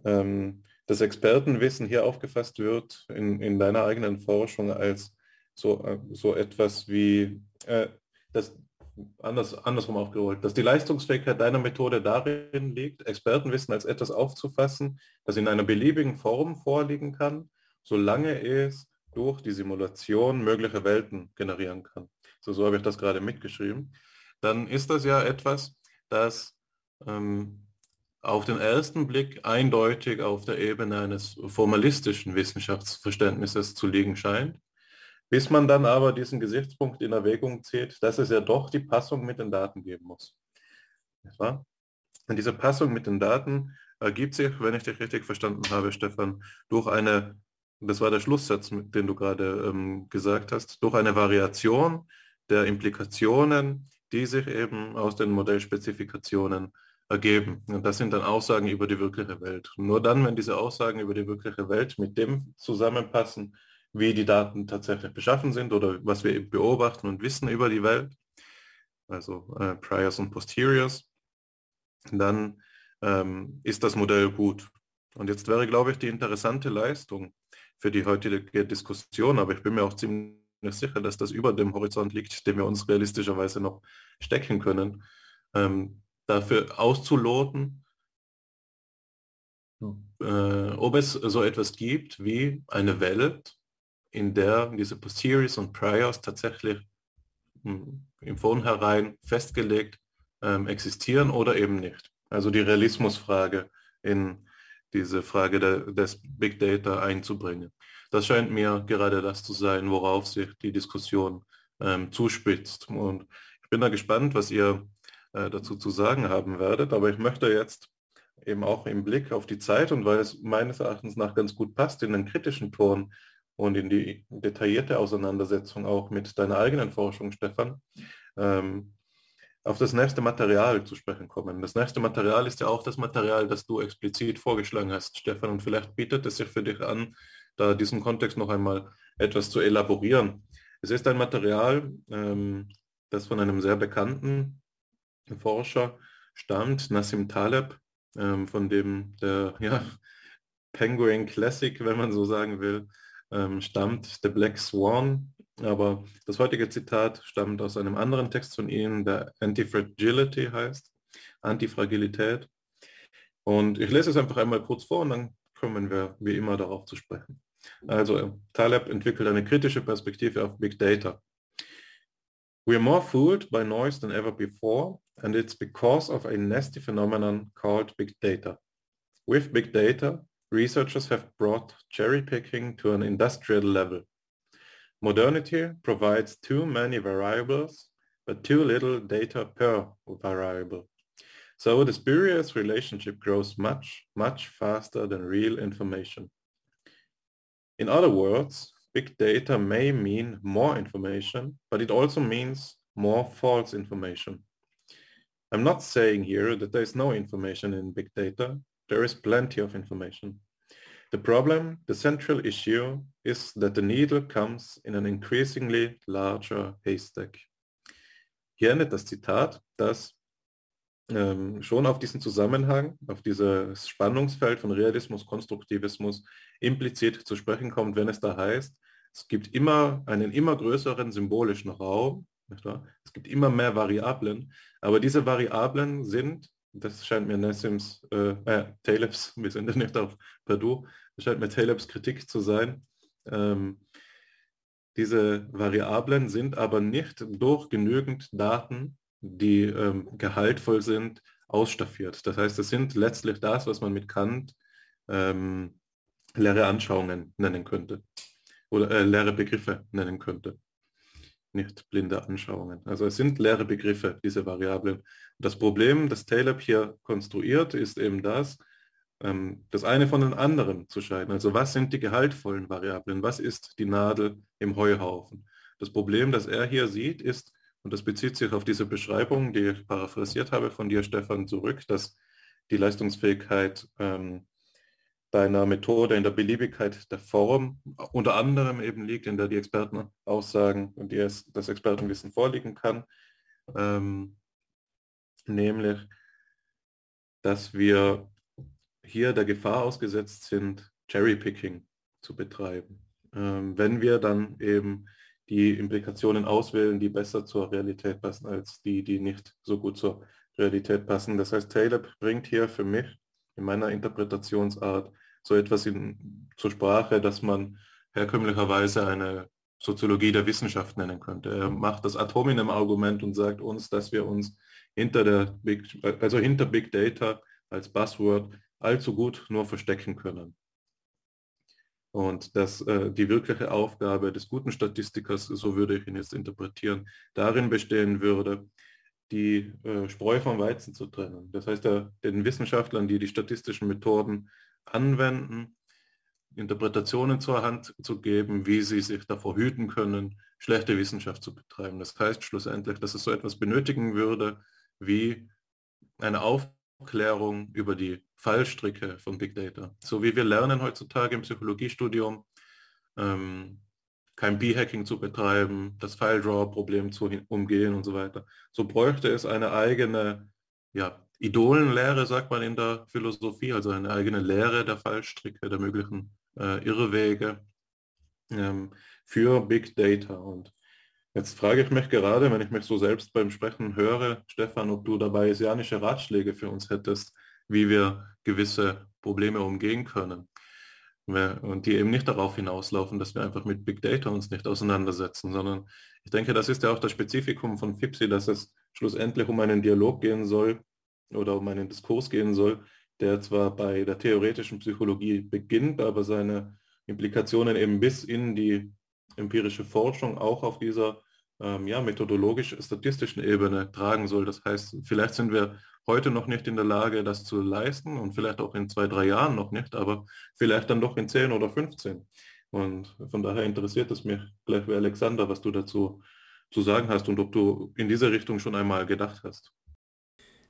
ähm, 0.05 0.63
das 0.85 1.01
Expertenwissen 1.01 1.87
hier 1.87 2.05
aufgefasst 2.05 2.59
wird 2.59 3.05
in, 3.09 3.41
in 3.41 3.59
deiner 3.59 3.83
eigenen 3.83 4.21
Forschung 4.21 4.71
als 4.71 5.13
so, 5.55 5.83
äh, 5.83 5.99
so 6.11 6.37
etwas 6.37 6.87
wie, 6.87 7.41
äh, 7.65 7.89
das, 8.31 8.57
anders, 9.21 9.53
andersrum 9.53 9.97
aufgerollt, 9.97 10.43
dass 10.43 10.53
die 10.53 10.61
Leistungsfähigkeit 10.61 11.39
deiner 11.39 11.59
Methode 11.59 12.01
darin 12.01 12.75
liegt, 12.75 13.05
Expertenwissen 13.07 13.73
als 13.73 13.85
etwas 13.85 14.11
aufzufassen, 14.11 14.99
das 15.25 15.37
in 15.37 15.47
einer 15.47 15.63
beliebigen 15.63 16.17
Form 16.17 16.55
vorliegen 16.55 17.13
kann, 17.13 17.49
solange 17.83 18.41
es 18.41 18.87
durch 19.13 19.41
die 19.41 19.51
Simulation 19.51 20.43
mögliche 20.43 20.83
Welten 20.83 21.31
generieren 21.35 21.83
kann. 21.83 22.09
So, 22.39 22.53
so 22.53 22.65
habe 22.65 22.77
ich 22.77 22.83
das 22.83 22.97
gerade 22.97 23.21
mitgeschrieben. 23.21 23.93
Dann 24.41 24.67
ist 24.67 24.89
das 24.89 25.03
ja 25.03 25.21
etwas, 25.21 25.75
das 26.09 26.55
ähm, 27.05 27.67
auf 28.21 28.45
den 28.45 28.59
ersten 28.59 29.07
Blick 29.07 29.45
eindeutig 29.45 30.21
auf 30.21 30.45
der 30.45 30.59
Ebene 30.59 30.99
eines 30.99 31.37
formalistischen 31.47 32.35
Wissenschaftsverständnisses 32.35 33.75
zu 33.75 33.87
liegen 33.87 34.15
scheint, 34.15 34.59
bis 35.29 35.49
man 35.49 35.67
dann 35.67 35.85
aber 35.85 36.11
diesen 36.11 36.39
Gesichtspunkt 36.39 37.01
in 37.01 37.13
Erwägung 37.13 37.63
zieht, 37.63 38.01
dass 38.01 38.17
es 38.17 38.29
ja 38.29 38.39
doch 38.39 38.69
die 38.69 38.79
Passung 38.79 39.25
mit 39.25 39.39
den 39.39 39.51
Daten 39.51 39.83
geben 39.83 40.05
muss. 40.05 40.35
Und 41.37 42.35
diese 42.35 42.53
Passung 42.53 42.93
mit 42.93 43.07
den 43.07 43.19
Daten 43.19 43.75
ergibt 43.99 44.33
sich, 44.33 44.59
wenn 44.59 44.73
ich 44.73 44.83
dich 44.83 44.99
richtig 44.99 45.25
verstanden 45.25 45.69
habe, 45.69 45.91
Stefan, 45.91 46.43
durch 46.69 46.87
eine, 46.87 47.37
das 47.79 48.01
war 48.01 48.11
der 48.11 48.19
Schlusssatz, 48.19 48.69
den 48.71 49.07
du 49.07 49.15
gerade 49.15 49.65
ähm, 49.67 50.07
gesagt 50.09 50.51
hast, 50.51 50.81
durch 50.81 50.95
eine 50.95 51.15
Variation 51.15 52.07
der 52.49 52.65
Implikationen, 52.65 53.89
die 54.11 54.25
sich 54.25 54.47
eben 54.47 54.95
aus 54.95 55.15
den 55.15 55.31
Modellspezifikationen 55.31 56.73
ergeben. 57.09 57.63
Und 57.67 57.85
das 57.85 57.97
sind 57.97 58.13
dann 58.13 58.21
Aussagen 58.21 58.67
über 58.67 58.87
die 58.87 58.99
wirkliche 58.99 59.41
Welt. 59.41 59.71
Nur 59.77 60.01
dann, 60.01 60.25
wenn 60.25 60.35
diese 60.35 60.57
Aussagen 60.57 60.99
über 60.99 61.13
die 61.13 61.27
wirkliche 61.27 61.67
Welt 61.69 61.97
mit 61.99 62.17
dem 62.17 62.53
zusammenpassen, 62.57 63.55
wie 63.93 64.13
die 64.13 64.25
Daten 64.25 64.67
tatsächlich 64.67 65.13
beschaffen 65.13 65.53
sind 65.53 65.73
oder 65.73 66.03
was 66.05 66.23
wir 66.23 66.47
beobachten 66.47 67.07
und 67.07 67.21
wissen 67.21 67.49
über 67.49 67.69
die 67.69 67.83
Welt, 67.83 68.15
also 69.07 69.55
äh, 69.59 69.75
Priors 69.75 70.19
und 70.19 70.29
Posteriors, 70.29 71.09
dann 72.11 72.61
ähm, 73.01 73.61
ist 73.63 73.83
das 73.83 73.95
Modell 73.95 74.31
gut. 74.31 74.69
Und 75.15 75.29
jetzt 75.29 75.47
wäre, 75.47 75.67
glaube 75.67 75.91
ich, 75.91 75.97
die 75.97 76.07
interessante 76.07 76.69
Leistung 76.69 77.33
für 77.79 77.91
die 77.91 78.05
heutige 78.05 78.65
Diskussion, 78.65 79.39
aber 79.39 79.53
ich 79.53 79.63
bin 79.63 79.73
mir 79.73 79.83
auch 79.83 79.95
ziemlich 79.95 80.37
sicher, 80.69 81.01
dass 81.01 81.17
das 81.17 81.31
über 81.31 81.53
dem 81.53 81.73
Horizont 81.73 82.13
liegt, 82.13 82.45
den 82.45 82.57
wir 82.57 82.65
uns 82.65 82.87
realistischerweise 82.87 83.59
noch 83.59 83.81
stecken 84.21 84.59
können, 84.59 85.03
ähm, 85.53 86.03
dafür 86.27 86.79
auszuloten, 86.79 87.83
äh, 90.21 90.71
ob 90.71 90.95
es 90.95 91.13
so 91.13 91.43
etwas 91.43 91.75
gibt 91.75 92.23
wie 92.23 92.63
eine 92.67 92.99
Welt, 92.99 93.58
in 94.11 94.33
der 94.33 94.67
diese 94.67 94.95
Posteriors 94.95 95.57
und 95.57 95.73
Priors 95.73 96.21
tatsächlich 96.21 96.79
hm, 97.63 98.05
im 98.21 98.37
Vornherein 98.37 99.17
festgelegt 99.25 99.99
ähm, 100.41 100.67
existieren 100.67 101.29
oder 101.29 101.55
eben 101.55 101.77
nicht. 101.77 102.11
Also 102.29 102.49
die 102.49 102.59
Realismusfrage 102.59 103.69
in 104.03 104.47
diese 104.93 105.21
Frage 105.21 105.59
de, 105.59 105.93
des 105.93 106.21
Big 106.23 106.59
Data 106.59 106.99
einzubringen. 106.99 107.71
Das 108.11 108.25
scheint 108.25 108.51
mir 108.51 108.83
gerade 108.87 109.21
das 109.21 109.43
zu 109.43 109.53
sein, 109.53 109.91
worauf 109.91 110.27
sich 110.27 110.49
die 110.61 110.71
Diskussion 110.71 111.43
ähm, 111.79 112.11
zuspitzt. 112.11 112.87
Und 112.89 113.27
ich 113.63 113.69
bin 113.69 113.81
da 113.81 113.89
gespannt, 113.89 114.33
was 114.33 114.49
ihr 114.49 114.87
äh, 115.33 115.49
dazu 115.49 115.75
zu 115.75 115.89
sagen 115.91 116.29
haben 116.29 116.59
werdet. 116.59 116.93
Aber 116.93 117.09
ich 117.09 117.17
möchte 117.17 117.51
jetzt 117.51 117.89
eben 118.45 118.63
auch 118.63 118.87
im 118.87 119.03
Blick 119.03 119.31
auf 119.31 119.45
die 119.45 119.59
Zeit 119.59 119.91
und 119.91 120.05
weil 120.05 120.19
es 120.19 120.41
meines 120.41 120.79
Erachtens 120.79 121.15
nach 121.17 121.35
ganz 121.35 121.53
gut 121.55 121.75
passt 121.75 122.01
in 122.03 122.13
den 122.13 122.25
kritischen 122.25 122.71
Ton 122.71 123.13
und 123.59 123.75
in 123.75 123.89
die 123.89 124.25
detaillierte 124.29 124.97
Auseinandersetzung 124.97 125.85
auch 125.85 126.11
mit 126.11 126.39
deiner 126.39 126.57
eigenen 126.59 126.93
Forschung, 126.93 127.33
Stefan, 127.33 127.81
ähm, 128.37 128.93
auf 129.65 129.77
das 129.77 129.91
nächste 129.91 130.21
Material 130.21 130.85
zu 130.85 130.95
sprechen 130.95 131.27
kommen. 131.27 131.61
Das 131.61 131.75
nächste 131.75 131.99
Material 131.99 132.47
ist 132.47 132.61
ja 132.61 132.67
auch 132.67 132.83
das 132.83 132.95
Material, 132.95 133.49
das 133.49 133.65
du 133.65 133.81
explizit 133.81 134.39
vorgeschlagen 134.39 134.93
hast, 134.93 135.19
Stefan, 135.19 135.49
und 135.49 135.61
vielleicht 135.61 135.93
bietet 135.97 136.25
es 136.25 136.37
sich 136.37 136.47
für 136.47 136.63
dich 136.63 136.79
an, 136.79 137.17
da 137.57 137.73
diesen 137.73 137.99
Kontext 137.99 138.37
noch 138.37 138.47
einmal 138.47 138.93
etwas 139.17 139.49
zu 139.49 139.59
elaborieren. 139.59 140.47
Es 140.81 140.89
ist 140.89 141.05
ein 141.05 141.17
Material, 141.17 141.91
ähm, 142.09 142.69
das 143.09 143.27
von 143.27 143.41
einem 143.41 143.59
sehr 143.59 143.75
bekannten 143.75 144.61
Forscher 145.37 145.99
stammt, 146.33 146.91
Nassim 146.91 147.27
Taleb, 147.27 147.77
ähm, 148.15 148.47
von 148.47 148.69
dem 148.69 149.17
der 149.17 149.53
ja, 149.59 149.83
Penguin 150.71 151.25
Classic, 151.25 151.77
wenn 151.83 151.97
man 151.97 152.13
so 152.13 152.23
sagen 152.23 152.61
will, 152.61 152.87
ähm, 153.31 153.61
stammt, 153.61 154.19
The 154.21 154.29
Black 154.29 154.57
Swan. 154.57 155.33
Aber 155.61 156.03
das 156.25 156.39
heutige 156.39 156.69
Zitat 156.69 157.21
stammt 157.23 157.61
aus 157.61 157.77
einem 157.77 157.95
anderen 157.95 158.31
Text 158.31 158.55
von 158.55 158.69
ihm, 158.69 159.03
der 159.03 159.33
Antifragility 159.39 160.47
heißt, 160.51 160.91
Antifragilität. 161.41 162.47
Und 163.43 163.79
ich 163.79 163.91
lese 163.91 164.11
es 164.11 164.17
einfach 164.17 164.37
einmal 164.37 164.63
kurz 164.63 164.85
vor 164.85 165.01
und 165.01 165.09
dann 165.09 165.35
kommen 165.55 165.89
wir 165.89 166.15
wie 166.19 166.37
immer 166.37 166.55
darauf 166.55 166.85
zu 166.85 166.95
sprechen. 166.95 167.41
Also 167.87 168.39
Taleb 168.53 168.87
entwickelt 168.87 169.27
eine 169.27 169.43
kritische 169.43 169.81
Perspektive 169.81 170.45
auf 170.45 170.57
Big 170.57 170.79
Data. 170.79 171.21
We 172.65 172.75
are 172.75 172.83
more 172.83 173.01
fooled 173.01 173.49
by 173.49 173.63
noise 173.63 173.99
than 173.99 174.11
ever 174.11 174.31
before, 174.31 174.99
and 175.23 175.35
it's 175.35 175.55
because 175.55 176.11
of 176.11 176.25
a 176.25 176.37
nasty 176.37 176.79
phenomenon 176.79 177.51
called 177.55 177.95
big 177.97 178.13
data. 178.21 178.59
With 179.25 179.51
big 179.51 179.73
data, 179.73 180.23
researchers 180.51 181.07
have 181.07 181.27
brought 181.37 181.73
cherry 181.89 182.21
picking 182.21 182.75
to 182.77 182.93
an 182.93 183.03
industrial 183.03 183.63
level. 183.63 184.01
Modernity 185.01 185.69
provides 185.83 186.37
too 186.37 186.65
many 186.65 186.97
variables, 186.97 187.89
but 188.25 188.43
too 188.43 188.63
little 188.63 188.99
data 188.99 189.45
per 189.45 189.87
variable. 190.21 190.87
So 191.57 191.83
the 191.83 191.93
spurious 191.93 192.55
relationship 192.55 193.19
grows 193.19 193.57
much, 193.57 194.05
much 194.15 194.47
faster 194.47 195.05
than 195.07 195.21
real 195.21 195.59
information. 195.59 196.29
In 197.77 197.89
other 197.89 198.09
words, 198.09 198.71
big 198.93 199.17
data 199.17 199.57
may 199.59 199.91
mean 199.91 200.39
more 200.41 200.77
information, 200.77 201.59
but 201.69 201.81
it 201.81 201.91
also 201.91 202.21
means 202.21 202.75
more 202.95 203.23
false 203.23 203.73
information. 203.73 204.39
I'm 205.51 205.63
not 205.63 205.81
saying 205.81 206.23
here 206.23 206.55
that 206.55 206.71
there 206.71 206.81
is 206.81 206.95
no 206.95 207.11
information 207.11 207.73
in 207.73 207.91
big 207.91 208.09
data. 208.15 208.59
There 208.89 209.03
is 209.03 209.13
plenty 209.13 209.61
of 209.61 209.75
information. 209.75 210.39
The 211.11 211.17
problem, 211.17 211.79
the 211.87 211.95
central 211.95 212.45
issue, 212.45 212.99
is 213.23 213.53
that 213.53 213.75
the 213.75 213.81
needle 213.81 214.21
comes 214.21 214.79
in 214.83 214.95
an 214.95 215.05
increasingly 215.05 215.97
larger 216.07 216.75
haystack. 216.85 217.39
Hier 218.55 218.71
endet 218.71 218.91
das 218.91 219.05
Zitat, 219.05 219.61
das 219.77 220.13
ähm, 221.09 221.63
schon 221.63 221.85
auf 221.85 221.99
diesen 221.99 222.21
Zusammenhang, 222.21 222.97
auf 223.07 223.21
dieses 223.21 223.87
Spannungsfeld 223.87 224.59
von 224.59 224.71
Realismus, 224.71 225.25
Konstruktivismus 225.25 226.23
implizit 226.59 227.27
zu 227.27 227.35
sprechen 227.35 227.71
kommt, 227.71 227.95
wenn 227.95 228.09
es 228.09 228.19
da 228.19 228.35
heißt, 228.35 228.75
es 229.13 229.27
gibt 229.27 229.53
immer 229.53 230.03
einen 230.05 230.31
immer 230.31 230.55
größeren 230.55 231.11
symbolischen 231.11 231.71
Raum, 231.71 232.27
es 233.03 233.13
gibt 233.13 233.27
immer 233.27 233.49
mehr 233.49 233.75
Variablen, 233.75 234.51
aber 234.81 234.99
diese 234.99 235.25
Variablen 235.25 236.03
sind, 236.03 236.49
das 236.71 237.05
scheint 237.05 237.27
mir 237.27 237.37
Nessims, 237.37 238.05
äh, 238.11 238.35
äh, 238.45 238.73
Talebs, 238.83 239.33
wir 239.37 239.51
sind 239.51 239.69
ja 239.69 239.75
nicht 239.75 239.97
auf 239.97 240.15
Purdue, 240.45 240.87
das 241.15 241.25
scheint 241.25 241.39
mir 241.39 241.49
Talebs 241.49 241.87
Kritik 241.87 242.29
zu 242.29 242.39
sein, 242.39 242.85
ähm, 243.25 243.79
diese 244.97 245.47
Variablen 245.53 246.29
sind 246.29 246.57
aber 246.57 246.81
nicht 246.81 247.25
durch 247.29 247.69
genügend 247.69 248.27
Daten 248.33 248.97
die 249.21 249.63
ähm, 249.63 250.17
gehaltvoll 250.17 250.81
sind, 250.81 251.21
ausstaffiert. 251.47 252.25
Das 252.25 252.37
heißt, 252.37 252.59
es 252.59 252.69
sind 252.69 252.95
letztlich 252.95 253.39
das, 253.39 253.67
was 253.67 253.81
man 253.81 253.91
mit 253.91 254.07
Kant 254.07 254.53
ähm, 255.07 255.79
leere 256.35 256.67
Anschauungen 256.67 257.33
nennen 257.37 257.63
könnte 257.63 258.03
oder 258.69 258.91
äh, 258.91 259.03
leere 259.03 259.33
Begriffe 259.33 259.85
nennen 259.91 260.19
könnte. 260.19 260.59
Nicht 261.51 261.89
blinde 261.89 262.23
Anschauungen. 262.23 262.81
Also 262.85 263.05
es 263.05 263.15
sind 263.15 263.39
leere 263.39 263.65
Begriffe, 263.65 264.19
diese 264.23 264.45
Variablen. 264.45 265.03
Das 265.39 265.57
Problem, 265.57 266.07
das 266.09 266.25
Taleb 266.25 266.61
hier 266.61 266.97
konstruiert, 267.03 267.73
ist 267.73 267.97
eben 267.97 268.21
das, 268.21 268.59
ähm, 269.21 269.65
das 269.71 269.83
eine 269.83 270.07
von 270.07 270.21
den 270.21 270.33
anderen 270.33 270.87
zu 270.89 271.01
scheiden. 271.01 271.31
Also 271.31 271.53
was 271.53 271.73
sind 271.73 271.91
die 271.91 271.99
gehaltvollen 271.99 272.69
Variablen? 272.69 273.23
Was 273.23 273.39
ist 273.39 273.79
die 273.79 273.85
Nadel 273.85 274.37
im 274.59 274.75
Heuhaufen? 274.75 275.47
Das 275.79 275.91
Problem, 275.91 276.31
das 276.31 276.45
er 276.45 276.65
hier 276.65 276.87
sieht, 276.87 277.21
ist, 277.21 277.53
und 277.81 277.93
das 277.93 278.03
bezieht 278.03 278.35
sich 278.35 278.51
auf 278.51 278.65
diese 278.65 278.85
Beschreibung, 278.85 279.53
die 279.53 279.69
ich 279.69 279.87
paraphrasiert 279.87 280.51
habe 280.51 280.69
von 280.69 280.89
dir, 280.89 281.01
Stefan, 281.01 281.47
zurück, 281.47 281.87
dass 281.87 282.17
die 282.69 282.77
Leistungsfähigkeit 282.77 283.87
ähm, 283.97 284.45
deiner 285.31 285.65
Methode 285.65 286.15
in 286.15 286.23
der 286.23 286.31
Beliebigkeit 286.31 287.11
der 287.11 287.19
Form 287.19 287.79
unter 288.11 288.35
anderem 288.35 288.81
eben 288.81 289.05
liegt, 289.05 289.27
in 289.27 289.37
der 289.37 289.47
die 289.47 289.57
Experten 289.57 290.09
aussagen 290.25 290.91
und 290.95 291.11
die 291.11 291.17
es, 291.17 291.45
das 291.51 291.69
Expertenwissen 291.69 292.31
vorliegen 292.31 292.73
kann, 292.73 293.03
ähm, 293.75 294.37
nämlich, 295.45 295.99
dass 297.43 297.73
wir 297.73 298.29
hier 299.03 299.33
der 299.33 299.45
Gefahr 299.45 299.83
ausgesetzt 299.83 300.45
sind, 300.45 300.91
Cherry-Picking 301.07 301.85
zu 302.21 302.35
betreiben. 302.35 302.99
Ähm, 303.35 303.77
wenn 303.77 304.01
wir 304.01 304.19
dann 304.19 304.59
eben 304.59 305.05
die 305.49 305.71
Implikationen 305.71 306.45
auswählen, 306.45 306.99
die 306.99 307.09
besser 307.09 307.45
zur 307.45 307.71
Realität 307.71 308.21
passen 308.21 308.47
als 308.47 308.81
die, 308.81 309.03
die 309.03 309.19
nicht 309.19 309.55
so 309.63 309.79
gut 309.79 309.97
zur 309.97 310.23
Realität 310.57 311.07
passen. 311.07 311.37
Das 311.37 311.51
heißt, 311.53 311.71
Taylor 311.71 312.01
bringt 312.19 312.45
hier 312.45 312.69
für 312.69 312.83
mich 312.83 313.07
in 313.55 313.63
meiner 313.63 313.89
Interpretationsart 313.89 315.11
so 315.41 315.55
etwas 315.55 315.85
in, 315.85 316.49
zur 316.57 316.71
Sprache, 316.71 317.21
dass 317.21 317.41
man 317.41 317.77
herkömmlicherweise 318.13 319.07
eine 319.07 319.49
Soziologie 319.81 320.31
der 320.31 320.45
Wissenschaft 320.45 320.97
nennen 320.97 321.19
könnte. 321.19 321.49
Er 321.57 321.69
macht 321.69 322.03
das 322.03 322.17
Ad 322.17 322.33
hominem 322.33 322.69
Argument 322.69 323.23
und 323.23 323.33
sagt 323.33 323.61
uns, 323.61 323.89
dass 323.89 324.11
wir 324.11 324.25
uns 324.25 324.57
hinter 324.95 325.23
der 325.23 325.57
Big, 325.63 325.83
also 326.21 326.37
hinter 326.37 326.65
Big 326.65 326.91
Data 326.91 327.41
als 327.69 327.87
Buzzword 327.87 328.53
allzu 328.79 329.15
gut 329.15 329.45
nur 329.49 329.65
verstecken 329.65 330.15
können. 330.15 330.55
Und 332.11 332.55
dass 332.55 332.81
äh, 332.81 333.11
die 333.11 333.29
wirkliche 333.29 333.71
Aufgabe 333.71 334.31
des 334.33 334.49
guten 334.49 334.71
Statistikers, 334.71 335.45
so 335.45 335.75
würde 335.75 335.97
ich 335.97 336.07
ihn 336.07 336.15
jetzt 336.15 336.33
interpretieren, 336.33 337.07
darin 337.35 337.69
bestehen 337.69 338.19
würde, 338.19 338.67
die 339.31 339.71
äh, 339.83 340.09
Spreu 340.09 340.39
vom 340.39 340.57
Weizen 340.57 340.93
zu 340.93 341.05
trennen. 341.05 341.51
Das 341.51 341.67
heißt, 341.67 341.85
der, 341.85 342.11
den 342.23 342.43
Wissenschaftlern, 342.43 343.07
die 343.07 343.19
die 343.19 343.27
statistischen 343.27 343.87
Methoden 343.87 344.49
anwenden, 344.93 345.75
Interpretationen 346.55 347.39
zur 347.39 347.61
Hand 347.61 347.93
zu 348.01 348.21
geben, 348.21 348.65
wie 348.65 348.81
sie 348.81 349.01
sich 349.01 349.25
davor 349.25 349.55
hüten 349.55 349.87
können, 349.87 350.41
schlechte 350.57 350.97
Wissenschaft 350.97 351.43
zu 351.43 351.53
betreiben. 351.53 351.99
Das 351.99 352.17
heißt 352.17 352.43
schlussendlich, 352.43 352.99
dass 352.99 353.15
es 353.15 353.23
so 353.23 353.31
etwas 353.31 353.57
benötigen 353.57 354.13
würde 354.15 354.61
wie 354.99 355.49
eine 356.17 356.41
Aufklärung 356.41 357.69
über 357.73 357.95
die 357.95 358.25
Fallstricke 358.35 359.19
von 359.19 359.37
Big 359.37 359.55
Data. 359.55 359.95
So 359.99 360.21
wie 360.21 360.35
wir 360.35 360.43
lernen 360.43 360.81
heutzutage 360.81 361.35
im 361.35 361.41
Psychologiestudium, 361.41 362.43
ähm, 363.17 363.81
kein 364.35 364.57
B-Hacking 364.57 365.05
zu 365.05 365.19
betreiben, 365.19 365.97
das 365.99 366.15
File-Draw-Problem 366.15 367.11
zu 367.11 367.29
umgehen 367.49 367.93
und 367.93 368.05
so 368.05 368.13
weiter. 368.13 368.45
So 368.71 368.85
bräuchte 368.85 369.29
es 369.29 369.45
eine 369.45 369.71
eigene 369.71 370.49
ja, 370.93 371.21
Idolenlehre, 371.39 372.25
sagt 372.25 372.51
man 372.51 372.61
in 372.61 372.75
der 372.75 373.05
Philosophie, 373.07 373.73
also 373.73 373.91
eine 373.91 374.11
eigene 374.11 374.39
Lehre 374.39 374.85
der 374.85 374.97
Fallstricke, 374.97 375.69
der 375.69 375.79
möglichen 375.79 376.31
äh, 376.57 376.83
Irrwege 376.85 377.65
ähm, 378.51 378.91
für 379.25 379.61
Big 379.61 379.95
Data. 379.95 380.35
Und 380.35 380.73
Jetzt 381.35 381.57
frage 381.57 381.83
ich 381.83 381.91
mich 381.91 382.09
gerade, 382.09 382.51
wenn 382.51 382.61
ich 382.61 382.71
mich 382.71 382.85
so 382.85 382.97
selbst 382.97 383.33
beim 383.33 383.51
Sprechen 383.51 383.95
höre, 383.95 384.43
Stefan, 384.47 384.89
ob 384.89 385.05
du 385.05 385.17
dabei 385.17 385.49
isianische 385.49 386.01
Ratschläge 386.01 386.55
für 386.55 386.69
uns 386.69 386.89
hättest, 386.89 387.33
wie 387.67 387.87
wir 387.87 388.25
gewisse 388.43 389.07
Probleme 389.21 389.61
umgehen 389.61 390.05
können. 390.05 390.49
Und 391.27 391.85
die 391.85 391.93
eben 391.93 392.09
nicht 392.09 392.27
darauf 392.27 392.55
hinauslaufen, 392.55 393.19
dass 393.19 393.35
wir 393.35 393.43
einfach 393.43 393.63
mit 393.63 393.85
Big 393.85 394.01
Data 394.01 394.31
uns 394.31 394.49
nicht 394.49 394.67
auseinandersetzen, 394.67 395.53
sondern 395.53 395.87
ich 396.23 396.31
denke, 396.31 396.55
das 396.55 396.67
ist 396.67 396.81
ja 396.81 396.91
auch 396.91 396.97
das 396.97 397.11
Spezifikum 397.11 397.77
von 397.77 397.95
FIPSI, 397.95 398.27
dass 398.27 398.47
es 398.47 398.73
schlussendlich 398.93 399.47
um 399.47 399.59
einen 399.59 399.83
Dialog 399.83 400.21
gehen 400.21 400.45
soll 400.45 400.81
oder 401.33 401.55
um 401.55 401.67
einen 401.67 401.89
Diskurs 401.89 402.29
gehen 402.29 402.53
soll, 402.53 402.83
der 403.19 403.41
zwar 403.41 403.75
bei 403.75 404.03
der 404.03 404.17
theoretischen 404.17 404.79
Psychologie 404.79 405.41
beginnt, 405.41 406.01
aber 406.01 406.23
seine 406.23 406.77
Implikationen 407.05 407.75
eben 407.75 407.99
bis 407.99 408.23
in 408.23 408.55
die 408.55 408.91
empirische 409.35 409.83
Forschung 409.83 410.37
auch 410.37 410.63
auf 410.63 410.79
dieser 410.79 411.21
ähm, 411.59 411.87
ja, 411.87 412.01
methodologisch-statistischen 412.01 413.43
Ebene 413.43 413.91
tragen 413.91 414.27
soll. 414.27 414.45
Das 414.45 414.63
heißt, 414.63 414.97
vielleicht 415.03 415.33
sind 415.33 415.51
wir 415.51 415.77
heute 416.07 416.31
noch 416.31 416.47
nicht 416.47 416.67
in 416.67 416.75
der 416.75 416.85
Lage, 416.85 417.23
das 417.23 417.43
zu 417.43 417.61
leisten 417.61 418.17
und 418.17 418.33
vielleicht 418.33 418.59
auch 418.61 418.75
in 418.75 418.89
zwei, 418.89 419.07
drei 419.07 419.25
Jahren 419.25 419.55
noch 419.55 419.71
nicht, 419.71 419.95
aber 419.95 420.25
vielleicht 420.57 420.89
dann 420.89 421.01
doch 421.01 421.17
in 421.17 421.29
zehn 421.29 421.51
oder 421.51 421.69
15. 421.69 422.25
Und 422.71 423.15
von 423.29 423.43
daher 423.43 423.63
interessiert 423.63 424.11
es 424.11 424.23
mich 424.23 424.39
gleich 424.65 424.87
wie 424.87 424.93
Alexander, 424.93 425.49
was 425.49 425.61
du 425.61 425.71
dazu 425.71 426.21
zu 426.71 426.81
sagen 426.81 427.07
hast 427.09 427.27
und 427.27 427.39
ob 427.39 427.51
du 427.51 427.93
in 427.97 428.07
diese 428.07 428.31
Richtung 428.31 428.59
schon 428.59 428.75
einmal 428.75 429.05
gedacht 429.05 429.41
hast. 429.43 429.71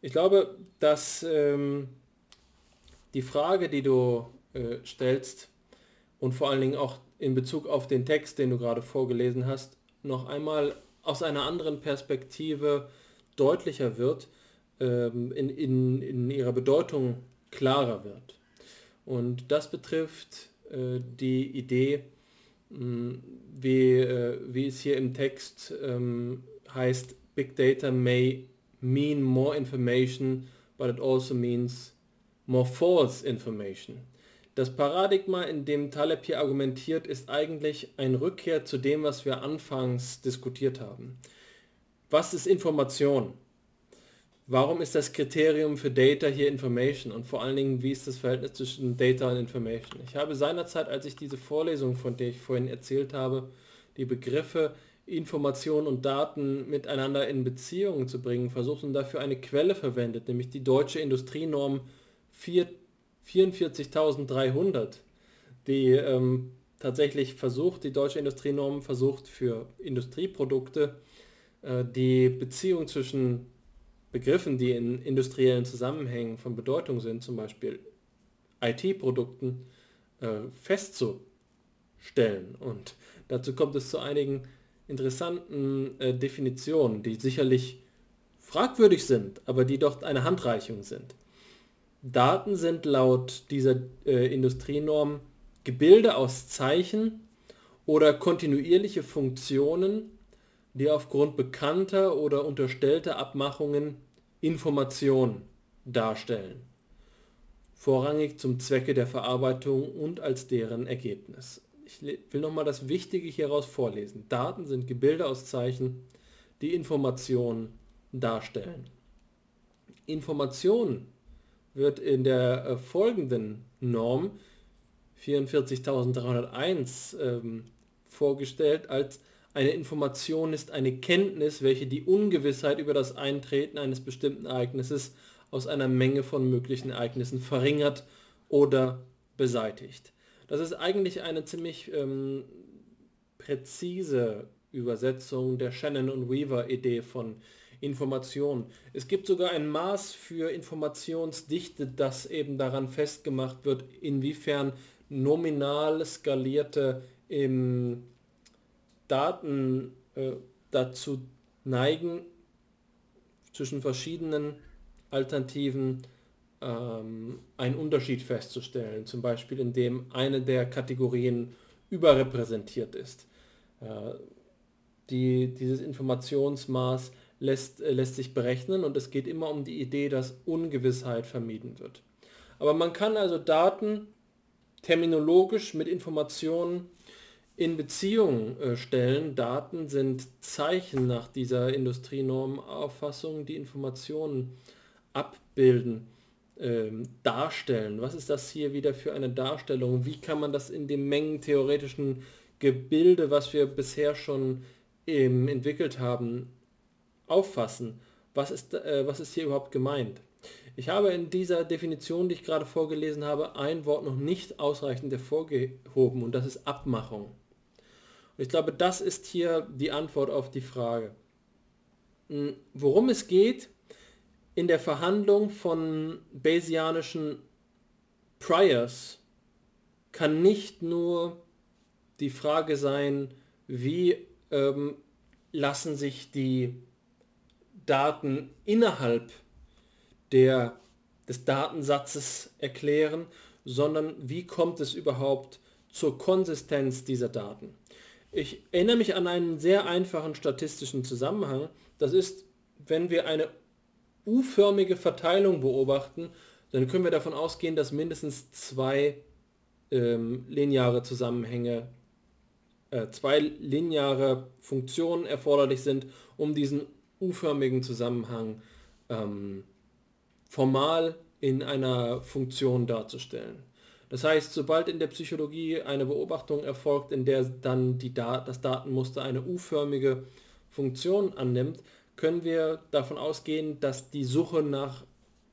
Ich 0.01 0.11
glaube, 0.11 0.57
dass 0.79 1.23
ähm, 1.23 1.89
die 3.13 3.21
Frage, 3.21 3.69
die 3.69 3.81
du 3.81 4.27
äh, 4.53 4.77
stellst, 4.85 5.49
und 6.19 6.33
vor 6.33 6.49
allen 6.49 6.61
Dingen 6.61 6.75
auch 6.75 6.99
in 7.17 7.33
Bezug 7.33 7.65
auf 7.67 7.87
den 7.87 8.05
Text, 8.05 8.39
den 8.39 8.49
du 8.49 8.57
gerade 8.57 8.81
vorgelesen 8.81 9.45
hast, 9.45 9.77
noch 10.03 10.27
einmal 10.27 10.75
aus 11.01 11.23
einer 11.23 11.43
anderen 11.43 11.79
Perspektive 11.79 12.89
deutlicher 13.35 13.97
wird, 13.97 14.27
ähm, 14.79 15.31
in, 15.31 15.49
in, 15.49 16.01
in 16.01 16.29
ihrer 16.29 16.51
Bedeutung 16.51 17.17
klarer 17.51 18.03
wird. 18.03 18.35
Und 19.05 19.51
das 19.51 19.71
betrifft 19.71 20.49
äh, 20.69 20.99
die 21.19 21.47
Idee, 21.57 22.03
mh, 22.69 23.15
wie, 23.59 23.99
äh, 23.99 24.39
wie 24.47 24.67
es 24.67 24.81
hier 24.81 24.97
im 24.97 25.13
Text 25.13 25.73
ähm, 25.81 26.43
heißt, 26.73 27.15
Big 27.35 27.55
Data 27.55 27.91
may 27.91 28.48
mean 28.81 29.21
more 29.21 29.55
information, 29.55 30.47
but 30.77 30.89
it 30.89 30.99
also 30.99 31.33
means 31.33 31.93
more 32.45 32.65
false 32.65 33.23
information. 33.23 34.01
Das 34.55 34.75
Paradigma, 34.75 35.43
in 35.43 35.63
dem 35.63 35.89
Taleb 35.89 36.25
hier 36.25 36.39
argumentiert, 36.39 37.07
ist 37.07 37.29
eigentlich 37.29 37.93
ein 37.97 38.15
Rückkehr 38.15 38.65
zu 38.65 38.77
dem, 38.77 39.03
was 39.03 39.23
wir 39.23 39.41
anfangs 39.41 40.21
diskutiert 40.21 40.81
haben. 40.81 41.17
Was 42.09 42.33
ist 42.33 42.47
Information? 42.47 43.33
Warum 44.47 44.81
ist 44.81 44.95
das 44.95 45.13
Kriterium 45.13 45.77
für 45.77 45.91
Data 45.91 46.25
hier 46.25 46.47
Information? 46.47 47.13
Und 47.13 47.25
vor 47.27 47.43
allen 47.43 47.55
Dingen, 47.55 47.83
wie 47.83 47.91
ist 47.91 48.07
das 48.07 48.17
Verhältnis 48.17 48.53
zwischen 48.53 48.97
Data 48.97 49.29
und 49.29 49.37
Information? 49.37 50.01
Ich 50.07 50.15
habe 50.15 50.35
seinerzeit, 50.35 50.89
als 50.89 51.05
ich 51.05 51.15
diese 51.15 51.37
Vorlesung, 51.37 51.95
von 51.95 52.17
der 52.17 52.29
ich 52.29 52.39
vorhin 52.39 52.67
erzählt 52.67 53.13
habe, 53.13 53.51
die 53.95 54.05
Begriffe 54.05 54.73
Information 55.09 55.87
und 55.87 56.05
Daten 56.05 56.69
miteinander 56.69 57.27
in 57.27 57.43
Beziehung 57.43 58.07
zu 58.07 58.21
bringen, 58.21 58.49
versucht 58.49 58.83
und 58.83 58.93
dafür 58.93 59.19
eine 59.21 59.41
Quelle 59.41 59.75
verwendet, 59.75 60.27
nämlich 60.27 60.49
die 60.49 60.63
deutsche 60.63 60.99
Industrienorm 60.99 61.81
44.300, 62.41 64.97
die 65.67 65.91
ähm, 65.91 66.51
tatsächlich 66.79 67.35
versucht, 67.35 67.83
die 67.83 67.91
deutsche 67.91 68.19
Industrienorm 68.19 68.81
versucht 68.81 69.27
für 69.27 69.67
Industrieprodukte 69.79 70.95
äh, 71.61 71.83
die 71.83 72.29
Beziehung 72.29 72.87
zwischen 72.87 73.47
Begriffen, 74.11 74.57
die 74.57 74.71
in 74.71 75.01
industriellen 75.01 75.65
Zusammenhängen 75.65 76.37
von 76.37 76.55
Bedeutung 76.55 76.99
sind, 76.99 77.23
zum 77.23 77.35
Beispiel 77.35 77.79
IT-Produkten, 78.61 79.65
äh, 80.21 80.49
festzustellen. 80.61 82.55
Und 82.59 82.95
dazu 83.27 83.55
kommt 83.55 83.75
es 83.75 83.89
zu 83.89 83.99
einigen 83.99 84.43
interessanten 84.89 85.99
äh, 85.99 86.13
Definitionen, 86.13 87.03
die 87.03 87.15
sicherlich 87.15 87.81
fragwürdig 88.39 89.05
sind, 89.05 89.41
aber 89.45 89.63
die 89.63 89.77
doch 89.77 90.01
eine 90.01 90.23
Handreichung 90.23 90.83
sind. 90.83 91.15
Daten 92.01 92.55
sind 92.55 92.85
laut 92.85 93.43
dieser 93.51 93.75
äh, 94.05 94.33
Industrienorm 94.33 95.19
Gebilde 95.63 96.15
aus 96.15 96.47
Zeichen 96.47 97.27
oder 97.85 98.13
kontinuierliche 98.13 99.03
Funktionen, 99.03 100.17
die 100.73 100.89
aufgrund 100.89 101.35
bekannter 101.37 102.17
oder 102.17 102.45
unterstellter 102.45 103.17
Abmachungen 103.17 103.97
Information 104.41 105.41
darstellen, 105.85 106.61
vorrangig 107.73 108.39
zum 108.39 108.59
Zwecke 108.59 108.93
der 108.93 109.07
Verarbeitung 109.07 109.91
und 109.95 110.21
als 110.21 110.47
deren 110.47 110.87
Ergebnis. 110.87 111.61
Ich 111.89 112.03
will 112.31 112.41
nochmal 112.41 112.65
das 112.65 112.87
Wichtige 112.87 113.27
hieraus 113.27 113.65
vorlesen. 113.65 114.25
Daten 114.29 114.65
sind 114.65 114.85
Gebilde 114.85 115.25
aus 115.25 115.45
Zeichen, 115.45 116.03
die 116.61 116.75
Informationen 116.75 117.79
darstellen. 118.11 118.87
Information 120.05 121.07
wird 121.73 121.97
in 121.97 122.23
der 122.23 122.65
äh, 122.65 122.77
folgenden 122.77 123.65
Norm 123.79 124.39
44301 125.15 127.17
ähm, 127.19 127.65
vorgestellt 128.07 128.89
als 128.89 129.19
eine 129.53 129.71
Information 129.71 130.53
ist 130.53 130.71
eine 130.71 130.97
Kenntnis, 130.97 131.63
welche 131.63 131.87
die 131.87 132.03
Ungewissheit 132.03 132.79
über 132.79 132.93
das 132.93 133.17
Eintreten 133.17 133.79
eines 133.79 133.99
bestimmten 133.99 134.45
Ereignisses 134.45 135.15
aus 135.49 135.65
einer 135.65 135.87
Menge 135.87 136.21
von 136.21 136.47
möglichen 136.49 136.91
Ereignissen 136.91 137.41
verringert 137.41 138.03
oder 138.47 139.03
beseitigt. 139.37 140.13
Das 140.49 140.59
ist 140.59 140.73
eigentlich 140.73 141.21
eine 141.21 141.45
ziemlich 141.45 141.93
ähm, 141.93 142.43
präzise 143.37 144.49
Übersetzung 144.71 145.59
der 145.59 145.71
Shannon 145.71 146.09
und 146.09 146.27
Weaver 146.27 146.71
Idee 146.71 147.03
von 147.03 147.35
Information. 147.81 148.65
Es 148.91 149.07
gibt 149.07 149.27
sogar 149.27 149.51
ein 149.51 149.67
Maß 149.67 150.11
für 150.11 150.49
Informationsdichte, 150.49 151.85
das 151.85 152.25
eben 152.25 152.57
daran 152.57 152.89
festgemacht 152.89 153.63
wird, 153.63 153.85
inwiefern 154.01 154.73
nominal 155.07 156.03
skalierte 156.03 157.03
im 157.27 158.07
Daten 159.07 159.93
äh, 160.15 160.31
dazu 160.71 161.21
neigen, 161.63 162.21
zwischen 163.53 163.83
verschiedenen 163.83 164.55
Alternativen 165.11 166.01
ähm, 166.61 167.39
einen 167.57 167.75
Unterschied 167.75 168.21
festzustellen. 168.21 169.05
Zum 169.05 169.21
Beispiel 169.21 169.59
indem 169.59 170.05
eine 170.11 170.41
der 170.41 170.69
Kategorien 170.69 171.55
überrepräsentiert 171.89 172.95
ist. 172.95 173.27
Äh, 173.81 174.13
die, 175.09 175.53
dieses 175.53 175.81
Informationsmaß 175.81 177.11
lässt, 177.39 177.81
äh, 177.81 177.91
lässt 177.91 178.15
sich 178.15 178.33
berechnen 178.33 178.83
und 178.83 178.95
es 178.97 179.09
geht 179.09 179.27
immer 179.27 179.49
um 179.49 179.63
die 179.63 179.81
Idee, 179.81 180.09
dass 180.09 180.37
Ungewissheit 180.45 181.25
vermieden 181.25 181.79
wird. 181.79 182.01
Aber 182.59 182.73
man 182.73 182.93
kann 182.93 183.17
also 183.17 183.37
Daten 183.37 184.07
terminologisch 184.81 185.73
mit 185.73 185.87
Informationen 185.87 186.89
in 187.55 187.75
Beziehung 187.75 188.57
äh, 188.59 188.77
stellen. 188.77 189.35
Daten 189.35 189.89
sind 189.89 190.27
Zeichen 190.43 191.07
nach 191.07 191.27
dieser 191.27 191.73
Industrienormauffassung, 191.73 193.45
die 193.45 193.55
Informationen 193.55 194.57
abbilden, 195.13 196.07
ähm, 196.59 197.03
darstellen. 197.23 198.01
Was 198.01 198.13
ist 198.13 198.29
das 198.29 198.49
hier 198.49 198.73
wieder 198.73 198.93
für 198.93 199.13
eine 199.13 199.29
Darstellung? 199.29 200.05
Wie 200.05 200.19
kann 200.19 200.39
man 200.39 200.51
das 200.51 200.69
in 200.69 200.87
dem 200.87 201.07
mengentheoretischen 201.07 202.23
Gebilde, 202.59 203.31
was 203.31 203.53
wir 203.53 203.65
bisher 203.65 204.15
schon 204.15 204.63
ähm, 205.07 205.47
entwickelt 205.47 205.99
haben, 205.99 206.51
auffassen. 207.27 207.99
Was 208.33 208.51
ist, 208.51 208.73
äh, 208.73 209.07
was 209.07 209.19
ist 209.19 209.33
hier 209.33 209.45
überhaupt 209.45 209.71
gemeint? 209.71 210.21
Ich 210.75 210.89
habe 210.89 211.09
in 211.09 211.29
dieser 211.29 211.63
Definition, 211.63 212.29
die 212.29 212.35
ich 212.35 212.43
gerade 212.43 212.65
vorgelesen 212.65 213.25
habe, 213.25 213.55
ein 213.55 213.85
Wort 213.85 214.05
noch 214.05 214.15
nicht 214.15 214.59
ausreichend 214.59 215.11
hervorgehoben 215.11 216.23
und 216.23 216.33
das 216.33 216.45
ist 216.45 216.67
Abmachung. 216.67 217.25
Und 217.25 218.43
ich 218.43 218.49
glaube, 218.49 218.71
das 218.71 219.01
ist 219.01 219.25
hier 219.25 219.67
die 219.69 219.91
Antwort 219.91 220.29
auf 220.29 220.49
die 220.49 220.61
Frage. 220.61 221.11
Hm, 222.29 222.55
worum 222.73 223.09
es 223.09 223.27
geht 223.27 223.69
in 224.59 224.67
der 224.67 224.79
Verhandlung 224.79 225.49
von 225.49 226.19
Bayesianischen 226.33 227.41
Priors 228.39 229.19
kann 230.11 230.41
nicht 230.41 230.81
nur 230.81 231.41
die 232.19 232.29
Frage 232.29 232.75
sein, 232.75 233.33
wie 233.67 234.17
ähm, 234.51 234.95
lassen 235.53 235.95
sich 235.95 236.31
die 236.31 236.75
Daten 237.85 238.49
innerhalb 238.65 239.31
der, 240.33 240.77
des 241.29 241.45
Datensatzes 241.45 242.49
erklären, 242.57 243.27
sondern 243.63 244.13
wie 244.17 244.45
kommt 244.45 244.81
es 244.81 244.93
überhaupt 244.93 245.61
zur 245.89 246.17
Konsistenz 246.17 247.05
dieser 247.05 247.29
Daten. 247.29 247.73
Ich 248.33 248.61
erinnere 248.73 248.97
mich 248.97 249.15
an 249.15 249.25
einen 249.25 249.57
sehr 249.57 249.85
einfachen 249.85 250.35
statistischen 250.35 251.05
Zusammenhang. 251.05 251.69
Das 251.97 252.11
ist, 252.11 252.43
wenn 252.85 253.09
wir 253.09 253.25
eine 253.25 253.47
U-förmige 254.25 254.95
Verteilung 254.95 255.61
beobachten, 255.61 256.29
dann 256.71 256.87
können 256.87 257.03
wir 257.03 257.11
davon 257.11 257.33
ausgehen, 257.33 257.75
dass 257.75 257.91
mindestens 257.91 258.51
zwei 258.51 259.17
ähm, 259.91 260.45
lineare 260.47 261.03
Zusammenhänge, 261.03 261.87
äh, 262.91 263.09
zwei 263.09 263.39
lineare 263.39 264.47
Funktionen 264.59 265.25
erforderlich 265.25 265.81
sind, 265.81 266.05
um 266.37 266.53
diesen 266.53 266.81
U-förmigen 267.19 267.83
Zusammenhang 267.83 268.61
ähm, 269.09 269.63
formal 270.47 271.15
in 271.41 271.63
einer 271.63 272.21
Funktion 272.21 272.87
darzustellen. 272.87 273.63
Das 274.09 274.23
heißt, 274.23 274.53
sobald 274.53 274.87
in 274.89 274.99
der 274.99 275.07
Psychologie 275.07 275.81
eine 275.81 276.05
Beobachtung 276.05 276.63
erfolgt, 276.63 277.11
in 277.11 277.25
der 277.25 277.43
dann 277.43 277.99
die 277.99 278.13
Dat 278.13 278.47
das 278.47 278.59
Datenmuster 278.59 279.21
eine 279.21 279.41
U-förmige 279.43 280.25
Funktion 280.69 281.33
annimmt, 281.37 281.83
können 282.19 282.43
wir 282.43 282.81
davon 282.91 283.17
ausgehen, 283.17 283.79
dass 283.79 284.11
die 284.11 284.25
Suche 284.25 284.61
nach 284.61 285.05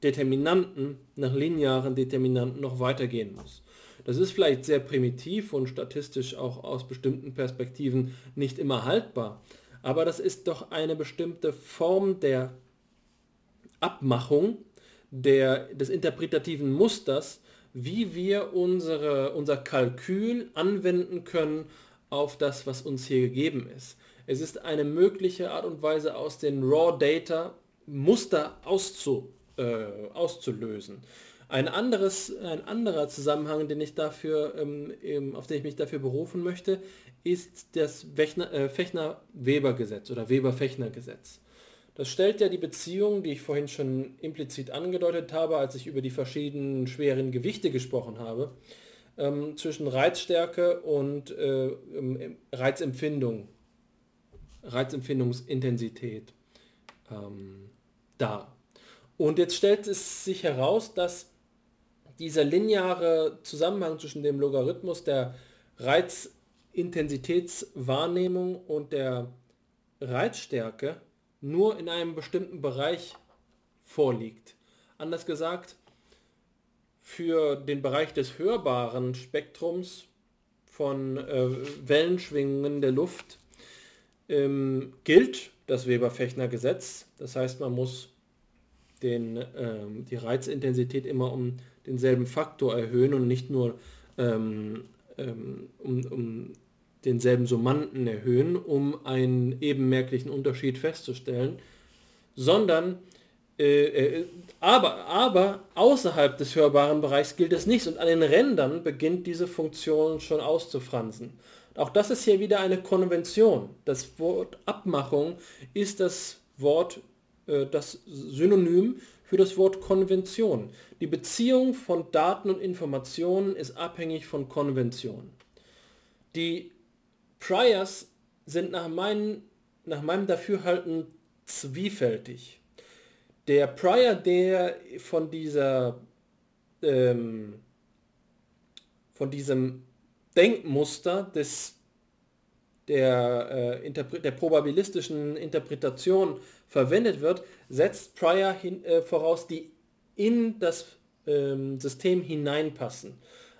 Determinanten, 0.02 0.98
nach 1.14 1.32
linearen 1.32 1.94
Determinanten 1.94 2.60
noch 2.60 2.80
weitergehen 2.80 3.36
muss. 3.36 3.62
Das 4.04 4.16
ist 4.16 4.32
vielleicht 4.32 4.64
sehr 4.64 4.80
primitiv 4.80 5.52
und 5.52 5.68
statistisch 5.68 6.34
auch 6.34 6.64
aus 6.64 6.88
bestimmten 6.88 7.34
Perspektiven 7.34 8.16
nicht 8.34 8.58
immer 8.58 8.84
haltbar, 8.84 9.42
aber 9.82 10.04
das 10.04 10.18
ist 10.18 10.48
doch 10.48 10.72
eine 10.72 10.96
bestimmte 10.96 11.52
Form 11.52 12.18
der 12.18 12.52
Abmachung 13.78 14.58
der, 15.12 15.72
des 15.72 15.88
interpretativen 15.88 16.72
Musters, 16.72 17.40
wie 17.74 18.12
wir 18.16 18.54
unsere, 18.54 19.34
unser 19.34 19.56
Kalkül 19.56 20.50
anwenden 20.54 21.22
können 21.22 21.66
auf 22.10 22.36
das, 22.36 22.66
was 22.66 22.82
uns 22.82 23.06
hier 23.06 23.20
gegeben 23.20 23.68
ist. 23.76 23.96
Es 24.26 24.40
ist 24.40 24.64
eine 24.64 24.84
mögliche 24.84 25.50
Art 25.50 25.64
und 25.64 25.82
Weise, 25.82 26.16
aus 26.16 26.38
den 26.38 26.62
Raw 26.62 26.96
Data 26.98 27.54
Muster 27.86 28.56
auszu, 28.64 29.32
äh, 29.56 29.84
auszulösen. 30.12 30.98
Ein, 31.48 31.68
anderes, 31.68 32.36
ein 32.38 32.64
anderer 32.64 33.08
Zusammenhang, 33.08 33.68
den 33.68 33.80
ich 33.80 33.94
dafür, 33.94 34.54
ähm, 34.58 35.36
auf 35.36 35.46
den 35.46 35.58
ich 35.58 35.62
mich 35.62 35.76
dafür 35.76 36.00
berufen 36.00 36.42
möchte, 36.42 36.80
ist 37.22 37.76
das 37.76 38.04
äh, 38.04 38.68
Fechner-Weber-Gesetz 38.68 40.10
oder 40.10 40.28
Weber-Fechner-Gesetz. 40.28 41.40
Das 41.94 42.08
stellt 42.08 42.40
ja 42.40 42.48
die 42.48 42.58
Beziehung, 42.58 43.22
die 43.22 43.32
ich 43.32 43.42
vorhin 43.42 43.68
schon 43.68 44.16
implizit 44.20 44.70
angedeutet 44.70 45.32
habe, 45.32 45.56
als 45.56 45.76
ich 45.76 45.86
über 45.86 46.02
die 46.02 46.10
verschiedenen 46.10 46.86
schweren 46.88 47.30
Gewichte 47.30 47.70
gesprochen 47.70 48.18
habe, 48.18 48.50
ähm, 49.16 49.56
zwischen 49.56 49.86
Reizstärke 49.86 50.80
und 50.80 51.30
äh, 51.30 51.70
Reizempfindung, 52.52 53.48
Reizempfindungsintensität 54.66 56.32
ähm, 57.10 57.70
dar. 58.18 58.54
Und 59.16 59.38
jetzt 59.38 59.56
stellt 59.56 59.86
es 59.86 60.24
sich 60.24 60.42
heraus, 60.42 60.92
dass 60.94 61.30
dieser 62.18 62.44
lineare 62.44 63.38
Zusammenhang 63.42 63.98
zwischen 63.98 64.22
dem 64.22 64.38
Logarithmus 64.40 65.04
der 65.04 65.34
Reizintensitätswahrnehmung 65.78 68.56
und 68.66 68.92
der 68.92 69.32
Reizstärke 70.00 71.00
nur 71.40 71.78
in 71.78 71.88
einem 71.88 72.14
bestimmten 72.14 72.60
Bereich 72.60 73.14
vorliegt. 73.84 74.54
Anders 74.98 75.24
gesagt, 75.26 75.76
für 77.00 77.56
den 77.56 77.82
Bereich 77.82 78.12
des 78.12 78.38
hörbaren 78.38 79.14
Spektrums 79.14 80.04
von 80.64 81.16
äh, 81.16 81.88
Wellenschwingungen 81.88 82.80
der 82.80 82.92
Luft 82.92 83.38
ähm, 84.28 84.92
gilt 85.04 85.50
das 85.66 85.86
Weber-Fechner-Gesetz. 85.86 87.06
Das 87.18 87.36
heißt, 87.36 87.60
man 87.60 87.72
muss 87.72 88.10
den, 89.02 89.44
ähm, 89.56 90.04
die 90.08 90.16
Reizintensität 90.16 91.06
immer 91.06 91.32
um 91.32 91.56
denselben 91.86 92.26
Faktor 92.26 92.76
erhöhen 92.76 93.14
und 93.14 93.28
nicht 93.28 93.50
nur 93.50 93.78
ähm, 94.18 94.84
ähm, 95.18 95.68
um, 95.78 96.04
um 96.06 96.52
denselben 97.04 97.46
Summanden 97.46 98.06
erhöhen, 98.06 98.56
um 98.56 99.06
einen 99.06 99.60
ebenmerklichen 99.60 100.30
Unterschied 100.30 100.78
festzustellen, 100.78 101.58
sondern 102.34 102.98
äh, 103.58 103.84
äh, 103.84 104.26
aber, 104.60 105.06
aber 105.06 105.60
außerhalb 105.74 106.36
des 106.36 106.56
hörbaren 106.56 107.00
Bereichs 107.00 107.36
gilt 107.36 107.52
es 107.52 107.66
nicht 107.66 107.86
und 107.86 107.98
an 107.98 108.06
den 108.06 108.22
Rändern 108.22 108.82
beginnt 108.82 109.26
diese 109.26 109.46
Funktion 109.46 110.20
schon 110.20 110.40
auszufransen. 110.40 111.32
Auch 111.76 111.90
das 111.90 112.10
ist 112.10 112.24
hier 112.24 112.40
wieder 112.40 112.60
eine 112.60 112.82
Konvention. 112.82 113.70
Das 113.84 114.18
Wort 114.18 114.58
Abmachung 114.66 115.36
ist 115.74 116.00
das 116.00 116.40
Wort, 116.56 117.00
äh, 117.46 117.66
das 117.66 118.00
Synonym 118.06 119.00
für 119.24 119.36
das 119.36 119.56
Wort 119.56 119.80
Konvention. 119.80 120.70
Die 121.00 121.06
Beziehung 121.06 121.74
von 121.74 122.10
Daten 122.12 122.50
und 122.50 122.60
Informationen 122.60 123.56
ist 123.56 123.76
abhängig 123.76 124.26
von 124.26 124.48
Konvention. 124.48 125.30
Die 126.34 126.72
Priors 127.40 128.08
sind 128.46 128.70
nach, 128.70 128.88
mein, 128.88 129.42
nach 129.84 130.02
meinem 130.02 130.26
Dafürhalten 130.26 131.06
zwiefältig. 131.44 132.60
Der 133.48 133.66
Prior, 133.66 134.14
der 134.14 134.76
von 134.98 135.30
dieser 135.30 136.00
ähm, 136.82 137.54
von 139.16 139.30
diesem 139.30 139.82
Denkmuster 140.36 141.30
des 141.34 141.76
der, 142.88 143.80
äh, 143.82 143.90
der 143.90 144.30
probabilistischen 144.30 145.36
Interpretation 145.36 146.40
verwendet 146.68 147.20
wird, 147.20 147.42
setzt 147.68 148.14
Prior 148.14 148.52
hin, 148.52 148.84
äh, 148.84 149.02
voraus, 149.02 149.46
die 149.46 149.72
in 150.14 150.58
das 150.58 150.86
ähm, 151.26 151.80
System 151.80 152.22
hineinpassen. 152.22 153.14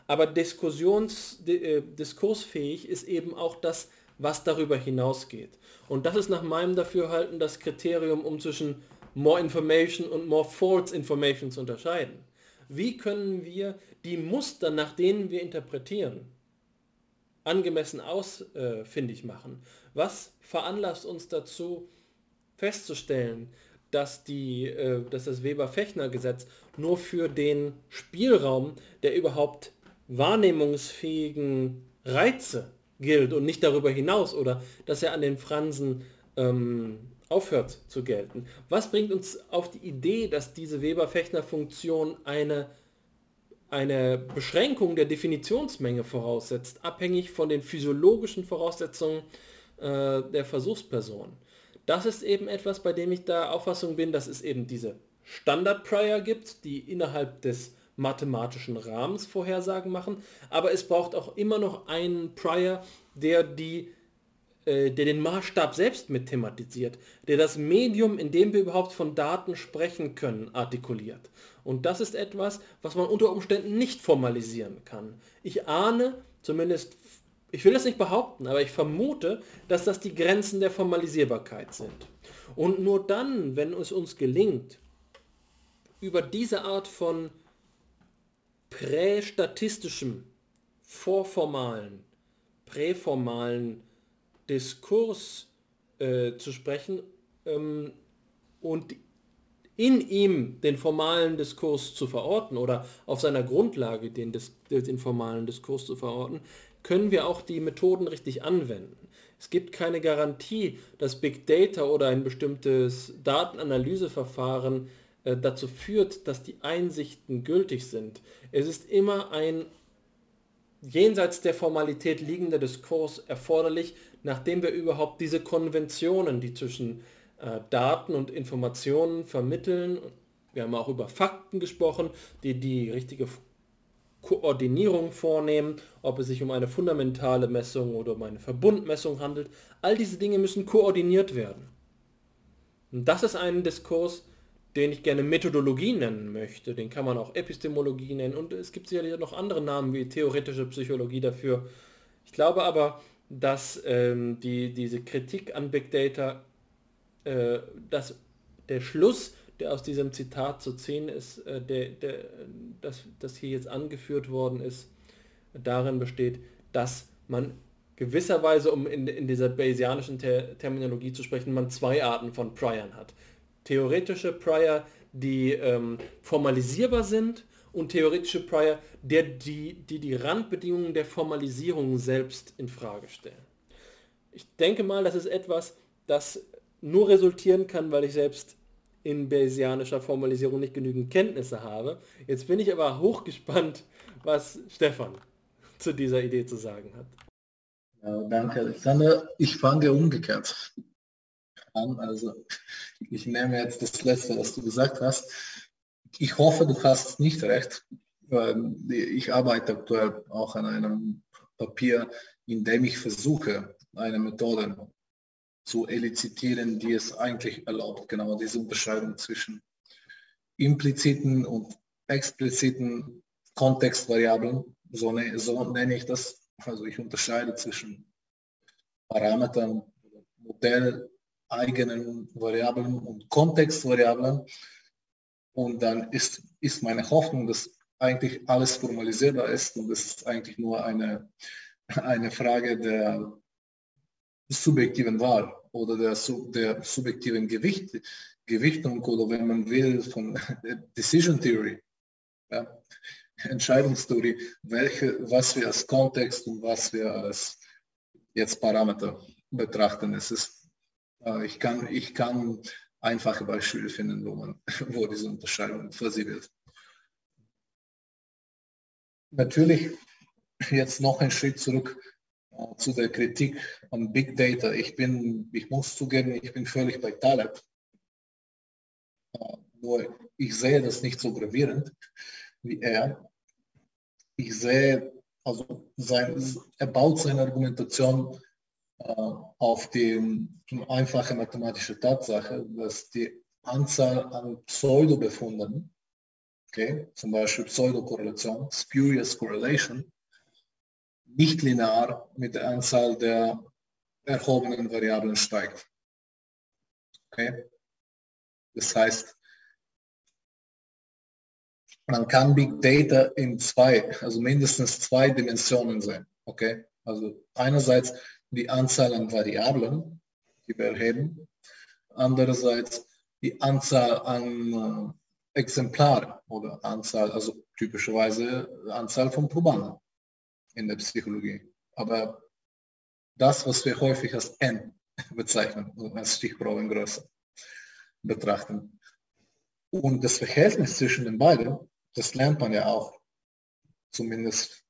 Aber 0.07 0.27
Diskussions, 0.27 1.43
äh, 1.47 1.83
diskursfähig 1.83 2.89
ist 2.89 3.09
eben 3.09 3.35
auch 3.35 3.57
das, 3.57 3.91
was 4.19 4.45
darüber 4.45 4.77
hinausgeht. 4.77 5.59
Und 5.89 6.07
das 6.07 6.17
ist 6.17 6.29
nach 6.29 6.43
meinem 6.43 6.77
Dafürhalten 6.77 7.39
das 7.39 7.59
Kriterium, 7.59 8.25
um 8.25 8.39
zwischen 8.39 8.83
more 9.15 9.41
information 9.41 10.09
und 10.09 10.29
more 10.29 10.45
false 10.45 10.95
information 10.95 11.51
zu 11.51 11.61
unterscheiden. 11.61 12.15
Wie 12.69 12.97
können 12.97 13.45
wir 13.45 13.79
die 14.05 14.17
Muster, 14.17 14.71
nach 14.71 14.95
denen 14.95 15.31
wir 15.31 15.43
interpretieren, 15.43 16.27
angemessen 17.47 18.01
ausfindig 18.01 19.25
äh, 19.25 19.27
machen? 19.27 19.63
Was 19.95 20.33
veranlasst 20.41 21.07
uns 21.07 21.29
dazu 21.29 21.89
festzustellen, 22.57 23.49
dass, 23.91 24.25
die, 24.25 24.67
äh, 24.67 25.03
dass 25.09 25.25
das 25.25 25.43
Weber-Fechner-Gesetz 25.43 26.47
nur 26.77 26.99
für 26.99 27.29
den 27.29 27.73
Spielraum 27.89 28.75
der 29.03 29.17
überhaupt 29.17 29.73
wahrnehmungsfähigen 30.09 31.83
Reize 32.05 32.71
gilt 33.01 33.33
und 33.33 33.45
nicht 33.45 33.63
darüber 33.63 33.91
hinaus 33.91 34.35
oder 34.35 34.63
dass 34.87 35.03
er 35.03 35.13
an 35.13 35.21
den 35.21 35.39
Fransen 35.39 36.05
ähm, 36.37 36.99
aufhört 37.29 37.79
zu 37.89 38.05
gelten. 38.05 38.47
Was 38.69 38.91
bringt 38.91 39.13
uns 39.13 39.39
auf 39.51 39.71
die 39.71 39.87
Idee, 39.87 40.29
dass 40.29 40.53
diese 40.53 40.81
Weber-Fechner-Funktion 40.81 42.17
eine 42.25 42.69
eine 43.71 44.19
Beschränkung 44.19 44.97
der 44.97 45.07
Definitionsmenge 45.07 46.05
voraussetzt, 46.05 46.85
abhängig 46.85 47.31
von 47.31 47.49
den 47.49 47.63
physiologischen 47.63 48.45
Voraussetzungen 48.45 49.23
äh, 49.79 50.23
der 50.23 50.45
Versuchsperson. 50.45 51.33
Das 51.85 52.07
ist 52.07 52.23
eben 52.23 52.49
etwas, 52.49 52.81
bei 52.81 52.93
dem 52.93 53.13
ich 53.13 53.25
der 53.25 53.53
Auffassung 53.53 53.97
bin, 53.97 54.13
dass 54.13 54.27
es 54.27 54.43
eben 54.43 54.67
diese 54.67 54.97
Standard-Prior 55.25 56.21
gibt, 56.21 56.65
die 56.65 56.79
innerhalb 56.79 57.43
des 57.43 57.75
mathematischen 57.97 58.77
Rahmens 58.77 59.27
Vorhersagen 59.27 59.91
machen, 59.91 60.23
aber 60.51 60.73
es 60.73 60.87
braucht 60.87 61.15
auch 61.15 61.37
immer 61.37 61.59
noch 61.59 61.89
einen 61.89 62.35
Prior, 62.35 62.85
der 63.15 63.43
die 63.43 63.89
äh, 64.67 64.91
der 64.91 65.05
den 65.05 65.21
Maßstab 65.21 65.75
selbst 65.75 66.11
mit 66.11 66.29
thematisiert, 66.29 66.99
der 67.29 67.37
das 67.37 67.57
Medium, 67.57 68.19
in 68.19 68.33
dem 68.33 68.53
wir 68.53 68.61
überhaupt 68.61 68.93
von 68.93 69.15
Daten 69.15 69.55
sprechen 69.55 70.17
können, 70.17 70.55
artikuliert. 70.55 71.31
Und 71.67 71.85
das 71.85 72.01
ist 72.01 72.15
etwas, 72.15 72.61
was 72.81 72.95
man 72.95 73.09
unter 73.09 73.33
Umständen 73.33 73.77
nicht 73.77 74.01
formalisieren 74.01 74.85
kann. 74.85 75.21
Ich 75.43 75.67
ahne, 75.67 76.23
zumindest, 76.41 76.97
ich 77.51 77.65
will 77.65 77.73
das 77.73 77.85
nicht 77.85 77.99
behaupten, 77.99 78.47
aber 78.47 78.63
ich 78.63 78.71
vermute, 78.71 79.43
dass 79.67 79.85
das 79.85 79.99
die 79.99 80.15
Grenzen 80.15 80.61
der 80.61 80.71
Formalisierbarkeit 80.71 81.75
sind. 81.75 82.07
Und 82.55 82.79
nur 82.79 83.05
dann, 83.05 83.57
wenn 83.57 83.73
es 83.73 83.91
uns 83.91 84.17
gelingt, 84.17 84.79
über 86.01 86.23
diese 86.23 86.63
Art 86.63 86.87
von 86.87 87.31
prästatistischem, 88.71 90.23
vorformalen, 90.83 92.05
präformalen 92.65 93.83
Diskurs 94.49 95.49
äh, 95.99 96.37
zu 96.37 96.53
sprechen 96.53 97.03
ähm, 97.45 97.93
und 98.61 98.95
in 99.77 100.01
ihm 100.01 100.61
den 100.63 100.77
formalen 100.77 101.37
Diskurs 101.37 101.95
zu 101.95 102.07
verorten 102.07 102.57
oder 102.57 102.87
auf 103.05 103.21
seiner 103.21 103.43
Grundlage 103.43 104.11
den, 104.11 104.33
den 104.71 104.99
formalen 104.99 105.47
Diskurs 105.47 105.87
zu 105.87 105.97
verorten, 105.97 106.41
können 106.83 107.11
wir 107.11 107.27
auch 107.27 107.43
die 107.43 107.61
Methoden 107.61 108.09
richtig 108.09 108.43
anwenden. 108.43 108.97
Es 109.39 109.51
gibt 109.51 109.73
keine 109.73 110.01
Garantie, 110.01 110.79
dass 110.99 111.21
Big 111.21 111.47
Data 111.47 111.83
oder 111.85 112.09
ein 112.09 112.25
bestimmtes 112.25 113.13
Datenanalyseverfahren 113.23 114.89
äh, 115.25 115.37
dazu 115.37 115.69
führt, 115.69 116.27
dass 116.27 116.43
die 116.43 116.57
Einsichten 116.63 117.45
gültig 117.45 117.87
sind. 117.87 118.23
Es 118.53 118.67
ist 118.67 118.89
immer 118.89 119.33
ein 119.33 119.67
jenseits 120.81 121.41
der 121.41 121.53
Formalität 121.53 122.21
liegender 122.21 122.59
Diskurs 122.59 123.19
erforderlich, 123.19 123.95
nachdem 124.23 124.63
wir 124.63 124.71
überhaupt 124.71 125.21
diese 125.21 125.41
Konventionen, 125.41 126.41
die 126.41 126.55
zwischen 126.55 127.03
äh, 127.39 127.61
Daten 127.71 128.15
und 128.15 128.31
Informationen 128.31 129.25
vermitteln. 129.25 129.99
Wir 130.53 130.63
haben 130.63 130.75
auch 130.75 130.89
über 130.89 131.09
Fakten 131.09 131.61
gesprochen, 131.61 132.11
die 132.43 132.59
die 132.59 132.91
richtige 132.91 133.29
Koordinierung 134.23 135.13
vornehmen, 135.13 135.77
ob 136.03 136.19
es 136.19 136.27
sich 136.27 136.43
um 136.43 136.51
eine 136.51 136.67
fundamentale 136.67 137.47
Messung 137.47 137.95
oder 137.95 138.13
um 138.13 138.23
eine 138.23 138.41
Verbundmessung 138.41 139.21
handelt. 139.21 139.51
All 139.83 139.97
diese 139.97 140.19
Dinge 140.19 140.39
müssen 140.39 140.67
koordiniert 140.67 141.35
werden. 141.35 141.69
Und 142.91 143.05
das 143.05 143.23
ist 143.23 143.37
ein 143.37 143.63
Diskurs, 143.63 144.25
den 144.75 144.93
ich 144.93 145.03
gerne 145.03 145.23
Methodologie 145.23 145.93
nennen 145.93 146.33
möchte. 146.33 146.75
Den 146.75 146.91
kann 146.91 147.05
man 147.05 147.19
auch 147.19 147.35
Epistemologie 147.35 148.15
nennen 148.15 148.35
und 148.35 148.53
es 148.53 148.73
gibt 148.73 148.89
sicherlich 148.89 149.19
noch 149.19 149.33
andere 149.33 149.61
Namen 149.61 149.93
wie 149.93 150.09
theoretische 150.09 150.67
Psychologie 150.67 151.21
dafür. 151.21 151.67
Ich 152.25 152.33
glaube 152.33 152.63
aber, 152.63 153.01
dass 153.29 153.83
ähm, 153.87 154.39
die, 154.41 154.73
diese 154.73 155.03
Kritik 155.03 155.55
an 155.55 155.71
Big 155.71 155.91
Data 155.91 156.45
äh, 157.27 157.61
dass 157.91 158.15
der 158.69 158.81
Schluss 158.81 159.35
der 159.61 159.73
aus 159.73 159.83
diesem 159.83 160.13
Zitat 160.13 160.63
zu 160.63 160.75
ziehen 160.75 161.09
ist, 161.09 161.39
äh, 161.47 161.61
der, 161.61 161.89
der, 161.89 162.25
das, 162.81 163.05
das 163.19 163.37
hier 163.37 163.51
jetzt 163.51 163.69
angeführt 163.69 164.31
worden 164.31 164.61
ist, 164.61 164.91
darin 165.55 165.99
besteht, 165.99 166.41
dass 166.73 167.09
man 167.29 167.55
gewisserweise, 167.97 168.71
um 168.71 168.87
in, 168.87 169.07
in 169.07 169.27
dieser 169.27 169.49
Bayesianischen 169.49 170.19
Ter 170.19 170.59
Terminologie 170.59 171.13
zu 171.13 171.23
sprechen, 171.23 171.55
man 171.55 171.71
zwei 171.71 172.05
Arten 172.05 172.35
von 172.35 172.55
Priors 172.55 172.93
hat. 172.93 173.15
Theoretische 173.65 174.33
Prior, 174.33 174.87
die 175.13 175.53
ähm, 175.53 175.97
formalisierbar 176.21 177.05
sind 177.05 177.47
und 177.73 177.91
theoretische 177.91 178.47
Prior, 178.47 178.79
der, 179.03 179.23
die, 179.23 179.75
die 179.75 179.99
die 179.99 180.15
Randbedingungen 180.15 180.93
der 180.93 181.07
Formalisierung 181.07 181.97
selbst 181.97 182.53
in 182.59 182.69
Frage 182.69 183.09
stellen. 183.09 183.35
Ich 184.33 184.47
denke 184.57 184.83
mal, 184.83 185.03
das 185.03 185.15
ist 185.15 185.27
etwas, 185.27 185.79
das 186.07 186.45
nur 186.87 187.09
resultieren 187.09 187.67
kann, 187.67 187.91
weil 187.91 188.05
ich 188.05 188.13
selbst 188.13 188.57
in 189.03 189.29
Bayesianischer 189.29 190.01
Formalisierung 190.01 190.61
nicht 190.61 190.75
genügend 190.75 191.11
Kenntnisse 191.11 191.63
habe. 191.63 191.99
Jetzt 192.27 192.47
bin 192.47 192.59
ich 192.59 192.73
aber 192.73 193.01
hochgespannt, 193.01 193.85
was 194.25 194.59
Stefan 194.69 195.17
zu 195.79 195.93
dieser 195.93 196.23
Idee 196.23 196.47
zu 196.47 196.57
sagen 196.57 196.93
hat. 196.97 197.07
Ja, 198.03 198.23
danke, 198.23 198.61
Alexander. 198.61 199.29
Ich 199.39 199.57
fange 199.57 199.93
umgekehrt 199.93 200.73
an. 201.73 201.99
Also 202.01 202.35
ich 203.11 203.27
nehme 203.27 203.59
jetzt 203.59 203.83
das 203.83 204.03
Letzte, 204.03 204.37
was 204.39 204.55
du 204.55 204.63
gesagt 204.63 205.01
hast. 205.01 205.31
Ich 206.19 206.39
hoffe, 206.39 206.67
du 206.67 206.83
hast 206.83 207.21
nicht 207.21 207.43
recht. 207.43 207.85
Ich 208.89 209.33
arbeite 209.33 209.73
aktuell 209.73 210.25
auch 210.31 210.57
an 210.57 210.67
einem 210.67 211.23
Papier, 211.59 212.11
in 212.47 212.65
dem 212.65 212.85
ich 212.85 212.99
versuche, 212.99 213.77
eine 213.95 214.19
Methode 214.19 214.89
zu 215.67 215.87
elizitieren, 215.87 216.79
die 216.79 216.93
es 216.93 217.13
eigentlich 217.13 217.67
erlaubt, 217.67 218.09
genau 218.09 218.39
diese 218.39 218.61
Unterscheidung 218.61 219.19
zwischen 219.19 219.61
impliziten 220.57 221.45
und 221.45 221.77
expliziten 222.07 223.23
Kontextvariablen, 223.55 224.77
so, 224.93 225.13
ne, 225.13 225.39
so 225.39 225.73
nenne 225.73 225.97
ich 225.97 226.07
das, 226.07 226.49
also 226.59 226.87
ich 226.87 226.99
unterscheide 226.99 227.55
zwischen 227.57 228.07
Parametern, 229.09 229.83
modelleigenen 230.39 232.29
Variablen 232.35 232.99
und 232.99 233.29
Kontextvariablen. 233.29 234.47
Und 235.53 235.83
dann 235.83 236.13
ist, 236.13 236.43
ist 236.61 236.83
meine 236.83 237.09
Hoffnung, 237.11 237.47
dass 237.47 237.71
eigentlich 237.99 238.49
alles 238.49 238.77
formalisierbar 238.77 239.49
ist 239.49 239.77
und 239.77 239.91
es 239.91 240.05
ist 240.07 240.27
eigentlich 240.27 240.59
nur 240.59 240.85
eine, 240.85 241.29
eine 241.89 242.31
Frage 242.31 242.79
der 242.79 243.33
subjektiven 244.49 245.19
Wahl 245.21 245.53
oder 245.73 245.97
der, 245.97 246.17
der 246.51 246.83
subjektiven 246.83 247.49
Gewicht, 247.49 248.01
Gewichtung 248.47 249.03
oder 249.03 249.29
wenn 249.29 249.47
man 249.47 249.69
will 249.69 250.03
von 250.03 250.39
Decision 250.97 251.41
Theory. 251.41 251.83
Ja. 252.51 252.67
Entscheidungstheorie, 253.39 254.41
welche, 254.63 255.31
was 255.31 255.57
wir 255.57 255.67
als 255.67 255.87
Kontext 255.87 256.47
und 256.47 256.63
was 256.63 256.93
wir 256.93 257.13
als 257.13 257.59
jetzt 258.35 258.61
Parameter 258.61 259.21
betrachten. 259.51 260.15
Es 260.15 260.31
ist, 260.31 260.69
äh, 261.25 261.45
ich, 261.45 261.61
kann, 261.61 261.87
ich 261.93 262.15
kann 262.15 262.61
einfache 263.01 263.45
Beispiele 263.45 263.89
finden, 263.89 264.25
wo, 264.25 264.35
man, 264.35 264.61
wo 264.89 265.07
diese 265.07 265.29
Unterscheidung 265.29 265.91
wird. 265.93 266.51
Natürlich 269.33 269.91
jetzt 270.71 271.01
noch 271.01 271.21
einen 271.21 271.31
Schritt 271.31 271.61
zurück 271.61 272.01
zu 272.77 272.93
der 272.93 273.09
Kritik 273.09 273.57
an 273.91 274.13
Big 274.13 274.37
Data. 274.37 274.73
Ich 274.73 274.97
bin, 274.97 275.51
ich 275.53 275.71
muss 275.71 275.97
zugeben, 275.97 276.33
ich 276.33 276.53
bin 276.53 276.67
völlig 276.67 277.01
bei 277.01 277.13
Taleb. 277.13 277.61
Äh, 279.35 279.57
nur 279.81 280.17
ich 280.37 280.59
sehe 280.59 280.83
das 280.83 281.03
nicht 281.03 281.21
so 281.21 281.33
gravierend 281.33 281.93
wie 282.63 282.81
er. 282.81 283.31
Ich 284.37 284.59
sehe, 284.59 285.13
also 285.45 285.91
sein, 285.97 286.43
er 286.79 286.87
baut 286.87 287.21
seine 287.21 287.43
Argumentation 287.43 288.39
äh, 288.99 289.33
auf 289.59 289.91
die 289.91 290.49
einfache 290.89 291.35
mathematische 291.35 291.99
Tatsache, 291.99 292.67
dass 292.71 293.11
die 293.11 293.33
Anzahl 293.63 294.25
an 294.33 294.63
Pseudobefunden, 294.65 295.95
okay, 296.69 297.09
zum 297.15 297.31
Beispiel 297.31 297.65
Pseudokorrelation, 297.65 298.69
Spurious 298.71 299.39
Correlation, 299.39 300.11
nicht 301.37 301.63
linear 301.63 302.31
mit 302.37 302.55
der 302.55 302.69
Anzahl 302.69 303.17
der 303.17 303.63
erhobenen 304.25 304.91
Variablen 304.91 305.37
steigt. 305.37 305.87
Okay? 307.31 307.65
Das 308.75 308.97
heißt, 308.97 309.37
man 312.07 312.27
kann 312.27 312.55
Big 312.55 312.81
Data 312.81 313.33
in 313.37 313.59
zwei, 313.59 314.11
also 314.21 314.41
mindestens 314.41 315.01
zwei 315.01 315.31
Dimensionen 315.31 316.01
sehen. 316.01 316.27
Okay? 316.45 316.85
Also 317.05 317.45
einerseits 317.55 318.15
die 318.51 318.71
Anzahl 318.71 319.13
an 319.13 319.31
Variablen, 319.31 320.21
die 320.67 320.79
wir 320.79 320.87
erheben, 320.87 321.49
andererseits 322.15 323.07
die 323.43 323.61
Anzahl 323.61 324.21
an 324.21 325.15
äh, 325.55 325.61
Exemplaren 325.61 326.33
oder 326.49 326.83
Anzahl, 326.83 327.31
also 327.31 327.63
typischerweise 327.77 328.69
Anzahl 328.91 329.31
von 329.31 329.49
Probanden 329.49 329.99
in 330.77 330.89
der 330.89 330.97
Psychologie. 330.97 331.61
Aber 331.93 332.41
das, 333.37 333.67
was 333.67 333.85
wir 333.85 334.01
häufig 334.01 334.33
als 334.35 334.51
N 334.61 334.95
bezeichnen, 335.35 335.93
als 336.15 336.37
Stichprobengröße 336.37 337.29
betrachten. 338.23 339.01
Und 339.91 340.23
das 340.23 340.39
Verhältnis 340.39 340.97
zwischen 340.99 341.25
den 341.25 341.39
beiden 341.39 341.79
das 342.17 342.35
lernt 342.35 342.61
man 342.61 342.73
ja 342.73 342.87
auch. 342.87 343.21
Zumindest, 344.11 344.83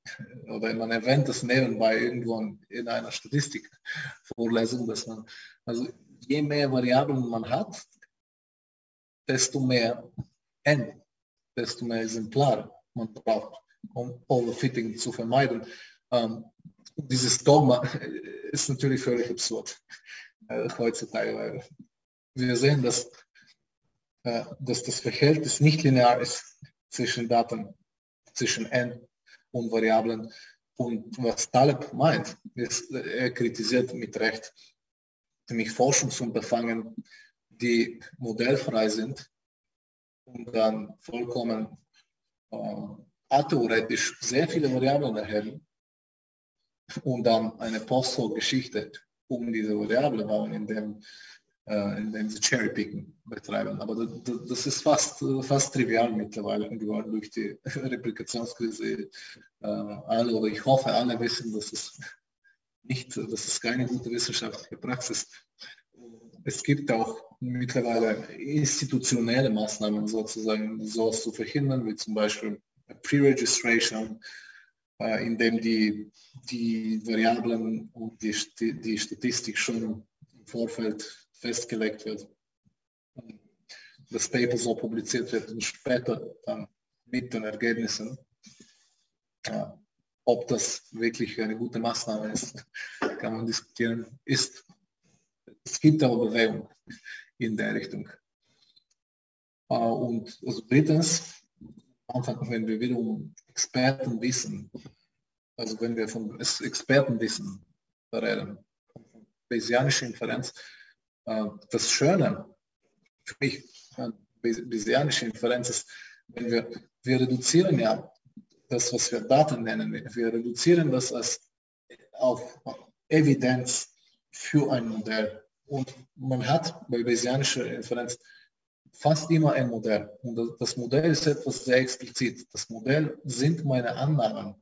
oder 0.47 0.73
man 0.74 0.92
erwähnt 0.92 1.28
das 1.28 1.42
nebenbei 1.42 1.98
irgendwo 1.98 2.40
in 2.68 2.89
einer 2.89 3.10
Statistikvorlesung, 3.10 4.86
dass 4.86 5.06
man, 5.06 5.26
also 5.65 5.89
je 6.20 6.42
mehr 6.42 6.70
Variablen 6.70 7.28
man 7.28 7.48
hat, 7.48 7.84
desto 9.28 9.58
mehr 9.58 10.08
N, 10.62 11.02
desto 11.56 11.84
mehr 11.84 12.02
Exemplare 12.02 12.70
man 12.94 13.12
braucht, 13.12 13.60
um 13.94 14.23
Overfitting 14.28 14.97
zu 14.97 15.12
vermeiden. 15.12 15.66
Ähm, 16.10 16.44
dieses 16.97 17.42
Dogma 17.42 17.82
ist 18.52 18.68
natürlich 18.68 19.02
völlig 19.02 19.31
absurd 19.31 19.78
äh, 20.48 20.68
heutzutage, 20.78 21.62
wir 22.34 22.56
sehen, 22.56 22.82
dass, 22.82 23.10
äh, 24.24 24.44
dass 24.60 24.82
das 24.82 25.00
Verhältnis 25.00 25.60
nicht 25.60 25.82
linear 25.82 26.20
ist 26.20 26.58
zwischen 26.90 27.28
Daten, 27.28 27.74
zwischen 28.34 28.66
n 28.66 29.00
und 29.50 29.70
Variablen. 29.70 30.32
Und 30.76 31.16
was 31.18 31.50
Taleb 31.50 31.92
meint, 31.94 32.36
ist, 32.55 32.92
er 32.92 33.31
kritisiert 33.31 33.94
mit 33.94 34.18
Recht 34.20 34.52
nämlich 35.48 35.70
Forschungsunterfangen, 35.70 36.94
die 37.48 38.00
modellfrei 38.18 38.89
sind 38.89 39.31
und 40.24 40.55
dann 40.55 40.94
vollkommen 40.98 41.78
äh, 42.50 42.86
atheoretisch 43.28 44.18
sehr 44.20 44.48
viele 44.48 44.72
Variablen 44.72 45.16
erheben 45.16 45.66
und 47.02 47.24
dann 47.24 47.58
eine 47.60 47.80
Posthoc-Geschichte 47.80 48.92
um 49.28 49.52
diese 49.52 49.76
Variable 49.76 50.24
bauen, 50.24 50.52
in 50.52 50.66
dem 50.66 51.02
äh, 51.68 51.98
indem 51.98 52.28
sie 52.30 52.40
Cherrypicking 52.40 53.12
betreiben. 53.24 53.80
Aber 53.80 53.94
das, 53.96 54.38
das, 54.48 54.66
ist 54.66 54.82
fast, 54.82 55.24
fast 55.42 55.74
trivial 55.74 56.12
mittlerweile 56.12 56.68
geworden 56.76 57.10
durch 57.10 57.30
die 57.30 57.58
Replikationskrise. 57.64 59.10
Äh, 59.60 59.66
alle 59.66 60.32
oder 60.32 60.46
ich 60.46 60.64
hoffe, 60.64 60.92
alle 60.92 61.18
wissen, 61.18 61.52
dass 61.52 61.72
es 61.72 61.98
nicht, 62.84 63.16
dass 63.16 63.48
es 63.48 63.60
keine 63.60 63.86
gute 63.86 64.10
wissenschaftliche 64.10 64.76
Praxis. 64.76 65.28
Es 66.44 66.62
gibt 66.62 66.92
auch 66.92 67.20
mittlerweile 67.40 68.14
institutionelle 68.34 69.50
Maßnahmen 69.50 70.06
sozusagen, 70.06 70.86
sowas 70.86 71.24
zu 71.24 71.32
verhindern, 71.32 71.84
wie 71.84 71.96
zum 71.96 72.14
Beispiel 72.14 72.62
Pre-Registration, 73.02 74.20
äh, 75.00 75.26
in 75.26 75.36
dem 75.36 75.60
die, 75.60 76.10
die 76.50 77.00
Variablen 77.06 77.90
und 77.92 78.23
die, 78.23 78.34
die 78.60 78.98
Statistik 78.98 79.58
schon 79.58 79.82
im 79.82 80.47
Vorfeld 80.47 81.02
festgelegt 81.32 82.05
wird. 82.05 82.28
Das 84.10 84.28
Paper 84.28 84.56
so 84.56 84.74
publiziert 84.74 85.32
wird 85.32 85.50
und 85.50 85.62
später 85.62 86.34
dann 86.44 86.68
mit 87.06 87.32
den 87.34 87.44
Ergebnissen. 87.44 88.16
Ja, 89.47 89.78
ob 90.24 90.47
das 90.48 90.89
wirklich 90.92 91.40
eine 91.40 91.56
gute 91.56 91.78
Maßnahme 91.78 92.32
ist, 92.32 92.66
kann 93.20 93.36
man 93.36 93.47
diskutieren. 93.47 94.06
Ist, 94.24 94.65
es 95.65 95.81
gibt 95.81 96.02
aber 96.02 96.28
Bewegung 96.28 96.68
in 97.39 97.56
der 97.56 97.74
Richtung. 97.74 98.08
Äh, 99.68 99.74
und 99.74 100.39
also 100.47 100.62
drittens, 100.68 101.45
Anfang, 102.09 102.51
wenn 102.51 102.67
wir 102.67 102.78
wieder 102.81 102.97
um 102.97 103.35
Expertenwissen, 103.49 104.70
also 105.57 105.81
wenn 105.81 105.97
wir 105.97 106.09
von 106.09 106.39
Expertenwissen 106.39 107.65
reden, 108.12 108.59
Bayesianische 109.49 110.07
Inferenz, 110.07 110.52
äh, 111.26 111.47
das 111.70 111.91
Schöne 111.91 112.44
für 113.25 113.36
mich, 113.41 113.65
Bayesianische 114.43 115.26
Inferenz 115.26 115.70
ist, 115.70 115.91
wenn 116.28 116.51
wir, 116.51 116.68
wir 117.02 117.20
reduzieren 117.20 117.78
ja 117.78 118.12
das, 118.68 118.93
was 118.93 119.10
wir 119.12 119.20
Daten 119.20 119.62
nennen, 119.62 119.93
wir 119.93 120.33
reduzieren 120.33 120.91
das 120.91 121.12
als 121.12 121.41
auf 122.12 122.59
Evidenz 123.09 123.94
für 124.31 124.73
ein 124.73 124.89
Modell. 124.89 125.43
Und 125.67 125.94
man 126.15 126.47
hat 126.47 126.81
bei 126.89 127.02
Bayesianischer 127.02 127.67
Inferenz 127.67 128.18
fast 128.99 129.31
immer 129.31 129.52
ein 129.52 129.68
Modell. 129.68 130.10
Und 130.23 130.60
das 130.60 130.76
Modell 130.76 131.10
ist 131.10 131.26
etwas 131.26 131.65
sehr 131.65 131.78
explizit. 131.78 132.47
Das 132.52 132.68
Modell 132.70 133.18
sind 133.25 133.65
meine 133.65 133.94
Annahmen 133.94 134.55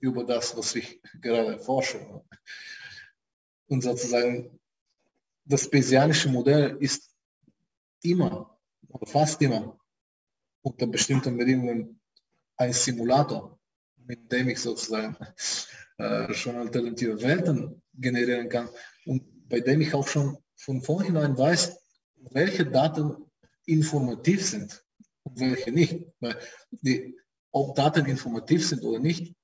über 0.00 0.24
das, 0.24 0.56
was 0.56 0.74
ich 0.74 1.00
gerade 1.20 1.52
erforsche. 1.52 1.98
Und 3.68 3.82
sozusagen 3.82 4.58
das 5.44 5.68
Bayesianische 5.68 6.28
Modell 6.28 6.76
ist 6.80 7.10
immer 8.02 8.58
oder 8.88 9.06
fast 9.06 9.40
immer 9.42 9.78
unter 10.62 10.86
bestimmten 10.86 11.36
Bedingungen 11.36 12.00
ein 12.56 12.72
Simulator, 12.72 13.58
mit 13.96 14.30
dem 14.30 14.48
ich 14.48 14.60
sozusagen 14.60 15.16
äh, 15.98 16.32
schon 16.32 16.56
alternative 16.56 17.20
Welten 17.22 17.82
generieren 17.94 18.48
kann 18.48 18.68
und 19.06 19.48
bei 19.48 19.60
dem 19.60 19.80
ich 19.80 19.92
auch 19.94 20.06
schon 20.06 20.38
von 20.56 20.80
vornherein 20.80 21.36
weiß, 21.36 21.76
welche 22.30 22.64
Daten 22.64 23.16
informativ 23.66 24.44
sind 24.44 24.84
und 25.22 25.40
welche 25.40 25.72
nicht. 25.72 26.04
Weil 26.20 26.36
die, 26.70 27.16
ob 27.50 27.74
Daten 27.74 28.06
informativ 28.06 28.66
sind 28.66 28.82
oder 28.82 28.98
nicht, 28.98 29.34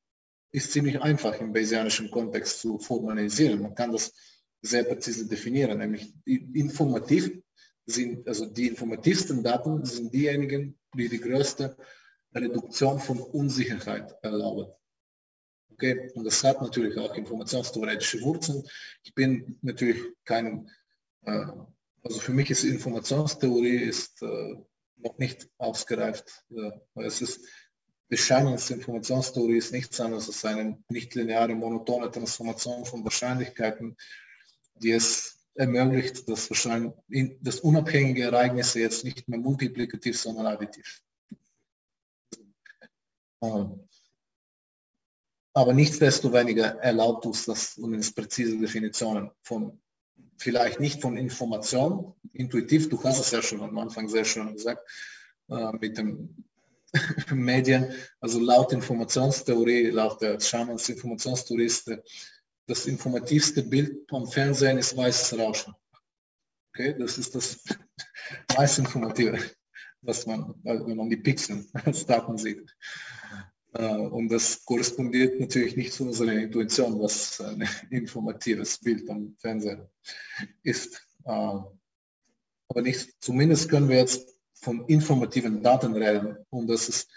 ist 0.51 0.73
ziemlich 0.73 1.01
einfach 1.01 1.41
im 1.41 1.53
Bayesianischen 1.53 2.11
Kontext 2.11 2.61
zu 2.61 2.79
formalisieren. 2.79 3.63
Man 3.63 3.75
kann 3.75 3.93
das 3.93 4.13
sehr 4.63 4.85
präzise 4.85 5.27
definieren, 5.29 5.79
nämlich 5.79 6.15
informativ 6.25 7.31
sind, 7.87 8.27
also 8.29 8.47
die 8.47 8.69
informativsten 8.69 9.43
Daten 9.43 9.85
sind 9.85 10.13
diejenigen, 10.13 10.79
die 10.95 11.09
die 11.09 11.21
größte 11.21 11.77
Reduktion 12.35 12.99
von 12.99 13.19
Unsicherheit 13.19 14.15
erlauben. 14.23 14.73
Okay, 15.73 16.11
und 16.15 16.25
das 16.25 16.43
hat 16.43 16.61
natürlich 16.61 16.97
auch 16.99 17.15
informationstheoretische 17.15 18.21
Wurzeln. 18.23 18.65
Ich 19.05 19.15
bin 19.15 19.59
natürlich 19.63 20.03
kein, 20.25 20.69
äh, 21.25 21.47
also 22.03 22.21
für 22.21 22.33
mich 22.33 22.51
ist 22.51 22.65
Informationstheorie 22.65 23.77
ist 23.77 24.23
äh, 24.23 24.57
noch 24.97 25.19
nicht 25.19 25.49
ausgereift. 25.59 26.45
Äh, 26.51 26.71
es 27.05 27.21
ist 27.21 27.41
Bescheinigungsinformationstheorie 28.09 29.59
ist 29.59 29.73
nichts 29.73 30.01
anderes 30.01 30.29
als 30.29 30.45
eine 30.45 30.83
nicht 30.89 31.15
lineare, 31.15 31.55
monotone 31.55 32.11
Transformation 32.11 32.85
von 32.87 33.05
Wahrscheinlichkeiten, 33.05 33.97
die 34.77 34.93
es 34.93 35.47
ermöglicht, 35.55 36.27
dass, 36.29 36.49
wahrscheinlich, 36.49 36.95
dass 37.41 37.61
unabhängige 37.61 38.23
Ereignisse 38.23 38.81
jetzt 38.81 39.05
nicht 39.05 39.29
mehr 39.29 39.39
multiplikativ, 39.39 40.19
sondern 40.19 40.47
additiv. 40.47 41.03
Ähm, 43.43 43.89
aber 45.53 45.73
nichtsdestoweniger 45.75 46.79
erlaubt 46.79 47.27
uns 47.27 47.45
das 47.45 47.75
zumindest 47.75 48.15
präzise 48.15 48.57
Definitionen 48.57 49.31
von, 49.43 49.81
vielleicht 50.39 50.81
nicht 50.81 51.03
von 51.03 51.17
Information, 51.17 52.15
intuitiv, 52.33 52.89
du 52.89 53.03
hast 53.03 53.21
es 53.21 53.31
ja 53.31 53.43
schon 53.43 53.61
am 53.61 53.77
Anfang 53.79 54.09
sehr 54.09 54.25
schön 54.25 54.53
gesagt, 54.53 54.83
äh, 55.51 55.73
mit 55.81 55.99
dem 55.99 56.45
Medien, 57.33 57.93
also 58.21 58.41
laut 58.41 58.73
Informationstheorie, 58.73 59.91
laut 59.91 60.21
der 60.23 60.41
Schamans 60.41 60.89
Informationstheorie 60.89 61.71
das 62.69 62.87
informativste 62.87 63.63
Bild 63.63 64.13
am 64.13 64.27
Fernsehen 64.27 64.79
ist 64.79 64.97
weißes 64.97 65.39
Rauschen. 65.39 65.75
Okay, 66.69 66.95
das 66.99 67.19
ist 67.19 67.35
das 67.35 67.65
meist 68.57 68.79
informative, 68.79 69.39
was 70.03 70.27
man, 70.27 70.55
wenn 70.63 70.97
man 70.97 71.11
die 71.11 71.17
Pixel 71.17 71.67
als 71.85 72.07
Daten 72.07 72.37
sieht. 72.37 72.77
Äh, 73.75 73.97
und 73.97 74.29
das 74.29 74.65
korrespondiert 74.65 75.41
natürlich 75.41 75.77
nicht 75.77 75.93
zu 75.93 76.05
unserer 76.05 76.33
Intuition, 76.33 77.01
was 77.01 77.41
ein 77.41 77.69
informatives 77.91 78.79
Bild 78.79 79.09
am 79.11 79.35
Fernsehen 79.39 79.87
ist. 80.63 81.01
Äh, 81.25 81.31
aber 82.71 82.83
nicht, 82.83 83.15
zumindest 83.21 83.71
können 83.71 83.89
wir 83.89 83.97
jetzt 83.97 84.39
von 84.55 84.87
informativen 84.87 85.63
Daten 85.63 85.95
reden 85.95 86.37
und 86.51 86.69
das 86.69 86.89
ist 86.89 87.11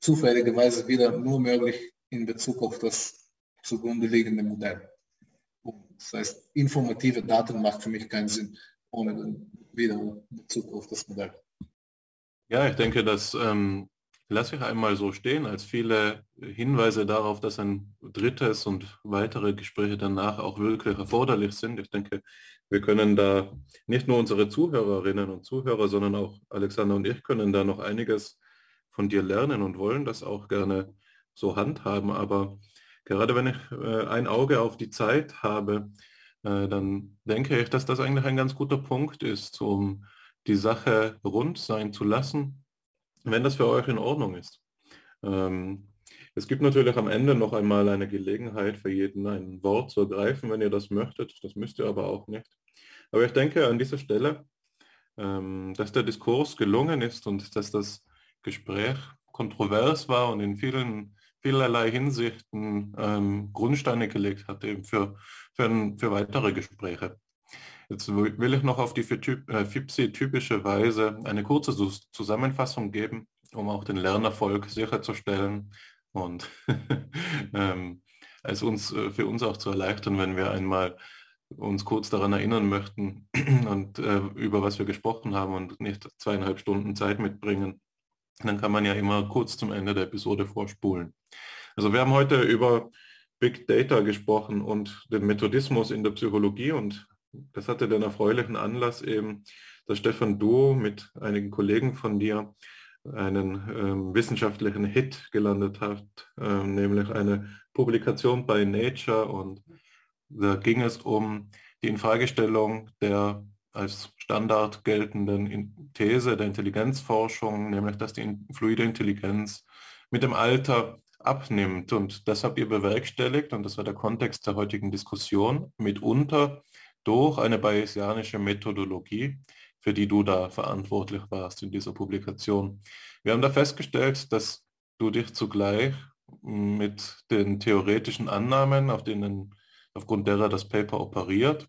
zufälligerweise 0.00 0.86
wieder 0.86 1.16
nur 1.18 1.40
möglich 1.40 1.92
in 2.10 2.26
Bezug 2.26 2.62
auf 2.62 2.78
das 2.78 3.30
zugrunde 3.62 4.06
liegende 4.06 4.42
Modell. 4.42 4.88
Das 5.98 6.12
heißt, 6.12 6.50
informative 6.54 7.22
Daten 7.22 7.60
macht 7.60 7.82
für 7.82 7.88
mich 7.88 8.08
keinen 8.08 8.28
Sinn 8.28 8.56
ohne 8.90 9.14
den 9.14 9.50
wieder 9.72 9.96
Bezug 10.30 10.72
auf 10.72 10.86
das 10.86 11.08
Modell. 11.08 11.32
Ja, 12.48 12.68
ich 12.68 12.76
denke, 12.76 13.04
das 13.04 13.34
ähm, 13.34 13.88
lasse 14.28 14.56
ich 14.56 14.62
einmal 14.62 14.96
so 14.96 15.12
stehen, 15.12 15.46
als 15.46 15.64
viele 15.64 16.24
Hinweise 16.40 17.06
darauf, 17.06 17.40
dass 17.40 17.58
ein 17.58 17.96
drittes 18.02 18.66
und 18.66 19.00
weitere 19.02 19.54
Gespräche 19.54 19.96
danach 19.96 20.38
auch 20.38 20.58
wirklich 20.58 20.98
erforderlich 20.98 21.54
sind. 21.54 21.80
Ich 21.80 21.90
denke, 21.90 22.22
wir 22.68 22.80
können 22.82 23.16
da 23.16 23.50
nicht 23.86 24.06
nur 24.06 24.18
unsere 24.18 24.48
Zuhörerinnen 24.48 25.30
und 25.30 25.46
Zuhörer, 25.46 25.88
sondern 25.88 26.14
auch 26.14 26.38
Alexander 26.50 26.96
und 26.96 27.06
ich 27.06 27.22
können 27.22 27.52
da 27.52 27.64
noch 27.64 27.78
einiges 27.78 28.38
von 28.90 29.08
dir 29.08 29.22
lernen 29.22 29.62
und 29.62 29.78
wollen 29.78 30.04
das 30.04 30.22
auch 30.22 30.48
gerne 30.48 30.94
so 31.32 31.56
handhaben. 31.56 32.10
Aber 32.10 32.58
gerade 33.04 33.34
wenn 33.34 33.46
ich 33.46 33.56
äh, 33.72 34.06
ein 34.06 34.26
Auge 34.26 34.60
auf 34.60 34.76
die 34.76 34.90
Zeit 34.90 35.42
habe, 35.42 35.90
äh, 36.42 36.68
dann 36.68 37.16
denke 37.24 37.58
ich, 37.58 37.70
dass 37.70 37.86
das 37.86 38.00
eigentlich 38.00 38.26
ein 38.26 38.36
ganz 38.36 38.54
guter 38.54 38.78
Punkt 38.78 39.22
ist, 39.22 39.60
um 39.62 40.04
die 40.46 40.56
Sache 40.56 41.18
rund 41.24 41.58
sein 41.58 41.92
zu 41.92 42.04
lassen, 42.04 42.64
wenn 43.30 43.44
das 43.44 43.56
für 43.56 43.66
euch 43.66 43.88
in 43.88 43.98
Ordnung 43.98 44.34
ist. 44.34 44.60
Ähm, 45.22 45.88
es 46.34 46.46
gibt 46.46 46.62
natürlich 46.62 46.96
am 46.96 47.08
Ende 47.08 47.34
noch 47.34 47.52
einmal 47.52 47.88
eine 47.88 48.08
Gelegenheit 48.08 48.76
für 48.76 48.90
jeden 48.90 49.26
ein 49.26 49.62
Wort 49.62 49.90
zu 49.90 50.02
ergreifen, 50.02 50.50
wenn 50.50 50.60
ihr 50.60 50.70
das 50.70 50.90
möchtet. 50.90 51.36
Das 51.42 51.56
müsst 51.56 51.78
ihr 51.78 51.86
aber 51.86 52.06
auch 52.06 52.28
nicht. 52.28 52.46
Aber 53.10 53.24
ich 53.24 53.32
denke 53.32 53.66
an 53.66 53.78
dieser 53.78 53.98
Stelle, 53.98 54.44
ähm, 55.16 55.74
dass 55.76 55.92
der 55.92 56.04
Diskurs 56.04 56.56
gelungen 56.56 57.02
ist 57.02 57.26
und 57.26 57.56
dass 57.56 57.70
das 57.70 58.06
Gespräch 58.42 58.96
kontrovers 59.32 60.08
war 60.08 60.32
und 60.32 60.40
in 60.40 60.56
vielen, 60.56 61.16
vielerlei 61.40 61.90
Hinsichten 61.90 62.94
ähm, 62.96 63.52
Grundsteine 63.52 64.08
gelegt 64.08 64.46
hat 64.48 64.64
eben 64.64 64.84
für, 64.84 65.16
für, 65.54 65.94
für 65.98 66.10
weitere 66.10 66.52
Gespräche. 66.52 67.18
Jetzt 67.90 68.14
will 68.14 68.54
ich 68.54 68.62
noch 68.62 68.78
auf 68.78 68.92
die 68.92 69.00
äh, 69.00 69.64
FIPSI 69.64 70.12
typische 70.12 70.62
Weise 70.62 71.18
eine 71.24 71.42
kurze 71.42 71.74
Zusammenfassung 72.12 72.92
geben, 72.92 73.26
um 73.54 73.70
auch 73.70 73.84
den 73.84 73.96
Lernerfolg 73.96 74.66
sicherzustellen 74.68 75.72
und 76.12 76.50
ähm, 77.54 78.02
es 78.42 78.62
uns, 78.62 78.92
äh, 78.92 79.10
für 79.10 79.26
uns 79.26 79.42
auch 79.42 79.56
zu 79.56 79.70
erleichtern, 79.70 80.18
wenn 80.18 80.36
wir 80.36 80.50
einmal 80.50 80.98
uns 81.48 81.86
kurz 81.86 82.10
daran 82.10 82.34
erinnern 82.34 82.68
möchten 82.68 83.26
und 83.68 83.98
äh, 83.98 84.18
über 84.34 84.62
was 84.62 84.78
wir 84.78 84.86
gesprochen 84.86 85.34
haben 85.34 85.54
und 85.54 85.80
nicht 85.80 86.08
zweieinhalb 86.18 86.58
Stunden 86.58 86.94
Zeit 86.94 87.18
mitbringen, 87.18 87.80
dann 88.40 88.60
kann 88.60 88.70
man 88.70 88.84
ja 88.84 88.92
immer 88.92 89.28
kurz 89.28 89.56
zum 89.56 89.72
Ende 89.72 89.94
der 89.94 90.04
Episode 90.04 90.46
vorspulen. 90.46 91.14
Also 91.74 91.92
wir 91.92 92.00
haben 92.00 92.12
heute 92.12 92.42
über 92.42 92.90
Big 93.40 93.66
Data 93.66 94.00
gesprochen 94.00 94.60
und 94.60 95.06
den 95.10 95.26
Methodismus 95.26 95.90
in 95.90 96.04
der 96.04 96.10
Psychologie 96.10 96.72
und 96.72 97.06
das 97.32 97.68
hatte 97.68 97.88
den 97.88 98.02
erfreulichen 98.02 98.56
Anlass 98.56 99.02
eben, 99.02 99.44
dass 99.86 99.98
Stefan 99.98 100.38
Du 100.38 100.74
mit 100.74 101.10
einigen 101.20 101.50
Kollegen 101.50 101.94
von 101.94 102.18
dir 102.18 102.54
einen 103.12 103.54
ähm, 103.74 104.14
wissenschaftlichen 104.14 104.84
Hit 104.84 105.28
gelandet 105.32 105.80
hat, 105.80 106.06
ähm, 106.40 106.74
nämlich 106.74 107.10
eine 107.10 107.48
Publikation 107.72 108.46
bei 108.46 108.64
Nature. 108.64 109.26
Und 109.26 109.62
da 110.28 110.56
ging 110.56 110.82
es 110.82 110.98
um 110.98 111.50
die 111.82 111.88
Infragestellung 111.88 112.90
der 113.00 113.44
als 113.72 114.12
Standard 114.16 114.84
geltenden 114.84 115.90
These 115.94 116.36
der 116.36 116.46
Intelligenzforschung, 116.46 117.70
nämlich 117.70 117.96
dass 117.96 118.12
die 118.12 118.36
fluide 118.52 118.82
Intelligenz 118.82 119.64
mit 120.10 120.22
dem 120.22 120.32
Alter 120.32 121.00
abnimmt. 121.20 121.92
Und 121.92 122.26
das 122.26 122.44
habt 122.44 122.58
ihr 122.58 122.68
bewerkstelligt, 122.68 123.52
und 123.52 123.62
das 123.62 123.76
war 123.76 123.84
der 123.84 123.94
Kontext 123.94 124.46
der 124.46 124.56
heutigen 124.56 124.90
Diskussion, 124.90 125.72
mitunter 125.78 126.64
durch 127.08 127.38
eine 127.38 127.58
bayesianische 127.58 128.38
Methodologie, 128.38 129.38
für 129.80 129.94
die 129.94 130.06
du 130.06 130.22
da 130.22 130.50
verantwortlich 130.50 131.22
warst 131.30 131.62
in 131.62 131.70
dieser 131.70 131.94
Publikation. 131.94 132.82
Wir 133.22 133.32
haben 133.32 133.40
da 133.40 133.48
festgestellt, 133.48 134.30
dass 134.30 134.66
du 134.98 135.08
dich 135.10 135.32
zugleich 135.32 135.94
mit 136.42 137.24
den 137.30 137.60
theoretischen 137.60 138.28
Annahmen, 138.28 138.90
auf 138.90 139.04
denen, 139.04 139.54
aufgrund 139.94 140.28
derer 140.28 140.50
das 140.50 140.68
Paper 140.68 141.00
operiert, 141.00 141.66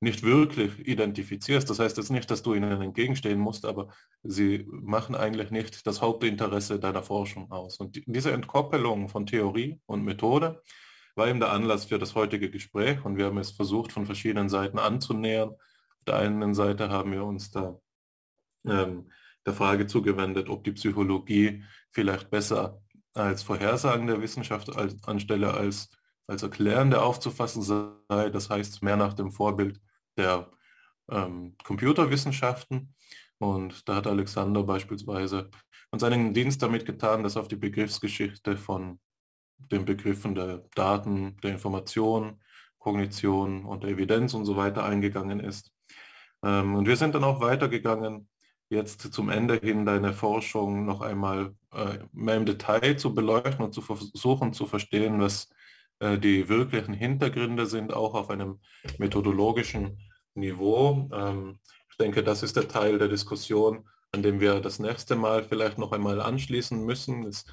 nicht 0.00 0.24
wirklich 0.24 0.76
identifizierst. 0.80 1.70
Das 1.70 1.78
heißt 1.78 1.96
jetzt 1.96 2.10
nicht, 2.10 2.28
dass 2.28 2.42
du 2.42 2.54
ihnen 2.54 2.82
entgegenstehen 2.82 3.38
musst, 3.38 3.66
aber 3.66 3.94
sie 4.24 4.66
machen 4.68 5.14
eigentlich 5.14 5.52
nicht 5.52 5.86
das 5.86 6.02
Hauptinteresse 6.02 6.80
deiner 6.80 7.04
Forschung 7.04 7.48
aus. 7.52 7.78
Und 7.78 8.02
diese 8.06 8.32
Entkoppelung 8.32 9.08
von 9.08 9.24
Theorie 9.24 9.78
und 9.86 10.02
Methode 10.02 10.60
war 11.14 11.28
eben 11.28 11.40
der 11.40 11.52
Anlass 11.52 11.86
für 11.86 11.98
das 11.98 12.14
heutige 12.14 12.50
Gespräch 12.50 13.04
und 13.04 13.16
wir 13.16 13.26
haben 13.26 13.38
es 13.38 13.50
versucht, 13.50 13.92
von 13.92 14.06
verschiedenen 14.06 14.48
Seiten 14.48 14.78
anzunähern. 14.78 15.50
Auf 15.50 16.04
der 16.06 16.16
einen 16.16 16.54
Seite 16.54 16.90
haben 16.90 17.12
wir 17.12 17.24
uns 17.24 17.50
da 17.50 17.78
ähm, 18.66 19.10
der 19.46 19.54
Frage 19.54 19.86
zugewendet, 19.86 20.48
ob 20.48 20.64
die 20.64 20.72
Psychologie 20.72 21.64
vielleicht 21.90 22.30
besser 22.30 22.82
als 23.12 23.42
Vorhersagen 23.42 24.06
der 24.06 24.20
Wissenschaft 24.20 24.74
als, 24.76 25.02
anstelle 25.04 25.54
als, 25.54 25.90
als 26.26 26.42
Erklärende 26.42 27.02
aufzufassen 27.02 27.62
sei. 27.62 28.30
Das 28.30 28.50
heißt 28.50 28.82
mehr 28.82 28.96
nach 28.96 29.14
dem 29.14 29.30
Vorbild 29.30 29.80
der 30.16 30.50
ähm, 31.10 31.56
Computerwissenschaften. 31.62 32.94
Und 33.38 33.88
da 33.88 33.96
hat 33.96 34.06
Alexander 34.06 34.62
beispielsweise 34.62 35.50
uns 35.90 36.02
einen 36.02 36.34
Dienst 36.34 36.62
damit 36.62 36.86
getan, 36.86 37.22
dass 37.22 37.36
auf 37.36 37.48
die 37.48 37.56
Begriffsgeschichte 37.56 38.56
von 38.56 38.98
den 39.58 39.84
Begriffen 39.84 40.34
der 40.34 40.64
Daten, 40.74 41.36
der 41.42 41.52
Information, 41.52 42.40
Kognition 42.78 43.64
und 43.64 43.82
der 43.82 43.90
Evidenz 43.90 44.34
und 44.34 44.44
so 44.44 44.56
weiter 44.56 44.84
eingegangen 44.84 45.40
ist. 45.40 45.72
Ähm, 46.42 46.74
und 46.74 46.86
wir 46.86 46.96
sind 46.96 47.14
dann 47.14 47.24
auch 47.24 47.40
weitergegangen, 47.40 48.28
jetzt 48.68 49.12
zum 49.12 49.30
Ende 49.30 49.56
hin 49.56 49.86
deine 49.86 50.12
Forschung 50.12 50.84
noch 50.84 51.00
einmal 51.00 51.54
äh, 51.72 51.98
mehr 52.12 52.36
im 52.36 52.46
Detail 52.46 52.96
zu 52.96 53.14
beleuchten 53.14 53.64
und 53.64 53.72
zu 53.72 53.80
versuchen 53.80 54.52
zu 54.52 54.66
verstehen, 54.66 55.20
was 55.20 55.48
äh, 56.00 56.18
die 56.18 56.48
wirklichen 56.48 56.94
Hintergründe 56.94 57.66
sind, 57.66 57.92
auch 57.92 58.14
auf 58.14 58.30
einem 58.30 58.60
methodologischen 58.98 59.98
Niveau. 60.34 61.08
Ähm, 61.12 61.58
ich 61.90 61.96
denke, 61.96 62.22
das 62.22 62.42
ist 62.42 62.56
der 62.56 62.68
Teil 62.68 62.98
der 62.98 63.08
Diskussion, 63.08 63.88
an 64.12 64.22
dem 64.22 64.40
wir 64.40 64.60
das 64.60 64.78
nächste 64.78 65.16
Mal 65.16 65.44
vielleicht 65.44 65.78
noch 65.78 65.92
einmal 65.92 66.20
anschließen 66.20 66.84
müssen. 66.84 67.24
Es 67.24 67.44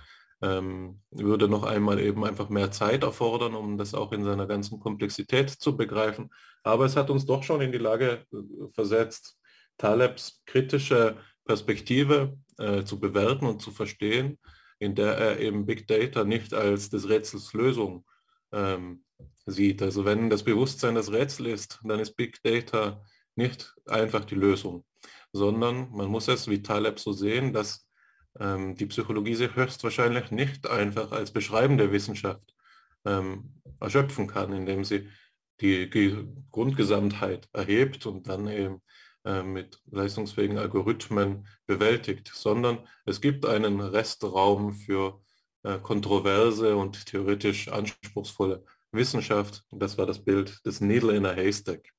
ähm, 0.41 1.01
würde 1.11 1.47
noch 1.47 1.63
einmal 1.63 1.99
eben 1.99 2.25
einfach 2.25 2.49
mehr 2.49 2.71
Zeit 2.71 3.03
erfordern, 3.03 3.55
um 3.55 3.77
das 3.77 3.93
auch 3.93 4.11
in 4.11 4.23
seiner 4.23 4.47
ganzen 4.47 4.79
Komplexität 4.79 5.49
zu 5.49 5.77
begreifen. 5.77 6.31
Aber 6.63 6.85
es 6.85 6.95
hat 6.95 7.09
uns 7.09 7.25
doch 7.25 7.43
schon 7.43 7.61
in 7.61 7.71
die 7.71 7.77
Lage 7.77 8.25
äh, 8.33 8.37
versetzt, 8.73 9.37
Talebs 9.77 10.41
kritische 10.45 11.17
Perspektive 11.45 12.37
äh, 12.57 12.83
zu 12.83 12.99
bewerten 12.99 13.45
und 13.45 13.61
zu 13.61 13.71
verstehen, 13.71 14.39
in 14.79 14.95
der 14.95 15.17
er 15.17 15.39
eben 15.39 15.65
Big 15.65 15.87
Data 15.87 16.23
nicht 16.23 16.53
als 16.53 16.89
des 16.89 17.07
Rätsels 17.07 17.53
Lösung 17.53 18.05
ähm, 18.51 19.03
sieht. 19.45 19.81
Also 19.81 20.05
wenn 20.05 20.29
das 20.29 20.43
Bewusstsein 20.43 20.95
das 20.95 21.11
Rätsel 21.11 21.47
ist, 21.47 21.79
dann 21.83 21.99
ist 21.99 22.15
Big 22.15 22.41
Data 22.43 23.03
nicht 23.35 23.73
einfach 23.85 24.25
die 24.25 24.35
Lösung, 24.35 24.85
sondern 25.31 25.89
man 25.91 26.07
muss 26.07 26.27
es 26.27 26.47
wie 26.47 26.61
Taleb 26.61 26.99
so 26.99 27.11
sehen, 27.11 27.53
dass 27.53 27.87
ähm, 28.39 28.75
die 28.75 28.85
Psychologie 28.85 29.35
sich 29.35 29.55
höchstwahrscheinlich 29.55 30.31
nicht 30.31 30.67
einfach 30.67 31.11
als 31.11 31.31
beschreibende 31.31 31.91
Wissenschaft 31.91 32.53
ähm, 33.05 33.61
erschöpfen 33.79 34.27
kann, 34.27 34.53
indem 34.53 34.83
sie 34.83 35.09
die, 35.59 35.89
die 35.89 36.27
Grundgesamtheit 36.51 37.47
erhebt 37.53 38.05
und 38.05 38.27
dann 38.27 38.47
eben 38.47 38.81
äh, 39.25 39.43
mit 39.43 39.79
leistungsfähigen 39.91 40.57
Algorithmen 40.57 41.47
bewältigt, 41.67 42.31
sondern 42.33 42.87
es 43.05 43.21
gibt 43.21 43.45
einen 43.45 43.79
Restraum 43.79 44.73
für 44.73 45.21
äh, 45.63 45.77
kontroverse 45.77 46.75
und 46.75 47.05
theoretisch 47.05 47.67
anspruchsvolle 47.67 48.63
Wissenschaft. 48.91 49.63
Das 49.71 49.97
war 49.97 50.05
das 50.05 50.23
Bild 50.23 50.65
des 50.65 50.81
Needle 50.81 51.15
in 51.15 51.25
a 51.25 51.35
Haystack. 51.35 51.91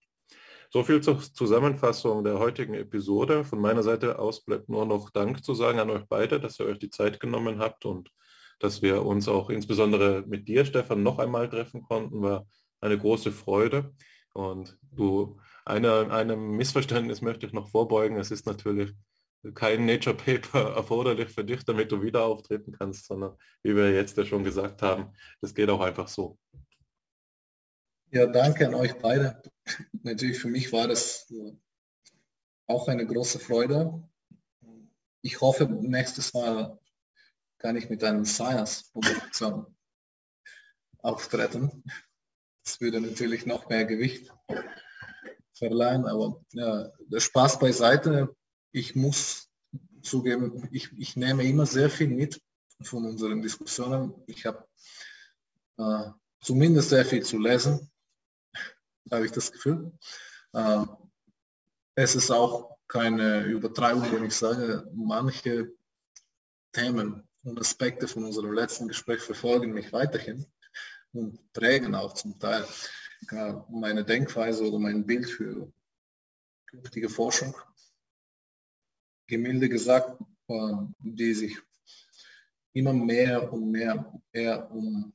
So 0.75 0.83
viel 0.83 1.03
zur 1.03 1.21
Zusammenfassung 1.21 2.25
der 2.25 2.39
heutigen 2.39 2.73
Episode. 2.73 3.45
Von 3.45 3.61
meiner 3.61 3.83
Seite 3.83 4.19
aus 4.19 4.43
bleibt 4.43 4.71
nur 4.71 4.87
noch 4.87 5.11
Dank 5.11 5.45
zu 5.45 5.53
sagen 5.53 5.79
an 5.79 5.91
euch 5.91 6.05
beide, 6.09 6.41
dass 6.41 6.59
ihr 6.59 6.65
euch 6.65 6.79
die 6.79 6.89
Zeit 6.89 7.21
genommen 7.21 7.59
habt 7.59 7.85
und 7.85 8.11
dass 8.59 8.81
wir 8.81 9.05
uns 9.05 9.29
auch 9.29 9.51
insbesondere 9.51 10.25
mit 10.27 10.49
dir, 10.49 10.65
Stefan, 10.65 11.03
noch 11.03 11.19
einmal 11.19 11.51
treffen 11.51 11.83
konnten, 11.83 12.23
war 12.23 12.47
eine 12.81 12.97
große 12.97 13.33
Freude. 13.33 13.93
Und 14.33 14.79
du, 14.81 15.39
eine, 15.67 16.11
einem 16.11 16.57
Missverständnis 16.57 17.21
möchte 17.21 17.45
ich 17.45 17.53
noch 17.53 17.69
vorbeugen. 17.69 18.17
Es 18.17 18.31
ist 18.31 18.47
natürlich 18.47 18.95
kein 19.55 19.85
Nature 19.85 20.17
Paper 20.17 20.75
erforderlich 20.75 21.29
für 21.29 21.45
dich, 21.45 21.67
damit 21.67 21.93
du 21.93 22.01
wieder 22.01 22.25
auftreten 22.25 22.73
kannst, 22.73 23.09
sondern 23.09 23.37
wie 23.63 23.77
wir 23.77 23.93
jetzt 23.93 24.17
ja 24.17 24.25
schon 24.25 24.43
gesagt 24.43 24.81
haben, 24.81 25.13
das 25.43 25.55
geht 25.55 25.69
auch 25.69 25.83
einfach 25.83 26.09
so. 26.09 26.39
Ja, 28.11 28.25
danke 28.25 28.69
an 28.69 28.75
euch 28.75 28.95
beide. 28.95 29.43
Natürlich 30.03 30.39
für 30.39 30.49
mich 30.49 30.73
war 30.73 30.89
das 30.89 31.31
äh, 31.31 31.53
auch 32.67 32.89
eine 32.89 33.07
große 33.07 33.39
Freude. 33.39 34.03
Ich 35.23 35.41
hoffe, 35.41 35.67
nächstes 35.67 36.35
Mal 36.35 36.79
kann 37.59 37.77
ich 37.77 37.89
mit 37.89 38.03
einem 38.03 38.25
Science-Publikum 38.25 39.67
auftreten. 40.99 41.85
Das 42.65 42.81
würde 42.81 43.01
natürlich 43.01 43.47
noch 43.47 43.69
mehr 43.69 43.85
Gewicht 43.85 44.33
verleihen, 45.55 46.07
aber 46.07 46.45
ja, 46.53 46.91
der 47.07 47.21
Spaß 47.21 47.59
beiseite. 47.59 48.35
Ich 48.73 48.97
muss 48.97 49.49
zugeben, 50.03 50.69
ich, 50.73 50.91
ich 50.99 51.17
nehme 51.17 51.45
immer 51.45 51.67
sehr 51.67 51.91
viel 51.91 52.09
mit 52.09 52.41
von 52.83 53.05
unseren 53.05 53.43
Diskussionen. 53.43 54.13
Ich 54.27 54.45
habe 54.45 54.67
äh, 55.79 56.11
zumindest 56.41 56.89
sehr 56.89 57.05
viel 57.05 57.23
zu 57.23 57.39
lesen 57.39 57.92
habe 59.11 59.27
ich 59.27 59.33
das 59.33 59.51
Gefühl. 59.53 59.93
Ähm, 60.55 60.89
es 61.95 62.15
ist 62.15 62.31
auch 62.31 62.77
keine 62.89 63.45
Übertreibung, 63.45 64.11
wenn 64.13 64.25
ich 64.25 64.37
sage, 64.37 64.89
manche 64.95 65.73
Themen 66.73 67.27
und 67.45 67.61
Aspekte 67.61 68.07
von 68.09 68.25
unserem 68.25 68.53
letzten 68.53 68.89
Gespräch 68.89 69.21
verfolgen 69.21 69.73
mich 69.73 69.93
weiterhin 69.93 70.47
und 71.13 71.53
prägen 71.53 71.95
auch 71.95 72.15
zum 72.15 72.39
Teil 72.39 72.67
meine 73.71 74.05
Denkweise 74.05 74.67
oder 74.67 74.79
mein 74.79 75.07
Bild 75.07 75.29
für 75.29 75.73
künftige 76.67 77.09
Forschung. 77.09 77.55
Gemilde 79.27 79.69
gesagt, 79.69 80.21
ähm, 80.49 80.95
die 80.99 81.33
sich 81.35 81.57
immer 82.73 82.93
mehr 82.93 83.53
und 83.53 83.71
mehr 83.71 84.13
eher 84.33 84.71
um 84.71 85.13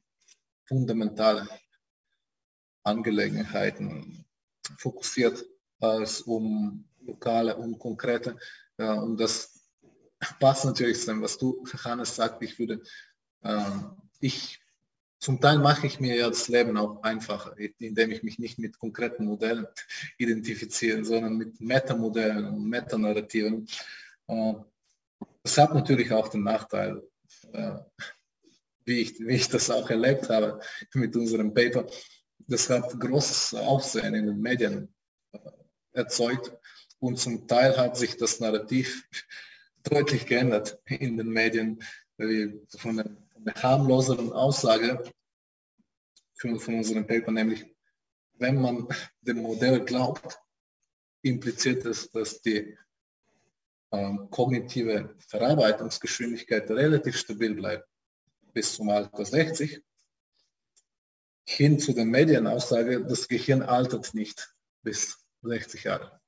fundamentale 0.65 1.47
Angelegenheiten 2.87 4.25
fokussiert 4.77 5.45
als 5.79 6.21
um 6.21 6.85
lokale 7.05 7.55
und 7.55 7.77
konkrete. 7.79 8.37
Ja, 8.77 8.93
und 8.93 9.19
das 9.19 9.57
passt 10.39 10.65
natürlich 10.65 10.99
zu 10.99 11.07
dem, 11.07 11.21
was 11.21 11.37
du, 11.37 11.63
Hannes, 11.83 12.15
sagt. 12.15 12.41
Ich 12.43 12.57
würde, 12.59 12.81
äh, 13.43 13.61
ich, 14.19 14.59
zum 15.19 15.39
Teil 15.41 15.59
mache 15.59 15.87
ich 15.87 15.99
mir 15.99 16.15
ja 16.15 16.29
das 16.29 16.47
Leben 16.47 16.77
auch 16.77 17.01
einfacher, 17.03 17.55
indem 17.79 18.11
ich 18.11 18.23
mich 18.23 18.39
nicht 18.39 18.59
mit 18.59 18.77
konkreten 18.77 19.25
Modellen 19.25 19.67
identifiziere, 20.17 21.03
sondern 21.03 21.37
mit 21.37 21.59
Metamodellen 21.59 22.45
und 22.45 22.69
Metanarrativen. 22.69 23.67
Äh, 24.27 24.53
das 25.43 25.57
hat 25.57 25.73
natürlich 25.73 26.11
auch 26.11 26.27
den 26.27 26.43
Nachteil, 26.43 27.01
äh, 27.53 27.77
wie, 28.85 28.99
ich, 28.99 29.19
wie 29.19 29.35
ich 29.35 29.49
das 29.49 29.69
auch 29.69 29.89
erlebt 29.89 30.29
habe 30.29 30.59
mit 30.93 31.15
unserem 31.15 31.53
Paper, 31.53 31.87
das 32.39 32.69
hat 32.69 32.99
großes 32.99 33.55
Aufsehen 33.55 34.13
in 34.13 34.27
den 34.27 34.39
Medien 34.39 34.93
äh, 35.31 35.39
erzeugt. 35.93 36.51
Und 36.99 37.19
zum 37.19 37.47
Teil 37.47 37.77
hat 37.77 37.97
sich 37.97 38.17
das 38.17 38.39
Narrativ 38.39 39.07
deutlich 39.83 40.25
geändert 40.25 40.79
in 40.85 41.17
den 41.17 41.29
Medien 41.29 41.83
von 42.17 42.97
der, 42.97 43.05
von 43.29 43.45
der 43.45 43.53
harmloseren 43.55 44.33
Aussage 44.33 45.03
von, 46.39 46.57
unserem 46.75 47.05
Paper, 47.05 47.31
nämlich 47.31 47.65
wenn 48.33 48.61
man 48.61 48.87
dem 49.21 49.37
Modell 49.37 49.83
glaubt, 49.83 50.39
impliziert 51.21 51.85
es, 51.85 52.09
dass 52.11 52.41
die 52.41 52.77
ähm, 53.91 54.29
kognitive 54.29 55.15
Verarbeitungsgeschwindigkeit 55.27 56.69
relativ 56.69 57.17
stabil 57.17 57.55
bleibt. 57.55 57.87
Bis 58.53 58.75
zum 58.75 58.89
Alter 58.89 59.25
60 59.25 59.81
hin 61.47 61.79
zu 61.79 61.93
der 61.93 62.05
Medienaussage, 62.05 63.05
das 63.05 63.27
Gehirn 63.27 63.61
altert 63.61 64.13
nicht 64.13 64.53
bis 64.83 65.17
60 65.43 65.85
Jahre. 65.85 66.19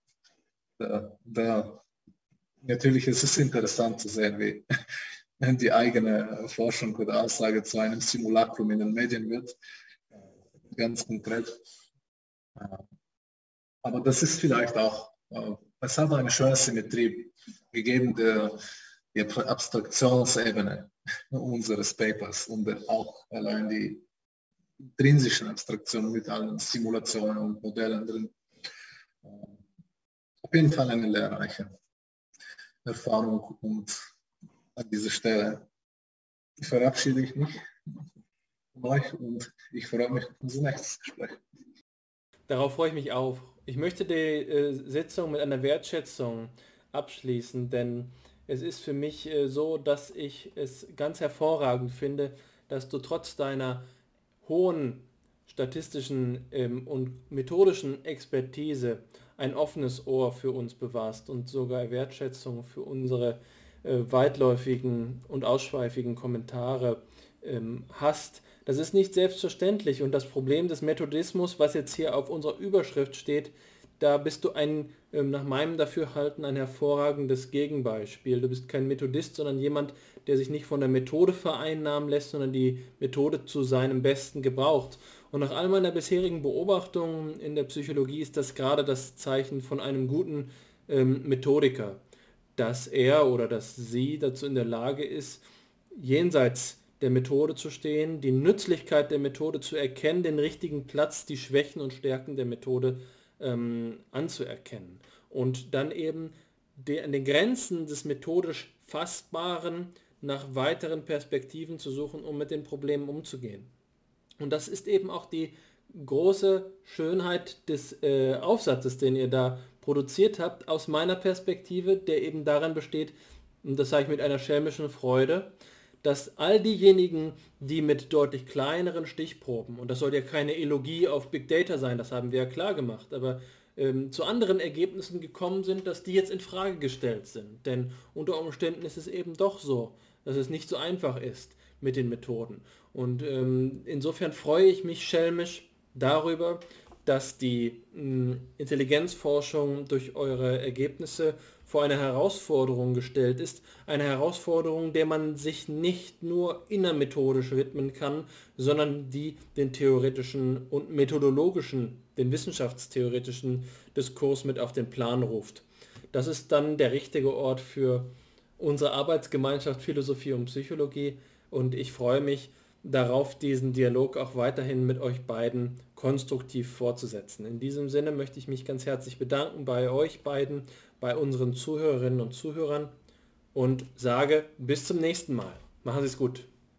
Da, 0.79 1.17
da, 1.25 1.83
natürlich 2.61 3.05
ist 3.07 3.23
es 3.23 3.37
interessant 3.37 3.99
zu 3.99 4.07
sehen, 4.07 4.39
wie 4.39 4.65
die 5.57 5.73
eigene 5.73 6.47
Forschung 6.47 6.95
oder 6.95 7.21
Aussage 7.21 7.61
zu 7.63 7.79
einem 7.79 7.99
Simulacrum 7.99 8.71
in 8.71 8.79
den 8.79 8.93
Medien 8.93 9.29
wird, 9.29 9.57
ganz 10.77 11.05
konkret. 11.05 11.47
Aber 13.81 13.99
das 13.99 14.23
ist 14.23 14.39
vielleicht 14.39 14.77
auch, 14.77 15.11
es 15.81 15.97
hat 15.97 16.13
eine 16.13 16.31
schöne 16.31 16.55
Symmetrie 16.55 17.33
gegeben 17.73 18.15
der, 18.15 18.57
der 19.13 19.49
Abstraktionsebene 19.49 20.89
unseres 21.29 21.93
Papers 21.93 22.47
und 22.47 22.87
auch 22.87 23.25
allein 23.31 23.67
die 23.67 24.08
intrinsischen 24.79 25.47
Abstraktionen 25.49 26.11
mit 26.11 26.27
allen 26.29 26.57
Simulationen 26.57 27.37
und 27.37 27.61
Modellen 27.61 28.07
drin. 28.07 28.29
Auf 29.21 30.53
jeden 30.53 30.71
Fall 30.71 30.89
eine 30.89 31.07
lehrreiche 31.07 31.69
Erfahrung 32.85 33.57
und 33.61 33.99
an 34.75 34.89
dieser 34.89 35.09
Stelle 35.09 35.69
verabschiede 36.61 37.21
ich 37.21 37.35
mich 37.35 37.59
von 38.73 38.85
euch 38.85 39.13
und 39.13 39.53
ich 39.71 39.87
freue 39.87 40.09
mich 40.09 40.25
auf 40.25 40.35
unser 40.39 40.61
nächstes 40.61 40.99
Gespräch. 40.99 41.31
Darauf 42.47 42.75
freue 42.75 42.89
ich 42.89 42.95
mich 42.95 43.11
auch. 43.11 43.39
Ich 43.65 43.77
möchte 43.77 44.05
die 44.05 44.13
äh, 44.13 44.73
Sitzung 44.73 45.31
mit 45.31 45.41
einer 45.41 45.61
Wertschätzung 45.61 46.49
abschließen, 46.91 47.69
denn 47.69 48.11
Es 48.49 48.63
ist 48.63 48.79
für 48.79 48.93
mich 48.93 49.29
äh, 49.29 49.47
so, 49.47 49.77
dass 49.77 50.09
ich 50.09 50.51
es 50.55 50.87
ganz 50.95 51.19
hervorragend 51.19 51.91
finde, 51.91 52.35
dass 52.67 52.89
du 52.89 52.97
trotz 52.97 53.35
deiner 53.35 53.83
hohen 54.49 55.01
statistischen 55.45 56.45
ähm, 56.51 56.87
und 56.87 57.31
methodischen 57.31 58.03
Expertise 58.05 58.99
ein 59.37 59.55
offenes 59.55 60.05
Ohr 60.05 60.33
für 60.33 60.51
uns 60.51 60.73
bewahrst 60.73 61.29
und 61.29 61.47
sogar 61.47 61.89
Wertschätzung 61.91 62.63
für 62.63 62.81
unsere 62.81 63.39
äh, 63.83 63.99
weitläufigen 64.09 65.21
und 65.29 65.45
ausschweifigen 65.45 66.15
Kommentare 66.15 67.01
ähm, 67.43 67.85
hast. 67.93 68.41
Das 68.65 68.77
ist 68.77 68.93
nicht 68.93 69.13
selbstverständlich 69.13 70.03
und 70.03 70.11
das 70.11 70.25
Problem 70.25 70.67
des 70.67 70.81
Methodismus, 70.81 71.59
was 71.59 71.73
jetzt 71.73 71.95
hier 71.95 72.15
auf 72.15 72.29
unserer 72.29 72.57
Überschrift 72.57 73.15
steht, 73.15 73.51
da 73.99 74.17
bist 74.17 74.45
du 74.45 74.51
ein, 74.51 74.89
ähm, 75.13 75.29
nach 75.29 75.43
meinem 75.43 75.77
Dafürhalten, 75.77 76.45
ein 76.45 76.55
hervorragendes 76.55 77.51
Gegenbeispiel. 77.51 78.41
Du 78.41 78.47
bist 78.47 78.69
kein 78.69 78.87
Methodist, 78.87 79.35
sondern 79.35 79.59
jemand, 79.59 79.93
der 80.29 80.37
sich 80.37 80.51
nicht 80.51 80.67
von 80.67 80.79
der 80.79 80.89
Methode 80.89 81.33
vereinnahmen 81.33 82.07
lässt, 82.07 82.29
sondern 82.29 82.53
die 82.53 82.83
Methode 82.99 83.45
zu 83.45 83.63
seinem 83.63 84.03
Besten 84.03 84.43
gebraucht. 84.43 84.99
Und 85.31 85.39
nach 85.39 85.49
all 85.49 85.67
meiner 85.69 85.89
bisherigen 85.89 86.43
Beobachtungen 86.43 87.39
in 87.39 87.55
der 87.55 87.63
Psychologie 87.63 88.21
ist 88.21 88.37
das 88.37 88.53
gerade 88.53 88.85
das 88.85 89.15
Zeichen 89.15 89.59
von 89.61 89.79
einem 89.79 90.07
guten 90.07 90.51
ähm, 90.87 91.23
Methodiker, 91.23 91.99
dass 92.55 92.85
er 92.85 93.25
oder 93.25 93.47
dass 93.47 93.75
sie 93.75 94.19
dazu 94.19 94.45
in 94.45 94.53
der 94.53 94.65
Lage 94.65 95.03
ist, 95.03 95.43
jenseits 95.99 96.77
der 97.01 97.09
Methode 97.09 97.55
zu 97.55 97.71
stehen, 97.71 98.21
die 98.21 98.31
Nützlichkeit 98.31 99.09
der 99.09 99.17
Methode 99.17 99.61
zu 99.61 99.77
erkennen, 99.77 100.21
den 100.21 100.37
richtigen 100.37 100.85
Platz, 100.85 101.25
die 101.25 101.37
Schwächen 101.37 101.81
und 101.81 101.91
Stärken 101.91 102.35
der 102.35 102.45
Methode 102.45 102.99
ähm, 103.39 103.97
anzuerkennen 104.11 104.99
und 105.31 105.73
dann 105.73 105.89
eben 105.89 106.33
an 106.87 107.11
den 107.11 107.25
Grenzen 107.25 107.87
des 107.87 108.05
methodisch 108.05 108.71
Fassbaren 108.87 109.87
nach 110.21 110.53
weiteren 110.53 111.05
Perspektiven 111.05 111.79
zu 111.79 111.91
suchen, 111.91 112.23
um 112.23 112.37
mit 112.37 112.51
den 112.51 112.63
Problemen 112.63 113.09
umzugehen. 113.09 113.65
Und 114.39 114.51
das 114.51 114.67
ist 114.67 114.87
eben 114.87 115.09
auch 115.09 115.25
die 115.25 115.53
große 116.05 116.71
Schönheit 116.83 117.67
des 117.69 118.03
äh, 118.03 118.35
Aufsatzes, 118.35 118.97
den 118.97 119.15
ihr 119.15 119.27
da 119.27 119.59
produziert 119.81 120.39
habt, 120.39 120.67
aus 120.67 120.87
meiner 120.87 121.15
Perspektive, 121.15 121.97
der 121.97 122.21
eben 122.21 122.45
daran 122.45 122.73
besteht, 122.73 123.13
und 123.63 123.77
das 123.77 123.89
sage 123.89 124.03
ich 124.03 124.09
mit 124.09 124.21
einer 124.21 124.39
schelmischen 124.39 124.89
Freude, 124.89 125.51
dass 126.03 126.37
all 126.37 126.61
diejenigen, 126.61 127.33
die 127.59 127.81
mit 127.81 128.13
deutlich 128.13 128.45
kleineren 128.45 129.05
Stichproben, 129.05 129.79
und 129.79 129.89
das 129.89 129.99
soll 129.99 130.13
ja 130.13 130.21
keine 130.21 130.55
Elogie 130.55 131.07
auf 131.07 131.29
Big 131.31 131.47
Data 131.47 131.77
sein, 131.77 131.97
das 131.97 132.11
haben 132.11 132.31
wir 132.31 132.43
ja 132.43 132.45
klar 132.45 132.73
gemacht, 132.73 133.13
aber 133.13 133.41
ähm, 133.75 134.11
zu 134.11 134.23
anderen 134.23 134.59
Ergebnissen 134.59 135.19
gekommen 135.19 135.63
sind, 135.63 135.87
dass 135.87 136.03
die 136.03 136.13
jetzt 136.13 136.31
in 136.31 136.39
Frage 136.39 136.77
gestellt 136.77 137.27
sind. 137.27 137.65
Denn 137.65 137.91
unter 138.13 138.39
Umständen 138.39 138.85
ist 138.85 138.97
es 138.97 139.07
eben 139.07 139.35
doch 139.35 139.59
so, 139.59 139.95
dass 140.29 140.37
es 140.37 140.51
nicht 140.51 140.69
so 140.69 140.77
einfach 140.77 141.19
ist 141.19 141.55
mit 141.81 141.95
den 141.95 142.07
Methoden. 142.07 142.61
Und 142.93 143.23
ähm, 143.23 143.81
insofern 143.85 144.31
freue 144.31 144.65
ich 144.65 144.83
mich 144.83 145.03
schelmisch 145.03 145.67
darüber, 145.95 146.59
dass 147.05 147.39
die 147.39 147.81
mh, 147.95 148.01
hm, 148.01 148.39
Intelligenzforschung 148.59 149.87
durch 149.87 150.15
eure 150.15 150.61
Ergebnisse 150.61 151.33
vor 151.65 151.81
eine 151.81 151.97
Herausforderung 151.97 152.93
gestellt 152.93 153.39
ist. 153.39 153.63
Eine 153.87 154.03
Herausforderung, 154.03 154.93
der 154.93 155.07
man 155.07 155.35
sich 155.35 155.67
nicht 155.67 156.21
nur 156.21 156.63
innermethodisch 156.69 157.49
widmen 157.49 157.93
kann, 157.93 158.25
sondern 158.55 159.09
die 159.09 159.35
den 159.57 159.73
theoretischen 159.73 160.67
und 160.69 160.91
methodologischen, 160.91 162.03
den 162.17 162.31
wissenschaftstheoretischen 162.31 163.63
Diskurs 163.97 164.45
mit 164.45 164.59
auf 164.59 164.73
den 164.73 164.91
Plan 164.91 165.23
ruft. 165.23 165.63
Das 166.11 166.27
ist 166.27 166.51
dann 166.51 166.77
der 166.77 166.91
richtige 166.91 167.33
Ort 167.33 167.61
für 167.61 168.05
unsere 168.59 168.91
Arbeitsgemeinschaft 168.91 169.81
Philosophie 169.81 170.33
und 170.33 170.45
Psychologie 170.45 171.17
und 171.49 171.73
ich 171.73 171.91
freue 171.91 172.21
mich 172.21 172.51
darauf, 172.83 173.37
diesen 173.37 173.73
Dialog 173.73 174.17
auch 174.17 174.35
weiterhin 174.35 174.85
mit 174.85 174.99
euch 175.01 175.21
beiden 175.21 175.79
konstruktiv 175.95 176.71
fortzusetzen. 176.71 177.45
In 177.45 177.59
diesem 177.59 177.89
Sinne 177.89 178.11
möchte 178.11 178.39
ich 178.39 178.47
mich 178.47 178.65
ganz 178.65 178.85
herzlich 178.85 179.17
bedanken 179.17 179.65
bei 179.65 179.89
euch 179.89 180.21
beiden 180.21 180.63
bei 180.99 181.15
unseren 181.15 181.53
Zuhörerinnen 181.53 182.21
und 182.21 182.33
Zuhörern 182.33 182.89
und 183.53 183.85
sage 183.95 184.45
bis 184.57 184.85
zum 184.85 184.97
nächsten 184.97 185.33
Mal. 185.33 185.53
Machen 185.83 186.01
Sie 186.01 186.07
es 186.07 186.17
gut. 186.17 186.43